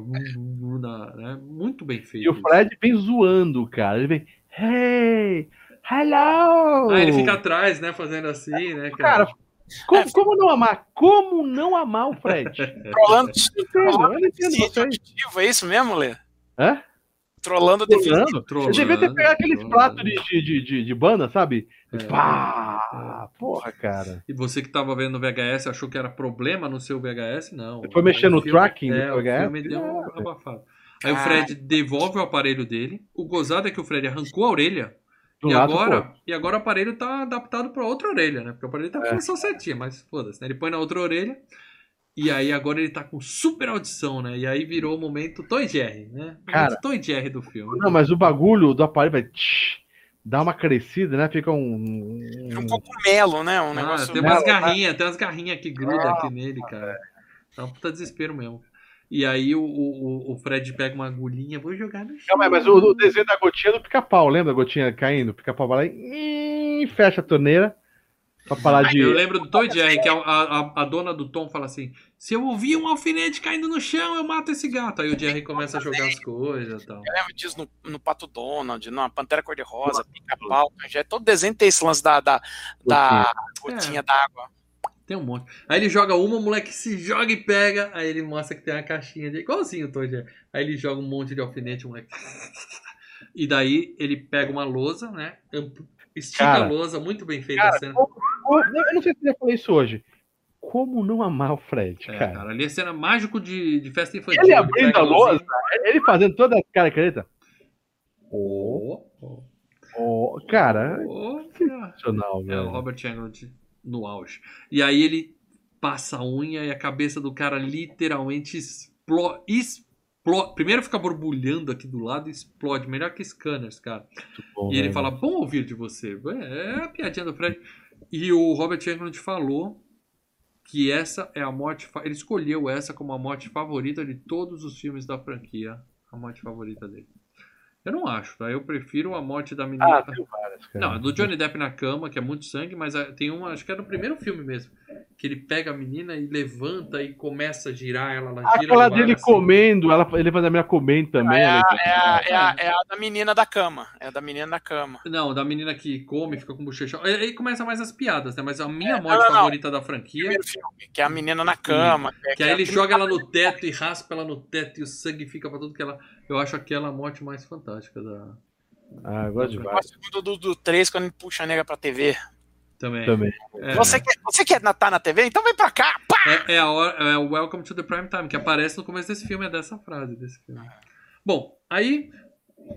na- 0.80 1.14
né? 1.14 1.40
Muito 1.42 1.84
bem 1.84 2.02
feito. 2.02 2.24
E 2.24 2.28
o 2.28 2.34
Fred 2.34 2.76
vem 2.80 2.94
zoando, 2.96 3.66
cara. 3.68 3.98
Ele 3.98 4.06
vem, 4.06 4.26
hey, 4.58 5.48
hello! 5.90 6.90
Ah, 6.90 7.00
ele 7.02 7.12
fica 7.12 7.34
atrás, 7.34 7.80
né? 7.80 7.92
Fazendo 7.92 8.28
assim, 8.28 8.74
né? 8.74 8.90
Cara, 8.90 9.26
como, 9.86 10.12
como 10.12 10.36
não 10.36 10.48
amar? 10.50 10.86
Como 10.94 11.46
não 11.46 11.76
amar 11.76 12.08
o 12.08 12.14
Fred? 12.14 12.50
Trolando, 12.90 13.32
vocês. 13.32 14.76
auditivo, 14.78 15.40
é 15.40 15.46
isso 15.46 15.66
mesmo, 15.66 15.94
Lê? 15.94 16.14
Hã? 16.58 16.82
Trolando. 17.42 17.86
Trolando? 17.86 18.42
Trolando, 18.42 18.70
Eu 18.70 18.72
devia 18.74 18.98
ter 18.98 19.14
pegado 19.14 19.32
aqueles 19.34 19.58
trolando. 19.60 19.70
pratos 19.94 20.04
de, 20.04 20.14
de, 20.14 20.42
de, 20.42 20.62
de, 20.64 20.84
de 20.84 20.94
banda, 20.94 21.28
sabe? 21.30 21.68
É. 21.92 21.98
Pá! 22.04 23.30
Porra, 23.38 23.70
cara. 23.72 24.24
E 24.28 24.32
você 24.32 24.60
que 24.62 24.68
tava 24.68 24.94
vendo 24.96 25.18
no 25.18 25.20
VHS 25.20 25.68
achou 25.68 25.88
que 25.88 25.96
era 25.98 26.08
problema 26.08 26.68
no 26.68 26.80
seu 26.80 27.00
VHS? 27.00 27.52
Não. 27.52 27.80
Você 27.82 27.90
foi 27.92 28.02
mexer 28.02 28.26
O 28.26 28.30
no 28.30 28.42
filme- 28.42 28.58
tracking 28.58 28.90
do 28.90 28.96
é, 28.96 29.12
o 29.12 29.16
VHS? 29.22 29.40
filme 29.42 29.62
deu 29.62 29.80
um 29.80 30.02
É. 30.04 30.18
abafado. 30.18 30.62
Aí 31.04 31.12
o 31.12 31.16
Fred 31.18 31.54
devolve 31.54 32.18
o 32.18 32.22
aparelho 32.22 32.64
dele. 32.64 33.00
O 33.14 33.26
gozado 33.26 33.68
é 33.68 33.70
que 33.70 33.80
o 33.80 33.84
Fred 33.84 34.08
arrancou 34.08 34.44
a 34.44 34.50
orelha. 34.50 34.96
Do 35.40 35.48
e, 35.48 35.52
lado, 35.52 35.78
agora, 35.78 35.84
pô. 35.84 36.14
e 36.26 36.32
agora 36.32 36.56
o 36.56 36.60
aparelho 36.60 36.96
tá 36.96 37.22
adaptado 37.22 37.70
pra 37.70 37.84
outra 37.86 38.08
orelha, 38.08 38.42
né? 38.42 38.52
Porque 38.52 38.66
o 38.66 38.68
aparelho 38.68 38.90
tá 38.90 39.00
com 39.00 39.06
É. 39.06 39.14
função 39.14 39.36
certinha, 39.36 39.76
mas 39.76 40.02
foda-se, 40.02 40.40
né? 40.40 40.46
Ele 40.48 40.54
põe 40.54 40.70
na 40.70 40.78
outra 40.78 41.00
orelha. 41.00 41.36
E 42.16 42.30
aí 42.30 42.52
agora 42.52 42.80
ele 42.80 42.90
tá 42.90 43.04
com 43.04 43.20
super 43.20 43.68
audição, 43.68 44.22
né? 44.22 44.38
E 44.38 44.46
aí 44.46 44.64
virou 44.64 44.96
o 44.96 45.00
momento 45.00 45.42
Tom 45.42 45.60
e 45.60 45.68
Jerry, 45.68 46.06
né? 46.08 46.38
O 46.46 46.50
Cara. 46.50 46.78
e 46.94 47.02
Jerry 47.02 47.28
do 47.28 47.42
filme. 47.42 47.78
Não, 47.80 47.90
mas 47.90 48.10
o 48.10 48.16
bagulho 48.16 48.72
do 48.74 48.82
aparelho 48.82 49.12
vai 49.12 49.22
tch, 49.24 49.80
dá 50.24 50.42
uma 50.42 50.54
crescida, 50.54 51.16
né? 51.16 51.28
Fica 51.28 51.50
um. 51.50 52.20
Vira 52.48 52.60
um 52.60 52.66
cogumelo, 52.66 53.44
né? 53.44 53.60
Um 53.60 53.74
Ah, 53.74 53.74
negócio. 53.74 54.12
tem 54.12 54.22
umas 54.22 54.42
garrinhas, 54.42 54.96
tem 54.96 55.06
umas 55.06 55.16
garrinhas 55.16 55.60
que 55.60 55.70
grudam 55.70 56.10
Ah, 56.10 56.16
aqui 56.16 56.30
nele, 56.30 56.62
cara. 56.62 56.98
É 57.56 57.62
um 57.62 57.70
puta 57.72 57.90
desespero 57.92 58.34
mesmo. 58.34 58.62
E 59.10 59.24
aí 59.24 59.54
o, 59.54 59.62
o, 59.62 60.32
o 60.32 60.36
Fred 60.38 60.72
pega 60.72 60.94
uma 60.94 61.06
agulhinha, 61.06 61.60
vou 61.60 61.74
jogar 61.74 62.04
no 62.04 62.18
chão. 62.18 62.40
Aí, 62.40 62.48
mas 62.48 62.66
o, 62.66 62.74
o 62.74 62.94
desenho 62.94 63.24
da 63.24 63.36
gotinha 63.36 63.72
é 63.72 63.76
do 63.76 63.82
pica-pau, 63.82 64.28
lembra 64.28 64.52
a 64.52 64.54
gotinha 64.54 64.92
caindo? 64.92 65.30
O 65.30 65.34
pica-pau 65.34 65.68
vai 65.68 65.86
lá 65.86 65.94
e 65.94 66.86
fecha 66.96 67.20
a 67.20 67.24
torneira 67.24 67.76
pra 68.46 68.56
parar 68.56 68.82
de. 68.84 68.98
Eu 68.98 69.12
lembro 69.12 69.38
do 69.38 69.48
Tom 69.48 69.64
e 69.64 69.70
Jerry, 69.70 70.00
que 70.00 70.08
a, 70.08 70.14
a, 70.14 70.82
a 70.82 70.84
dona 70.84 71.12
do 71.12 71.28
Tom 71.28 71.48
fala 71.48 71.66
assim: 71.66 71.92
se 72.18 72.34
eu 72.34 72.44
ouvir 72.44 72.76
um 72.76 72.88
alfinete 72.88 73.40
caindo 73.40 73.68
no 73.68 73.80
chão, 73.80 74.16
eu 74.16 74.24
mato 74.24 74.50
esse 74.50 74.68
gato. 74.68 75.02
Aí 75.02 75.14
o 75.14 75.18
Jerry 75.18 75.42
começa 75.42 75.78
a 75.78 75.80
jogar 75.80 76.06
as 76.06 76.18
coisas 76.18 76.82
e 76.82 76.86
tal. 76.86 77.02
Eu 77.04 77.12
lembro 77.12 77.34
disso 77.34 77.56
no, 77.58 77.90
no 77.90 77.98
Pato 77.98 78.26
Donald, 78.26 78.90
na 78.90 79.08
Pantera 79.08 79.42
Cor-de-Rosa, 79.42 80.04
Pica-Pau, 80.12 80.72
Cangé. 80.78 81.04
Todo 81.04 81.24
desenho 81.24 81.54
tem 81.54 81.68
esse 81.68 81.84
lance 81.84 82.02
da, 82.02 82.20
da, 82.20 82.40
da 82.84 83.32
gotinha 83.60 84.02
d'água. 84.02 84.48
Tem 85.06 85.16
um 85.16 85.22
monte. 85.22 85.50
Aí 85.68 85.78
ele 85.78 85.88
joga 85.88 86.14
uma, 86.16 86.36
o 86.36 86.42
moleque 86.42 86.72
se 86.72 86.98
joga 86.98 87.32
e 87.32 87.36
pega. 87.36 87.90
Aí 87.94 88.08
ele 88.08 88.22
mostra 88.22 88.56
que 88.56 88.62
tem 88.62 88.74
uma 88.74 88.82
caixinha 88.82 89.30
de. 89.30 89.38
Igualzinho 89.38 89.88
o 89.94 90.06
Jerry. 90.06 90.26
Aí 90.52 90.64
ele 90.64 90.76
joga 90.76 91.00
um 91.00 91.08
monte 91.08 91.34
de 91.34 91.40
alfinete, 91.40 91.86
o 91.86 91.90
moleque. 91.90 92.08
E 93.34 93.46
daí 93.46 93.94
ele 93.98 94.16
pega 94.16 94.50
uma 94.50 94.64
lousa, 94.64 95.10
né? 95.10 95.36
Estica 96.14 96.44
Cara. 96.44 96.64
a 96.64 96.68
lousa, 96.68 96.98
muito 96.98 97.24
bem 97.24 97.40
feita 97.42 97.62
Cara, 97.62 97.76
a 97.76 97.78
cena. 97.78 97.94
Como- 97.94 98.10
Eu 98.64 98.94
não 98.94 99.02
sei 99.02 99.12
se 99.14 99.28
eu 99.28 99.36
falei 99.38 99.54
isso 99.54 99.72
hoje. 99.72 100.04
Como 100.60 101.04
não 101.04 101.22
amar 101.22 101.52
o 101.52 101.56
Fred, 101.56 101.96
É, 102.10 102.18
cara? 102.18 102.32
cara, 102.32 102.50
ali 102.50 102.64
a 102.64 102.70
cena 102.70 102.92
mágico 102.92 103.38
de, 103.40 103.78
de 103.80 103.90
festa 103.92 104.16
infantil. 104.16 104.42
Ele 104.42 104.54
abrindo 104.54 104.96
a 104.96 105.02
lousa, 105.02 105.44
ele 105.84 106.00
fazendo 106.00 106.34
toda 106.34 106.58
a 106.58 106.62
cara 106.72 106.90
careta. 106.90 107.24
Oh, 108.30 109.04
Oh, 109.22 109.42
oh, 110.34 110.46
cara, 110.48 110.98
oh, 111.06 111.40
oh. 111.40 111.50
sensacional, 111.56 112.42
É, 112.48 112.60
o. 112.60 112.68
Robert 112.70 112.96
Englund 113.04 113.50
no 113.86 114.06
auge. 114.06 114.40
E 114.70 114.82
aí 114.82 115.02
ele 115.02 115.34
passa 115.80 116.16
a 116.18 116.24
unha 116.26 116.64
e 116.64 116.70
a 116.70 116.78
cabeça 116.78 117.20
do 117.20 117.32
cara 117.32 117.58
literalmente 117.58 118.56
explode. 118.56 119.42
explo- 119.46 120.54
Primeiro 120.54 120.82
fica 120.82 120.98
borbulhando 120.98 121.70
aqui 121.70 121.86
do 121.86 121.98
lado 121.98 122.28
e 122.28 122.32
explode. 122.32 122.88
Melhor 122.88 123.14
que 123.14 123.22
scanners, 123.24 123.78
cara. 123.78 124.06
Bom, 124.54 124.70
E 124.72 124.74
ele 124.74 124.82
velho. 124.84 124.94
fala, 124.94 125.10
bom 125.10 125.34
ouvir 125.40 125.64
de 125.64 125.74
você. 125.74 126.20
É 126.42 126.84
a 126.84 126.88
piadinha 126.88 127.24
do 127.24 127.34
Fred. 127.34 127.58
E 128.10 128.32
o 128.32 128.52
Robert 128.54 128.80
Englund 128.88 129.16
falou 129.18 129.82
que 130.64 130.90
essa 130.90 131.30
é 131.34 131.42
a 131.42 131.52
morte. 131.52 131.88
Ele 132.04 132.12
escolheu 132.14 132.68
essa 132.68 132.92
como 132.92 133.12
a 133.12 133.18
morte 133.18 133.48
favorita 133.50 134.04
de 134.04 134.14
todos 134.16 134.64
os 134.64 134.78
filmes 134.80 135.06
da 135.06 135.18
franquia. 135.18 135.78
A 136.12 136.16
morte 136.16 136.40
favorita 136.40 136.88
dele. 136.88 137.08
Eu 137.86 137.92
não 137.92 138.06
acho, 138.08 138.36
tá? 138.36 138.50
Eu 138.50 138.60
prefiro 138.62 139.14
a 139.14 139.22
morte 139.22 139.54
da 139.54 139.64
menina. 139.66 139.98
Ah, 139.98 140.02
tem 140.02 140.24
várias, 140.24 140.66
cara. 140.66 140.86
Não, 140.86 140.92
a 140.94 140.98
do 140.98 141.12
Johnny 141.12 141.36
Depp 141.36 141.56
na 141.56 141.70
cama, 141.70 142.10
que 142.10 142.18
é 142.18 142.20
muito 142.20 142.44
sangue, 142.44 142.74
mas 142.74 142.96
ah, 142.96 143.04
tem 143.12 143.30
uma, 143.30 143.50
acho 143.52 143.64
que 143.64 143.70
é 143.72 143.76
no 143.76 143.84
primeiro 143.84 144.16
filme 144.16 144.42
mesmo. 144.42 144.72
Que 145.16 145.26
ele 145.28 145.36
pega 145.36 145.70
a 145.70 145.74
menina 145.74 146.14
e 146.16 146.26
levanta 146.26 147.02
e 147.02 147.14
começa 147.14 147.70
a 147.70 147.72
girar 147.72 148.14
ela, 148.14 148.30
ela 148.30 148.42
gira 148.58 148.74
Aquela 148.74 148.88
dele 148.90 149.12
assim. 149.14 149.22
comendo, 149.22 149.90
ela, 149.90 150.06
ele 150.14 150.30
faz 150.32 150.44
a 150.44 150.50
minha 150.50 150.64
comendo 150.64 151.10
também. 151.12 151.38
É 151.40 151.44
a, 151.46 151.62
é, 151.84 151.90
a, 151.90 152.22
é, 152.26 152.34
a, 152.34 152.54
é 152.58 152.68
a 152.68 152.82
da 152.88 152.96
menina 152.96 153.34
da 153.34 153.46
cama. 153.46 153.86
É 154.00 154.08
a 154.08 154.10
da 154.10 154.20
menina 154.20 154.46
da 154.48 154.60
cama. 154.60 155.00
Não, 155.06 155.32
da 155.32 155.44
menina 155.44 155.74
que 155.74 156.00
come, 156.00 156.38
fica 156.38 156.54
com 156.54 156.64
bochecha. 156.64 157.00
Aí 157.02 157.14
aí 157.14 157.32
começa 157.34 157.64
mais 157.64 157.80
as 157.80 157.92
piadas, 157.92 158.36
né? 158.36 158.42
Mas 158.42 158.60
a 158.60 158.68
minha 158.68 158.96
É, 158.96 159.00
morte 159.00 159.18
não, 159.18 159.18
não, 159.20 159.28
não. 159.28 159.34
favorita 159.36 159.70
da 159.70 159.80
franquia, 159.80 160.20
Primeiro 160.24 160.44
filme, 160.44 160.68
que 160.92 161.00
é 161.00 161.04
a 161.04 161.08
menina 161.08 161.44
na 161.44 161.56
cama. 161.56 162.12
que 162.36 162.42
aí 162.42 162.50
ele 162.50 162.64
joga 162.66 162.94
ela 162.94 163.06
no 163.06 163.26
teto 163.30 163.64
e 163.64 163.70
raspa 163.70 164.14
ela 164.14 164.24
no 164.24 164.36
teto 164.36 164.80
e 164.80 164.82
o 164.82 164.86
sangue 164.86 165.26
fica 165.26 165.48
pra 165.48 165.58
tudo 165.58 165.72
que 165.72 165.82
ela. 165.82 165.98
Eu 166.28 166.38
acho 166.38 166.56
aquela 166.56 166.88
a 166.88 166.92
morte 166.92 167.22
mais 167.22 167.44
fantástica 167.44 168.02
da. 168.02 168.36
Ah, 169.04 169.26
eu 169.26 169.32
gosto 169.32 169.50
de 169.52 169.58
várias 169.58 169.90
do, 170.22 170.36
do 170.36 170.56
3, 170.56 170.90
quando 170.90 171.04
ele 171.04 171.14
puxa 171.18 171.42
a 171.42 171.46
nega 171.46 171.64
pra 171.64 171.76
TV. 171.76 172.16
Também. 172.78 173.06
também. 173.06 173.32
É, 173.54 173.74
Você, 173.74 173.98
quer, 173.98 174.14
você 174.22 174.44
quer 174.44 174.62
estar 174.62 174.90
na 174.90 175.00
TV? 175.00 175.24
Então 175.24 175.42
vem 175.42 175.54
pra 175.54 175.70
cá! 175.70 175.98
Pá! 176.06 176.44
é, 176.48 176.54
é 176.54 176.58
a 176.58 176.70
hora, 176.70 177.10
é 177.10 177.16
o 177.16 177.30
Welcome 177.30 177.64
to 177.64 177.74
the 177.74 177.82
Prime 177.82 178.08
Time, 178.08 178.28
que 178.28 178.36
aparece 178.36 178.76
no 178.76 178.84
começo 178.84 179.08
desse 179.08 179.26
filme, 179.26 179.46
é 179.46 179.50
dessa 179.50 179.78
frase 179.78 180.14
desse 180.14 180.38
filme. 180.44 180.60
Bom, 181.24 181.58
aí 181.70 182.10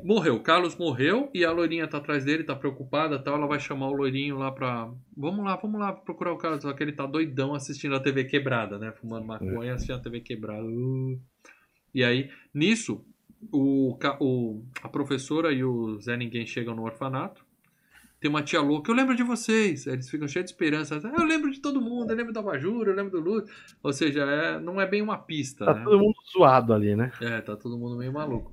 morreu. 0.04 0.40
Carlos 0.42 0.76
morreu 0.76 1.30
e 1.34 1.44
a 1.44 1.52
loirinha 1.52 1.88
tá 1.88 1.98
atrás 1.98 2.24
dele, 2.24 2.44
tá 2.44 2.56
preocupada 2.56 3.16
e 3.16 3.24
tal. 3.24 3.36
Ela 3.36 3.48
vai 3.48 3.60
chamar 3.60 3.88
o 3.88 3.94
loirinho 3.94 4.38
lá 4.38 4.52
pra. 4.52 4.90
Vamos 5.16 5.44
lá, 5.44 5.56
vamos 5.56 5.80
lá 5.80 5.94
procurar 5.94 6.32
o 6.34 6.38
Carlos. 6.38 6.62
Só 6.62 6.72
que 6.74 6.84
ele 6.84 6.94
tá 6.94 7.06
doidão 7.06 7.54
assistindo 7.54 7.96
a 7.96 8.00
TV 8.00 8.24
quebrada, 8.24 8.78
né? 8.78 8.92
Fumando 8.92 9.26
maconha 9.26 9.74
assistindo 9.74 9.98
a 9.98 10.02
TV 10.02 10.22
quebrada. 10.22 10.64
Uh. 10.64 11.20
E 11.94 12.04
aí, 12.04 12.30
nisso, 12.54 13.04
o, 13.52 13.98
o- 14.20 14.64
a 14.84 14.90
professora 14.90 15.52
e 15.52 15.64
o 15.64 16.00
Zé 16.00 16.18
Ninguém 16.18 16.46
chegam 16.46 16.76
no 16.76 16.84
orfanato. 16.84 17.46
Tem 18.20 18.30
uma 18.30 18.44
tia 18.44 18.60
louca, 18.60 18.92
eu 18.92 18.96
lembro 18.96 19.16
de 19.16 19.24
vocês. 19.24 19.88
Eles 19.88 20.10
ficam 20.10 20.28
cheios 20.28 20.46
de 20.46 20.52
esperança. 20.52 20.96
Eu 21.18 21.24
lembro 21.24 21.50
de 21.50 21.62
todo 21.62 21.80
mundo, 21.80 22.12
eu 22.12 22.18
lembro 22.18 22.34
do 22.34 22.40
Abajur, 22.40 22.86
eu 22.88 22.94
lembro 22.94 23.12
do 23.12 23.20
Lúcio. 23.22 23.48
Ou 23.82 23.94
seja, 23.94 24.24
é- 24.24 24.60
não 24.60 24.80
é 24.82 24.86
bem 24.86 25.02
uma 25.02 25.18
pista, 25.18 25.66
Tá 25.66 25.74
né? 25.74 25.84
todo 25.86 25.98
mundo 26.00 26.16
zoado 26.34 26.74
ali, 26.74 26.96
né? 26.98 27.14
É, 27.22 27.40
tá 27.40 27.56
todo 27.56 27.78
mundo 27.78 27.96
meio 27.98 28.12
maluco. 28.12 28.52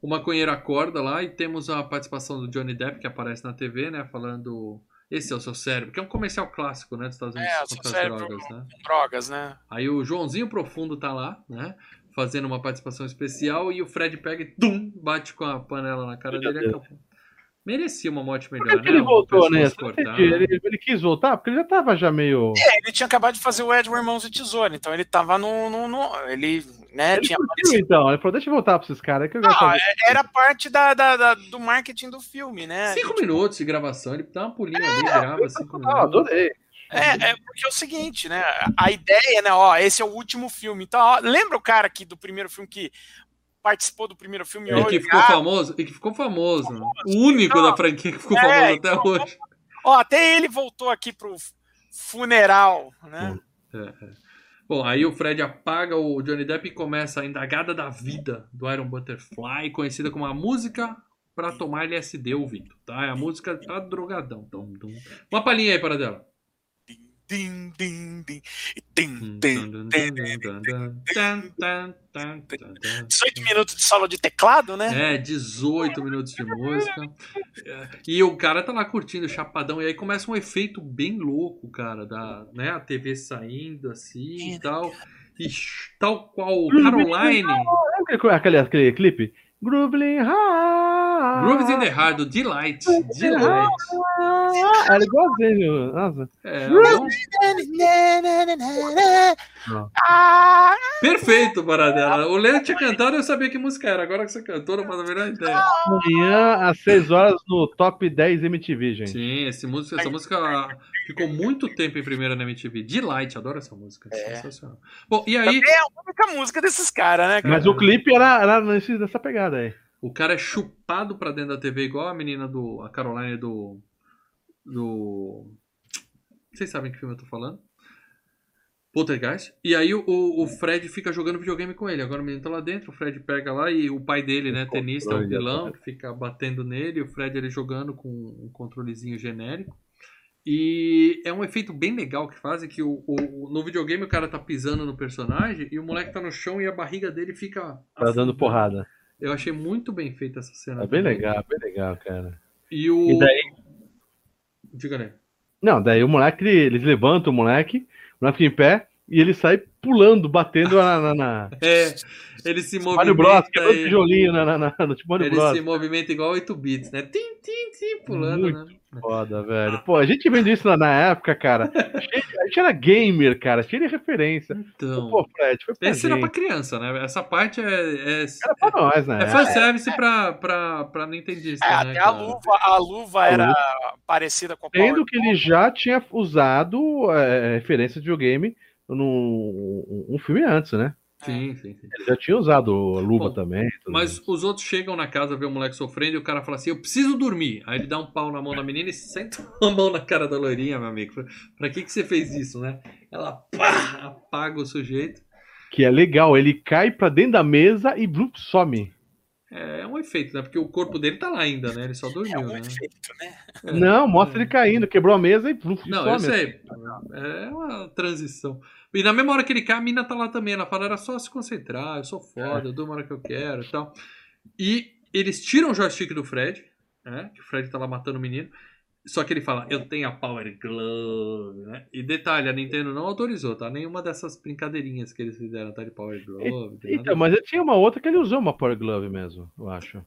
O 0.00 0.08
maconheiro 0.08 0.50
acorda 0.50 1.02
lá 1.02 1.22
e 1.22 1.28
temos 1.28 1.68
a 1.68 1.82
participação 1.82 2.40
do 2.40 2.48
Johnny 2.48 2.74
Depp, 2.74 2.98
que 2.98 3.06
aparece 3.06 3.44
na 3.44 3.52
TV, 3.52 3.90
né? 3.90 4.04
Falando. 4.04 4.80
Esse 5.10 5.34
é 5.34 5.36
o 5.36 5.40
seu 5.40 5.54
cérebro, 5.54 5.92
que 5.92 6.00
é 6.00 6.02
um 6.02 6.06
comercial 6.06 6.50
clássico, 6.50 6.96
né? 6.96 7.04
Dos 7.06 7.16
Estados 7.16 7.34
Unidos 7.36 7.52
É, 7.52 7.56
o 7.62 7.68
contra 7.68 7.74
seu 7.76 7.90
as 7.90 7.96
cérebro 7.96 8.18
drogas, 8.26 8.48
né? 8.50 8.66
com 8.72 8.82
drogas, 8.82 9.28
né? 9.28 9.56
Aí 9.70 9.88
o 9.88 10.02
Joãozinho 10.02 10.48
Profundo 10.48 10.96
tá 10.96 11.12
lá, 11.12 11.38
né? 11.48 11.74
Fazendo 12.14 12.44
uma 12.46 12.62
participação 12.62 13.04
especial 13.04 13.72
e 13.72 13.82
o 13.82 13.86
Fred 13.86 14.16
pega 14.18 14.42
e 14.42 14.46
tum, 14.46 14.92
bate 14.94 15.34
com 15.34 15.44
a 15.44 15.58
panela 15.58 16.06
na 16.06 16.16
cara 16.16 16.38
Meu 16.38 16.52
dele 16.52 16.66
e 16.66 16.70
Deus. 16.70 16.82
acabou. 16.84 16.98
Merecia 17.66 18.10
uma 18.10 18.22
morte 18.22 18.46
Por 18.50 18.58
melhor, 18.58 18.76
que, 18.76 18.82
que 18.82 18.90
né? 18.90 18.96
ele 18.98 19.02
voltou, 19.02 19.50
né? 19.50 19.62
Ele, 20.18 20.60
ele 20.62 20.76
quis 20.78 21.00
voltar? 21.00 21.34
Porque 21.38 21.48
ele 21.48 21.56
já 21.56 21.64
tava 21.64 21.96
já 21.96 22.12
meio. 22.12 22.52
É, 22.58 22.76
ele 22.78 22.92
tinha 22.92 23.06
acabado 23.06 23.34
de 23.34 23.40
fazer 23.40 23.62
o 23.62 23.72
Edward 23.72 23.98
Irmãos 24.00 24.22
de 24.22 24.30
Tesoura, 24.30 24.76
então 24.76 24.92
ele 24.92 25.02
tava 25.04 25.38
no. 25.38 25.70
no, 25.70 25.88
no- 25.88 26.14
ele, 26.28 26.62
né, 26.92 27.14
Ele 27.14 27.22
tinha 27.22 27.38
curtiu, 27.38 27.52
aparecido. 27.52 27.78
então. 27.82 28.08
Ele 28.10 28.18
falou, 28.18 28.32
deixa 28.32 28.50
eu 28.50 28.54
voltar 28.54 28.78
pra 28.78 28.84
esses 28.86 29.00
caras 29.00 29.30
que 29.30 29.38
eu 29.38 29.40
Não, 29.40 29.48
de 29.48 29.76
é- 29.78 30.10
era 30.10 30.22
parte 30.22 30.68
da, 30.68 30.92
da- 30.92 31.16
da- 31.16 31.34
do 31.34 31.58
marketing 31.58 32.10
do 32.10 32.20
filme, 32.20 32.66
né? 32.66 32.92
Cinco 32.92 33.18
minutos 33.18 33.56
de 33.56 33.64
gravação, 33.64 34.12
ele 34.12 34.24
dá 34.24 34.42
uma 34.44 34.54
pulinha 34.54 34.78
ali, 34.78 35.02
grava 35.02 35.48
cinco 35.48 35.76
Ah, 35.76 35.78
minutos. 35.78 36.00
adorei. 36.02 36.52
É, 36.94 37.30
é 37.30 37.36
porque 37.36 37.64
é 37.64 37.68
o 37.68 37.72
seguinte, 37.72 38.28
né? 38.28 38.42
A 38.76 38.90
ideia, 38.90 39.42
né? 39.42 39.52
Ó, 39.52 39.76
esse 39.76 40.00
é 40.00 40.04
o 40.04 40.08
último 40.12 40.48
filme. 40.48 40.84
Então, 40.84 41.00
ó, 41.00 41.18
lembra 41.20 41.56
o 41.56 41.62
cara 41.62 41.86
aqui 41.86 42.04
do 42.04 42.16
primeiro 42.16 42.48
filme 42.48 42.68
que 42.68 42.90
participou 43.62 44.06
do 44.06 44.14
primeiro 44.16 44.44
filme 44.44 44.70
E 44.70 44.74
hoje? 44.74 44.88
que 44.90 45.00
ficou 45.00 45.20
Ah, 45.20 45.26
famoso, 45.26 45.74
e 45.78 45.84
que 45.84 45.92
ficou 45.92 46.14
famoso. 46.14 46.72
né? 46.72 46.80
O 47.06 47.26
único 47.26 47.60
da 47.62 47.74
franquia 47.76 48.12
que 48.12 48.18
ficou 48.18 48.36
É, 48.36 48.40
famoso 48.42 48.72
então, 48.74 48.98
até 49.00 49.08
hoje. 49.08 49.38
Ó, 49.84 49.92
até 49.94 50.36
ele 50.36 50.48
voltou 50.48 50.90
aqui 50.90 51.12
pro 51.12 51.34
funeral, 51.90 52.92
né? 53.04 53.38
É, 53.72 53.78
é. 54.04 54.10
Bom, 54.66 54.82
aí 54.84 55.04
o 55.04 55.12
Fred 55.12 55.42
apaga 55.42 55.96
o 55.96 56.22
Johnny 56.22 56.44
Depp 56.44 56.68
e 56.68 56.72
começa 56.72 57.20
a 57.20 57.26
indagada 57.26 57.74
da 57.74 57.88
vida 57.90 58.48
do 58.52 58.70
Iron 58.70 58.88
Butterfly, 58.88 59.70
conhecida 59.72 60.10
como 60.10 60.24
a 60.24 60.32
música 60.32 60.96
pra 61.34 61.52
tomar 61.52 61.84
LSD 61.84 62.34
ouvindo, 62.34 62.74
tá? 62.86 63.04
É 63.04 63.10
a 63.10 63.16
música 63.16 63.58
tá 63.58 63.78
drogadão. 63.78 64.48
Dum. 64.50 64.72
Uma 65.30 65.44
palhinha 65.44 65.72
aí 65.72 65.78
para 65.78 65.98
dela. 65.98 66.26
Din, 67.26 67.72
din, 67.78 68.22
din, 68.22 68.42
din, 68.94 69.40
din, 69.40 69.60
dum, 69.60 69.70
dum, 69.70 69.88
din, 69.88 70.14
dum, 70.14 70.38
dum, 70.40 70.60
dum, 70.60 71.02
tan, 71.14 71.40
tan, 71.58 71.94
tan, 72.12 72.42
tan, 72.42 72.74
tan. 72.74 73.06
18 73.08 73.42
minutos 73.42 73.74
de 73.76 73.82
solo 73.82 74.06
de 74.06 74.18
teclado, 74.18 74.76
né? 74.76 75.14
É, 75.14 75.18
18 75.18 76.04
minutos 76.04 76.34
de 76.34 76.44
música. 76.44 77.00
É, 77.64 77.88
E 78.06 78.22
o 78.22 78.36
cara 78.36 78.62
tá 78.62 78.72
lá 78.72 78.84
curtindo, 78.84 79.26
chapadão. 79.26 79.80
E 79.80 79.86
aí 79.86 79.94
começa 79.94 80.30
um 80.30 80.36
efeito 80.36 80.82
bem 80.82 81.18
louco, 81.18 81.66
cara. 81.70 82.04
Da, 82.04 82.46
né, 82.52 82.70
a 82.70 82.80
TV 82.80 83.16
saindo 83.16 83.90
assim 83.90 84.54
e 84.54 84.60
tal. 84.60 84.92
E 85.40 85.48
tal 85.98 86.28
qual 86.28 86.52
o 86.52 86.68
Caroline. 86.68 87.42
Lembra 87.42 88.14
aquele, 88.14 88.32
aquele, 88.34 88.58
aquele 88.58 88.92
clipe? 88.92 89.34
Groovling 89.64 90.20
High. 90.20 91.40
Grooves 91.42 91.70
in 91.70 91.80
the 91.80 91.88
Heart, 91.88 92.18
do 92.18 92.26
Delight. 92.26 92.84
Delight. 93.18 93.70
Era 94.90 95.02
igualzinho. 95.02 95.92
Nossa. 95.92 96.28
É. 96.44 96.68
Ah, 100.02 100.74
Perfeito, 101.00 101.64
Paradela. 101.64 102.26
O 102.28 102.36
Léo 102.36 102.62
tinha 102.62 102.76
cantado, 102.76 103.16
eu 103.16 103.22
sabia 103.22 103.48
que 103.48 103.56
música 103.56 103.88
era. 103.88 104.02
Agora 104.02 104.26
que 104.26 104.32
você 104.32 104.42
cantou, 104.42 104.76
não 104.76 104.84
faço 104.84 105.00
a 105.00 105.04
menor 105.04 105.28
ideia. 105.28 105.62
Amanhã, 105.86 106.56
às 106.68 106.78
6 106.80 107.10
horas, 107.10 107.40
no 107.48 107.66
Top 107.68 108.08
10 108.08 108.44
MTV, 108.44 108.94
gente. 108.94 109.12
Sim, 109.12 109.46
esse 109.46 109.66
música, 109.66 110.00
essa 110.00 110.10
música 110.10 110.36
ficou 111.06 111.28
muito 111.28 111.68
tempo 111.74 111.98
em 111.98 112.02
primeira 112.02 112.34
na 112.34 112.44
MTV. 112.44 112.82
Delight, 112.82 113.36
adoro 113.36 113.58
essa 113.58 113.74
música. 113.74 114.08
É. 114.12 114.36
Sensacional. 114.36 114.78
Bom, 115.08 115.24
e 115.26 115.36
aí, 115.36 115.60
é 115.62 115.78
a 115.78 116.02
única 116.04 116.26
música 116.34 116.60
desses 116.60 116.90
caras, 116.90 117.28
né? 117.28 117.42
cara? 117.42 117.54
Mas 117.54 117.66
o 117.66 117.76
clipe 117.76 118.14
era, 118.14 118.42
era 118.42 118.60
nesse, 118.60 118.96
nessa 118.98 119.18
pegada 119.18 119.58
aí. 119.58 119.74
o 120.00 120.12
cara 120.12 120.34
é 120.34 120.38
chupado 120.38 121.16
pra 121.16 121.30
dentro 121.30 121.54
da 121.54 121.60
TV, 121.60 121.84
igual 121.84 122.08
a 122.08 122.14
menina 122.14 122.48
do. 122.48 122.82
A 122.82 122.90
Caroline 122.90 123.36
do. 123.36 123.80
Do. 124.64 125.46
Vocês 126.52 126.70
sabem 126.70 126.92
que 126.92 126.98
filme 126.98 127.14
eu 127.14 127.18
tô 127.18 127.26
falando? 127.26 127.60
Poltergeist. 128.94 129.52
E 129.62 129.74
aí 129.74 129.92
o, 129.92 130.04
o 130.06 130.46
Fred 130.46 130.88
fica 130.88 131.12
jogando 131.12 131.40
videogame 131.40 131.74
com 131.74 131.90
ele. 131.90 132.00
Agora 132.00 132.22
o 132.22 132.24
menino 132.24 132.42
tá 132.42 132.48
lá 132.48 132.60
dentro, 132.60 132.92
o 132.92 132.94
Fred 132.94 133.18
pega 133.20 133.52
lá 133.52 133.68
e 133.68 133.90
o 133.90 134.00
pai 134.00 134.22
dele, 134.22 134.52
né, 134.52 134.66
tenista, 134.70 135.14
é 135.14 135.16
o 135.16 135.28
vilão, 135.28 135.72
fica 135.84 136.12
batendo 136.12 136.62
nele, 136.62 137.02
o 137.02 137.08
Fred 137.08 137.36
ele 137.36 137.50
jogando 137.50 137.92
com 137.92 138.08
um 138.08 138.48
controlezinho 138.52 139.18
genérico. 139.18 139.76
E 140.46 141.22
é 141.24 141.32
um 141.32 141.42
efeito 141.42 141.72
bem 141.72 141.94
legal 141.96 142.28
que 142.28 142.38
fazem 142.38 142.68
que 142.68 142.82
o, 142.82 143.02
o- 143.06 143.48
no 143.50 143.64
videogame 143.64 144.04
o 144.04 144.08
cara 144.08 144.28
tá 144.28 144.38
pisando 144.38 144.84
no 144.84 144.96
personagem 144.96 145.68
e 145.72 145.78
o 145.78 145.82
moleque 145.82 146.12
tá 146.12 146.20
no 146.20 146.30
chão 146.30 146.60
e 146.60 146.66
a 146.66 146.72
barriga 146.72 147.10
dele 147.10 147.34
fica 147.34 147.60
Tá 147.62 147.78
dando 147.96 148.08
afundando. 148.10 148.34
porrada. 148.36 148.86
Eu 149.20 149.32
achei 149.32 149.52
muito 149.52 149.90
bem 149.92 150.12
feita 150.14 150.40
essa 150.40 150.52
cena. 150.54 150.82
É 150.82 150.86
bem 150.86 151.02
também. 151.02 151.16
legal, 151.16 151.44
bem 151.48 151.58
legal, 151.70 151.96
cara. 151.96 152.38
E 152.70 152.90
o. 152.90 153.10
E 153.12 153.18
daí? 153.18 153.42
Diga 154.72 154.98
aí. 154.98 155.10
Não, 155.62 155.82
daí 155.82 156.04
o 156.04 156.08
moleque, 156.08 156.44
eles 156.44 156.82
levantam 156.82 157.32
o 157.32 157.36
moleque, 157.36 157.86
o 158.20 158.24
moleque 158.24 158.38
fica 158.38 158.52
em 158.52 158.56
pé 158.56 158.88
e 159.08 159.20
ele 159.20 159.32
sai 159.32 159.58
pulando, 159.80 160.28
batendo 160.28 160.76
na. 160.76 161.00
na, 161.00 161.14
na... 161.14 161.50
É, 161.62 161.94
ele 162.50 162.60
se 162.62 162.78
Mario 162.78 163.14
movimenta. 163.14 163.14
Bros, 163.40 163.48
quebrando 163.50 163.74
e- 163.78 163.84
tijolinho 163.84 164.32
na, 164.32 164.44
na, 164.44 164.58
na, 164.58 164.86
no 164.86 164.94
tipo 164.94 165.08
Mario 165.08 165.26
ele 165.26 165.34
Bros. 165.34 165.56
se 165.56 165.62
movimenta 165.62 166.12
igual 166.12 166.32
8 166.32 166.54
bits, 166.54 166.90
né? 166.90 167.00
Tim, 167.00 167.36
tim, 167.42 167.70
tim, 167.70 168.04
pulando, 168.04 168.42
Muito 168.42 168.58
né? 168.70 168.76
Foda, 169.00 169.42
velho. 169.42 169.78
Pô, 169.84 169.96
a 169.96 170.06
gente 170.06 170.28
vendo 170.30 170.48
isso 170.48 170.66
na, 170.68 170.76
na 170.76 170.90
época, 171.10 171.34
cara. 171.34 171.70
a 171.74 172.44
gente 172.46 172.58
era 172.60 172.72
gamer, 172.72 173.38
cara, 173.38 173.62
cheio 173.62 173.82
de 173.82 173.88
referência. 173.88 174.54
Então. 174.76 175.10
Pô, 175.10 175.26
Fred, 175.36 175.64
foi 175.64 175.74
pra 175.74 175.88
Esse 175.90 176.06
era 176.06 176.16
pra 176.16 176.26
gente. 176.26 176.34
criança, 176.34 176.78
né? 176.78 177.04
Essa 177.04 177.22
parte 177.22 177.60
é. 177.60 177.64
É, 177.64 178.26
Era 178.44 178.54
pra 178.58 178.70
nós, 178.80 179.06
né? 179.06 179.18
é 179.22 179.26
fanservice 179.26 179.94
pra, 179.96 180.32
pra, 180.32 180.84
pra 180.84 181.06
Nintendista, 181.06 181.64
É, 181.64 181.70
né? 181.70 181.76
até 181.90 181.98
a 181.98 182.04
cara? 182.04 182.10
luva, 182.16 182.58
a 182.60 182.78
luva 182.78 183.26
era 183.26 183.54
parecida 184.06 184.56
com 184.56 184.66
a. 184.66 184.70
Sendo 184.74 185.04
que 185.04 185.16
ele 185.16 185.34
já 185.34 185.70
tinha 185.70 186.02
usado 186.10 187.10
é, 187.12 187.54
referência 187.54 188.00
de 188.00 188.06
videogame 188.06 188.56
num 188.88 190.06
um 190.08 190.18
filme 190.18 190.42
antes, 190.42 190.72
né? 190.72 190.94
Sim, 191.24 191.54
sim, 191.56 191.74
sim. 191.74 191.88
Ele 191.92 192.04
já 192.06 192.16
tinha 192.16 192.36
usado 192.36 192.70
a 192.70 193.00
luva 193.00 193.28
Bom, 193.28 193.34
também. 193.34 193.68
Mas 193.88 194.20
os 194.26 194.44
outros 194.44 194.66
chegam 194.66 194.96
na 194.96 195.06
casa, 195.06 195.36
vê 195.36 195.46
o 195.46 195.50
moleque 195.50 195.76
sofrendo 195.76 196.14
e 196.14 196.18
o 196.18 196.22
cara 196.22 196.42
fala 196.42 196.56
assim: 196.56 196.70
Eu 196.70 196.80
preciso 196.80 197.16
dormir. 197.16 197.62
Aí 197.66 197.78
ele 197.78 197.86
dá 197.86 197.98
um 197.98 198.06
pau 198.06 198.30
na 198.30 198.42
mão 198.42 198.54
da 198.54 198.62
menina 198.62 198.90
e 198.90 198.92
senta 198.92 199.46
a 199.62 199.70
mão 199.70 199.90
na 199.90 200.00
cara 200.00 200.28
da 200.28 200.38
loirinha, 200.38 200.78
meu 200.78 200.88
amigo. 200.88 201.24
Pra 201.58 201.70
que, 201.70 201.82
que 201.82 201.90
você 201.92 202.04
fez 202.04 202.34
isso, 202.34 202.60
né? 202.60 202.80
Ela 203.10 203.32
pá, 203.32 203.98
apaga 204.02 204.60
o 204.60 204.66
sujeito. 204.66 205.22
Que 205.70 205.84
é 205.84 205.90
legal, 205.90 206.36
ele 206.36 206.54
cai 206.54 206.90
pra 206.90 207.08
dentro 207.08 207.32
da 207.32 207.42
mesa 207.42 207.98
e 207.98 208.06
blum, 208.06 208.30
some. 208.36 208.92
É, 209.50 209.80
é 209.82 209.86
um 209.86 209.98
efeito, 209.98 210.34
né? 210.34 210.42
Porque 210.42 210.58
o 210.58 210.68
corpo 210.68 210.98
dele 210.98 211.16
tá 211.16 211.30
lá 211.30 211.40
ainda, 211.40 211.72
né? 211.72 211.84
Ele 211.84 211.94
só 211.94 212.08
É 212.08 212.12
dormiu, 212.12 212.40
um 212.40 212.48
né? 212.48 212.58
efeito, 212.60 212.96
né? 213.20 213.34
É. 213.64 213.72
Não, 213.72 214.08
mostra 214.08 214.38
ele 214.38 214.48
caindo, 214.48 214.86
quebrou 214.86 215.14
a 215.14 215.18
mesa 215.18 215.50
e 215.50 215.54
blum, 215.54 215.76
Não, 215.86 216.02
some. 216.02 216.12
eu 216.12 216.18
sei. 216.20 216.60
É 217.12 217.48
uma 217.48 217.88
transição. 217.88 218.60
E 218.94 219.02
na 219.02 219.12
mesma 219.12 219.32
hora 219.32 219.44
que 219.44 219.52
ele 219.52 219.62
cai, 219.62 219.76
a 219.76 219.80
mina 219.80 220.04
tá 220.04 220.14
lá 220.14 220.28
também. 220.28 220.54
Ela 220.54 220.66
fala, 220.66 220.84
era 220.84 220.96
só 220.96 221.18
se 221.18 221.28
concentrar, 221.28 221.98
eu 221.98 222.04
sou 222.04 222.20
foda, 222.20 222.68
eu 222.68 222.72
dou 222.72 222.84
uma 222.86 222.94
hora 222.94 223.04
que 223.04 223.12
eu 223.12 223.20
quero 223.20 223.62
e 223.62 223.68
tal. 223.70 223.92
E 224.58 224.92
eles 225.12 225.44
tiram 225.44 225.70
o 225.70 225.74
joystick 225.74 226.12
do 226.14 226.24
Fred, 226.24 226.64
né? 227.04 227.30
Que 227.34 227.40
o 227.40 227.44
Fred 227.44 227.68
tá 227.70 227.78
lá 227.78 227.88
matando 227.88 228.18
o 228.18 228.22
menino. 228.22 228.48
Só 229.06 229.22
que 229.22 229.34
ele 229.34 229.42
fala, 229.42 229.66
eu 229.68 229.86
tenho 229.86 230.08
a 230.08 230.12
Power 230.12 230.58
Glove, 230.58 231.60
né? 231.60 231.86
E 231.92 232.02
detalhe, 232.02 232.48
a 232.48 232.52
Nintendo 232.54 232.94
não 232.94 233.04
autorizou, 233.06 233.54
tá? 233.54 233.68
Nenhuma 233.68 234.00
dessas 234.00 234.40
brincadeirinhas 234.40 235.12
que 235.12 235.20
eles 235.20 235.36
fizeram, 235.36 235.72
tá? 235.74 235.84
De 235.84 235.90
Power 235.90 236.24
Glove. 236.24 236.78
Então, 236.84 237.14
mas 237.14 237.34
tinha 237.42 237.62
uma 237.62 237.74
outra 237.74 238.00
que 238.00 238.08
ele 238.08 238.16
usou 238.16 238.38
uma 238.38 238.56
Power 238.56 238.78
Glove 238.78 239.10
mesmo, 239.10 239.50
eu 239.58 239.68
acho. 239.68 240.02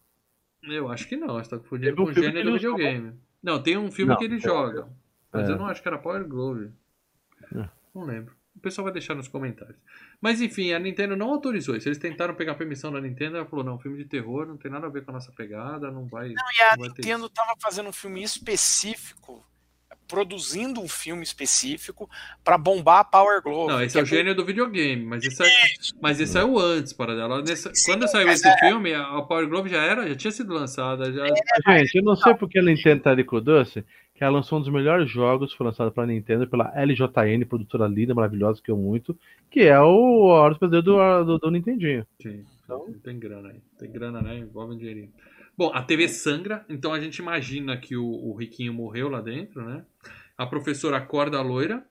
Eu 0.64 0.90
acho 0.90 1.08
que 1.08 1.16
não, 1.16 1.36
você 1.36 1.50
tá 1.52 1.58
confundindo 1.58 2.02
um 2.02 2.06
com 2.06 2.12
o 2.12 2.14
gênero 2.14 2.52
do 2.52 2.54
videogame. 2.54 3.14
Não, 3.44 3.62
tem 3.62 3.78
um 3.78 3.92
filme 3.92 4.14
Não, 4.14 4.18
que 4.18 4.26
ele 4.26 4.38
é. 4.38 4.40
joga. 4.40 4.88
Mas 5.32 5.48
É. 5.48 5.52
eu 5.52 5.58
não 5.58 5.68
acho 5.68 5.82
que 5.82 5.88
era 5.88 6.00
Power 6.00 6.28
Glove. 6.28 6.72
É. 7.56 7.70
Não 7.94 8.04
lembro. 8.04 8.37
O 8.68 8.70
pessoal 8.70 8.84
vai 8.84 8.92
deixar 8.94 9.16
nos 9.16 9.30
comentários. 9.30 9.78
Mas 10.20 10.42
enfim, 10.42 10.74
a 10.74 10.80
Nintendo 10.80 11.16
não 11.16 11.30
autorizou 11.30 11.74
isso. 11.76 11.88
Eles 11.88 11.98
tentaram 11.98 12.36
pegar 12.36 12.56
permissão 12.56 12.92
da 12.92 13.00
Nintendo, 13.00 13.38
ela 13.38 13.46
falou: 13.46 13.64
não, 13.64 13.80
filme 13.80 13.98
de 13.98 14.04
terror 14.06 14.46
não 14.46 14.58
tem 14.58 14.70
nada 14.70 14.88
a 14.88 14.90
ver 14.90 15.06
com 15.06 15.12
a 15.12 15.14
nossa 15.14 15.32
pegada, 15.32 15.90
não 15.90 16.06
vai. 16.06 16.28
Não, 16.30 16.44
e 16.58 16.62
a 16.64 16.76
não 16.76 16.84
Nintendo 16.86 17.30
tava 17.30 17.54
fazendo 17.62 17.88
um 17.88 17.94
filme 17.94 18.22
específico, 18.22 19.42
produzindo 20.06 20.82
um 20.82 20.88
filme 20.88 21.24
específico 21.24 22.10
pra 22.44 22.58
bombar 22.58 23.00
a 23.00 23.04
Power 23.06 23.42
Glove. 23.42 23.72
Não, 23.72 23.82
esse 23.82 23.98
é 23.98 24.02
o 24.02 24.06
gênero 24.06 24.36
do 24.36 24.46
videogame, 24.46 25.06
mas 25.06 25.24
isso, 25.24 25.42
é, 25.44 25.50
mas 26.02 26.20
isso 26.20 26.32
Hum. 26.32 26.34
saiu 26.34 26.60
antes, 26.60 26.92
para 26.94 27.16
dela. 27.16 27.42
Nessa- 27.42 27.74
Sim, 27.74 27.92
quando 27.94 28.08
saiu 28.10 28.30
esse 28.30 28.50
filme, 28.60 28.94
a 28.94 29.22
Power 29.22 29.48
Glove 29.48 29.70
já 29.70 29.82
era, 29.84 30.08
já 30.10 30.16
tinha 30.16 30.32
sido 30.32 30.54
lançada. 30.54 31.12
Já... 31.12 31.26
Gente, 31.26 31.96
eu 31.96 32.04
não 32.04 32.16
sei 32.18 32.34
porque 32.36 32.60
a 32.60 32.64
Nintendo 32.64 33.02
tá 33.04 33.24
com 33.24 33.38
o 33.38 33.42
doce, 33.42 33.86
que 34.18 34.24
ela 34.24 34.38
lançou 34.38 34.58
um 34.58 34.62
dos 34.62 34.72
melhores 34.74 35.10
jogos, 35.10 35.54
foi 35.54 35.64
lançado 35.68 35.92
pela 35.92 36.08
Nintendo, 36.08 36.48
pela 36.48 36.74
LJN, 36.76 37.46
produtora 37.46 37.88
linda, 37.88 38.16
maravilhosa, 38.16 38.60
que 38.64 38.72
eu 38.72 38.76
muito, 38.76 39.16
que 39.50 39.60
é 39.62 39.80
o 39.80 40.24
Hora 40.26 40.56
do 40.56 40.68
do, 40.82 41.24
do, 41.24 41.38
do 41.38 41.52
Nintendinho. 41.52 42.04
Sim, 42.20 42.44
Então- 42.66 42.92
tem 43.04 43.20
grana 43.20 43.50
aí. 43.50 43.62
Tem 43.78 43.92
grana, 43.92 44.20
né? 44.20 44.40
Envolve 44.40 44.74
um 44.74 44.78
dinheirinho. 44.78 45.12
Bom, 45.56 45.72
a 45.72 45.84
TV 45.84 46.08
sangra, 46.08 46.66
então 46.68 46.92
a 46.94 47.00
gente 47.00 47.18
imagina 47.18 47.78
que 47.78 47.96
o, 47.96 48.04
o 48.06 48.36
Riquinho 48.36 48.74
morreu 48.74 49.08
lá 49.08 49.22
dentro, 49.22 49.64
né? 49.64 49.86
A 50.36 50.48
professora 50.48 50.98
acorda 50.98 51.38
a 51.38 51.42
loira 51.44 51.84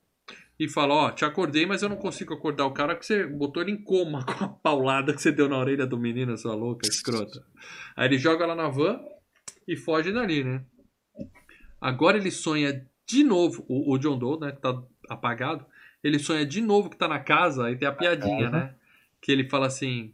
e 0.59 0.69
fala: 0.69 0.95
Ó, 0.95 1.11
te 1.13 1.25
acordei, 1.25 1.65
mas 1.65 1.83
eu 1.83 1.89
não 1.89 1.97
consigo 1.97 2.35
acordar 2.35 2.67
o 2.67 2.73
cara 2.73 2.97
que 2.97 3.07
você 3.07 3.25
botou 3.25 3.63
ele 3.63 3.71
em 3.73 3.83
coma 3.83 4.25
com 4.27 4.45
a 4.45 4.49
paulada 4.49 5.13
que 5.15 5.23
você 5.23 5.31
deu 5.31 5.49
na 5.49 5.59
orelha 5.59 5.87
do 5.87 5.97
menino, 5.99 6.37
sua 6.37 6.55
louca, 6.57 6.89
escrota. 6.89 7.45
Aí 7.97 8.09
ele 8.09 8.19
joga 8.19 8.43
ela 8.45 8.55
na 8.57 8.69
van 8.69 9.01
e 9.67 9.77
foge 9.77 10.13
dali, 10.13 10.43
né? 10.45 10.65
Agora 11.87 12.17
ele 12.17 12.33
sonha 12.33 12.85
de 13.07 13.23
novo, 13.23 13.65
o, 13.69 13.95
o 13.95 13.97
John 13.97 14.19
Doe, 14.19 14.41
né? 14.41 14.51
Que 14.51 14.61
tá 14.61 14.77
apagado. 15.09 15.65
Ele 16.03 16.19
sonha 16.19 16.45
de 16.45 16.61
novo 16.61 16.91
que 16.91 16.97
tá 16.97 17.07
na 17.07 17.21
casa, 17.21 17.67
aí 17.67 17.77
tem 17.77 17.87
a 17.87 17.93
piadinha, 17.93 18.51
né? 18.51 18.75
Que 19.21 19.31
ele 19.31 19.49
fala 19.49 19.69
assim: 19.69 20.13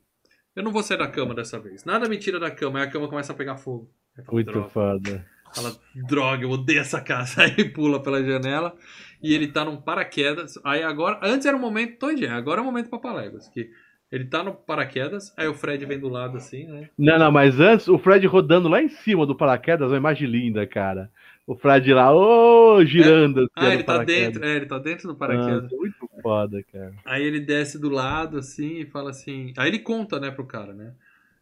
Eu 0.55 0.62
não 0.62 0.70
vou 0.70 0.82
sair 0.82 0.99
da 0.99 1.09
cama 1.09 1.35
dessa 1.35 1.59
vez. 1.59 1.82
Nada 1.86 2.11
me 2.11 2.19
tira 2.19 2.39
da 2.39 2.51
cama. 2.51 2.78
Aí 2.78 2.85
a 2.86 2.90
cama 2.90 3.09
começa 3.09 3.32
a 3.32 3.36
pegar 3.36 3.57
fogo. 3.57 3.90
Fala, 4.15 4.28
Muito 4.32 4.53
"Droga." 4.53 4.69
foda. 4.69 5.27
Fala, 5.55 5.74
droga, 5.94 6.44
eu 6.44 6.51
odeio 6.51 6.81
essa 6.81 7.01
casa. 7.01 7.40
Aí 7.44 7.65
pula 7.70 8.03
pela 8.03 8.23
janela 8.23 8.74
e 9.23 9.35
ele 9.35 9.49
tá 9.49 9.65
num 9.65 9.81
paraquedas. 9.81 10.59
Aí 10.65 10.82
agora, 10.82 11.20
antes 11.23 11.47
era 11.47 11.57
um 11.57 11.61
momento, 11.61 12.11
em 12.11 12.27
agora 12.27 12.61
é 12.61 12.62
um 12.62 12.66
momento 12.66 12.90
papaléguas. 12.90 13.49
Que 13.49 13.70
ele 14.12 14.27
tá 14.27 14.44
no 14.44 14.53
paraquedas, 14.53 15.32
aí 15.39 15.49
o 15.49 15.55
Fred 15.55 15.86
vem 15.86 15.99
do 15.99 16.11
lado 16.11 16.36
assim, 16.36 16.66
né? 16.66 16.90
Não, 16.99 17.19
não, 17.19 17.32
mas 17.32 17.59
antes, 17.59 17.89
o 17.89 17.97
Fred 17.97 18.27
rodando 18.27 18.69
lá 18.69 18.82
em 18.82 18.90
cima 18.90 19.24
do 19.24 19.35
paraquedas, 19.35 19.90
uma 19.90 19.97
imagem 19.97 20.28
linda, 20.28 20.66
cara. 20.66 21.11
O 21.47 21.56
Fred 21.56 21.93
lá, 21.93 22.14
ô, 22.14 22.85
girando. 22.85 23.40
assim, 23.40 23.48
Ah, 23.56 23.74
ele 23.74 23.82
tá 23.82 23.93
paraquedas. 23.94 24.32
dentro, 24.32 24.44
é, 24.44 24.56
ele 24.56 24.66
tá 24.66 24.78
dentro 24.78 25.09
do 25.09 25.16
paraquedas. 25.16 25.62
Nossa, 25.64 25.77
muito 25.77 26.09
foda, 26.23 26.62
cara. 26.73 26.94
Aí 27.05 27.23
ele 27.24 27.40
desce 27.40 27.78
do 27.81 27.89
lado 27.89 28.39
assim 28.39 28.81
e 28.81 28.86
fala 28.86 29.10
assim. 29.10 29.52
Aí 29.56 29.69
ele 29.69 29.81
conta, 29.81 30.20
né, 30.20 30.31
pro 30.31 30.47
cara, 30.47 30.73
né? 30.73 30.94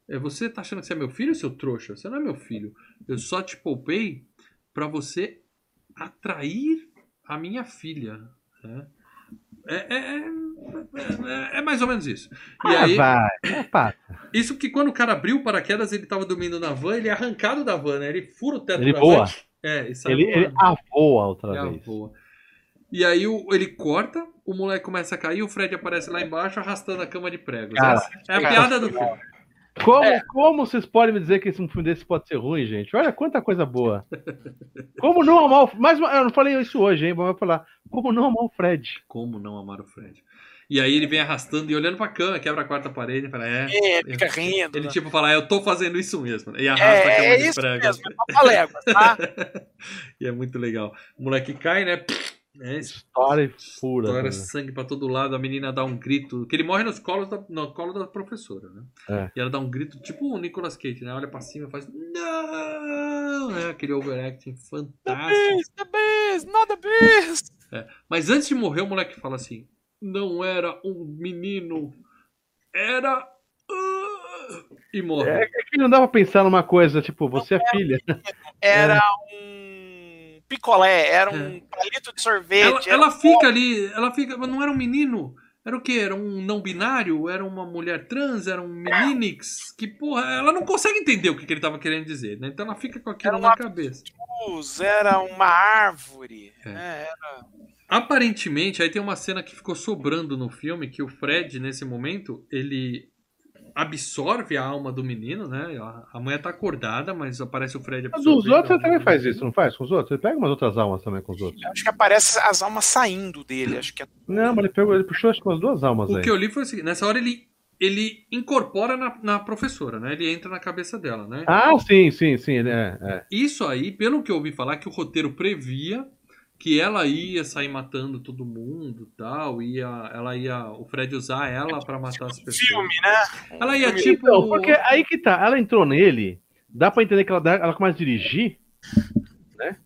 "É, 0.08 0.18
Você 0.18 0.48
tá 0.48 0.62
achando 0.62 0.80
que 0.80 0.86
você 0.86 0.94
é 0.94 0.96
meu 0.96 1.10
filho, 1.10 1.34
seu 1.34 1.50
trouxa? 1.50 1.96
Você 1.96 2.08
não 2.08 2.16
é 2.16 2.20
meu 2.20 2.34
filho. 2.34 2.74
Eu 3.06 3.18
só 3.18 3.42
te 3.42 3.56
poupei 3.58 4.24
pra 4.72 4.86
você 4.86 5.40
atrair 5.94 6.88
a 7.26 7.36
minha 7.38 7.64
filha. 7.64 8.20
né? 8.64 8.86
É, 9.66 9.74
é, 9.76 9.98
é, 9.98 10.24
é- 11.54 11.58
é 11.58 11.62
mais 11.62 11.80
ou 11.82 11.88
menos 11.88 12.06
isso. 12.06 12.28
E 12.64 12.68
Ah, 12.74 12.84
aí, 12.84 12.94
vai. 12.96 13.28
É, 13.44 13.62
passa. 13.64 13.98
isso 14.32 14.56
que 14.56 14.70
quando 14.70 14.88
o 14.88 14.92
cara 14.92 15.12
abriu 15.12 15.36
o 15.36 15.42
paraquedas, 15.44 15.92
ele 15.92 16.06
tava 16.06 16.24
dormindo 16.24 16.58
na 16.58 16.72
van, 16.72 16.96
ele 16.96 17.08
é 17.08 17.12
arrancado 17.12 17.64
da 17.64 17.76
van, 17.76 17.98
né? 17.98 18.08
Ele 18.08 18.22
fura 18.22 18.56
o 18.56 18.60
teto 18.60 18.82
Ele 18.82 18.92
da 18.92 18.98
voa. 19.00 19.24
van. 19.26 19.32
É, 19.62 19.90
Ele, 20.06 20.22
ele 20.24 20.48
voando. 20.48 20.56
avoa 20.58 21.26
outra 21.26 21.56
É, 21.56 21.62
vez. 21.68 21.84
voa. 21.84 22.12
E 22.90 23.04
aí 23.04 23.26
o- 23.26 23.46
ele 23.52 23.66
corta, 23.68 24.26
o 24.44 24.54
moleque 24.54 24.84
começa 24.84 25.14
a 25.14 25.18
cair, 25.18 25.42
o 25.42 25.48
Fred 25.48 25.74
aparece 25.74 26.10
lá 26.10 26.20
embaixo 26.20 26.58
arrastando 26.58 27.02
a 27.02 27.06
cama 27.06 27.30
de 27.30 27.38
pregos. 27.38 27.74
Cara, 27.78 27.94
Essa 27.94 28.10
é 28.32 28.36
a 28.36 28.40
piada 28.48 28.80
do 28.80 28.88
filme. 28.90 29.18
Como, 29.84 30.04
É. 30.04 30.20
como 30.28 30.66
vocês 30.66 30.84
podem 30.84 31.14
me 31.14 31.20
dizer 31.20 31.38
que 31.38 31.48
esse 31.48 31.62
um 31.62 31.68
filme 31.68 31.84
desse 31.84 32.04
pode 32.04 32.26
ser 32.26 32.36
ruim, 32.36 32.66
gente? 32.66 32.94
Olha 32.96 33.12
quanta 33.12 33.40
coisa 33.40 33.64
boa. 33.64 34.04
Como 34.98 35.24
não 35.24 35.44
amar 35.44 35.64
o 35.64 35.70
Mas 35.78 35.98
eu 36.00 36.24
não 36.24 36.30
falei 36.30 36.58
isso 36.58 36.80
hoje, 36.80 37.06
hein? 37.06 37.14
Vamos 37.14 37.38
falar. 37.38 37.64
Como 37.88 38.12
não 38.12 38.24
amar 38.24 38.44
o 38.44 38.50
Fred? 38.50 38.90
Como 39.06 39.38
não 39.38 39.56
amar 39.56 39.80
o 39.80 39.84
Fred? 39.86 40.22
E 40.70 40.80
aí 40.80 40.94
ele 40.94 41.08
vem 41.08 41.18
arrastando 41.18 41.68
e 41.68 41.74
olhando 41.74 41.96
pra 41.96 42.06
cama, 42.06 42.38
quebra 42.38 42.62
a 42.62 42.64
quarta 42.64 42.88
parede 42.88 43.26
e 43.26 43.30
fala, 43.30 43.44
é. 43.44 43.66
É, 43.72 44.04
fica 44.04 44.28
rindo. 44.28 44.78
Ele 44.78 44.86
né? 44.86 44.92
tipo 44.92 45.10
fala, 45.10 45.32
eu 45.32 45.48
tô 45.48 45.60
fazendo 45.62 45.98
isso 45.98 46.20
mesmo. 46.20 46.56
E 46.56 46.68
arrasta 46.68 47.08
a 47.08 47.12
é, 47.12 47.16
cama 47.16 47.26
é 47.26 47.36
de 47.36 47.46
isso 47.48 47.60
pregos. 47.60 47.86
mesmo, 47.86 48.02
é 48.08 48.14
papaléguas, 48.14 48.84
tá? 48.84 49.18
E 50.20 50.28
é 50.28 50.30
muito 50.30 50.58
legal. 50.60 50.94
O 51.18 51.24
moleque 51.24 51.54
cai, 51.54 51.84
né? 51.84 52.04
É, 52.60 52.78
História 52.78 53.52
pura. 53.80 54.06
Estoura 54.06 54.22
né? 54.22 54.30
sangue 54.30 54.70
pra 54.70 54.84
todo 54.84 55.08
lado, 55.08 55.34
a 55.34 55.38
menina 55.38 55.72
dá 55.72 55.82
um 55.82 55.96
grito, 55.96 56.46
que 56.46 56.54
ele 56.54 56.62
morre 56.62 56.84
nos 56.84 57.00
colos 57.00 57.28
da, 57.28 57.42
no 57.48 57.72
colo 57.72 57.92
da 57.92 58.06
professora, 58.06 58.68
né? 58.68 58.82
É. 59.08 59.30
E 59.34 59.40
ela 59.40 59.50
dá 59.50 59.58
um 59.58 59.68
grito, 59.68 59.98
tipo 60.00 60.32
o 60.32 60.38
Nicolas 60.38 60.76
Cage, 60.76 61.02
né? 61.02 61.12
Olha 61.12 61.26
pra 61.26 61.40
cima 61.40 61.66
e 61.66 61.70
faz 61.70 61.88
não! 61.88 63.58
É 63.58 63.70
aquele 63.70 63.92
overacting 63.92 64.54
fantástico. 64.56 65.56
Beast, 65.56 65.72
the 65.74 65.84
beast, 65.84 66.46
not 66.46 66.68
the 66.68 66.76
beast. 66.76 67.52
Mas 68.08 68.30
antes 68.30 68.46
de 68.46 68.54
morrer, 68.54 68.82
o 68.82 68.86
moleque 68.86 69.18
fala 69.18 69.36
assim: 69.36 69.66
não 70.00 70.42
era 70.44 70.78
um 70.84 71.04
menino, 71.18 71.92
era. 72.74 73.18
ah", 73.70 74.64
E 74.92 75.02
morre. 75.02 75.30
É 75.30 75.46
que 75.70 75.78
não 75.78 75.88
dá 75.88 75.98
pra 75.98 76.08
pensar 76.08 76.42
numa 76.44 76.62
coisa, 76.62 77.00
tipo, 77.00 77.28
você 77.28 77.54
é 77.56 77.60
filha. 77.70 77.98
Era 78.60 79.00
um 79.32 80.40
picolé, 80.48 81.08
era 81.10 81.30
um 81.30 81.60
palito 81.60 82.12
de 82.12 82.20
sorvete. 82.20 82.88
Ela, 82.88 83.04
ela 83.04 83.08
um- 83.08 83.12
fica 83.12 83.46
ali, 83.46 83.86
ela 83.92 84.12
fica. 84.12 84.36
Mas 84.36 84.48
não 84.48 84.60
era 84.62 84.70
um 84.70 84.76
menino. 84.76 85.34
Era 85.64 85.76
o 85.76 85.80
quê? 85.80 86.00
Era 86.02 86.14
um 86.14 86.40
não 86.42 86.60
binário? 86.62 87.28
Era 87.28 87.44
uma 87.44 87.66
mulher 87.66 88.08
trans? 88.08 88.46
Era 88.46 88.62
um 88.62 88.66
meninix? 88.68 89.70
Que 89.76 89.86
porra, 89.86 90.22
ela 90.24 90.52
não 90.52 90.64
consegue 90.64 90.98
entender 91.00 91.28
o 91.28 91.36
que, 91.36 91.44
que 91.46 91.52
ele 91.52 91.60
tava 91.60 91.78
querendo 91.78 92.06
dizer, 92.06 92.40
né? 92.40 92.48
Então 92.48 92.64
ela 92.64 92.74
fica 92.74 92.98
com 92.98 93.10
aquilo 93.10 93.34
Era 93.36 93.42
na 93.42 93.54
cabeça. 93.54 94.02
luz, 94.48 94.80
era 94.80 95.20
uma 95.20 95.44
árvore. 95.46 96.52
É. 96.64 96.68
né? 96.70 97.06
Era- 97.06 97.44
Aparentemente, 97.90 98.80
aí 98.82 98.88
tem 98.88 99.02
uma 99.02 99.16
cena 99.16 99.42
que 99.42 99.54
ficou 99.56 99.74
sobrando 99.74 100.36
no 100.36 100.48
filme, 100.48 100.88
que 100.88 101.02
o 101.02 101.08
Fred, 101.08 101.58
nesse 101.58 101.84
momento, 101.84 102.46
ele 102.48 103.08
absorve 103.74 104.56
a 104.56 104.64
alma 104.64 104.92
do 104.92 105.02
menino, 105.02 105.48
né? 105.48 105.76
A- 106.12 106.20
mulher 106.20 106.40
tá 106.40 106.50
acordada, 106.50 107.12
mas 107.12 107.40
aparece 107.40 107.76
o 107.76 107.80
Fred 107.80 108.06
absorvendo. 108.06 108.52
outros 108.54 108.70
a 108.70 108.74
ele 108.74 108.82
também 108.82 109.00
faz 109.00 109.24
isso, 109.24 109.44
não 109.44 109.52
faz? 109.52 109.76
Com 109.76 109.82
os 109.82 109.90
outros? 109.90 110.12
Ele 110.12 110.20
pega 110.20 110.38
umas 110.38 110.50
outras 110.50 110.78
almas 110.78 111.02
também 111.02 111.20
com 111.20 111.32
os 111.32 111.40
outros. 111.40 111.60
Acho 111.64 111.82
que 111.82 111.88
aparece 111.88 112.38
as 112.38 112.62
almas 112.62 112.84
saindo 112.84 113.42
dele. 113.42 113.76
Acho 113.76 113.92
que 113.92 114.04
é 114.04 114.06
Não, 114.28 114.54
mas 114.54 114.64
ele, 114.64 114.68
pegou, 114.72 114.94
ele 114.94 115.04
puxou 115.04 115.30
acho 115.30 115.40
que 115.40 115.48
umas 115.48 115.60
duas 115.60 115.82
almas 115.82 116.08
O 116.10 116.16
aí. 116.16 116.22
que 116.22 116.30
eu 116.30 116.36
li 116.36 116.48
foi 116.48 116.62
o 116.62 116.66
seguinte, 116.66 116.84
nessa 116.84 117.06
hora 117.06 117.18
ele, 117.18 117.48
ele 117.80 118.24
incorpora 118.30 118.96
na, 118.96 119.18
na 119.20 119.38
professora, 119.40 119.98
né? 119.98 120.12
Ele 120.12 120.30
entra 120.30 120.48
na 120.48 120.60
cabeça 120.60 120.96
dela, 120.96 121.26
né? 121.26 121.44
Ah, 121.48 121.76
sim, 121.78 122.10
sim, 122.12 122.36
sim. 122.36 122.58
É, 122.58 122.98
é. 123.02 123.24
Isso 123.32 123.66
aí, 123.66 123.90
pelo 123.90 124.22
que 124.22 124.30
eu 124.30 124.36
ouvi 124.36 124.52
falar, 124.52 124.76
que 124.76 124.88
o 124.88 124.92
roteiro 124.92 125.32
previa 125.32 126.06
que 126.60 126.78
ela 126.78 127.06
ia 127.06 127.42
sair 127.42 127.68
matando 127.68 128.20
todo 128.20 128.44
mundo 128.44 129.08
e 129.10 129.16
tal, 129.16 129.62
ia, 129.62 130.10
ela 130.12 130.36
ia, 130.36 130.66
o 130.66 130.84
Fred 130.84 131.16
usar 131.16 131.48
ela 131.48 131.80
pra 131.80 131.98
matar 131.98 132.26
as 132.26 132.38
pessoas. 132.38 132.58
filme, 132.58 132.94
né? 133.02 133.58
Ela 133.58 133.78
ia 133.78 133.94
tipo, 133.94 134.28
Então, 134.28 134.46
porque 134.46 134.70
aí 134.84 135.02
que 135.02 135.16
tá, 135.16 135.40
ela 135.44 135.58
entrou 135.58 135.86
nele, 135.86 136.38
dá 136.68 136.90
pra 136.90 137.02
entender 137.02 137.24
que 137.24 137.32
ela, 137.32 137.42
ela 137.50 137.72
começa 137.74 137.96
a 137.96 137.98
dirigir, 137.98 138.58
né? 139.56 139.76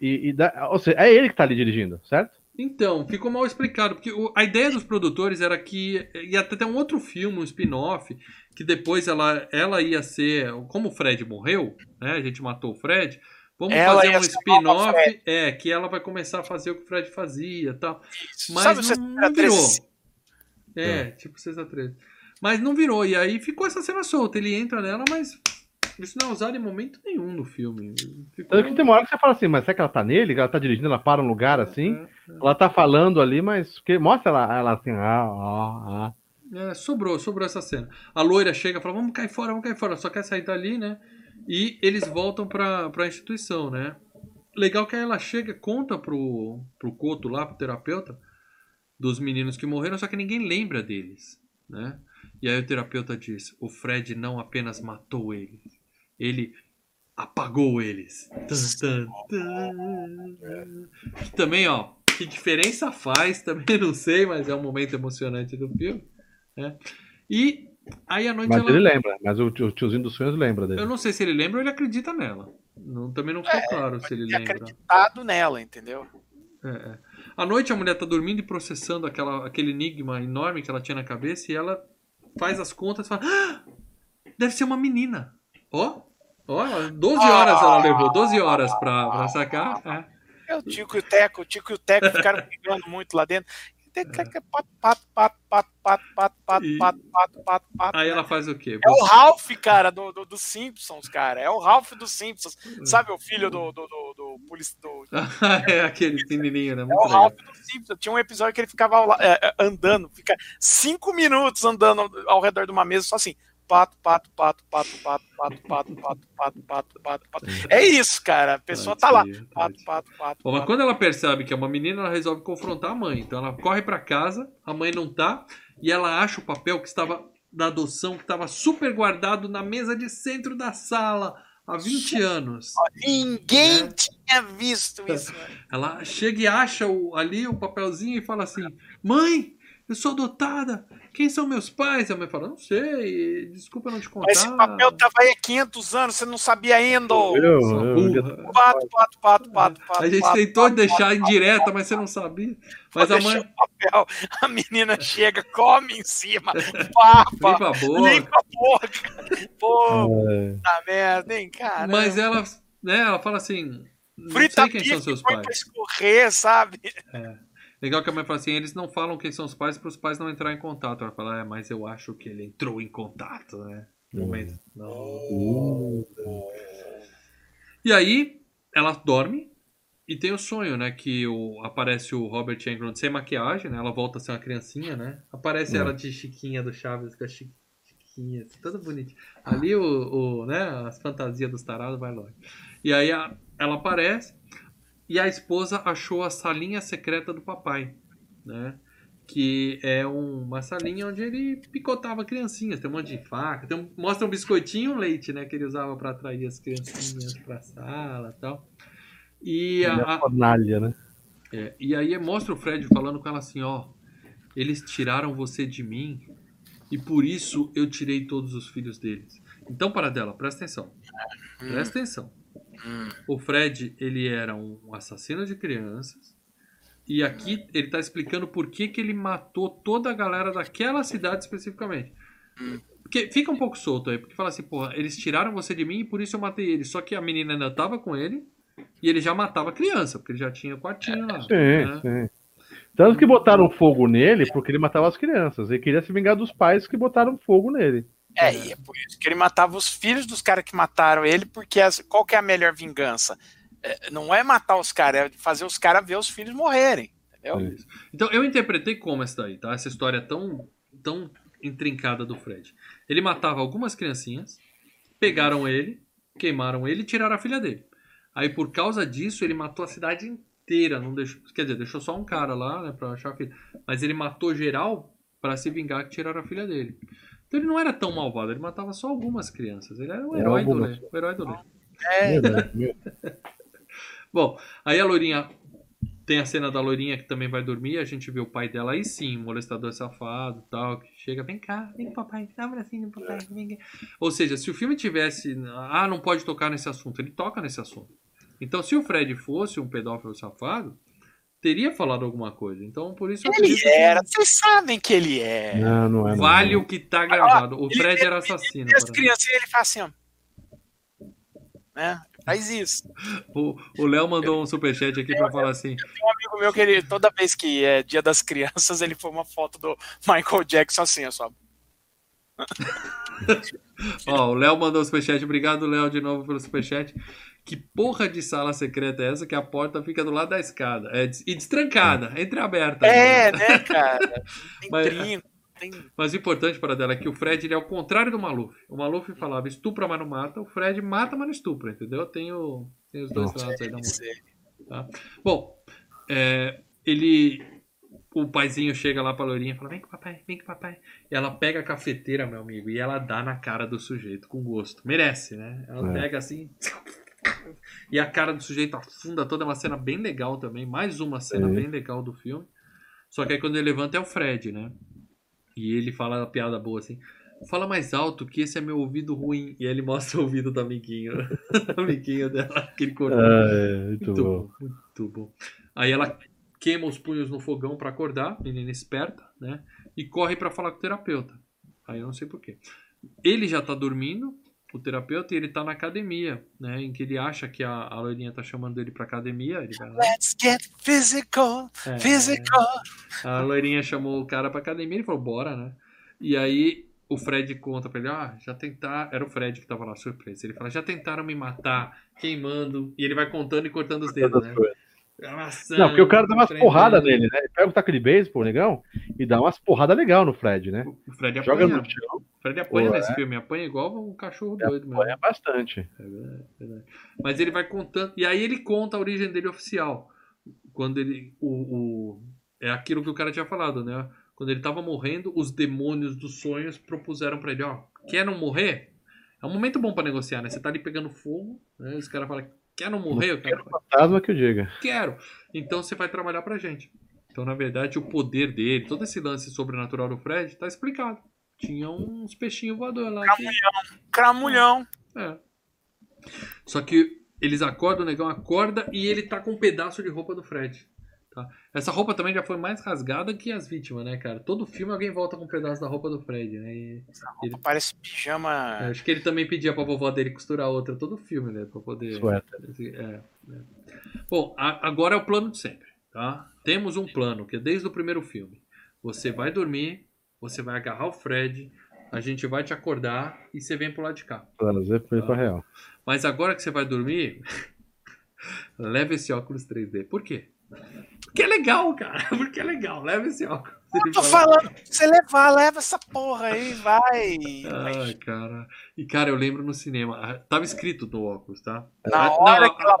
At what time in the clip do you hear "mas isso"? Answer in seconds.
25.08-26.18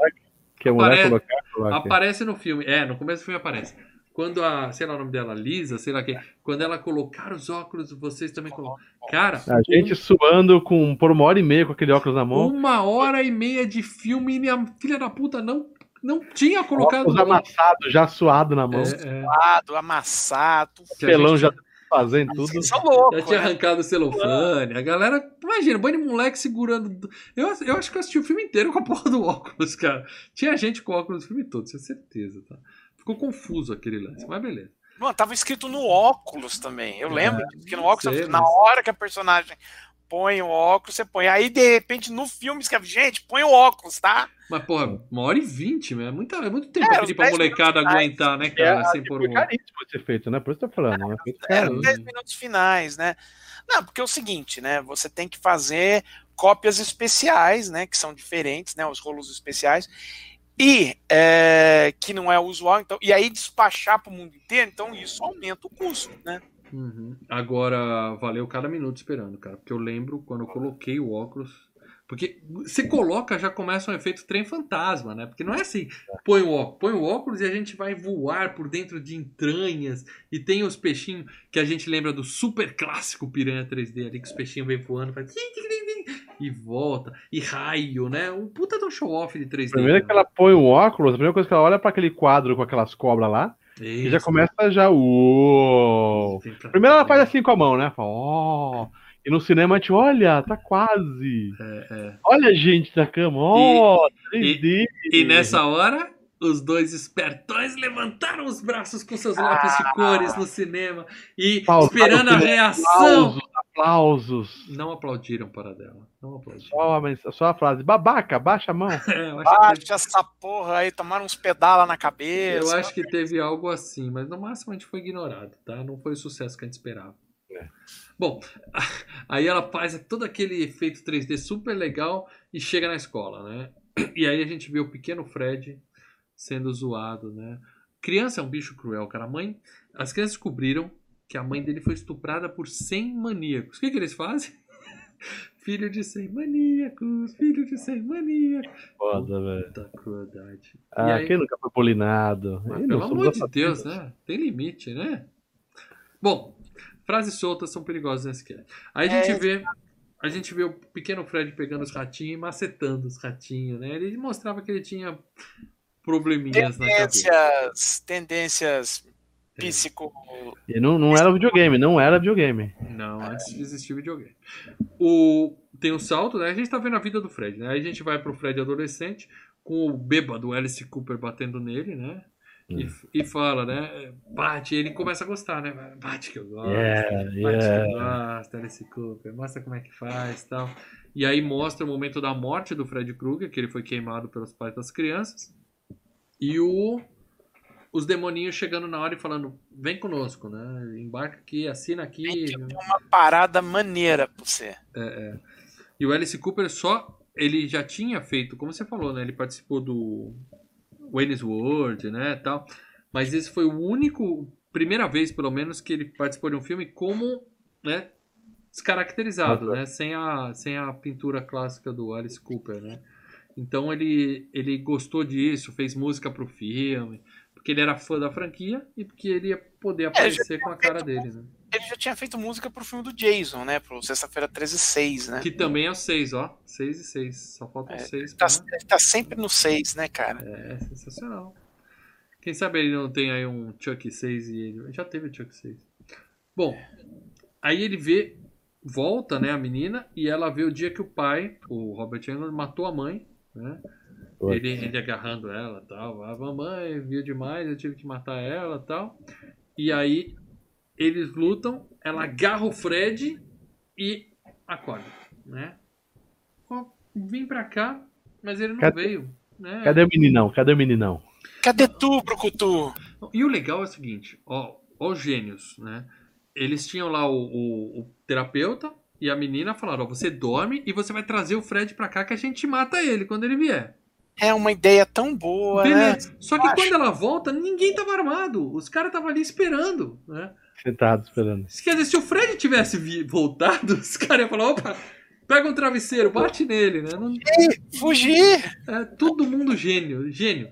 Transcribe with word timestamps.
Que 0.60 0.68
a 0.68 0.72
mulher 0.72 1.06
Apare- 1.06 1.24
colocar. 1.52 1.76
Aparece 1.76 2.24
no 2.24 2.36
filme. 2.36 2.64
É, 2.64 2.84
no 2.86 2.96
começo 2.96 3.22
do 3.22 3.24
filme 3.26 3.38
aparece. 3.38 3.74
Quando 4.12 4.44
a, 4.44 4.70
sei 4.70 4.86
lá 4.86 4.94
o 4.94 4.98
nome 4.98 5.10
dela, 5.10 5.34
Lisa, 5.34 5.76
sei 5.76 5.92
lá 5.92 6.00
quem. 6.00 6.16
Quando 6.44 6.62
ela 6.62 6.78
colocar 6.78 7.32
os 7.32 7.50
óculos, 7.50 7.90
vocês 7.90 8.30
também 8.30 8.52
colocam. 8.52 8.76
Cara, 9.10 9.42
A 9.48 9.60
gente 9.68 9.96
suando 9.96 10.60
com, 10.62 10.94
por 10.94 11.10
uma 11.10 11.24
hora 11.24 11.40
e 11.40 11.42
meia 11.42 11.66
com 11.66 11.72
aquele 11.72 11.90
óculos 11.90 12.14
na 12.16 12.24
mão. 12.24 12.46
uma 12.46 12.84
hora 12.84 13.20
e 13.20 13.32
meia 13.32 13.66
de 13.66 13.82
filme 13.82 14.38
e 14.38 14.48
a 14.48 14.64
filha 14.80 14.96
da 15.00 15.10
puta 15.10 15.42
não, 15.42 15.66
não 16.04 16.20
tinha 16.20 16.62
colocado 16.62 17.08
Óculos 17.08 17.20
amassado, 17.20 17.90
já 17.90 18.06
suado 18.06 18.54
na 18.54 18.66
mão. 18.68 18.82
É, 18.82 19.08
é. 19.08 19.22
lado, 19.24 19.74
amassado. 19.74 20.84
Pelão 21.00 21.36
gente- 21.36 21.50
já 21.50 21.54
fazendo 21.88 22.28
tudo. 22.34 22.48
Vocês 22.48 22.68
são 22.68 22.82
loucos, 22.84 23.20
Já 23.20 23.26
tinha 23.26 23.38
né? 23.38 23.44
arrancado 23.46 23.80
o 23.80 23.84
celofane. 23.84 24.76
A 24.76 24.82
galera. 24.82 25.24
Imagina, 25.42 25.78
banho 25.78 25.98
de 25.98 26.04
moleque 26.04 26.38
segurando. 26.38 27.08
Eu, 27.34 27.48
eu 27.62 27.76
acho 27.76 27.90
que 27.90 27.96
eu 27.96 28.00
assisti 28.00 28.18
o 28.18 28.24
filme 28.24 28.42
inteiro 28.42 28.72
com 28.72 28.80
a 28.80 28.84
porra 28.84 29.10
do 29.10 29.22
óculos, 29.24 29.74
cara. 29.74 30.04
Tinha 30.34 30.56
gente 30.56 30.82
com 30.82 30.92
óculos 30.92 31.22
no 31.22 31.28
filme 31.28 31.44
todo, 31.44 31.64
tinha 31.64 31.80
certeza, 31.80 32.42
tá? 32.48 32.56
Ficou 32.96 33.16
confuso 33.16 33.72
aquele 33.72 33.98
lance, 33.98 34.26
mas 34.26 34.42
beleza. 34.42 34.70
Mano, 34.98 35.14
tava 35.14 35.34
escrito 35.34 35.68
no 35.68 35.84
óculos 35.86 36.58
também. 36.58 37.00
Eu 37.00 37.08
lembro 37.08 37.44
disso, 37.48 37.66
que 37.66 37.76
no 37.76 37.82
óculos, 37.82 38.16
sei, 38.16 38.28
na 38.28 38.42
hora 38.42 38.82
que 38.82 38.90
a 38.90 38.94
personagem 38.94 39.56
põe 40.08 40.40
o 40.42 40.48
óculos, 40.48 40.94
você 40.96 41.04
põe. 41.04 41.26
Aí, 41.28 41.48
de 41.50 41.72
repente, 41.72 42.12
no 42.12 42.26
filme 42.26 42.60
escreve, 42.60 42.86
gente, 42.86 43.22
põe 43.22 43.42
o 43.42 43.50
óculos, 43.50 43.98
tá? 43.98 44.28
Mas, 44.50 44.64
porra, 44.64 45.00
uma 45.10 45.22
hora 45.22 45.38
e 45.38 45.42
vinte, 45.42 45.94
meu. 45.94 46.06
É, 46.08 46.10
muita, 46.10 46.36
é 46.36 46.50
muito 46.50 46.68
tempo 46.68 46.86
É, 46.86 46.88
pra 46.90 47.00
pedir 47.00 47.14
pra 47.14 47.24
10 47.26 47.36
molecada 47.38 47.80
aguentar, 47.80 48.38
né, 48.38 48.46
É, 48.46 48.50
cara, 48.50 48.84
sem 48.90 49.02
pôr 49.04 49.18
foi 49.18 49.26
o 49.28 49.30
óculos. 49.30 49.34
caríssimo 49.34 49.78
esse 49.86 49.96
efeito, 49.96 50.30
né? 50.30 50.40
Por 50.40 50.50
isso 50.50 50.58
que 50.58 50.64
eu 50.64 50.68
tô 50.68 50.74
falando, 50.74 51.08
né? 51.08 51.16
Feito 51.24 51.40
Era 51.48 51.62
caro. 51.62 51.76
os 51.76 51.82
10 51.82 51.98
minutos 51.98 52.32
finais, 52.34 52.96
né? 52.96 53.16
Não, 53.68 53.82
porque 53.84 54.00
é 54.00 54.04
o 54.04 54.08
seguinte, 54.08 54.60
né? 54.60 54.82
Você 54.82 55.08
tem 55.08 55.26
que 55.28 55.38
fazer 55.38 56.04
cópias 56.36 56.78
especiais, 56.78 57.70
né? 57.70 57.86
Que 57.86 57.96
são 57.96 58.12
diferentes, 58.12 58.74
né? 58.76 58.86
Os 58.86 58.98
rolos 59.00 59.30
especiais. 59.30 59.88
E 60.58 60.96
é, 61.08 61.92
que 61.98 62.12
não 62.12 62.30
é 62.30 62.38
usual, 62.38 62.80
então, 62.80 62.96
e 63.02 63.12
aí 63.12 63.28
despachar 63.28 64.00
para 64.00 64.12
o 64.12 64.14
mundo 64.16 64.36
inteiro, 64.36 64.70
então 64.72 64.94
isso 64.94 65.24
aumenta 65.24 65.66
o 65.66 65.70
custo, 65.70 66.12
né? 66.24 66.40
Uhum. 66.74 67.14
Agora, 67.28 68.14
valeu 68.16 68.46
cada 68.48 68.68
minuto 68.68 68.96
esperando, 68.96 69.38
cara. 69.38 69.56
Porque 69.56 69.72
eu 69.72 69.78
lembro 69.78 70.18
quando 70.26 70.40
eu 70.40 70.46
coloquei 70.48 70.98
o 70.98 71.12
óculos. 71.12 71.72
Porque 72.06 72.42
você 72.50 72.86
coloca, 72.86 73.38
já 73.38 73.48
começa 73.48 73.90
um 73.90 73.94
efeito 73.94 74.26
trem 74.26 74.44
fantasma, 74.44 75.14
né? 75.14 75.24
Porque 75.24 75.42
não 75.42 75.54
é 75.54 75.62
assim, 75.62 75.88
põe 76.22 76.42
o 76.42 76.50
óculos, 76.50 76.78
põe 76.78 76.92
o 76.92 77.02
óculos 77.02 77.40
e 77.40 77.44
a 77.44 77.50
gente 77.50 77.76
vai 77.76 77.94
voar 77.94 78.54
por 78.54 78.68
dentro 78.68 79.00
de 79.00 79.16
entranhas. 79.16 80.04
E 80.30 80.38
tem 80.38 80.62
os 80.62 80.76
peixinhos 80.76 81.24
que 81.50 81.58
a 81.58 81.64
gente 81.64 81.88
lembra 81.88 82.12
do 82.12 82.22
super 82.22 82.76
clássico 82.76 83.30
Piranha 83.30 83.66
3D 83.66 84.06
ali, 84.06 84.20
que 84.20 84.26
os 84.26 84.32
peixinhos 84.32 84.68
vêm 84.68 84.76
voando, 84.76 85.14
faz 85.14 85.32
e 86.40 86.50
volta. 86.50 87.12
E 87.32 87.40
raio, 87.40 88.08
né? 88.08 88.30
Um 88.30 88.48
puta 88.48 88.78
de 88.78 88.84
um 88.84 88.90
show-off 88.90 89.38
de 89.38 89.46
3D. 89.46 89.70
Primeiro 89.70 90.02
que 90.02 90.08
né? 90.08 90.14
ela 90.14 90.24
põe 90.24 90.52
o 90.52 90.64
óculos, 90.64 91.14
a 91.14 91.16
primeira 91.16 91.32
coisa 91.32 91.48
que 91.48 91.54
ela 91.54 91.62
olha 91.62 91.76
é 91.76 91.78
pra 91.78 91.90
aquele 91.90 92.10
quadro 92.10 92.54
com 92.56 92.62
aquelas 92.62 92.94
cobras 92.94 93.30
lá, 93.30 93.56
e 93.80 94.08
já 94.08 94.18
Isso. 94.18 94.26
começa 94.26 94.70
já. 94.70 94.88
Uou! 94.88 96.40
Primeiro 96.70 96.96
ela 96.96 97.06
faz 97.06 97.20
assim 97.22 97.42
com 97.42 97.50
a 97.50 97.56
mão, 97.56 97.76
né? 97.76 97.92
Fala, 97.94 98.08
ó. 98.08 98.86
E 99.26 99.30
no 99.30 99.40
cinema 99.40 99.76
a 99.76 99.78
gente, 99.78 99.90
olha, 99.92 100.42
tá 100.42 100.56
quase. 100.56 101.54
É, 101.58 101.86
é. 101.90 102.14
Olha, 102.24 102.54
gente, 102.54 102.92
na 102.94 103.06
cama, 103.06 103.38
ó, 103.38 104.08
3D. 104.32 104.84
E 105.10 105.24
nessa 105.24 105.64
hora, 105.64 106.10
os 106.40 106.60
dois 106.60 106.92
espertões 106.92 107.74
levantaram 107.76 108.44
os 108.44 108.60
braços 108.60 109.02
com 109.02 109.16
seus 109.16 109.36
lápis 109.36 109.76
de 109.78 109.92
cores 109.94 110.36
no 110.36 110.44
cinema 110.46 111.06
e 111.38 111.64
esperando 111.82 112.30
a 112.30 112.36
reação. 112.36 112.84
Aplausos, 112.94 113.42
aplausos. 113.54 114.68
Não 114.68 114.92
aplaudiram 114.92 115.48
para 115.48 115.74
dela. 115.74 116.06
Não 116.22 116.36
aplaudiram. 116.36 116.68
Só, 116.70 116.94
a 116.94 117.00
mens- 117.00 117.20
só 117.32 117.46
a 117.46 117.54
frase, 117.54 117.82
babaca, 117.82 118.38
baixa 118.38 118.70
a 118.70 118.74
mão. 118.74 118.88
É, 119.08 119.30
teve, 119.30 119.44
Baixa 119.44 119.94
essa 119.94 120.22
porra 120.40 120.78
aí, 120.78 120.90
tomaram 120.90 121.24
uns 121.24 121.34
pedala 121.34 121.86
na 121.86 121.96
cabeça. 121.96 122.66
eu 122.72 122.78
acho 122.78 122.92
que 122.94 123.02
teve 123.08 123.38
algo 123.40 123.68
assim, 123.68 124.10
mas 124.10 124.28
no 124.28 124.40
máximo 124.40 124.72
a 124.72 124.74
gente 124.74 124.86
foi 124.86 125.00
ignorado, 125.00 125.56
tá? 125.64 125.82
Não 125.84 125.98
foi 125.98 126.12
o 126.12 126.16
sucesso 126.16 126.56
que 126.56 126.64
a 126.64 126.66
gente 126.68 126.74
esperava. 126.74 127.14
É. 127.50 127.68
Bom, 128.18 128.40
aí 129.28 129.46
ela 129.46 129.70
faz 129.70 129.98
todo 130.08 130.24
aquele 130.24 130.62
efeito 130.62 131.00
3D 131.04 131.36
super 131.38 131.74
legal 131.74 132.28
e 132.52 132.60
chega 132.60 132.88
na 132.88 132.96
escola, 132.96 133.48
né? 133.48 133.70
E 134.16 134.26
aí 134.26 134.42
a 134.42 134.46
gente 134.46 134.70
vê 134.72 134.80
o 134.80 134.90
pequeno 134.90 135.24
Fred 135.24 135.80
sendo 136.36 136.72
zoado, 136.72 137.32
né? 137.32 137.58
Criança 138.00 138.40
é 138.40 138.44
um 138.44 138.48
bicho 138.48 138.76
cruel, 138.76 139.06
cara. 139.06 139.24
A 139.24 139.28
mãe, 139.28 139.58
as 139.94 140.12
crianças 140.12 140.32
descobriram 140.34 140.90
que 141.28 141.38
a 141.38 141.42
mãe 141.42 141.62
dele 141.62 141.80
foi 141.80 141.94
estuprada 141.94 142.48
por 142.48 142.68
100 142.68 143.14
maníacos. 143.14 143.78
O 143.78 143.80
que, 143.80 143.90
que 143.90 143.96
eles 143.96 144.12
fazem? 144.12 144.52
filho 145.64 145.88
de 145.88 146.04
100 146.04 146.28
maníacos, 146.28 147.34
filho 147.36 147.64
de 147.64 147.78
100 147.78 148.02
maníacos. 148.02 148.90
Foda, 148.98 149.40
velho. 149.40 149.64
Puta 149.66 149.90
crueldade. 149.96 150.74
Ah, 150.92 151.08
E 151.08 151.12
aí- 151.12 151.26
quem 151.26 151.38
nunca 151.38 151.56
foi 151.58 151.70
polinado? 151.70 152.62
Mas, 152.66 152.82
Ih, 152.84 152.86
pelo 152.88 153.02
amor 153.04 153.22
de 153.22 153.28
assassinos. 153.28 153.50
Deus, 153.50 153.84
né? 153.84 154.12
Tem 154.26 154.36
limite, 154.36 154.92
né? 154.92 155.24
Bom, 156.20 156.54
frases 157.06 157.34
soltas 157.34 157.70
são 157.72 157.82
perigosas 157.82 158.26
nesse 158.26 158.44
cast. 158.44 158.64
Aí 158.94 159.08
a 159.08 159.12
É. 159.12 159.22
gente 159.24 159.40
vê. 159.40 159.64
A 160.22 160.28
gente 160.28 160.54
vê 160.54 160.64
o 160.64 160.72
pequeno 160.72 161.22
Fred 161.24 161.52
pegando 161.52 161.82
os 161.82 161.90
ratinhos 161.90 162.34
e 162.34 162.36
macetando 162.38 163.06
os 163.06 163.18
ratinhos, 163.18 163.78
né? 163.80 163.94
Ele 163.94 164.16
mostrava 164.16 164.62
que 164.62 164.70
ele 164.70 164.80
tinha 164.80 165.18
probleminhas 166.04 166.78
na 166.78 166.86
cabeça. 166.86 167.30
Tendências, 167.30 168.00
tendências 168.06 169.04
É. 169.56 169.60
psico. 169.60 170.12
E 170.68 170.80
não, 170.80 170.98
não 170.98 171.16
era 171.16 171.32
videogame, 171.32 171.78
não 171.78 172.00
era 172.00 172.18
videogame. 172.18 172.74
Não, 172.90 173.22
antes 173.22 173.54
de 173.54 173.60
existir 173.62 173.94
videogame. 173.94 174.34
O, 174.98 175.56
tem 175.80 175.92
o 175.92 175.98
salto, 175.98 176.38
né? 176.38 176.50
A 176.50 176.54
gente 176.54 176.68
tá 176.70 176.78
vendo 176.78 176.96
a 176.96 177.00
vida 177.00 177.20
do 177.20 177.28
Fred, 177.28 177.58
né? 177.58 177.68
Aí 177.68 177.80
a 177.80 177.82
gente 177.82 178.02
vai 178.02 178.18
pro 178.20 178.34
Fred 178.34 178.60
adolescente, 178.60 179.28
com 179.62 179.88
o 179.88 179.96
bêbado 179.96 180.52
Alice 180.52 180.84
Cooper 180.86 181.16
batendo 181.18 181.58
nele, 181.60 181.94
né? 181.94 182.22
E, 182.68 182.86
e 183.12 183.24
fala, 183.24 183.64
né? 183.66 184.12
Bate, 184.26 184.74
ele 184.74 184.90
começa 184.90 185.22
a 185.22 185.26
gostar, 185.26 185.60
né? 185.62 185.72
Bate 186.00 186.30
que 186.32 186.38
eu 186.38 186.46
gosto. 186.46 186.70
Yeah, 186.70 187.24
Bate 187.24 187.34
que 187.34 187.40
yeah. 187.40 187.84
eu 187.84 188.38
gosto, 188.38 188.56
Alice 188.56 188.84
Cooper. 188.90 189.34
Mostra 189.34 189.62
como 189.62 189.76
é 189.76 189.80
que 189.80 189.94
faz 189.94 190.42
e 190.42 190.48
tal. 190.48 190.70
E 191.14 191.24
aí 191.26 191.40
mostra 191.42 191.84
o 191.84 191.88
momento 191.88 192.20
da 192.20 192.34
morte 192.34 192.74
do 192.74 192.84
Fred 192.86 193.12
Krueger, 193.14 193.50
que 193.50 193.60
ele 193.60 193.68
foi 193.68 193.82
queimado 193.82 194.28
pelos 194.28 194.52
pais 194.52 194.74
das 194.74 194.90
crianças. 194.90 195.54
E 196.44 196.60
o 196.60 197.00
os 197.94 198.04
demoninhos 198.04 198.56
chegando 198.56 198.88
na 198.88 198.98
hora 198.98 199.14
e 199.14 199.18
falando, 199.20 199.56
vem 199.70 200.00
conosco, 200.00 200.48
né? 200.48 200.98
Embarca 200.98 201.38
aqui, 201.38 201.68
assina 201.68 202.02
aqui. 202.02 202.52
Uma 202.56 203.00
parada 203.08 203.62
maneira 203.62 204.26
pra 204.26 204.44
você. 204.44 204.74
E 205.98 206.04
o 206.04 206.12
Alice 206.12 206.36
Cooper 206.36 206.68
só. 206.68 207.20
Ele 207.36 207.68
já 207.68 207.82
tinha 207.84 208.20
feito, 208.20 208.56
como 208.56 208.72
você 208.72 208.84
falou, 208.84 209.12
né? 209.12 209.22
Ele 209.22 209.32
participou 209.32 209.80
do 209.80 210.34
Wayne's 211.12 211.42
World, 211.42 212.10
né? 212.10 212.34
Tal. 212.36 212.66
Mas 213.12 213.32
esse 213.32 213.50
foi 213.50 213.64
o 213.64 213.78
único. 213.78 214.52
Primeira 214.72 215.06
vez, 215.06 215.30
pelo 215.30 215.50
menos, 215.50 215.80
que 215.80 215.92
ele 215.92 216.06
participou 216.06 216.50
de 216.50 216.56
um 216.56 216.62
filme 216.62 216.86
como. 216.86 217.46
né? 217.82 218.10
Descaracterizado, 218.72 219.68
tá. 219.68 219.72
né? 219.72 219.86
Sem 219.86 220.14
a, 220.14 220.52
sem 220.52 220.76
a 220.76 220.92
pintura 220.92 221.40
clássica 221.40 221.92
do 221.92 222.12
Alice 222.12 222.40
Cooper, 222.40 222.80
né? 222.80 223.00
Então 223.56 223.92
ele, 223.92 224.48
ele 224.52 224.76
gostou 224.78 225.24
disso, 225.24 225.72
fez 225.72 225.94
música 225.94 226.30
pro 226.30 226.46
filme, 226.46 227.20
porque 227.54 227.72
ele 227.72 227.80
era 227.80 227.96
fã 227.96 228.18
da 228.18 228.30
franquia 228.30 228.86
e 228.96 229.04
porque 229.04 229.28
ele 229.28 229.48
ia 229.48 229.56
poder 229.56 230.06
aparecer 230.06 230.60
com 230.60 230.70
a 230.70 230.76
cara 230.76 231.02
dele, 231.02 231.30
né? 231.32 231.44
Ele 231.72 231.84
já 231.86 231.96
tinha 231.96 232.14
feito 232.14 232.38
música 232.38 232.70
pro 232.70 232.84
filme 232.84 233.02
do 233.02 233.12
Jason, 233.12 233.64
né? 233.64 233.80
Pro 233.80 234.02
Sexta-feira 234.02 234.46
13 234.46 234.78
6, 234.78 235.28
né? 235.28 235.40
Que 235.40 235.50
também 235.50 235.86
é 235.86 235.90
o 235.90 235.94
6, 235.94 236.32
ó. 236.32 236.56
6 236.64 237.00
e 237.00 237.04
6. 237.04 237.36
Só 237.58 237.68
faltam 237.68 237.96
É, 237.96 237.98
6 237.98 238.34
Tá, 238.34 238.46
ele 238.72 238.84
tá 238.84 238.98
sempre 238.98 239.36
no 239.36 239.48
6, 239.48 239.96
né, 239.96 240.08
cara? 240.08 240.40
É 240.48 240.78
sensacional. 240.78 241.54
Quem 242.40 242.54
sabe 242.54 242.78
ele 242.78 242.94
não 242.94 243.10
tem 243.10 243.32
aí 243.32 243.46
um 243.46 243.72
Chuck 243.80 244.10
6 244.10 244.48
e 244.50 244.58
ele. 244.60 244.92
Já 244.92 245.04
teve 245.04 245.28
o 245.28 245.34
Chuck 245.34 245.56
6. 245.56 245.76
Bom, 246.54 246.78
aí 247.60 247.82
ele 247.82 247.96
vê, 247.96 248.36
volta, 248.82 249.40
né, 249.40 249.50
a 249.50 249.58
menina, 249.58 250.06
e 250.14 250.28
ela 250.28 250.50
vê 250.50 250.62
o 250.62 250.70
dia 250.70 250.90
que 250.90 251.00
o 251.00 251.06
pai, 251.06 251.56
o 251.68 251.94
Robert 251.94 252.22
Englund, 252.28 252.54
matou 252.54 252.86
a 252.86 252.94
mãe, 252.94 253.26
né? 253.54 253.80
Ele, 254.42 254.68
ele 254.70 254.98
agarrando 254.98 255.50
ela 255.50 255.80
tal. 255.88 256.22
A 256.22 256.36
mamãe 256.36 257.00
viu 257.00 257.22
demais, 257.22 257.66
eu 257.68 257.76
tive 257.76 257.94
que 257.94 258.06
matar 258.06 258.38
ela 258.40 258.78
tal. 258.78 259.18
E 259.78 259.90
aí 259.92 260.34
eles 260.96 261.32
lutam, 261.32 261.88
ela 262.04 262.24
agarra 262.24 262.64
o 262.66 262.72
Fred 262.72 263.40
e 263.96 264.26
acorda, 264.66 265.04
né? 265.46 265.76
Vim 267.16 267.46
pra 267.46 267.62
cá, 267.64 268.04
mas 268.42 268.60
ele 268.60 268.72
não 268.72 268.80
Cadê- 268.80 269.02
veio. 269.02 269.30
Né? 269.58 269.82
Cadê 269.84 270.02
o 270.02 270.08
meninão? 270.08 270.50
Cadê 270.50 270.72
o 270.72 270.76
meninão? 270.76 271.22
Cadê 271.62 271.86
tu, 271.86 272.20
Brucutu? 272.22 272.92
E 273.32 273.44
o 273.44 273.48
legal 273.48 273.80
é 273.80 273.84
o 273.84 273.86
seguinte, 273.86 274.40
ó, 274.44 274.76
ó 274.98 275.12
os 275.12 275.20
gênios, 275.20 275.78
né? 275.78 276.04
Eles 276.56 276.86
tinham 276.88 277.08
lá 277.08 277.28
o, 277.30 277.34
o- 277.36 278.00
o 278.00 278.14
terapeuta 278.26 278.92
e 279.20 279.30
a 279.30 279.36
menina 279.36 279.74
falaram, 279.74 280.04
ó, 280.04 280.08
você 280.08 280.30
dorme 280.30 280.82
e 280.86 280.92
você 280.92 281.12
vai 281.12 281.22
trazer 281.22 281.54
o 281.56 281.62
Fred 281.62 281.94
pra 281.94 282.08
cá 282.08 282.24
que 282.24 282.32
a 282.34 282.36
gente 282.36 282.66
mata 282.66 283.02
ele 283.02 283.24
quando 283.24 283.44
ele 283.44 283.56
vier. 283.56 283.96
É 284.40 284.52
uma 284.52 284.72
ideia 284.72 285.06
tão 285.06 285.34
boa, 285.34 285.84
né? 285.84 285.90
Beleza. 285.90 286.36
Só 286.40 286.58
que 286.58 286.66
Acho. 286.66 286.74
quando 286.76 286.92
ela 286.94 287.10
volta, 287.10 287.52
ninguém 287.52 287.94
tava 287.94 288.12
armado. 288.12 288.74
Os 288.74 288.88
caras 288.88 289.08
estavam 289.08 289.28
ali 289.28 289.40
esperando, 289.40 290.18
né? 290.26 290.50
Sentado 290.82 291.22
esperando. 291.24 291.66
Quer 291.84 291.92
dizer, 291.92 292.04
se 292.06 292.16
o 292.16 292.22
Fred 292.22 292.56
tivesse 292.56 293.22
voltado, 293.24 293.94
os 294.00 294.16
caras 294.16 294.40
iam 294.40 294.48
falar, 294.48 294.70
opa, 294.70 294.96
pega 295.46 295.68
um 295.68 295.72
travesseiro, 295.74 296.30
bate 296.30 296.64
nele, 296.64 297.02
né? 297.02 297.10
Não- 297.12 297.32
Fugir! 297.98 298.76
É, 298.88 299.04
todo 299.04 299.46
mundo 299.46 299.76
gênio, 299.76 300.30
gênio. 300.32 300.68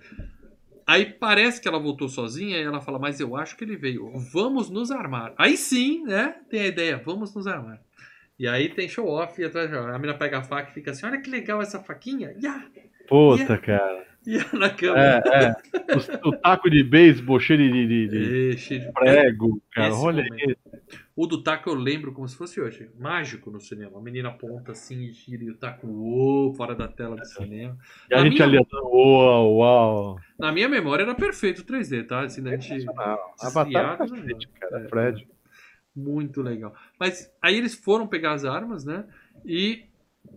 Aí 0.85 1.07
parece 1.07 1.61
que 1.61 1.69
ela 1.69 1.79
voltou 1.79 2.09
sozinha 2.09 2.59
e 2.59 2.63
ela 2.65 2.81
fala, 2.81 2.99
mas 2.99 3.21
eu 3.21 3.37
acho 3.37 3.57
que 3.57 3.63
ele 3.63 3.77
veio. 3.77 4.13
Vamos 4.33 4.69
nos 4.69 4.91
armar. 4.91 5.33
Aí 5.39 5.57
sim, 5.57 6.03
né? 6.03 6.35
Tem 6.51 6.63
a 6.63 6.67
ideia, 6.67 7.01
vamos 7.03 7.33
nos 7.33 7.47
armar. 7.47 7.81
E 8.43 8.49
aí 8.49 8.69
tem 8.69 8.89
show 8.89 9.07
off 9.07 9.41
e 9.41 9.45
atrás 9.45 9.73
a 9.73 9.97
menina 10.01 10.19
pega 10.19 10.39
a 10.39 10.43
faca 10.43 10.69
e 10.69 10.75
fica 10.75 10.91
assim, 10.91 11.07
olha 11.07 11.21
que 11.21 11.31
legal 11.31 11.63
essa 11.63 11.79
faquinha. 11.79 12.35
Ya! 12.43 12.67
Puta, 13.09 13.57
cara. 13.57 14.05
Ya 14.27 14.45
na 14.53 14.69
cama. 14.69 14.99
É, 14.99 15.23
é. 15.45 15.55
O, 16.25 16.29
o 16.31 16.37
taco 16.37 16.69
de 16.69 16.83
beisebol 16.83 17.39
cheio 17.39 17.59
de, 17.59 17.87
de, 17.87 18.09
de 18.09 18.51
Ixi, 18.55 18.91
prego, 18.93 19.63
cara. 19.71 19.91
Esse 19.91 20.05
Olha 20.05 20.25
aí. 20.25 20.57
O 21.15 21.25
do 21.25 21.41
taco 21.41 21.71
eu 21.71 21.75
lembro 21.75 22.13
como 22.13 22.27
se 22.27 22.37
fosse 22.37 22.61
hoje. 22.61 22.91
Mágico 22.99 23.49
no 23.49 23.61
cinema. 23.61 23.97
A 23.97 24.03
menina 24.03 24.31
aponta 24.31 24.73
assim 24.73 25.03
e 25.03 25.13
gira 25.13 25.45
e 25.45 25.51
o 25.51 25.57
taco 25.57 25.87
uou, 25.87 26.53
fora 26.55 26.75
da 26.75 26.89
tela 26.89 27.15
do 27.15 27.25
cinema. 27.25 27.79
E 28.11 28.15
a 28.15 28.19
Na 28.19 28.25
gente 28.25 28.45
minha- 28.45 28.45
ali, 28.61 28.67
uau, 28.73 29.57
uau. 29.57 30.21
Na 30.37 30.51
minha 30.51 30.69
memória 30.69 31.05
era 31.05 31.15
perfeito 31.15 31.61
o 31.61 31.65
3D, 31.65 32.09
tá? 32.09 32.23
Assim, 32.23 32.45
a 32.49 32.57
gente... 32.57 32.85
Avatar 33.41 34.01
é 34.01 34.17
né? 34.17 34.35
cara. 34.59 34.85
É, 34.85 34.89
Fred. 34.89 35.29
Muito 35.95 36.41
legal. 36.41 36.75
Mas 37.03 37.29
aí 37.43 37.57
eles 37.57 37.75
foram 37.75 38.07
pegar 38.07 38.33
as 38.33 38.45
armas, 38.45 38.85
né? 38.85 39.05
E 39.45 39.87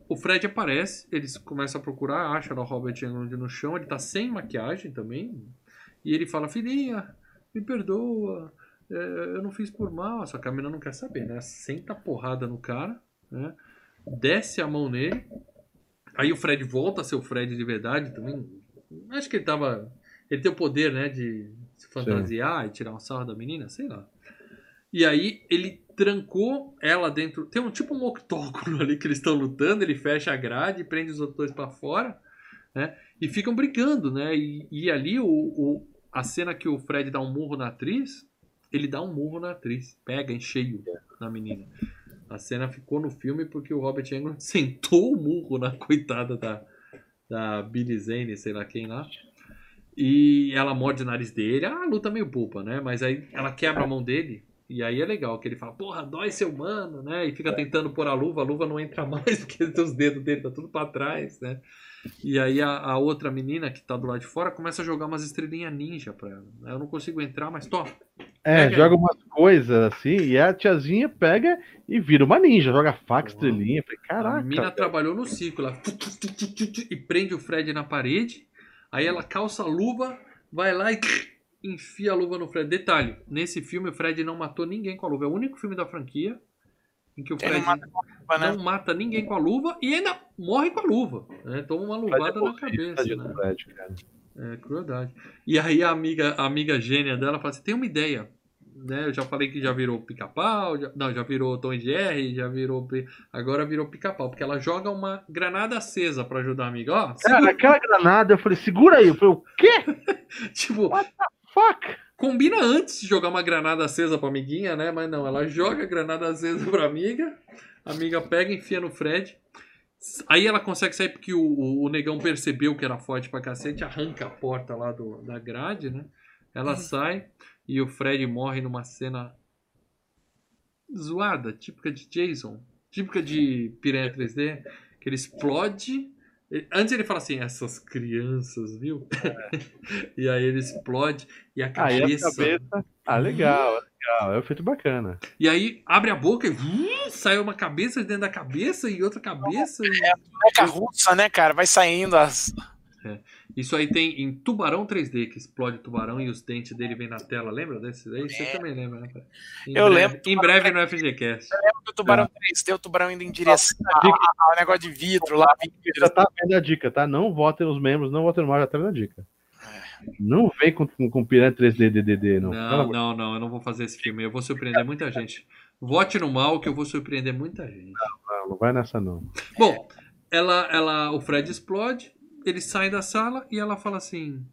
o 0.10 0.16
Fred 0.16 0.48
aparece, 0.48 1.08
eles 1.12 1.38
começam 1.38 1.80
a 1.80 1.84
procurar, 1.84 2.32
acham 2.32 2.58
o 2.58 2.64
Robert 2.64 2.96
Englund 3.04 3.38
no 3.38 3.48
chão, 3.48 3.78
ele 3.78 3.86
tá 3.86 4.00
sem 4.00 4.32
maquiagem 4.32 4.92
também. 4.92 5.46
E 6.04 6.12
ele 6.12 6.26
fala, 6.26 6.50
filhinha, 6.50 7.16
me 7.54 7.62
perdoa, 7.62 8.52
é, 8.90 8.96
eu 8.96 9.44
não 9.44 9.52
fiz 9.52 9.70
por 9.70 9.92
mal. 9.92 10.26
Só 10.26 10.40
que 10.40 10.48
a 10.48 10.52
menina 10.52 10.72
não 10.72 10.80
quer 10.80 10.96
saber, 10.96 11.28
né? 11.28 11.40
Senta 11.40 11.94
a 11.94 11.96
porrada 11.96 12.48
no 12.48 12.58
cara, 12.58 13.00
né? 13.30 13.54
Desce 14.04 14.60
a 14.60 14.68
mão 14.68 14.90
nele. 14.90 15.24
Aí 16.16 16.34
o 16.34 16.36
Fred 16.36 16.64
volta 16.64 17.02
a 17.02 17.04
ser 17.04 17.14
o 17.14 17.22
Fred 17.22 17.56
de 17.56 17.64
verdade 17.64 18.12
também. 18.16 18.44
Acho 19.12 19.30
que 19.30 19.36
ele 19.36 19.46
tava. 19.46 19.94
Ele 20.32 20.42
tem 20.42 20.52
o 20.52 20.56
poder, 20.56 20.92
né? 20.92 21.10
De 21.10 21.48
se 21.78 21.88
fantasiar 21.90 22.66
e 22.66 22.72
tirar 22.72 22.92
um 22.92 23.00
sarro 23.00 23.24
da 23.24 23.36
menina, 23.36 23.70
sei 23.70 23.88
lá. 23.88 24.10
E 24.92 25.06
aí 25.06 25.46
ele 25.48 25.85
trancou 25.96 26.76
ela 26.82 27.10
dentro. 27.10 27.46
Tem 27.46 27.62
um 27.62 27.72
tipo 27.72 27.96
um 27.96 28.04
octógono 28.06 28.80
ali 28.82 28.98
que 28.98 29.08
eles 29.08 29.18
estão 29.18 29.34
lutando. 29.34 29.84
Ele 29.84 29.96
fecha 29.96 30.32
a 30.34 30.38
grade, 30.38 30.84
prende 30.84 31.12
os 31.12 31.20
outros 31.20 31.38
dois 31.38 31.52
pra 31.52 31.68
fora, 31.70 32.18
né? 32.74 32.96
E 33.22 33.28
ficam 33.28 33.56
brigando, 33.56 34.12
né? 34.12 34.36
E, 34.36 34.68
e 34.72 34.92
ali 34.92 35.20
o, 35.20 35.26
o- 35.28 35.88
a 36.12 36.24
cena 36.24 36.54
que 36.54 36.68
o 36.68 36.78
Fred 36.80 37.10
dá 37.12 37.20
um 37.20 37.32
murro 37.32 37.58
na 37.58 37.68
atriz, 37.68 38.26
ele 38.72 38.88
dá 38.88 39.02
um 39.02 39.14
murro 39.14 39.40
na 39.40 39.52
atriz, 39.52 39.98
pega 40.06 40.32
em 40.34 40.40
cheio 40.40 40.84
na 41.20 41.30
menina. 41.30 41.66
A 42.30 42.38
cena 42.38 42.68
ficou 42.70 43.00
no 43.00 43.10
filme 43.10 43.46
porque 43.46 43.74
o 43.74 43.80
Robert 43.80 44.08
Englund 44.12 44.42
sentou 44.44 45.14
o 45.14 45.22
murro 45.22 45.58
na 45.58 45.72
coitada 45.72 46.36
da, 46.38 46.62
da 47.30 47.62
Billy 47.62 47.98
Zane, 48.00 48.36
sei 48.38 48.54
lá 48.54 48.64
quem 48.66 48.88
lá. 48.88 49.08
E 49.98 50.52
ela 50.54 50.74
morde 50.74 51.04
o 51.04 51.06
nariz 51.06 51.32
dele. 51.32 51.66
Ah, 51.66 51.84
a 51.84 51.86
luta 51.86 52.10
meio 52.10 52.26
boba, 52.26 52.64
né? 52.64 52.82
Mas 52.82 53.02
aí 53.02 53.28
ela 53.32 53.52
quebra 53.52 53.84
a 53.84 53.88
mão 53.88 54.04
dele. 54.04 54.44
E 54.68 54.82
aí 54.82 55.00
é 55.00 55.06
legal, 55.06 55.40
que 55.40 55.48
ele 55.48 55.56
fala, 55.56 55.74
porra, 55.74 56.02
dói 56.02 56.32
seu 56.32 56.52
mano, 56.52 57.04
né? 57.04 57.28
E 57.28 57.36
fica 57.36 57.54
tentando 57.54 57.92
pôr 57.92 58.08
a 58.08 58.14
luva, 58.14 58.42
a 58.42 58.44
luva 58.44 58.66
não 58.66 58.80
entra 58.80 59.06
mais, 59.08 59.46
porque 59.46 59.64
os 59.64 59.94
dedos 59.94 60.24
dele 60.24 60.42
tá 60.42 60.50
tudo 60.50 60.68
pra 60.68 60.86
trás, 60.88 61.40
né? 61.40 61.62
E 62.24 62.40
aí 62.40 62.62
a, 62.62 62.70
a 62.70 62.98
outra 62.98 63.32
menina 63.32 63.72
que 63.72 63.82
tá 63.82 63.98
do 63.98 64.08
lado 64.08 64.20
de 64.20 64.26
fora 64.28 64.52
começa 64.52 64.82
a 64.82 64.86
jogar 64.86 65.06
umas 65.06 65.24
estrelinhas 65.24 65.74
ninja 65.74 66.14
pra 66.14 66.30
ela. 66.30 66.46
Eu 66.66 66.80
não 66.80 66.88
consigo 66.88 67.22
entrar, 67.22 67.50
mas 67.50 67.68
toma. 67.68 67.90
É, 68.44 68.72
joga 68.72 68.96
umas 68.96 69.18
coisas 69.24 69.92
assim, 69.92 70.18
e 70.18 70.38
a 70.38 70.54
tiazinha 70.54 71.10
pega 71.10 71.60
e 71.88 72.00
vira 72.00 72.24
uma 72.24 72.38
ninja, 72.38 72.72
joga 72.72 72.94
faca, 72.94 73.30
Uau. 73.30 73.36
estrelinha. 73.36 73.84
Falei, 73.84 74.00
Caraca. 74.08 74.38
a 74.38 74.44
mina 74.44 74.72
trabalhou 74.72 75.16
no 75.16 75.26
ciclo, 75.26 75.66
ela 75.66 75.82
e 76.90 76.96
prende 76.96 77.34
o 77.34 77.40
Fred 77.40 77.72
na 77.74 77.84
parede. 77.84 78.48
Aí 78.92 79.06
ela 79.06 79.24
calça 79.24 79.64
a 79.64 79.68
luva, 79.68 80.18
vai 80.52 80.74
lá 80.74 80.92
e 80.92 80.98
enfia 81.66 82.12
a 82.12 82.16
luva 82.16 82.38
no 82.38 82.48
Fred. 82.48 82.70
Detalhe, 82.70 83.16
nesse 83.28 83.62
filme 83.62 83.90
o 83.90 83.94
Fred 83.94 84.24
não 84.24 84.36
matou 84.38 84.66
ninguém 84.66 84.96
com 84.98 85.06
a 85.06 85.10
luva. 85.10 85.26
É 85.26 85.28
o 85.28 85.34
único 85.34 85.58
filme 85.58 85.76
da 85.76 85.86
franquia 85.86 86.40
em 87.18 87.24
que 87.24 87.34
o 87.34 87.38
Fred 87.40 87.60
não 87.60 87.66
mata 87.66 87.86
luva, 87.88 88.38
né? 88.38 88.52
não 88.58 88.64
mata 88.64 88.94
ninguém 88.94 89.26
com 89.26 89.34
a 89.34 89.38
luva 89.38 89.78
e 89.82 89.94
ainda 89.94 90.20
morre 90.38 90.70
com 90.72 90.80
a 90.82 90.84
luva. 90.84 91.26
Né? 91.46 91.62
Toma 91.64 91.84
uma 91.84 92.00
Fred 92.00 92.12
é 92.14 92.18
luvada 92.18 92.40
na 92.40 92.46
horrível, 92.46 92.70
cabeça. 92.70 92.96
tadinho 92.96 93.18
Né? 93.24 93.34
Fred, 93.34 93.66
cara. 93.74 93.96
É 94.38 94.58
crueldade. 94.58 95.14
E 95.48 95.58
aí 95.58 95.82
a 95.82 95.90
amiga, 95.92 96.36
a 96.38 96.46
amiga 96.46 96.80
gênia 96.82 97.16
dela 97.16 97.38
fala 97.40 97.50
assim: 97.52 97.64
tem 97.64 97.74
uma 97.74 97.86
ideia. 97.86 98.30
né? 98.76 99.06
Eu 99.06 99.14
já 99.14 99.22
falei 99.22 99.50
que 99.50 99.62
já 99.62 99.72
virou 99.72 100.02
pica-pau, 100.02 100.78
já- 100.78 100.92
não, 100.94 101.14
já 101.14 101.24
virou 101.24 101.58
Tom 101.58 101.72
e 101.72 101.80
Jerry, 101.80 102.36
já 102.36 102.50
virou. 102.50 102.86
Agora 103.32 103.66
virou 103.66 103.88
pica-pau, 103.88 104.30
porque 104.30 104.44
ela 104.44 104.60
joga 104.60 104.92
uma 104.92 105.24
granada 105.30 105.78
acesa 105.78 106.26
pra 106.26 106.40
ajudar 106.40 106.66
a 106.66 106.68
amiga. 106.68 106.92
Ó, 106.94 107.14
Cara, 107.24 107.50
aquela 107.52 107.80
granada, 107.80 108.34
eu 108.34 108.38
falei, 108.38 108.58
segura 108.58 108.98
aí. 108.98 109.08
Eu 109.08 109.16
falei, 109.16 109.34
o 109.36 109.44
quê? 109.58 109.86
tipo, 110.54 110.90
Fuck! 111.56 112.06
combina 112.18 112.62
antes 112.62 113.02
de 113.02 113.08
jogar 113.08 113.30
uma 113.30 113.42
granada 113.42 113.86
acesa 113.86 114.18
pra 114.18 114.30
amiguinha, 114.30 114.76
né? 114.76 114.92
Mas 114.92 115.10
não, 115.10 115.28
ela 115.28 115.48
joga 115.48 115.84
a 115.84 115.88
granada 115.88 116.28
acesa 116.28 116.70
pra 116.70 116.86
amiga, 116.86 117.38
a 117.84 117.92
amiga 117.92 118.22
pega, 118.22 118.54
enfia 118.54 118.80
no 118.80 118.90
Fred. 118.90 119.38
Aí 120.28 120.46
ela 120.46 120.60
consegue 120.60 120.96
sair 120.96 121.10
porque 121.10 121.34
o, 121.34 121.42
o, 121.42 121.86
o 121.86 121.90
negão 121.90 122.20
percebeu 122.20 122.76
que 122.76 122.86
era 122.86 122.98
forte 122.98 123.30
pra 123.30 123.42
cacete, 123.42 123.84
arranca 123.84 124.26
a 124.26 124.30
porta 124.30 124.76
lá 124.76 124.92
do, 124.92 125.22
da 125.24 125.40
grade, 125.40 125.90
né? 125.90 126.06
Ela 126.54 126.76
sai 126.76 127.26
e 127.68 127.82
o 127.82 127.88
Fred 127.88 128.26
morre 128.28 128.62
numa 128.62 128.84
cena 128.84 129.36
zoada, 130.96 131.52
típica 131.52 131.92
de 131.92 132.08
Jason, 132.08 132.64
típica 132.92 133.22
de 133.22 133.74
Piranha 133.82 134.14
3D, 134.14 134.64
que 135.02 135.10
ele 135.10 135.16
explode. 135.16 136.12
Antes 136.72 136.94
ele 136.94 137.04
fala 137.04 137.18
assim, 137.18 137.40
essas 137.40 137.80
crianças, 137.80 138.78
viu? 138.80 139.08
e 140.18 140.30
aí 140.30 140.44
ele 140.44 140.60
explode 140.60 141.28
e 141.56 141.64
a 141.64 141.66
Aí 141.76 141.98
a 141.98 142.02
cabeça. 142.02 142.30
cabeça. 142.36 142.86
Ah, 143.06 143.18
legal, 143.18 143.74
legal. 143.74 144.34
É 144.34 144.36
um 144.36 144.40
efeito 144.40 144.62
bacana. 144.62 145.20
E 145.40 145.50
aí 145.50 145.82
abre 145.86 146.12
a 146.12 146.16
boca 146.16 146.48
e 146.48 146.52
uh, 146.52 147.10
sai 147.10 147.40
uma 147.40 147.54
cabeça 147.56 148.02
de 148.02 148.08
dentro 148.08 148.22
da 148.22 148.30
cabeça 148.30 148.90
e 148.90 149.02
outra 149.02 149.20
cabeça. 149.20 149.84
e- 149.86 149.90
Boneca 150.32 150.66
russa, 150.66 151.16
né, 151.16 151.30
cara? 151.30 151.54
Vai 151.54 151.66
saindo 151.66 152.16
as. 152.16 152.54
Isso 153.56 153.76
aí 153.76 153.88
tem 153.88 154.22
em 154.22 154.34
Tubarão 154.34 154.86
3D, 154.86 155.30
que 155.30 155.38
explode 155.38 155.78
o 155.78 155.80
tubarão 155.80 156.20
e 156.20 156.28
os 156.28 156.42
dentes 156.42 156.76
dele 156.76 156.94
vêm 156.96 157.08
na 157.08 157.18
tela. 157.18 157.50
Lembra 157.52 157.80
desse 157.80 158.10
daí? 158.10 158.30
Você 158.30 158.44
É. 158.44 158.52
também 158.58 158.74
lembra, 158.74 159.00
né? 159.00 159.10
Em 159.68 159.74
Eu 159.76 159.90
breve- 159.90 159.96
lembro. 159.96 160.22
Em 160.26 160.36
breve 160.38 160.72
no 160.72 160.80
FGCast. 160.88 161.50
O 161.88 161.94
tubarão 161.94 162.28
3D, 162.28 162.74
o 162.74 162.80
tubarão 162.80 163.10
indo 163.12 163.24
em 163.24 163.32
direção 163.32 163.78
ao 164.40 164.56
negócio 164.58 164.82
de 164.82 164.92
vidro 164.92 165.38
lá. 165.38 165.48
Já 165.98 166.10
tá 166.10 166.28
vendo 166.42 166.54
a 166.56 166.60
dica, 166.60 166.92
tá? 166.92 167.08
Não 167.08 167.34
votem 167.34 167.66
nos 167.66 167.82
membros, 167.82 168.12
não 168.12 168.24
votem 168.24 168.44
no 168.44 168.50
mal, 168.50 168.60
já 168.60 168.68
tá 168.68 168.78
vendo 168.78 168.90
a 168.90 168.94
dica. 168.94 169.26
Não 170.20 170.52
vem 170.62 170.72
com, 170.74 170.86
com, 170.86 171.10
com 171.10 171.26
Piranha 171.26 171.52
3D 171.52 171.90
DDD, 171.90 172.40
não. 172.40 172.52
Não, 172.52 172.88
não, 172.92 173.16
não, 173.18 173.34
eu 173.36 173.40
não 173.40 173.50
vou 173.50 173.62
fazer 173.62 173.86
esse 173.86 173.98
filme. 173.98 174.24
Eu 174.24 174.30
vou 174.32 174.42
surpreender 174.42 174.84
muita 174.86 175.12
gente. 175.12 175.48
Vote 175.82 176.20
no 176.20 176.32
mal 176.32 176.60
que 176.60 176.68
eu 176.70 176.76
vou 176.76 176.86
surpreender 176.86 177.34
muita 177.34 177.66
gente. 177.68 177.92
não, 178.30 178.50
não 178.50 178.58
vai 178.58 178.72
nessa, 178.72 179.00
não. 179.00 179.24
Bom, 179.58 179.88
ela, 180.30 180.68
ela, 180.72 181.12
o 181.12 181.20
Fred 181.22 181.50
explode, 181.50 182.12
ele 182.46 182.62
sai 182.62 182.90
da 182.90 183.02
sala 183.02 183.46
e 183.52 183.60
ela 183.60 183.76
fala 183.78 183.98
assim: 183.98 184.46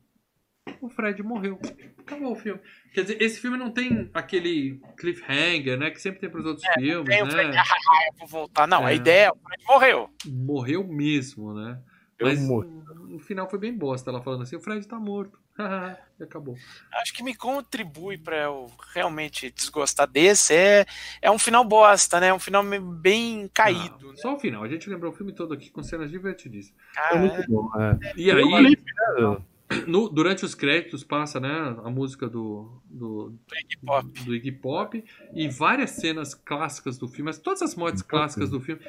o 0.81 0.89
Fred 0.89 1.23
morreu. 1.23 1.59
Acabou 1.99 2.33
o 2.33 2.37
filme. 2.37 2.61
Quer 2.93 3.03
dizer, 3.03 3.23
esse 3.23 3.41
filme 3.41 3.57
não 3.57 3.71
tem 3.71 4.11
aquele 4.13 4.81
cliffhanger, 4.99 5.79
né? 5.79 5.91
Que 5.91 6.01
sempre 6.01 6.21
tem 6.21 6.31
pros 6.31 6.45
outros 6.45 6.67
filmes, 6.75 7.09
Tem 7.09 7.23
o 7.23 7.31
Fred, 7.31 7.51
né? 7.51 7.59
ah, 7.59 8.05
eu 8.13 8.19
vou 8.19 8.29
voltar. 8.29 8.67
Não, 8.67 8.85
a 8.85 8.93
É. 8.93 8.97
ideia 8.97 9.27
é 9.27 9.31
o 9.31 9.37
Fred 9.37 9.65
morreu. 9.67 10.11
Morreu 10.27 10.87
mesmo, 10.87 11.55
né? 11.55 11.81
Eu 12.23 12.29
Mas 12.29 12.41
morri. 12.41 12.69
no 13.09 13.19
final 13.19 13.49
foi 13.49 13.59
bem 13.59 13.77
bosta. 13.77 14.11
Ela 14.11 14.23
falando 14.23 14.43
assim: 14.43 14.57
o 14.57 14.61
Fred 14.61 14.87
tá 14.87 14.99
morto. 14.99 15.39
e 16.19 16.23
acabou. 16.23 16.57
Acho 16.95 17.13
que 17.13 17.23
me 17.23 17.35
contribui 17.35 18.17
pra 18.17 18.37
eu 18.45 18.71
realmente 18.95 19.51
desgostar 19.51 20.07
desse. 20.07 20.55
É, 20.55 20.87
é 21.21 21.31
um 21.31 21.39
final 21.39 21.65
bosta, 21.65 22.19
né? 22.21 22.33
Um 22.33 22.39
final 22.39 22.65
bem 22.81 23.51
caído. 23.53 24.09
Ah, 24.09 24.13
né? 24.13 24.17
só 24.17 24.35
o 24.35 24.39
final. 24.39 24.63
A 24.63 24.69
gente 24.69 24.89
lembrou 24.89 25.13
o 25.13 25.15
filme 25.15 25.33
todo 25.33 25.53
aqui 25.53 25.71
com 25.71 25.83
cenas 25.83 26.11
divertidíssimas. 26.11 26.81
É 26.81 26.95
Cara, 26.95 27.19
muito 27.19 27.51
bom. 27.51 27.71
É. 27.81 28.13
E 28.17 28.31
o 28.31 28.37
aí, 28.37 28.67
clipe, 28.67 28.85
né? 28.85 29.37
no- 29.87 30.09
durante 30.09 30.45
os 30.45 30.55
créditos, 30.55 31.05
passa 31.05 31.41
né, 31.41 31.51
a 31.85 31.91
música 31.91 32.29
do, 32.29 32.81
do, 32.87 33.31
do 33.31 33.57
Iggy 33.57 33.79
Pop. 33.85 34.25
do 34.25 34.35
Iggy 34.35 34.53
Pop 34.53 35.05
e 35.35 35.49
várias 35.49 35.91
cenas 35.93 36.35
clássicas 36.35 36.99
do 36.99 37.09
filme, 37.09 37.25
mas 37.25 37.39
todas 37.39 37.63
as 37.63 37.75
mortes 37.75 38.03
clássicas 38.03 38.51
do 38.51 38.61
filme. 38.61 38.83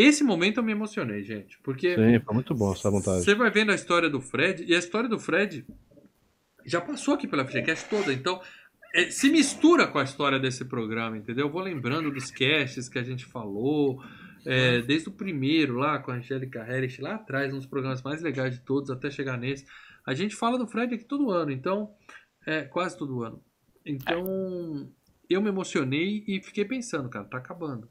Esse 0.00 0.22
momento 0.22 0.58
eu 0.58 0.62
me 0.62 0.70
emocionei, 0.70 1.24
gente, 1.24 1.58
porque 1.60 1.96
Sim, 1.96 2.20
foi 2.20 2.34
muito 2.34 2.54
bom 2.54 2.72
essa 2.72 2.88
vontade. 2.88 3.24
você 3.24 3.34
vai 3.34 3.50
vendo 3.50 3.72
a 3.72 3.74
história 3.74 4.08
do 4.08 4.20
Fred 4.20 4.64
e 4.64 4.72
a 4.72 4.78
história 4.78 5.08
do 5.08 5.18
Fred 5.18 5.66
já 6.64 6.80
passou 6.80 7.14
aqui 7.14 7.26
pela 7.26 7.44
FGCast 7.44 7.88
toda, 7.90 8.12
então 8.12 8.40
é, 8.94 9.10
se 9.10 9.28
mistura 9.28 9.88
com 9.88 9.98
a 9.98 10.04
história 10.04 10.38
desse 10.38 10.64
programa, 10.64 11.18
entendeu? 11.18 11.46
Eu 11.46 11.52
vou 11.52 11.60
lembrando 11.60 12.12
dos 12.12 12.30
casts 12.30 12.88
que 12.88 12.96
a 12.96 13.02
gente 13.02 13.24
falou, 13.24 14.00
é, 14.46 14.80
desde 14.82 15.08
o 15.08 15.12
primeiro 15.12 15.78
lá 15.78 15.98
com 15.98 16.12
a 16.12 16.14
Angélica 16.14 16.62
Harris, 16.62 17.00
lá 17.00 17.16
atrás, 17.16 17.52
um 17.52 17.56
dos 17.56 17.66
programas 17.66 18.00
mais 18.00 18.22
legais 18.22 18.54
de 18.54 18.60
todos, 18.60 18.90
até 18.90 19.10
chegar 19.10 19.36
nesse. 19.36 19.66
A 20.06 20.14
gente 20.14 20.36
fala 20.36 20.56
do 20.56 20.68
Fred 20.68 20.94
aqui 20.94 21.04
todo 21.04 21.32
ano, 21.32 21.50
então, 21.50 21.92
é, 22.46 22.62
quase 22.62 22.96
todo 22.96 23.24
ano. 23.24 23.42
Então, 23.84 24.88
eu 25.28 25.42
me 25.42 25.48
emocionei 25.48 26.22
e 26.28 26.40
fiquei 26.40 26.64
pensando, 26.64 27.08
cara, 27.08 27.24
tá 27.24 27.38
acabando. 27.38 27.90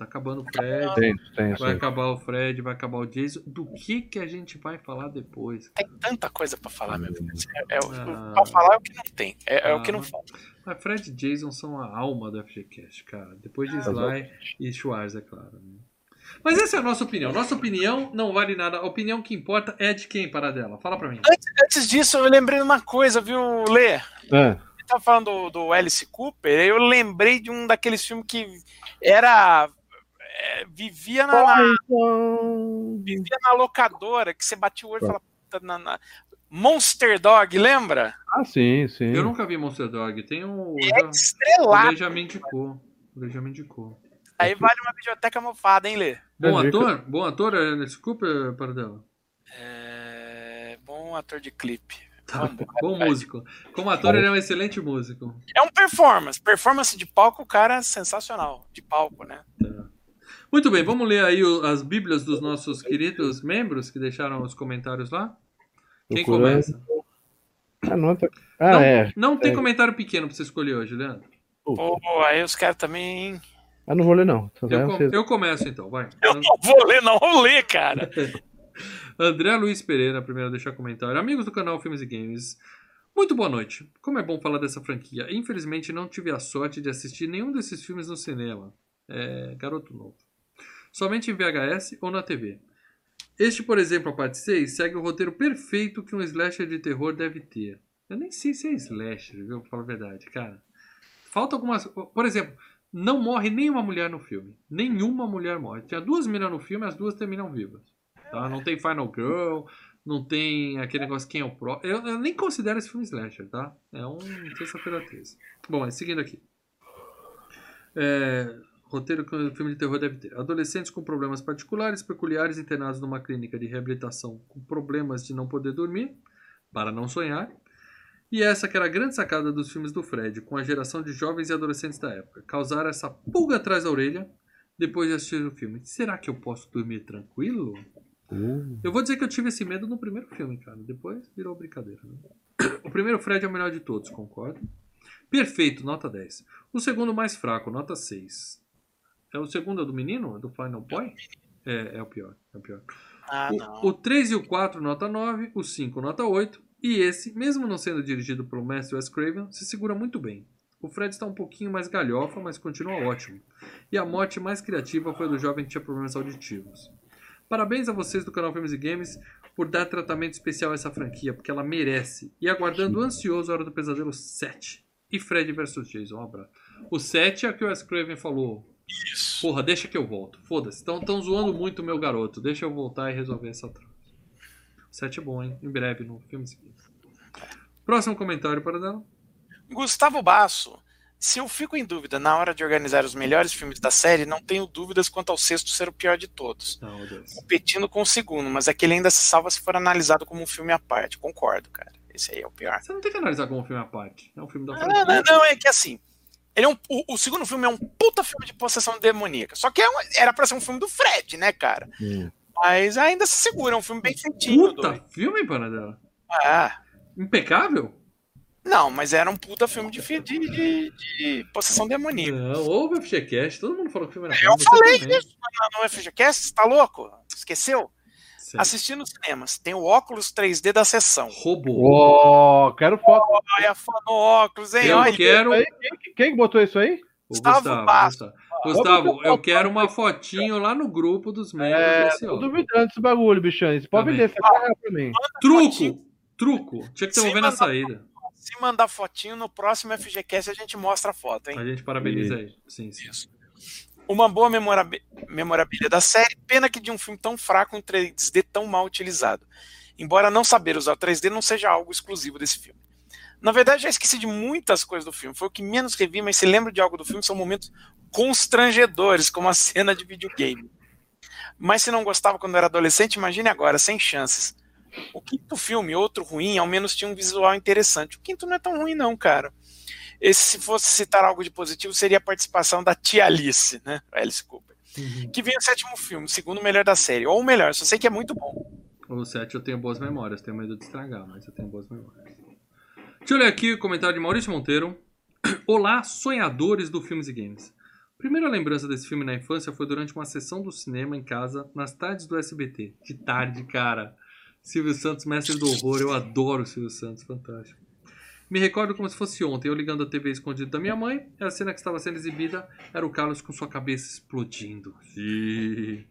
Tá 0.00 0.04
acabando 0.06 0.40
o 0.40 0.44
Fred, 0.50 0.94
Tem, 0.94 1.14
tem, 1.36 1.48
vai 1.56 1.72
sim. 1.72 1.76
acabar 1.76 2.06
o 2.06 2.16
Fred, 2.16 2.62
vai 2.62 2.72
acabar 2.72 2.96
o 2.96 3.04
Jason. 3.06 3.42
Do 3.46 3.66
que 3.74 4.00
que 4.00 4.18
a 4.18 4.26
gente 4.26 4.56
vai 4.56 4.78
falar 4.78 5.08
depois? 5.08 5.70
Tem 5.74 5.86
tanta 6.00 6.30
coisa 6.30 6.56
pra 6.56 6.70
falar, 6.70 6.94
Ah, 6.94 6.98
meu 6.98 7.12
Deus. 7.12 7.46
É, 7.70 7.74
é, 7.74 7.78
Ah. 7.78 8.32
pra 8.32 8.46
falar 8.46 8.74
é 8.74 8.76
o 8.78 8.80
que 8.80 8.94
não 8.94 9.02
tem. 9.14 9.36
É, 9.46 9.70
é 9.70 9.74
o 9.74 9.82
que 9.82 9.90
Ah. 9.90 9.92
não 9.92 10.02
falta. 10.02 10.32
Mas 10.64 10.82
Fred 10.82 11.10
e 11.10 11.12
Jason 11.12 11.50
são 11.50 11.78
a 11.78 11.94
alma 11.98 12.30
do 12.30 12.38
FGCast, 12.42 13.04
cara. 13.04 13.36
Depois 13.42 13.68
de 13.70 13.76
Ah, 13.76 13.80
Sly 13.80 14.30
e 14.58 14.72
Schwarz, 14.72 15.14
é 15.14 15.20
claro. 15.20 15.50
né? 15.52 15.78
Mas 16.42 16.58
essa 16.58 16.76
é 16.76 16.80
a 16.80 16.82
nossa 16.82 17.04
opinião. 17.04 17.30
Nossa 17.30 17.54
opinião 17.54 18.10
não 18.14 18.32
vale 18.32 18.56
nada. 18.56 18.78
A 18.78 18.86
opinião 18.86 19.20
que 19.20 19.34
importa 19.34 19.76
é 19.78 19.92
de 19.92 20.08
quem, 20.08 20.30
para 20.30 20.50
dela? 20.50 20.78
Fala 20.78 20.96
pra 20.98 21.10
mim. 21.10 21.20
Antes 21.62 21.86
disso, 21.86 22.16
eu 22.16 22.24
lembrei 22.24 22.58
de 22.58 22.64
uma 22.64 22.80
coisa, 22.80 23.20
viu, 23.20 23.64
Lê? 23.64 23.96
É. 24.32 24.54
Você 24.54 24.86
tava 24.86 25.00
falando 25.02 25.26
do, 25.26 25.50
do 25.50 25.72
Alice 25.74 26.06
Cooper, 26.06 26.58
eu 26.58 26.78
lembrei 26.78 27.38
de 27.38 27.50
um 27.50 27.66
daqueles 27.66 28.02
filmes 28.02 28.24
que 28.26 28.46
era. 29.02 29.68
É, 30.40 30.64
vivia, 30.66 31.26
na, 31.26 31.42
na- 31.44 31.76
vivia 33.02 33.36
na 33.42 33.52
locadora, 33.52 34.32
que 34.34 34.44
você 34.44 34.56
batia 34.56 34.88
o 34.88 34.92
olho 34.92 35.02
e 35.04 35.06
falava. 35.06 35.22
"Puta, 35.50 35.64
na- 35.66 35.78
na-" 35.78 36.00
Monster 36.48 37.20
Dog, 37.20 37.56
lembra? 37.58 38.14
Ah, 38.28 38.44
sim, 38.44 38.88
sim. 38.88 39.12
Eu 39.14 39.22
nunca 39.22 39.46
vi 39.46 39.56
Monster 39.56 39.88
Dog. 39.88 40.20
Tem 40.24 40.44
um. 40.44 40.74
É 40.80 40.88
já- 41.00 41.10
estrelado. 41.10 41.90
Lê 41.90 41.96
já 41.96 42.10
me 42.10 42.22
indicou. 42.22 42.80
O 43.14 43.20
Lê 43.20 43.28
já 43.30 43.40
me 43.40 43.50
indicou. 43.50 44.00
Aí 44.38 44.54
vale 44.54 44.74
uma 44.82 44.92
biblioteca 44.92 45.40
mofada, 45.40 45.88
hein, 45.88 45.96
Lê? 45.96 46.18
Bom 46.38 46.58
ator? 46.58 47.04
Bom 47.06 47.22
ator, 47.24 47.54
é 47.54 47.72
Alice 47.72 47.98
Cooper. 47.98 48.56
É, 49.58 50.78
Bom 50.84 51.14
ator 51.14 51.38
de 51.40 51.50
clipe. 51.50 51.96
Tá. 52.26 52.38
Vamos. 52.46 52.66
Bom 52.80 52.98
músico. 52.98 53.44
Como 53.72 53.90
ator, 53.90 54.14
ele 54.14 54.26
é 54.26 54.30
um 54.30 54.36
excelente 54.36 54.80
músico. 54.80 55.34
É 55.54 55.62
um 55.62 55.68
performance. 55.68 56.40
Performance 56.40 56.96
de 56.96 57.04
palco, 57.04 57.42
o 57.42 57.46
cara 57.46 57.76
é 57.76 57.82
sensacional. 57.82 58.66
De 58.72 58.80
palco, 58.80 59.24
né? 59.24 59.40
Muito 60.52 60.70
bem, 60.70 60.82
vamos 60.82 61.08
ler 61.08 61.24
aí 61.24 61.44
o- 61.44 61.64
as 61.64 61.82
bíblias 61.82 62.24
dos 62.24 62.40
nossos 62.40 62.82
queridos 62.82 63.42
membros 63.42 63.90
que 63.90 63.98
deixaram 63.98 64.42
os 64.42 64.54
comentários 64.54 65.10
lá? 65.10 65.36
Quem 66.08 66.24
Procurando. 66.24 66.50
começa? 66.50 66.82
Ah, 67.82 67.96
não, 67.96 68.16
tá- 68.16 68.28
ah, 68.58 68.70
não, 68.72 68.80
é. 68.80 69.12
não 69.16 69.36
tem 69.36 69.52
É. 69.52 69.54
comentário 69.54 69.94
pequeno 69.94 70.26
pra 70.26 70.34
você 70.36 70.42
escolher 70.42 70.74
hoje, 70.74 70.94
Leandro. 70.94 71.28
Pô, 71.64 72.00
aí 72.26 72.42
os 72.42 72.56
caras 72.56 72.76
também. 72.76 73.40
Ah, 73.86 73.94
não 73.94 74.04
vou 74.04 74.14
ler, 74.14 74.26
não. 74.26 74.50
Eu, 74.62 74.86
com- 74.86 74.96
vocês. 74.96 75.12
eu 75.12 75.24
começo 75.24 75.68
então, 75.68 75.88
vai. 75.88 76.08
Eu 76.22 76.34
não 76.34 76.42
vou 76.62 76.86
ler, 76.86 77.00
não 77.02 77.18
vou 77.18 77.40
ler, 77.42 77.64
cara. 77.64 78.10
André 79.18 79.56
Luiz 79.56 79.82
Pereira, 79.82 80.20
primeiro 80.22 80.48
a 80.48 80.50
deixar 80.50 80.72
comentário. 80.72 81.18
Amigos 81.18 81.44
do 81.44 81.52
canal 81.52 81.80
Filmes 81.80 82.00
e 82.00 82.06
Games, 82.06 82.58
muito 83.16 83.34
boa 83.34 83.48
noite. 83.48 83.90
Como 84.00 84.18
é 84.18 84.22
bom 84.22 84.40
falar 84.40 84.58
dessa 84.58 84.80
franquia. 84.80 85.26
Infelizmente 85.30 85.92
não 85.92 86.08
tive 86.08 86.30
a 86.30 86.38
sorte 86.38 86.80
de 86.80 86.88
assistir 86.88 87.26
nenhum 87.28 87.52
desses 87.52 87.84
filmes 87.84 88.08
no 88.08 88.16
cinema. 88.16 88.72
É, 89.08 89.54
garoto 89.56 89.92
novo. 89.94 90.14
Somente 90.92 91.30
em 91.30 91.34
VHS 91.34 91.98
ou 92.00 92.10
na 92.10 92.22
TV. 92.22 92.58
Este, 93.38 93.62
por 93.62 93.78
exemplo, 93.78 94.10
a 94.10 94.14
parte 94.14 94.38
6, 94.38 94.76
segue 94.76 94.96
o 94.96 95.00
roteiro 95.00 95.32
perfeito 95.32 96.02
que 96.02 96.14
um 96.14 96.20
slasher 96.20 96.66
de 96.66 96.78
terror 96.78 97.14
deve 97.14 97.40
ter. 97.40 97.80
Eu 98.08 98.16
nem 98.16 98.30
sei 98.30 98.52
se 98.52 98.68
é 98.68 98.72
slasher, 98.72 99.46
viu? 99.46 99.60
Pra 99.60 99.70
falar 99.70 99.82
a 99.82 99.86
verdade, 99.86 100.26
cara. 100.26 100.62
Falta 101.30 101.56
algumas. 101.56 101.86
Por 101.86 102.26
exemplo, 102.26 102.56
não 102.92 103.22
morre 103.22 103.50
nenhuma 103.50 103.82
mulher 103.82 104.10
no 104.10 104.18
filme. 104.18 104.56
Nenhuma 104.68 105.26
mulher 105.26 105.58
morre. 105.58 105.82
Tinha 105.82 106.00
duas 106.00 106.26
meninas 106.26 106.50
no 106.50 106.58
filme, 106.58 106.84
as 106.84 106.96
duas 106.96 107.14
terminam 107.14 107.50
vivas. 107.50 107.82
Tá? 108.30 108.48
Não 108.48 108.62
tem 108.62 108.78
Final 108.78 109.12
Girl, 109.14 109.62
não 110.04 110.24
tem 110.24 110.78
aquele 110.80 111.04
negócio 111.04 111.28
quem 111.28 111.40
é 111.40 111.44
o 111.44 111.54
pro. 111.54 111.80
Eu, 111.82 112.04
eu 112.06 112.18
nem 112.18 112.34
considero 112.34 112.78
esse 112.78 112.90
filme 112.90 113.04
slasher, 113.04 113.48
tá? 113.48 113.74
É 113.92 114.04
um 114.04 114.18
Terça-feira 114.58 115.04
13. 115.06 115.38
Bom, 115.68 115.88
seguindo 115.90 116.20
aqui. 116.20 116.42
É, 117.94 118.56
roteiro 118.90 119.24
que 119.24 119.34
o 119.34 119.54
filme 119.54 119.72
de 119.72 119.78
terror 119.78 119.98
deve 119.98 120.16
ter. 120.16 120.34
Adolescentes 120.36 120.90
com 120.90 121.02
problemas 121.02 121.40
particulares, 121.40 122.02
peculiares, 122.02 122.58
internados 122.58 123.00
numa 123.00 123.20
clínica 123.20 123.58
de 123.58 123.66
reabilitação 123.66 124.38
com 124.48 124.60
problemas 124.60 125.24
de 125.24 125.32
não 125.34 125.46
poder 125.46 125.72
dormir, 125.72 126.14
para 126.72 126.90
não 126.92 127.06
sonhar. 127.08 127.50
E 128.30 128.42
essa 128.42 128.68
que 128.68 128.76
era 128.76 128.86
a 128.86 128.88
grande 128.88 129.14
sacada 129.14 129.50
dos 129.52 129.72
filmes 129.72 129.90
do 129.92 130.02
Fred, 130.02 130.40
com 130.42 130.56
a 130.56 130.62
geração 130.62 131.02
de 131.02 131.12
jovens 131.12 131.50
e 131.50 131.52
adolescentes 131.52 131.98
da 131.98 132.12
época. 132.14 132.42
Causar 132.46 132.86
essa 132.86 133.08
pulga 133.10 133.56
atrás 133.56 133.84
da 133.84 133.90
orelha 133.90 134.28
depois 134.78 135.08
de 135.08 135.14
assistir 135.14 135.44
o 135.44 135.50
filme. 135.50 135.80
Será 135.84 136.16
que 136.16 136.30
eu 136.30 136.34
posso 136.34 136.70
dormir 136.70 137.00
tranquilo? 137.00 137.74
Uh, 138.30 138.78
Eu 138.84 138.92
vou 138.92 139.02
dizer 139.02 139.16
que 139.16 139.24
eu 139.24 139.28
tive 139.28 139.48
esse 139.48 139.64
medo 139.64 139.86
no 139.88 139.98
primeiro 139.98 140.28
filme, 140.28 140.56
cara. 140.58 140.76
Depois 140.78 141.28
virou 141.36 141.56
brincadeira. 141.56 142.00
né? 142.04 142.78
O 142.84 142.90
primeiro 142.90 143.18
Fred 143.18 143.44
é 143.44 143.48
o 143.48 143.52
melhor 143.52 143.70
de 143.72 143.80
todos, 143.80 144.08
concordo. 144.10 144.60
Perfeito, 145.28 145.84
nota 145.84 146.08
10. 146.08 146.44
O 146.72 146.78
segundo 146.80 147.12
mais 147.12 147.34
fraco, 147.34 147.70
nota 147.70 147.96
6. 147.96 148.59
É 149.32 149.38
o 149.38 149.46
segundo 149.46 149.82
é 149.82 149.84
do 149.84 149.92
menino? 149.92 150.36
É 150.36 150.38
do 150.38 150.48
Final 150.48 150.80
Boy? 150.80 151.14
É, 151.64 151.96
é 151.98 152.02
o 152.02 152.06
pior. 152.06 152.34
É 152.54 152.58
o 152.58 152.60
pior. 152.60 152.82
Ah, 153.28 153.50
O, 153.52 153.56
não. 153.56 153.84
o 153.84 153.92
3 153.92 154.32
e 154.32 154.34
o 154.34 154.46
4, 154.46 154.80
nota 154.80 155.08
9. 155.08 155.52
O 155.54 155.62
5, 155.62 156.00
nota 156.00 156.24
8. 156.24 156.60
E 156.82 156.98
esse, 156.98 157.36
mesmo 157.36 157.66
não 157.66 157.78
sendo 157.78 158.02
dirigido 158.02 158.44
pelo 158.44 158.64
mestre 158.64 158.96
Wes 158.96 159.08
Craven, 159.08 159.50
se 159.52 159.64
segura 159.64 159.94
muito 159.94 160.18
bem. 160.18 160.46
O 160.80 160.88
Fred 160.88 161.12
está 161.12 161.26
um 161.26 161.34
pouquinho 161.34 161.70
mais 161.70 161.88
galhofa, 161.88 162.40
mas 162.40 162.56
continua 162.56 163.04
ótimo. 163.06 163.38
E 163.92 163.98
a 163.98 164.04
morte 164.04 164.40
mais 164.40 164.62
criativa 164.62 165.12
foi 165.12 165.26
a 165.26 165.28
do 165.28 165.38
jovem 165.38 165.64
que 165.64 165.72
tinha 165.72 165.84
problemas 165.84 166.16
auditivos. 166.16 166.90
Parabéns 167.50 167.88
a 167.88 167.92
vocês 167.92 168.24
do 168.24 168.32
canal 168.32 168.52
Filmes 168.52 168.72
e 168.72 168.78
Games 168.78 169.18
por 169.54 169.68
dar 169.68 169.84
tratamento 169.84 170.32
especial 170.32 170.70
a 170.70 170.74
essa 170.74 170.90
franquia, 170.90 171.34
porque 171.34 171.50
ela 171.50 171.62
merece. 171.62 172.32
E 172.40 172.48
aguardando 172.48 173.00
ansioso 173.00 173.50
a 173.50 173.54
Hora 173.56 173.64
do 173.64 173.72
Pesadelo 173.72 174.12
7. 174.12 174.82
E 175.12 175.20
Fred 175.20 175.52
vs 175.52 175.86
Jason, 175.88 176.16
um 176.16 176.22
abraço. 176.22 176.50
O 176.90 176.98
7 176.98 177.44
é 177.44 177.50
o 177.50 177.56
que 177.56 177.64
o 177.64 177.68
Wes 177.68 177.82
Craven 177.82 178.16
falou. 178.16 178.66
Isso. 179.12 179.40
Porra, 179.40 179.62
deixa 179.62 179.88
que 179.88 179.96
eu 179.96 180.06
volto. 180.06 180.40
Foda-se. 180.44 180.78
Estão 180.78 181.22
zoando 181.22 181.54
muito 181.54 181.80
o 181.80 181.84
meu 181.84 181.98
garoto. 181.98 182.40
Deixa 182.40 182.64
eu 182.64 182.74
voltar 182.74 183.10
e 183.10 183.14
resolver 183.14 183.48
essa 183.48 183.68
trama. 183.68 183.90
O 184.90 184.94
7 184.94 185.20
é 185.20 185.22
bom, 185.22 185.42
hein? 185.42 185.58
Em 185.62 185.70
breve, 185.70 186.04
no 186.04 186.18
filme 186.28 186.46
seguinte. 186.46 186.82
Próximo 187.84 188.16
comentário 188.16 188.62
para 188.62 188.78
dela. 188.78 189.02
Gustavo 189.70 190.20
Basso. 190.22 190.78
Se 191.18 191.38
eu 191.38 191.46
fico 191.46 191.76
em 191.76 191.84
dúvida 191.84 192.18
na 192.18 192.36
hora 192.36 192.54
de 192.54 192.64
organizar 192.64 193.04
os 193.04 193.14
melhores 193.14 193.52
filmes 193.52 193.78
da 193.78 193.90
série, 193.90 194.24
não 194.24 194.40
tenho 194.40 194.66
dúvidas 194.66 195.08
quanto 195.08 195.30
ao 195.30 195.36
sexto 195.36 195.68
ser 195.68 195.86
o 195.86 195.92
pior 195.92 196.16
de 196.16 196.26
todos. 196.26 196.80
Não, 196.80 197.06
Deus. 197.06 197.34
Competindo 197.34 197.88
com 197.88 198.00
o 198.00 198.06
segundo, 198.06 198.48
mas 198.48 198.68
aquele 198.68 198.94
ainda 198.94 199.10
se 199.10 199.22
salva 199.22 199.50
se 199.50 199.60
for 199.60 199.76
analisado 199.76 200.24
como 200.24 200.42
um 200.42 200.46
filme 200.46 200.72
à 200.72 200.78
parte. 200.78 201.18
Concordo, 201.18 201.68
cara. 201.68 201.92
Esse 202.12 202.32
aí 202.32 202.40
é 202.40 202.46
o 202.46 202.50
pior. 202.50 202.80
Você 202.80 202.92
não 202.92 203.02
tem 203.02 203.12
que 203.12 203.18
analisar 203.18 203.46
como 203.46 203.60
um 203.60 203.64
filme 203.64 203.82
à 203.82 203.84
parte. 203.84 204.32
É 204.34 204.42
um 204.42 204.48
filme 204.48 204.66
da 204.66 204.78
Não, 204.78 205.04
não, 205.04 205.22
não, 205.22 205.44
é 205.44 205.54
que 205.54 205.68
assim. 205.68 206.00
Ele 206.56 206.66
é 206.66 206.68
um, 206.68 206.76
o, 206.88 207.14
o 207.14 207.18
segundo 207.18 207.46
filme 207.46 207.64
é 207.64 207.68
um 207.68 207.76
puta 207.78 208.24
filme 208.24 208.44
de 208.46 208.52
possessão 208.54 208.98
demoníaca. 208.98 209.54
Só 209.56 209.70
que 209.70 209.80
é 209.80 209.88
um- 209.88 210.00
era 210.16 210.32
pra 210.32 210.46
ser 210.46 210.54
um 210.54 210.60
filme 210.60 210.80
do 210.80 210.88
Fred, 210.88 211.36
né, 211.36 211.52
cara? 211.52 211.88
Hum. 212.00 212.30
Mas 212.56 212.98
ainda 212.98 213.24
se 213.26 213.36
segura, 213.38 213.74
é 213.74 213.78
um 213.78 213.82
filme 213.82 214.02
bem 214.02 214.16
feitinho. 214.16 214.68
Puta 214.74 214.88
doido. 214.88 215.04
filme, 215.10 215.46
Panadela. 215.46 215.98
Ah, 216.30 216.80
Impecável? 217.16 217.94
não, 218.64 218.90
mas 218.90 219.12
era 219.14 219.30
um 219.30 219.36
puta 219.36 219.66
filme 219.66 219.90
de, 219.90 220.00
de, 220.00 220.20
de, 220.38 220.90
de 220.90 221.44
possessão 221.52 221.88
demoníaca. 221.88 222.36
Não, 222.38 222.66
ouve 222.66 222.98
o 222.98 223.02
FGCast. 223.02 223.58
Todo 223.60 223.76
mundo 223.76 223.90
falou 223.90 224.06
que 224.08 224.12
o 224.18 224.20
filme 224.20 224.28
era 224.28 224.44
Eu 224.44 224.58
falei 224.58 224.98
também. 224.98 225.18
isso 225.18 225.36
no 225.82 225.88
FGCast, 225.88 226.46
você 226.48 226.54
tá 226.54 226.64
louco? 226.64 227.10
Esqueceu? 227.34 227.90
Sério. 228.50 228.62
Assistindo 228.62 228.98
nos 228.98 229.10
cinemas, 229.10 229.58
tem 229.58 229.74
o 229.74 229.84
óculos 229.84 230.32
3D 230.32 230.72
da 230.72 230.84
sessão. 230.84 231.28
Robô. 231.30 231.88
Ó, 231.88 232.72
quero 232.72 232.98
foto. 232.98 233.24
Olha, 233.56 233.76
fã 233.76 233.92
no 234.04 234.12
óculos, 234.12 234.74
hein? 234.74 234.86
Eu 234.86 234.98
Olha, 234.98 235.16
quero. 235.16 235.50
Quem, 235.52 236.14
quem 236.16 236.30
que 236.32 236.36
botou 236.36 236.60
isso 236.60 236.76
aí? 236.76 237.00
O 237.28 237.34
Gustavo 237.34 237.58
Gustavo. 237.58 238.08
Gustavo. 238.08 238.32
Gustavo, 238.64 239.22
eu 239.24 239.38
quero 239.38 239.70
uma 239.70 239.88
fotinho 239.88 240.58
lá 240.58 240.74
no 240.74 240.88
grupo 240.88 241.30
dos 241.30 241.52
membros 241.52 241.80
É, 241.80 242.10
tô 242.18 242.38
duvidando 242.38 242.88
desse 242.88 243.00
bagulho, 243.00 243.40
bichão. 243.40 243.68
Você 243.72 243.86
pode 243.86 244.06
Também. 244.06 244.20
vender, 244.20 244.34
ferrar 244.34 244.76
pra 244.82 244.90
mim. 244.90 245.12
Truco! 245.40 246.04
Truco! 246.36 246.80
Tinha 246.92 247.08
que 247.08 247.14
ter 247.14 247.20
Sim, 247.20 247.28
um 247.28 247.32
vendo 247.32 247.42
na 247.42 247.52
saída. 247.52 248.04
Se 248.34 248.60
mandar 248.60 248.88
fotinho, 248.88 249.36
no 249.36 249.48
próximo 249.48 249.96
FGCast 249.96 250.50
a 250.50 250.54
gente 250.54 250.76
mostra 250.76 251.12
a 251.12 251.14
foto, 251.14 251.50
hein? 251.50 251.58
A 251.58 251.64
gente 251.64 251.84
parabeniza 251.84 252.34
aí. 252.34 252.52
Sim, 252.66 252.90
sim. 252.90 253.08
Isso. 253.08 253.30
Uma 254.10 254.28
boa 254.28 254.50
memorabi- 254.50 255.04
memorabilia 255.28 255.88
da 255.88 256.00
série, 256.00 256.34
pena 256.44 256.68
que 256.68 256.80
de 256.80 256.90
um 256.90 256.98
filme 256.98 257.16
tão 257.16 257.38
fraco 257.38 257.76
em 257.76 257.80
3D 257.80 258.42
tão 258.42 258.66
mal 258.66 258.84
utilizado. 258.84 259.46
Embora 259.96 260.32
não 260.32 260.42
saber 260.42 260.76
usar 260.76 260.94
o 260.94 260.96
3D 260.96 261.30
não 261.30 261.40
seja 261.40 261.70
algo 261.70 261.92
exclusivo 261.92 262.36
desse 262.36 262.58
filme. 262.58 262.80
Na 263.40 263.52
verdade, 263.52 263.84
já 263.84 263.88
esqueci 263.88 264.18
de 264.18 264.26
muitas 264.26 264.82
coisas 264.82 265.04
do 265.04 265.12
filme. 265.12 265.36
Foi 265.36 265.46
o 265.46 265.50
que 265.50 265.62
menos 265.62 265.94
revi, 265.94 266.20
mas 266.22 266.36
se 266.36 266.44
lembro 266.44 266.72
de 266.72 266.80
algo 266.80 266.96
do 266.96 267.04
filme, 267.04 267.22
são 267.22 267.36
momentos 267.36 267.70
constrangedores, 268.10 269.30
como 269.30 269.48
a 269.48 269.54
cena 269.54 269.94
de 269.94 270.04
videogame. 270.04 270.68
Mas 271.56 271.82
se 271.82 271.92
não 271.92 272.02
gostava 272.02 272.36
quando 272.36 272.56
era 272.56 272.66
adolescente, 272.66 273.14
imagine 273.14 273.48
agora, 273.48 273.78
sem 273.78 273.96
chances. 273.96 274.56
O 275.14 275.22
quinto 275.22 275.56
filme, 275.56 275.94
outro 275.94 276.24
ruim, 276.24 276.58
ao 276.58 276.66
menos 276.66 276.96
tinha 276.96 277.08
um 277.08 277.14
visual 277.14 277.54
interessante. 277.54 278.16
O 278.16 278.20
quinto 278.20 278.44
não 278.44 278.56
é 278.56 278.58
tão 278.58 278.76
ruim, 278.76 278.96
não, 278.96 279.16
cara. 279.16 279.54
Esse, 280.20 280.42
se 280.42 280.58
fosse 280.58 280.86
citar 280.86 281.24
algo 281.24 281.42
de 281.42 281.50
positivo, 281.50 281.94
seria 281.94 282.18
a 282.18 282.20
participação 282.20 282.84
da 282.84 282.94
tia 282.94 283.26
Alice, 283.26 283.80
né? 283.84 284.02
Alice 284.12 284.44
Cooper. 284.44 284.76
Uhum. 284.98 285.30
Que 285.30 285.42
vem 285.42 285.56
o 285.56 285.62
sétimo 285.62 285.96
filme, 285.96 286.28
segundo 286.28 286.62
melhor 286.62 286.84
da 286.84 286.96
série. 286.96 287.26
Ou 287.26 287.40
o 287.40 287.44
melhor, 287.44 287.74
só 287.74 287.84
sei 287.84 287.98
que 287.98 288.06
é 288.06 288.10
muito 288.10 288.34
bom. 288.34 288.80
O 289.08 289.24
7 289.24 289.56
eu 289.56 289.60
tenho 289.60 289.76
boas 289.76 289.98
memórias, 289.98 290.40
tenho 290.40 290.56
medo 290.56 290.76
de 290.76 290.84
estragar, 290.84 291.26
mas 291.26 291.44
eu 291.44 291.52
tenho 291.52 291.66
boas 291.66 291.88
memórias. 291.88 292.36
Deixa 293.18 293.34
eu 293.34 293.38
ler 293.38 293.46
aqui 293.46 293.72
o 293.72 293.78
comentário 293.78 294.14
de 294.14 294.20
Maurício 294.20 294.52
Monteiro. 294.52 294.96
Olá, 295.66 296.04
sonhadores 296.04 296.88
do 296.88 297.02
Filmes 297.02 297.26
e 297.26 297.32
Games. 297.32 297.74
Primeira 298.16 298.48
lembrança 298.48 298.86
desse 298.86 299.08
filme 299.08 299.24
na 299.24 299.34
infância 299.34 299.72
foi 299.72 299.86
durante 299.86 300.14
uma 300.14 300.24
sessão 300.24 300.62
do 300.62 300.70
cinema 300.70 301.16
em 301.16 301.24
casa, 301.24 301.68
nas 301.74 301.92
tardes 301.92 302.26
do 302.26 302.38
SBT. 302.38 302.94
De 303.02 303.14
tarde, 303.14 303.64
cara. 303.64 304.14
Silvio 304.62 304.94
Santos, 304.94 305.24
mestre 305.24 305.58
do 305.58 305.68
horror. 305.68 306.00
Eu 306.00 306.12
adoro 306.12 306.62
o 306.62 306.66
Silvio 306.66 306.90
Santos, 306.90 307.24
fantástico. 307.24 307.80
Me 308.50 308.58
recordo 308.58 308.96
como 308.96 309.08
se 309.08 309.16
fosse 309.16 309.44
ontem, 309.44 309.68
eu 309.68 309.74
ligando 309.74 310.02
a 310.02 310.10
TV 310.10 310.28
escondida 310.28 310.68
da 310.68 310.80
minha 310.80 310.96
mãe, 310.96 311.32
e 311.38 311.44
a 311.44 311.50
cena 311.50 311.72
que 311.72 311.78
estava 311.78 312.00
sendo 312.00 312.16
exibida 312.16 312.68
era 312.92 313.06
o 313.06 313.10
Carlos 313.10 313.40
com 313.40 313.52
sua 313.52 313.68
cabeça 313.68 314.12
explodindo. 314.12 314.92
Ih. 315.16 316.04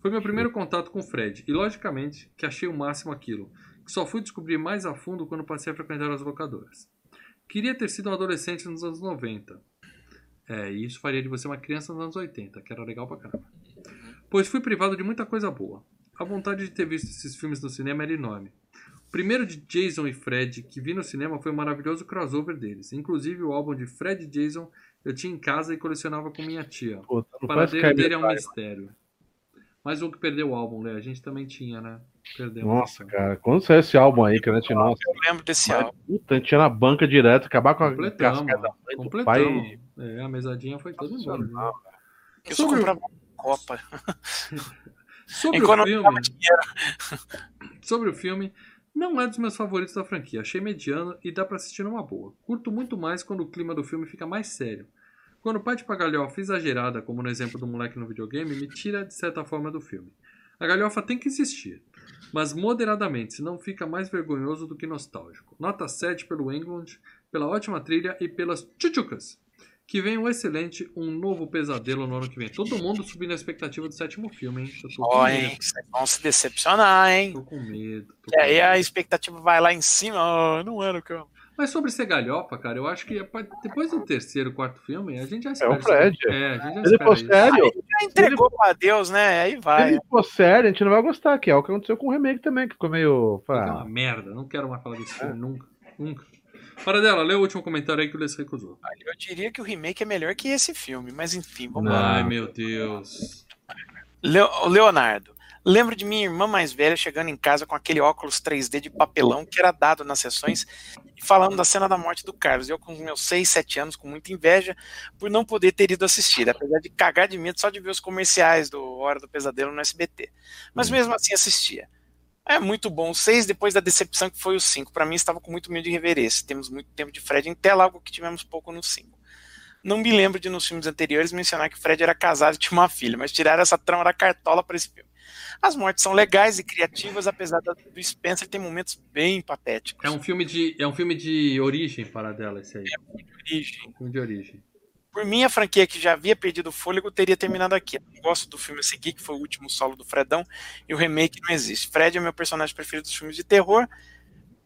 Foi 0.00 0.10
meu 0.10 0.22
primeiro 0.22 0.50
contato 0.50 0.90
com 0.90 1.00
o 1.00 1.02
Fred, 1.02 1.44
e 1.46 1.52
logicamente 1.52 2.32
que 2.38 2.46
achei 2.46 2.66
o 2.66 2.74
máximo 2.74 3.12
aquilo, 3.12 3.52
que 3.84 3.92
só 3.92 4.06
fui 4.06 4.22
descobrir 4.22 4.56
mais 4.56 4.86
a 4.86 4.94
fundo 4.94 5.26
quando 5.26 5.44
passei 5.44 5.74
a 5.74 5.76
frequentar 5.76 6.10
as 6.10 6.22
locadoras. 6.22 6.88
Queria 7.46 7.74
ter 7.74 7.90
sido 7.90 8.08
um 8.08 8.14
adolescente 8.14 8.66
nos 8.66 8.82
anos 8.82 9.02
90. 9.02 9.60
É, 10.48 10.72
e 10.72 10.86
isso 10.86 10.98
faria 11.00 11.22
de 11.22 11.28
você 11.28 11.46
uma 11.46 11.58
criança 11.58 11.92
nos 11.92 12.02
anos 12.02 12.16
80, 12.16 12.62
que 12.62 12.72
era 12.72 12.82
legal 12.82 13.06
pra 13.06 13.18
caramba. 13.18 13.44
Pois 14.30 14.48
fui 14.48 14.60
privado 14.60 14.96
de 14.96 15.02
muita 15.02 15.26
coisa 15.26 15.50
boa. 15.50 15.84
A 16.18 16.24
vontade 16.24 16.64
de 16.64 16.70
ter 16.70 16.86
visto 16.86 17.10
esses 17.10 17.36
filmes 17.36 17.60
no 17.60 17.68
cinema 17.68 18.04
era 18.04 18.12
enorme. 18.14 18.50
O 19.14 19.16
primeiro 19.16 19.46
de 19.46 19.58
Jason 19.58 20.08
e 20.08 20.12
Fred 20.12 20.60
que 20.64 20.80
vi 20.80 20.92
no 20.92 21.04
cinema 21.04 21.40
foi 21.40 21.52
um 21.52 21.54
maravilhoso 21.54 22.04
crossover 22.04 22.56
deles. 22.56 22.92
Inclusive 22.92 23.44
o 23.44 23.52
álbum 23.52 23.72
de 23.72 23.86
Fred 23.86 24.24
e 24.24 24.26
Jason 24.26 24.68
eu 25.04 25.14
tinha 25.14 25.32
em 25.32 25.38
casa 25.38 25.72
e 25.72 25.76
colecionava 25.76 26.32
com 26.32 26.42
minha 26.42 26.64
tia. 26.64 26.96
Puta, 26.96 27.28
O 27.36 27.38
não 27.42 27.46
paradeiro 27.46 27.94
dele 27.94 28.14
é 28.14 28.18
um 28.18 28.26
mistério. 28.26 28.90
Mas 29.84 30.02
o 30.02 30.10
que 30.10 30.18
perdeu 30.18 30.50
o 30.50 30.54
álbum, 30.56 30.82
né? 30.82 30.94
A 30.94 31.00
gente 31.00 31.22
também 31.22 31.46
tinha, 31.46 31.80
né? 31.80 32.00
Perdeu. 32.36 32.66
Nossa, 32.66 33.04
cara, 33.04 33.36
quando 33.36 33.62
saiu 33.64 33.78
esse 33.78 33.96
álbum 33.96 34.24
aí, 34.24 34.40
que 34.40 34.50
a 34.50 34.54
gente, 34.56 34.74
nossa, 34.74 34.98
Eu 35.06 35.14
lembro 35.30 35.44
desse 35.44 35.70
mas, 35.70 35.82
álbum. 35.84 35.98
puta, 36.08 36.34
a 36.34 36.38
gente 36.38 36.50
ia 36.50 36.58
na 36.58 36.68
banca 36.68 37.06
direto, 37.06 37.46
acabar 37.46 37.76
com 37.76 37.84
a 37.84 38.10
casca 38.10 38.44
da 38.58 38.68
mãe 38.84 38.96
Completamos. 38.96 39.62
pai. 39.68 39.78
É, 39.96 40.22
a 40.22 40.28
mesadinha 40.28 40.76
foi 40.80 40.92
toda 40.92 41.14
embora. 41.14 41.38
né? 41.44 41.70
Eu 42.46 42.56
só 42.56 42.64
Sobre 42.64 42.74
o- 42.80 42.84
comprava 42.84 43.00
Copa. 43.36 43.78
Sobre 45.26 45.62
o 45.62 45.84
filme, 45.84 46.20
sobre 47.80 48.10
o 48.10 48.14
filme, 48.14 48.52
não 48.94 49.20
é 49.20 49.26
dos 49.26 49.38
meus 49.38 49.56
favoritos 49.56 49.94
da 49.94 50.04
franquia. 50.04 50.40
Achei 50.40 50.60
mediano 50.60 51.16
e 51.22 51.32
dá 51.32 51.44
pra 51.44 51.56
assistir 51.56 51.82
numa 51.82 52.02
boa. 52.02 52.32
Curto 52.42 52.70
muito 52.70 52.96
mais 52.96 53.22
quando 53.22 53.40
o 53.40 53.48
clima 53.48 53.74
do 53.74 53.82
filme 53.82 54.06
fica 54.06 54.26
mais 54.26 54.48
sério. 54.48 54.86
Quando 55.42 55.60
parte 55.60 55.84
pra 55.84 55.96
galhofa 55.96 56.40
exagerada, 56.40 57.02
como 57.02 57.22
no 57.22 57.28
exemplo 57.28 57.58
do 57.58 57.66
moleque 57.66 57.98
no 57.98 58.06
videogame, 58.06 58.54
me 58.54 58.68
tira 58.68 59.04
de 59.04 59.12
certa 59.12 59.44
forma 59.44 59.70
do 59.70 59.80
filme. 59.80 60.10
A 60.58 60.66
galhofa 60.66 61.02
tem 61.02 61.18
que 61.18 61.28
existir, 61.28 61.82
mas 62.32 62.54
moderadamente, 62.54 63.34
senão 63.34 63.58
fica 63.58 63.86
mais 63.86 64.08
vergonhoso 64.08 64.66
do 64.66 64.76
que 64.76 64.86
nostálgico. 64.86 65.56
Nota 65.58 65.88
7 65.88 66.24
pelo 66.26 66.50
England, 66.52 66.98
pela 67.30 67.46
ótima 67.46 67.80
trilha 67.80 68.16
e 68.20 68.28
pelas 68.28 68.62
tchutchucas. 68.78 69.38
Que 69.86 70.00
vem 70.00 70.16
um 70.16 70.28
excelente, 70.28 70.90
um 70.96 71.10
novo 71.10 71.46
pesadelo 71.46 72.06
no 72.06 72.16
ano 72.16 72.28
que 72.28 72.38
vem. 72.38 72.48
Todo 72.48 72.78
mundo 72.78 73.02
subindo 73.04 73.32
a 73.32 73.34
expectativa 73.34 73.86
do 73.86 73.92
sétimo 73.94 74.28
filme, 74.32 74.62
hein? 74.62 74.70
Eu 74.82 74.88
tô 74.96 75.24
medo. 75.24 75.36
hein? 75.46 75.58
Vocês 75.60 75.86
vão 75.92 76.06
se 76.06 76.22
decepcionar, 76.22 77.10
hein? 77.10 77.32
Tô 77.34 77.42
com 77.42 77.60
medo. 77.60 78.06
tô 78.06 78.30
E 78.32 78.34
com 78.34 78.40
aí 78.40 78.54
medo. 78.54 78.64
a 78.66 78.78
expectativa 78.78 79.38
vai 79.40 79.60
lá 79.60 79.72
em 79.74 79.82
cima. 79.82 80.16
Ah, 80.18 80.62
não 80.64 80.82
era 80.82 80.98
o 80.98 81.02
que 81.02 81.12
eu. 81.12 81.26
Mas 81.56 81.70
sobre 81.70 81.90
ser 81.92 82.06
galhofa, 82.06 82.58
cara, 82.58 82.78
eu 82.78 82.86
acho 82.88 83.06
que 83.06 83.14
depois 83.62 83.90
do 83.90 84.00
terceiro, 84.00 84.52
quarto 84.54 84.80
filme, 84.84 85.20
a 85.20 85.26
gente 85.26 85.44
já 85.44 85.50
É 85.50 85.52
espera. 85.52 85.72
o 85.72 85.82
Fred. 85.82 86.16
isso. 86.18 86.28
É, 86.28 86.46
a 86.48 86.58
gente 86.58 86.74
já 86.74 86.80
Ele 86.80 86.90
espera 86.94 87.16
sério, 87.16 87.64
Já 88.00 88.06
entregou 88.06 88.50
pra 88.50 88.72
Deus, 88.72 89.10
né? 89.10 89.42
Aí 89.42 89.52
se 89.52 89.58
vai. 89.60 89.90
ele 89.92 90.00
for 90.10 90.24
sério, 90.24 90.68
a 90.68 90.72
gente 90.72 90.82
não 90.82 90.90
vai 90.90 91.02
gostar, 91.02 91.38
que 91.38 91.50
é 91.50 91.54
o 91.54 91.62
que 91.62 91.70
aconteceu 91.70 91.96
com 91.96 92.08
o 92.08 92.10
remake 92.10 92.40
também, 92.40 92.66
que 92.66 92.74
ficou 92.74 92.90
meio. 92.90 93.40
É 93.48 93.52
uma 93.52 93.82
Ah, 93.82 93.84
merda, 93.84 94.30
não 94.34 94.48
quero 94.48 94.68
mais 94.68 94.82
falar 94.82 94.96
desse 94.96 95.14
filme, 95.14 95.34
nunca. 95.38 95.66
Nunca. 95.96 96.24
Para 96.82 97.00
dela, 97.00 97.22
lê 97.22 97.34
o 97.34 97.40
último 97.40 97.62
comentário 97.62 98.02
aí 98.02 98.08
que 98.08 98.16
o 98.16 98.20
Lê 98.20 98.28
se 98.28 98.38
recusou. 98.38 98.78
Eu 99.04 99.14
diria 99.16 99.50
que 99.52 99.60
o 99.60 99.64
remake 99.64 100.02
é 100.02 100.06
melhor 100.06 100.34
que 100.34 100.48
esse 100.48 100.74
filme, 100.74 101.12
mas 101.12 101.34
enfim, 101.34 101.68
vamos 101.68 101.90
lá. 101.90 102.16
Ai, 102.16 102.24
meu 102.24 102.50
Deus. 102.50 103.46
Leonardo. 104.22 105.34
Lembro 105.66 105.96
de 105.96 106.04
minha 106.04 106.24
irmã 106.24 106.46
mais 106.46 106.74
velha 106.74 106.94
chegando 106.94 107.28
em 107.30 107.36
casa 107.38 107.64
com 107.64 107.74
aquele 107.74 107.98
óculos 107.98 108.38
3D 108.38 108.80
de 108.80 108.90
papelão 108.90 109.46
que 109.46 109.58
era 109.58 109.72
dado 109.72 110.04
nas 110.04 110.18
sessões 110.20 110.66
e 111.16 111.24
falando 111.24 111.56
da 111.56 111.64
cena 111.64 111.88
da 111.88 111.96
morte 111.96 112.22
do 112.22 112.34
Carlos. 112.34 112.68
Eu, 112.68 112.78
com 112.78 112.94
meus 112.96 113.22
6, 113.22 113.48
7 113.48 113.80
anos, 113.80 113.96
com 113.96 114.06
muita 114.06 114.30
inveja 114.30 114.76
por 115.18 115.30
não 115.30 115.42
poder 115.42 115.72
ter 115.72 115.90
ido 115.90 116.04
assistir, 116.04 116.50
apesar 116.50 116.80
de 116.80 116.90
cagar 116.90 117.26
de 117.26 117.38
medo 117.38 117.58
só 117.58 117.70
de 117.70 117.80
ver 117.80 117.88
os 117.88 118.00
comerciais 118.00 118.68
do 118.68 118.82
Hora 118.98 119.18
do 119.18 119.26
Pesadelo 119.26 119.72
no 119.72 119.80
SBT. 119.80 120.30
Mas 120.74 120.90
mesmo 120.90 121.14
assim 121.14 121.32
assistia. 121.32 121.88
É 122.46 122.58
muito 122.58 122.90
bom. 122.90 123.10
O 123.10 123.14
6, 123.14 123.46
depois 123.46 123.72
da 123.72 123.80
decepção 123.80 124.28
que 124.28 124.38
foi 124.38 124.54
o 124.54 124.60
5. 124.60 124.92
Para 124.92 125.06
mim, 125.06 125.14
estava 125.14 125.40
com 125.40 125.50
muito 125.50 125.72
medo 125.72 125.84
de 125.84 125.90
rever 125.90 126.18
esse. 126.18 126.44
Temos 126.44 126.68
muito 126.68 126.88
tempo 126.90 127.10
de 127.10 127.20
Fred 127.20 127.48
em 127.48 127.54
tela, 127.54 127.84
algo 127.84 128.00
que 128.00 128.12
tivemos 128.12 128.42
pouco 128.42 128.70
no 128.70 128.82
5. 128.82 129.18
Não 129.82 129.98
me 129.98 130.10
lembro 130.10 130.40
de 130.40 130.48
nos 130.48 130.66
filmes 130.66 130.86
anteriores 130.86 131.32
mencionar 131.32 131.68
que 131.68 131.78
Fred 131.78 132.02
era 132.02 132.14
casado 132.14 132.54
e 132.54 132.58
tinha 132.58 132.72
uma 132.72 132.88
filha, 132.88 133.18
mas 133.18 133.32
tiraram 133.32 133.62
essa 133.62 133.76
trama 133.76 134.04
da 134.04 134.14
cartola 134.14 134.62
para 134.62 134.76
esse 134.76 134.88
filme. 134.88 135.08
As 135.60 135.76
mortes 135.76 136.02
são 136.02 136.12
legais 136.12 136.58
e 136.58 136.64
criativas, 136.64 137.26
apesar 137.26 137.60
do 137.60 138.02
Spencer 138.02 138.48
ter 138.48 138.58
momentos 138.58 139.00
bem 139.12 139.40
patéticos. 139.40 140.04
É 140.04 140.10
um 140.10 140.22
filme 140.22 140.44
de, 140.44 140.76
é 140.78 140.86
um 140.86 140.94
filme 140.94 141.14
de 141.14 141.60
origem 141.60 142.04
para 142.04 142.32
dela, 142.32 142.60
esse 142.60 142.76
aí. 142.76 142.84
É 142.84 143.16
de 143.16 143.54
origem. 143.54 143.94
Filme 143.96 144.12
de 144.12 144.18
origem. 144.18 144.62
Por 145.14 145.24
mim, 145.24 145.44
a 145.44 145.48
franquia 145.48 145.86
que 145.86 146.00
já 146.00 146.14
havia 146.14 146.34
perdido 146.34 146.70
o 146.70 146.72
fôlego 146.72 147.08
teria 147.08 147.36
terminado 147.36 147.72
aqui. 147.72 147.98
Eu 147.98 148.20
gosto 148.20 148.50
do 148.50 148.58
filme 148.58 148.80
a 148.80 148.82
seguir, 148.82 149.12
que 149.12 149.22
foi 149.22 149.36
o 149.36 149.38
último 149.38 149.70
solo 149.70 149.94
do 149.94 150.04
Fredão, 150.04 150.44
e 150.88 150.92
o 150.92 150.96
remake 150.96 151.40
não 151.40 151.54
existe. 151.54 151.86
Fred 151.86 152.18
é 152.18 152.20
meu 152.20 152.32
personagem 152.32 152.74
preferido 152.74 153.04
dos 153.04 153.14
filmes 153.14 153.36
de 153.36 153.44
terror. 153.44 153.86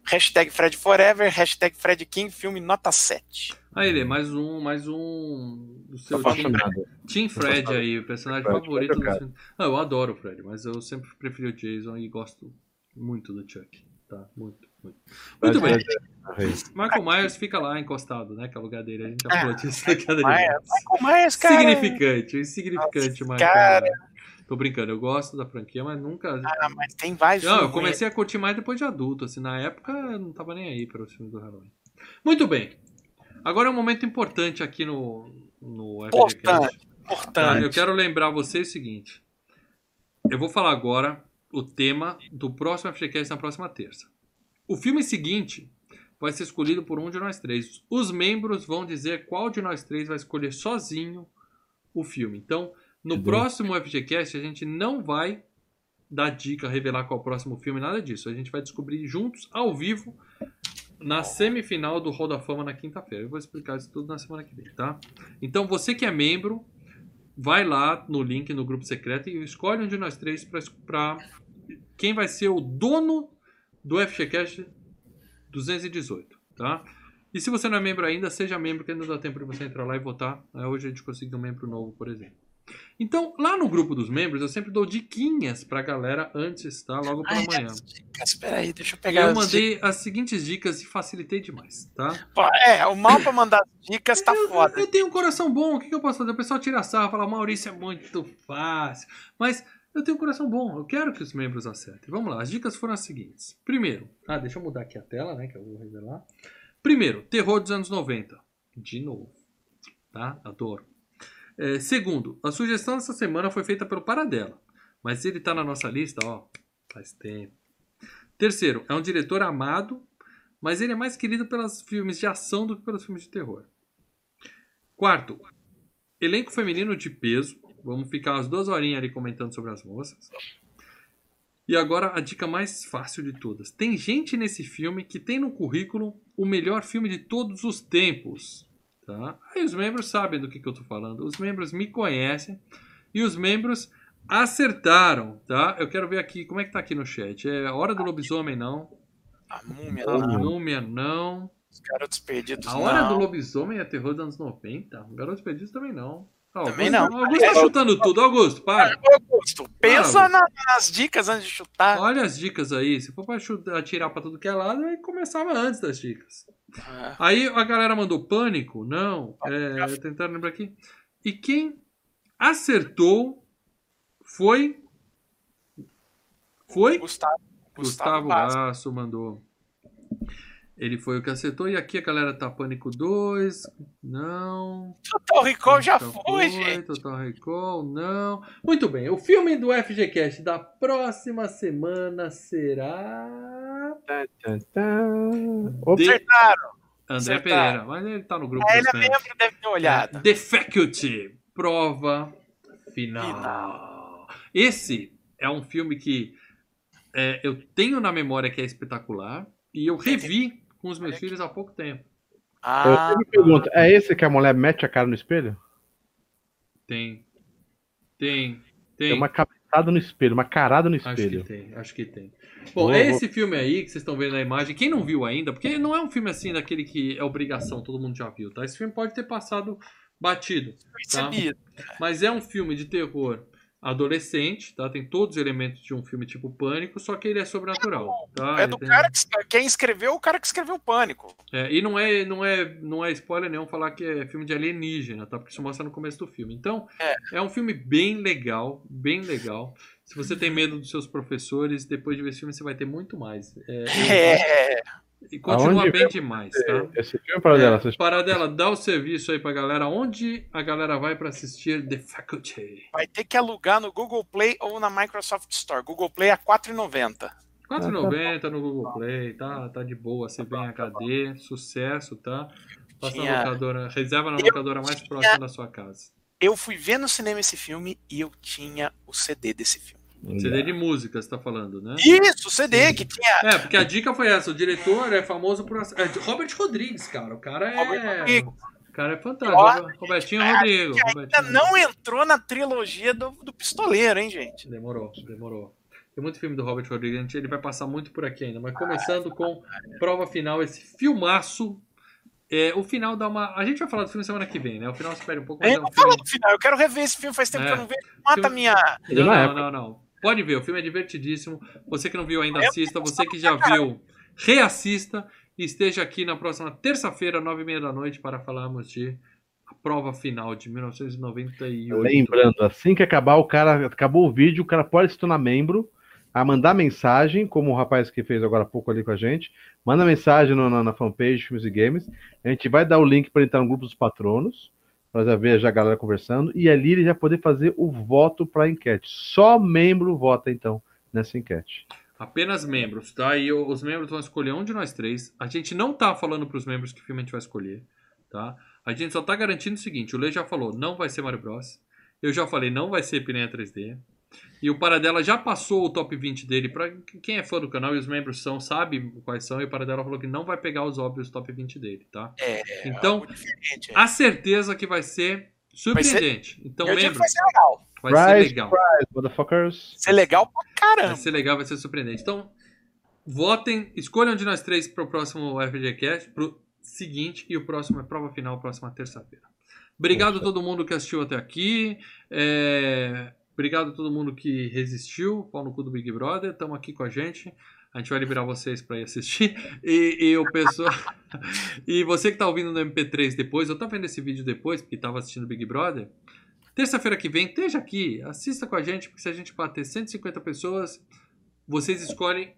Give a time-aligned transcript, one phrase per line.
[0.07, 3.55] Hashtag Fred Forever, hashtag Fred King, filme nota 7.
[3.75, 6.53] Aí, ele, mais um, mais um do seu Team.
[7.07, 9.19] Team Fred aí, o personagem Fred, favorito é do cara.
[9.19, 9.35] filme.
[9.59, 12.51] Não, eu adoro o Fred, mas eu sempre preferi o Jason e gosto
[12.97, 13.87] muito do Chuck.
[14.09, 15.61] Tá, muito, muito.
[15.61, 15.77] Bem.
[16.75, 18.49] Michael Myers fica lá encostado, né?
[18.49, 19.07] Que é o lugar dele.
[19.07, 19.85] A gente já Ah, falou disso.
[19.89, 20.63] Michael
[21.01, 21.59] Myers, cara.
[21.59, 24.09] Significante, insignificante, Nossa, Michael cara.
[24.47, 26.41] Tô brincando, eu gosto da franquia, mas nunca.
[26.61, 29.61] Ah, mas tem vários Não, eu comecei a curtir mais depois de adulto, assim, na
[29.61, 31.71] época eu não tava nem aí para os filmes do Halloween.
[32.25, 32.71] Muito bem.
[33.45, 35.31] Agora é um momento importante aqui no,
[35.61, 36.07] no.
[36.07, 36.69] Importante, Tá?
[37.05, 37.63] importante.
[37.63, 39.23] Eu quero lembrar vocês o seguinte.
[40.31, 41.23] Eu vou falar agora
[41.53, 44.07] o tema do próximo FGCast na próxima terça.
[44.69, 45.67] O filme seguinte
[46.21, 47.83] vai ser escolhido por um de nós três.
[47.89, 51.27] Os membros vão dizer qual de nós três vai escolher sozinho
[51.95, 52.37] o filme.
[52.37, 52.73] Então,
[53.03, 55.43] no próximo FGCast, a gente não vai
[56.11, 58.29] dar dica, revelar qual é o próximo filme, nada disso.
[58.29, 60.15] A gente vai descobrir juntos, ao vivo,
[61.01, 63.25] na semifinal do Hall da Fama na quinta-feira.
[63.25, 65.01] Eu vou explicar isso tudo na semana que vem, tá?
[65.41, 66.63] Então, você que é membro,
[67.35, 71.17] vai lá no link no grupo secreto e escolhe um de nós três para
[71.97, 73.31] quem vai ser o dono
[73.89, 74.67] do FGCast
[75.51, 76.85] 218, tá?
[77.33, 79.65] E se você não é membro ainda, seja membro, que ainda dá tempo de você
[79.65, 80.43] entrar lá e votar.
[80.55, 82.37] É, Hoje a gente conseguiu um membro novo, por exemplo.
[83.01, 87.01] Então, lá no grupo dos membros, eu sempre dou diquinhas pra galera antes, tá?
[87.01, 87.67] Logo pela Ai, manhã.
[87.71, 89.23] as dicas, peraí, deixa eu pegar.
[89.23, 92.09] eu as mandei as seguintes dicas e facilitei demais, tá?
[92.09, 92.51] dicas.
[92.67, 94.79] É, o mal pra mandar dicas tá eu, foda.
[94.79, 96.33] eu tenho um coração bom, o que, que eu posso fazer?
[96.33, 99.09] O pessoal tira sarro, fala, Maurício é muito fácil.
[99.39, 102.11] Mas eu tenho um coração bom, eu quero que os membros acertem.
[102.11, 103.59] Vamos lá, as dicas foram as seguintes.
[103.65, 106.25] Primeiro, ah, deixa eu mudar aqui a tela, né, que eu vou revelar.
[106.83, 108.39] Primeiro, terror dos anos 90.
[108.77, 109.35] De novo,
[110.13, 110.41] tá?
[110.45, 110.87] Adoro.
[111.57, 114.61] É, segundo, a sugestão dessa semana foi feita pelo Paradela,
[115.03, 116.47] mas ele tá na nossa lista, ó,
[116.93, 117.53] faz tempo.
[118.39, 120.01] Terceiro, é um diretor amado,
[120.61, 123.65] mas ele é mais querido pelos filmes de ação do que pelos filmes de terror.
[124.95, 125.41] Quarto,
[126.21, 127.57] elenco feminino de peso.
[127.85, 130.31] Vamos ficar as duas horinhas ali comentando sobre as moças.
[131.67, 133.71] E agora a dica mais fácil de todas.
[133.71, 138.67] Tem gente nesse filme que tem no currículo o melhor filme de todos os tempos.
[139.07, 139.39] Tá?
[139.55, 141.25] Aí os membros sabem do que, que eu tô falando.
[141.25, 142.59] Os membros me conhecem
[143.15, 143.91] e os membros
[144.29, 145.77] acertaram, tá?
[145.79, 147.49] Eu quero ver aqui, como é que tá aqui no chat?
[147.49, 148.91] É Hora do Lobisomem, não.
[149.49, 150.39] A múmia, A não.
[150.39, 151.51] Múmia, não.
[151.71, 153.09] Os garotos perdidos, A Hora não.
[153.09, 155.07] do Lobisomem é terror dos anos 90.
[155.13, 156.29] Garotos Perdidos também não.
[156.63, 157.25] Ah, Também Augusto- não.
[157.25, 158.21] Augusto tá chutando tudo.
[158.21, 158.99] Augusto, para.
[159.13, 161.99] Augusto, pensa Para, nas dicas antes de chutar.
[162.01, 163.01] Olha as dicas aí.
[163.01, 166.47] Se for pra chutar, atirar pra tudo que é lado, aí começava antes das dicas.
[166.81, 168.85] Ah, Aí a galera mandou pânico?
[168.85, 169.37] Não.
[169.47, 170.73] É, tentando lembrar aqui.
[171.25, 171.81] E quem
[172.39, 173.45] acertou
[174.25, 174.83] foi.
[176.69, 176.99] Foi?
[176.99, 177.41] Gustavo.
[177.77, 178.55] Gustavo Vaz.
[178.55, 179.43] Basso mandou.
[180.79, 181.69] Ele foi o que acertou.
[181.69, 183.63] E aqui a galera tá Pânico 2.
[184.03, 184.97] Não.
[185.11, 186.83] Total Recall já Total foi, gente.
[186.87, 188.43] Total Recall, não.
[188.65, 189.09] Muito bem.
[189.09, 193.29] O filme do FGCast da próxima semana será.
[195.83, 196.69] Opa, De- Acertaram.
[197.11, 197.43] André Acertaram.
[197.43, 197.85] Pereira.
[197.85, 200.23] Mas ele tá no grupo Ah, ele é membro, deve ter olhado.
[200.23, 201.35] The Faculty.
[201.55, 202.33] Prova
[202.95, 204.27] final.
[204.55, 206.35] Esse é um filme que
[207.15, 209.47] é, eu tenho na memória que é espetacular.
[209.75, 212.05] E eu revi com os meus filhos há pouco tempo.
[212.63, 215.57] Ah, eu me pergunto, é esse que a mulher mete a cara no espelho?
[216.87, 217.25] Tem.
[218.19, 218.55] Tem.
[218.97, 219.13] Tem Tem.
[219.13, 221.43] uma cabeçada no espelho, uma carada no Acho espelho.
[221.43, 222.33] que tem, acho que tem.
[222.75, 224.75] Bom, Vou- é esse filme aí que vocês estão vendo na imagem.
[224.75, 228.01] Quem não viu ainda, porque não é um filme assim daquele que é obrigação, todo
[228.01, 228.65] mundo já viu, tá?
[228.65, 229.79] Esse filme pode ter passado
[230.21, 231.55] batido, percebi.
[232.01, 233.45] mas é um filme de terror
[233.81, 234.89] adolescente, tá?
[234.89, 238.61] Tem todos os elementos de um filme tipo Pânico, só que ele é sobrenatural, tá?
[238.61, 239.19] É do tem- cara que
[239.49, 241.35] quem escreveu, o cara que escreveu o Pânico.
[241.53, 244.53] É, e não é, não, é, não é spoiler nenhum falar que é filme de
[244.53, 245.39] alienígena, tá?
[245.39, 246.55] Porque isso mostra no começo do filme.
[246.55, 246.89] Então,
[247.33, 249.75] é, um filme bem legal, bem legal.
[250.09, 252.87] Se você tem medo dos seus professores, depois de ver esse filme você vai ter
[252.87, 253.55] muito mais.
[253.69, 253.85] É,
[254.81, 254.83] É,
[255.31, 256.87] E continua Aonde bem demais, tá?
[256.97, 259.87] Esse filme para dela, É, Paradela, dá o serviço aí pra galera.
[259.87, 262.89] Onde a galera vai pra assistir The Faculty?
[262.93, 265.83] vai ter que alugar no Google Play ou na Microsoft Store.
[265.85, 267.31] Google Play a R$ 4,90.
[267.69, 272.49] 4,90 no Google Play, tá, tá de boa, você vem em HD, sucesso, tá?
[272.99, 276.11] Passa na Tinha- locadora, reserva na Eu locadora mais tinha- próxima da sua casa.
[276.41, 279.98] Eu fui ver no cinema esse filme e eu tinha o CD desse filme.
[280.41, 281.95] CD de música, você tá falando, né?
[281.99, 283.41] Isso, o CD que tinha.
[283.55, 285.79] É, porque a dica foi essa, o diretor é famoso por...
[285.79, 288.41] É, Robert Rodrigues, cara, o cara é...
[288.41, 290.95] O cara é fantástico, Robertinho Rodrigo.
[290.95, 294.69] que Robertinho ainda não entrou na trilogia do, do pistoleiro, hein, gente?
[294.69, 295.73] Demorou, demorou.
[296.15, 298.75] Tem muito filme do Robert Rodrigues, gente- ele vai passar muito por aqui ainda, mas
[298.75, 299.63] começando com
[300.01, 301.81] prova final, esse filmaço.
[302.51, 303.55] É, o final dá uma.
[303.55, 304.89] A gente vai falar do filme semana que vem, né?
[304.89, 306.11] O final se perde um pouco, mas Eu é um não filme.
[306.11, 307.67] falo no final, eu quero rever esse filme, faz tempo É.
[307.69, 308.01] que eu não vejo.
[308.25, 308.99] Mata Filme- minha.
[309.11, 310.01] Não, não, não, não.
[310.21, 311.61] Pode ver, o filme é divertidíssimo.
[311.87, 313.01] Você que não viu ainda, assista.
[313.01, 314.01] Você que já viu,
[314.37, 315.27] reassista.
[315.57, 319.17] E esteja aqui na próxima terça-feira, nove e meia da noite, para falarmos de
[319.67, 321.97] a prova final de 1998.
[322.01, 325.89] Lembrando, assim que acabar o cara, acabou o vídeo, o cara pode se tornar membro,
[326.33, 329.51] a mandar mensagem, como o rapaz que fez agora há pouco ali com a gente,
[329.85, 332.09] manda mensagem no- na, na fanpage Filmes e Games,
[332.45, 334.71] a gente vai dar o link para entrar no grupo dos patronos,
[335.13, 338.47] para já ver já a galera conversando, e ali ele já poder fazer o voto
[338.47, 339.09] para a enquete.
[339.11, 340.83] Só membro vota, então,
[341.13, 341.87] nessa enquete.
[342.19, 343.37] Apenas membros, tá?
[343.37, 345.33] E os membros vão escolher um de nós três.
[345.39, 347.83] A gente não tá falando pros membros que filme a gente vai escolher,
[348.29, 348.57] tá?
[348.85, 351.41] A gente só tá garantindo o seguinte: o Lê já falou, não vai ser Mario
[351.41, 351.81] Bros.
[352.21, 353.97] Eu já falei, não vai ser Piranha 3D.
[354.63, 356.91] E o Paradela já passou o top 20 dele pra
[357.23, 359.61] quem é fã do canal e os membros são, sabe quais são.
[359.61, 362.35] E o Paradela falou que não vai pegar os óbvios top 20 dele, tá?
[362.41, 363.93] É, Então, é.
[363.95, 366.61] a certeza que vai ser surpreendente.
[366.65, 367.87] Então, digo que membros, vai ser legal.
[368.03, 368.71] vai ser Prize, legal.
[369.15, 369.91] Motherfuckers.
[369.93, 371.17] Vai ser legal pra Vai caramba.
[371.17, 372.23] ser legal, vai ser surpreendente.
[372.23, 372.51] Então,
[373.25, 378.03] votem, escolham de nós três para o próximo FGCast, pro seguinte, e o próximo é
[378.03, 379.47] prova final, próxima terça-feira.
[379.99, 381.99] Obrigado a todo mundo que assistiu até aqui.
[382.31, 385.43] é, Obrigado a todo mundo que resistiu.
[385.51, 386.53] Pau no cu do Big Brother.
[386.53, 387.53] Estamos aqui com a gente.
[387.93, 389.57] A gente vai liberar vocês para ir assistir.
[389.83, 390.95] E, e o pessoal.
[391.85, 394.95] e você que está ouvindo no MP3 depois, ou tá vendo esse vídeo depois, porque
[394.95, 396.09] estava assistindo Big Brother.
[396.73, 400.41] Terça-feira que vem, esteja aqui, assista com a gente, porque se a gente bater 150
[400.41, 401.05] pessoas,
[401.67, 402.55] vocês escolhem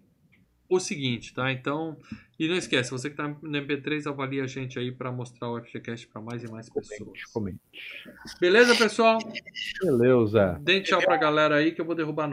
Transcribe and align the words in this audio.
o 0.75 0.79
seguinte, 0.79 1.33
tá? 1.33 1.51
Então, 1.51 1.97
e 2.39 2.47
não 2.47 2.55
esquece, 2.55 2.89
você 2.89 3.09
que 3.09 3.15
tá 3.15 3.27
no 3.27 3.35
MP3, 3.37 4.07
avalie 4.07 4.41
a 4.41 4.47
gente 4.47 4.79
aí 4.79 4.91
para 4.91 5.11
mostrar 5.11 5.49
o 5.51 5.59
FGCast 5.61 6.07
para 6.07 6.21
mais 6.21 6.43
e 6.43 6.49
mais 6.49 6.69
pessoas. 6.69 7.23
Comente. 7.31 7.59
Beleza, 8.39 8.75
pessoal? 8.75 9.19
Beleza. 9.83 10.59
Dê 10.61 10.81
tchau 10.81 11.01
pra 11.01 11.17
galera 11.17 11.57
aí 11.57 11.71
que 11.71 11.81
eu 11.81 11.85
vou 11.85 11.93
derrubar 11.93 12.27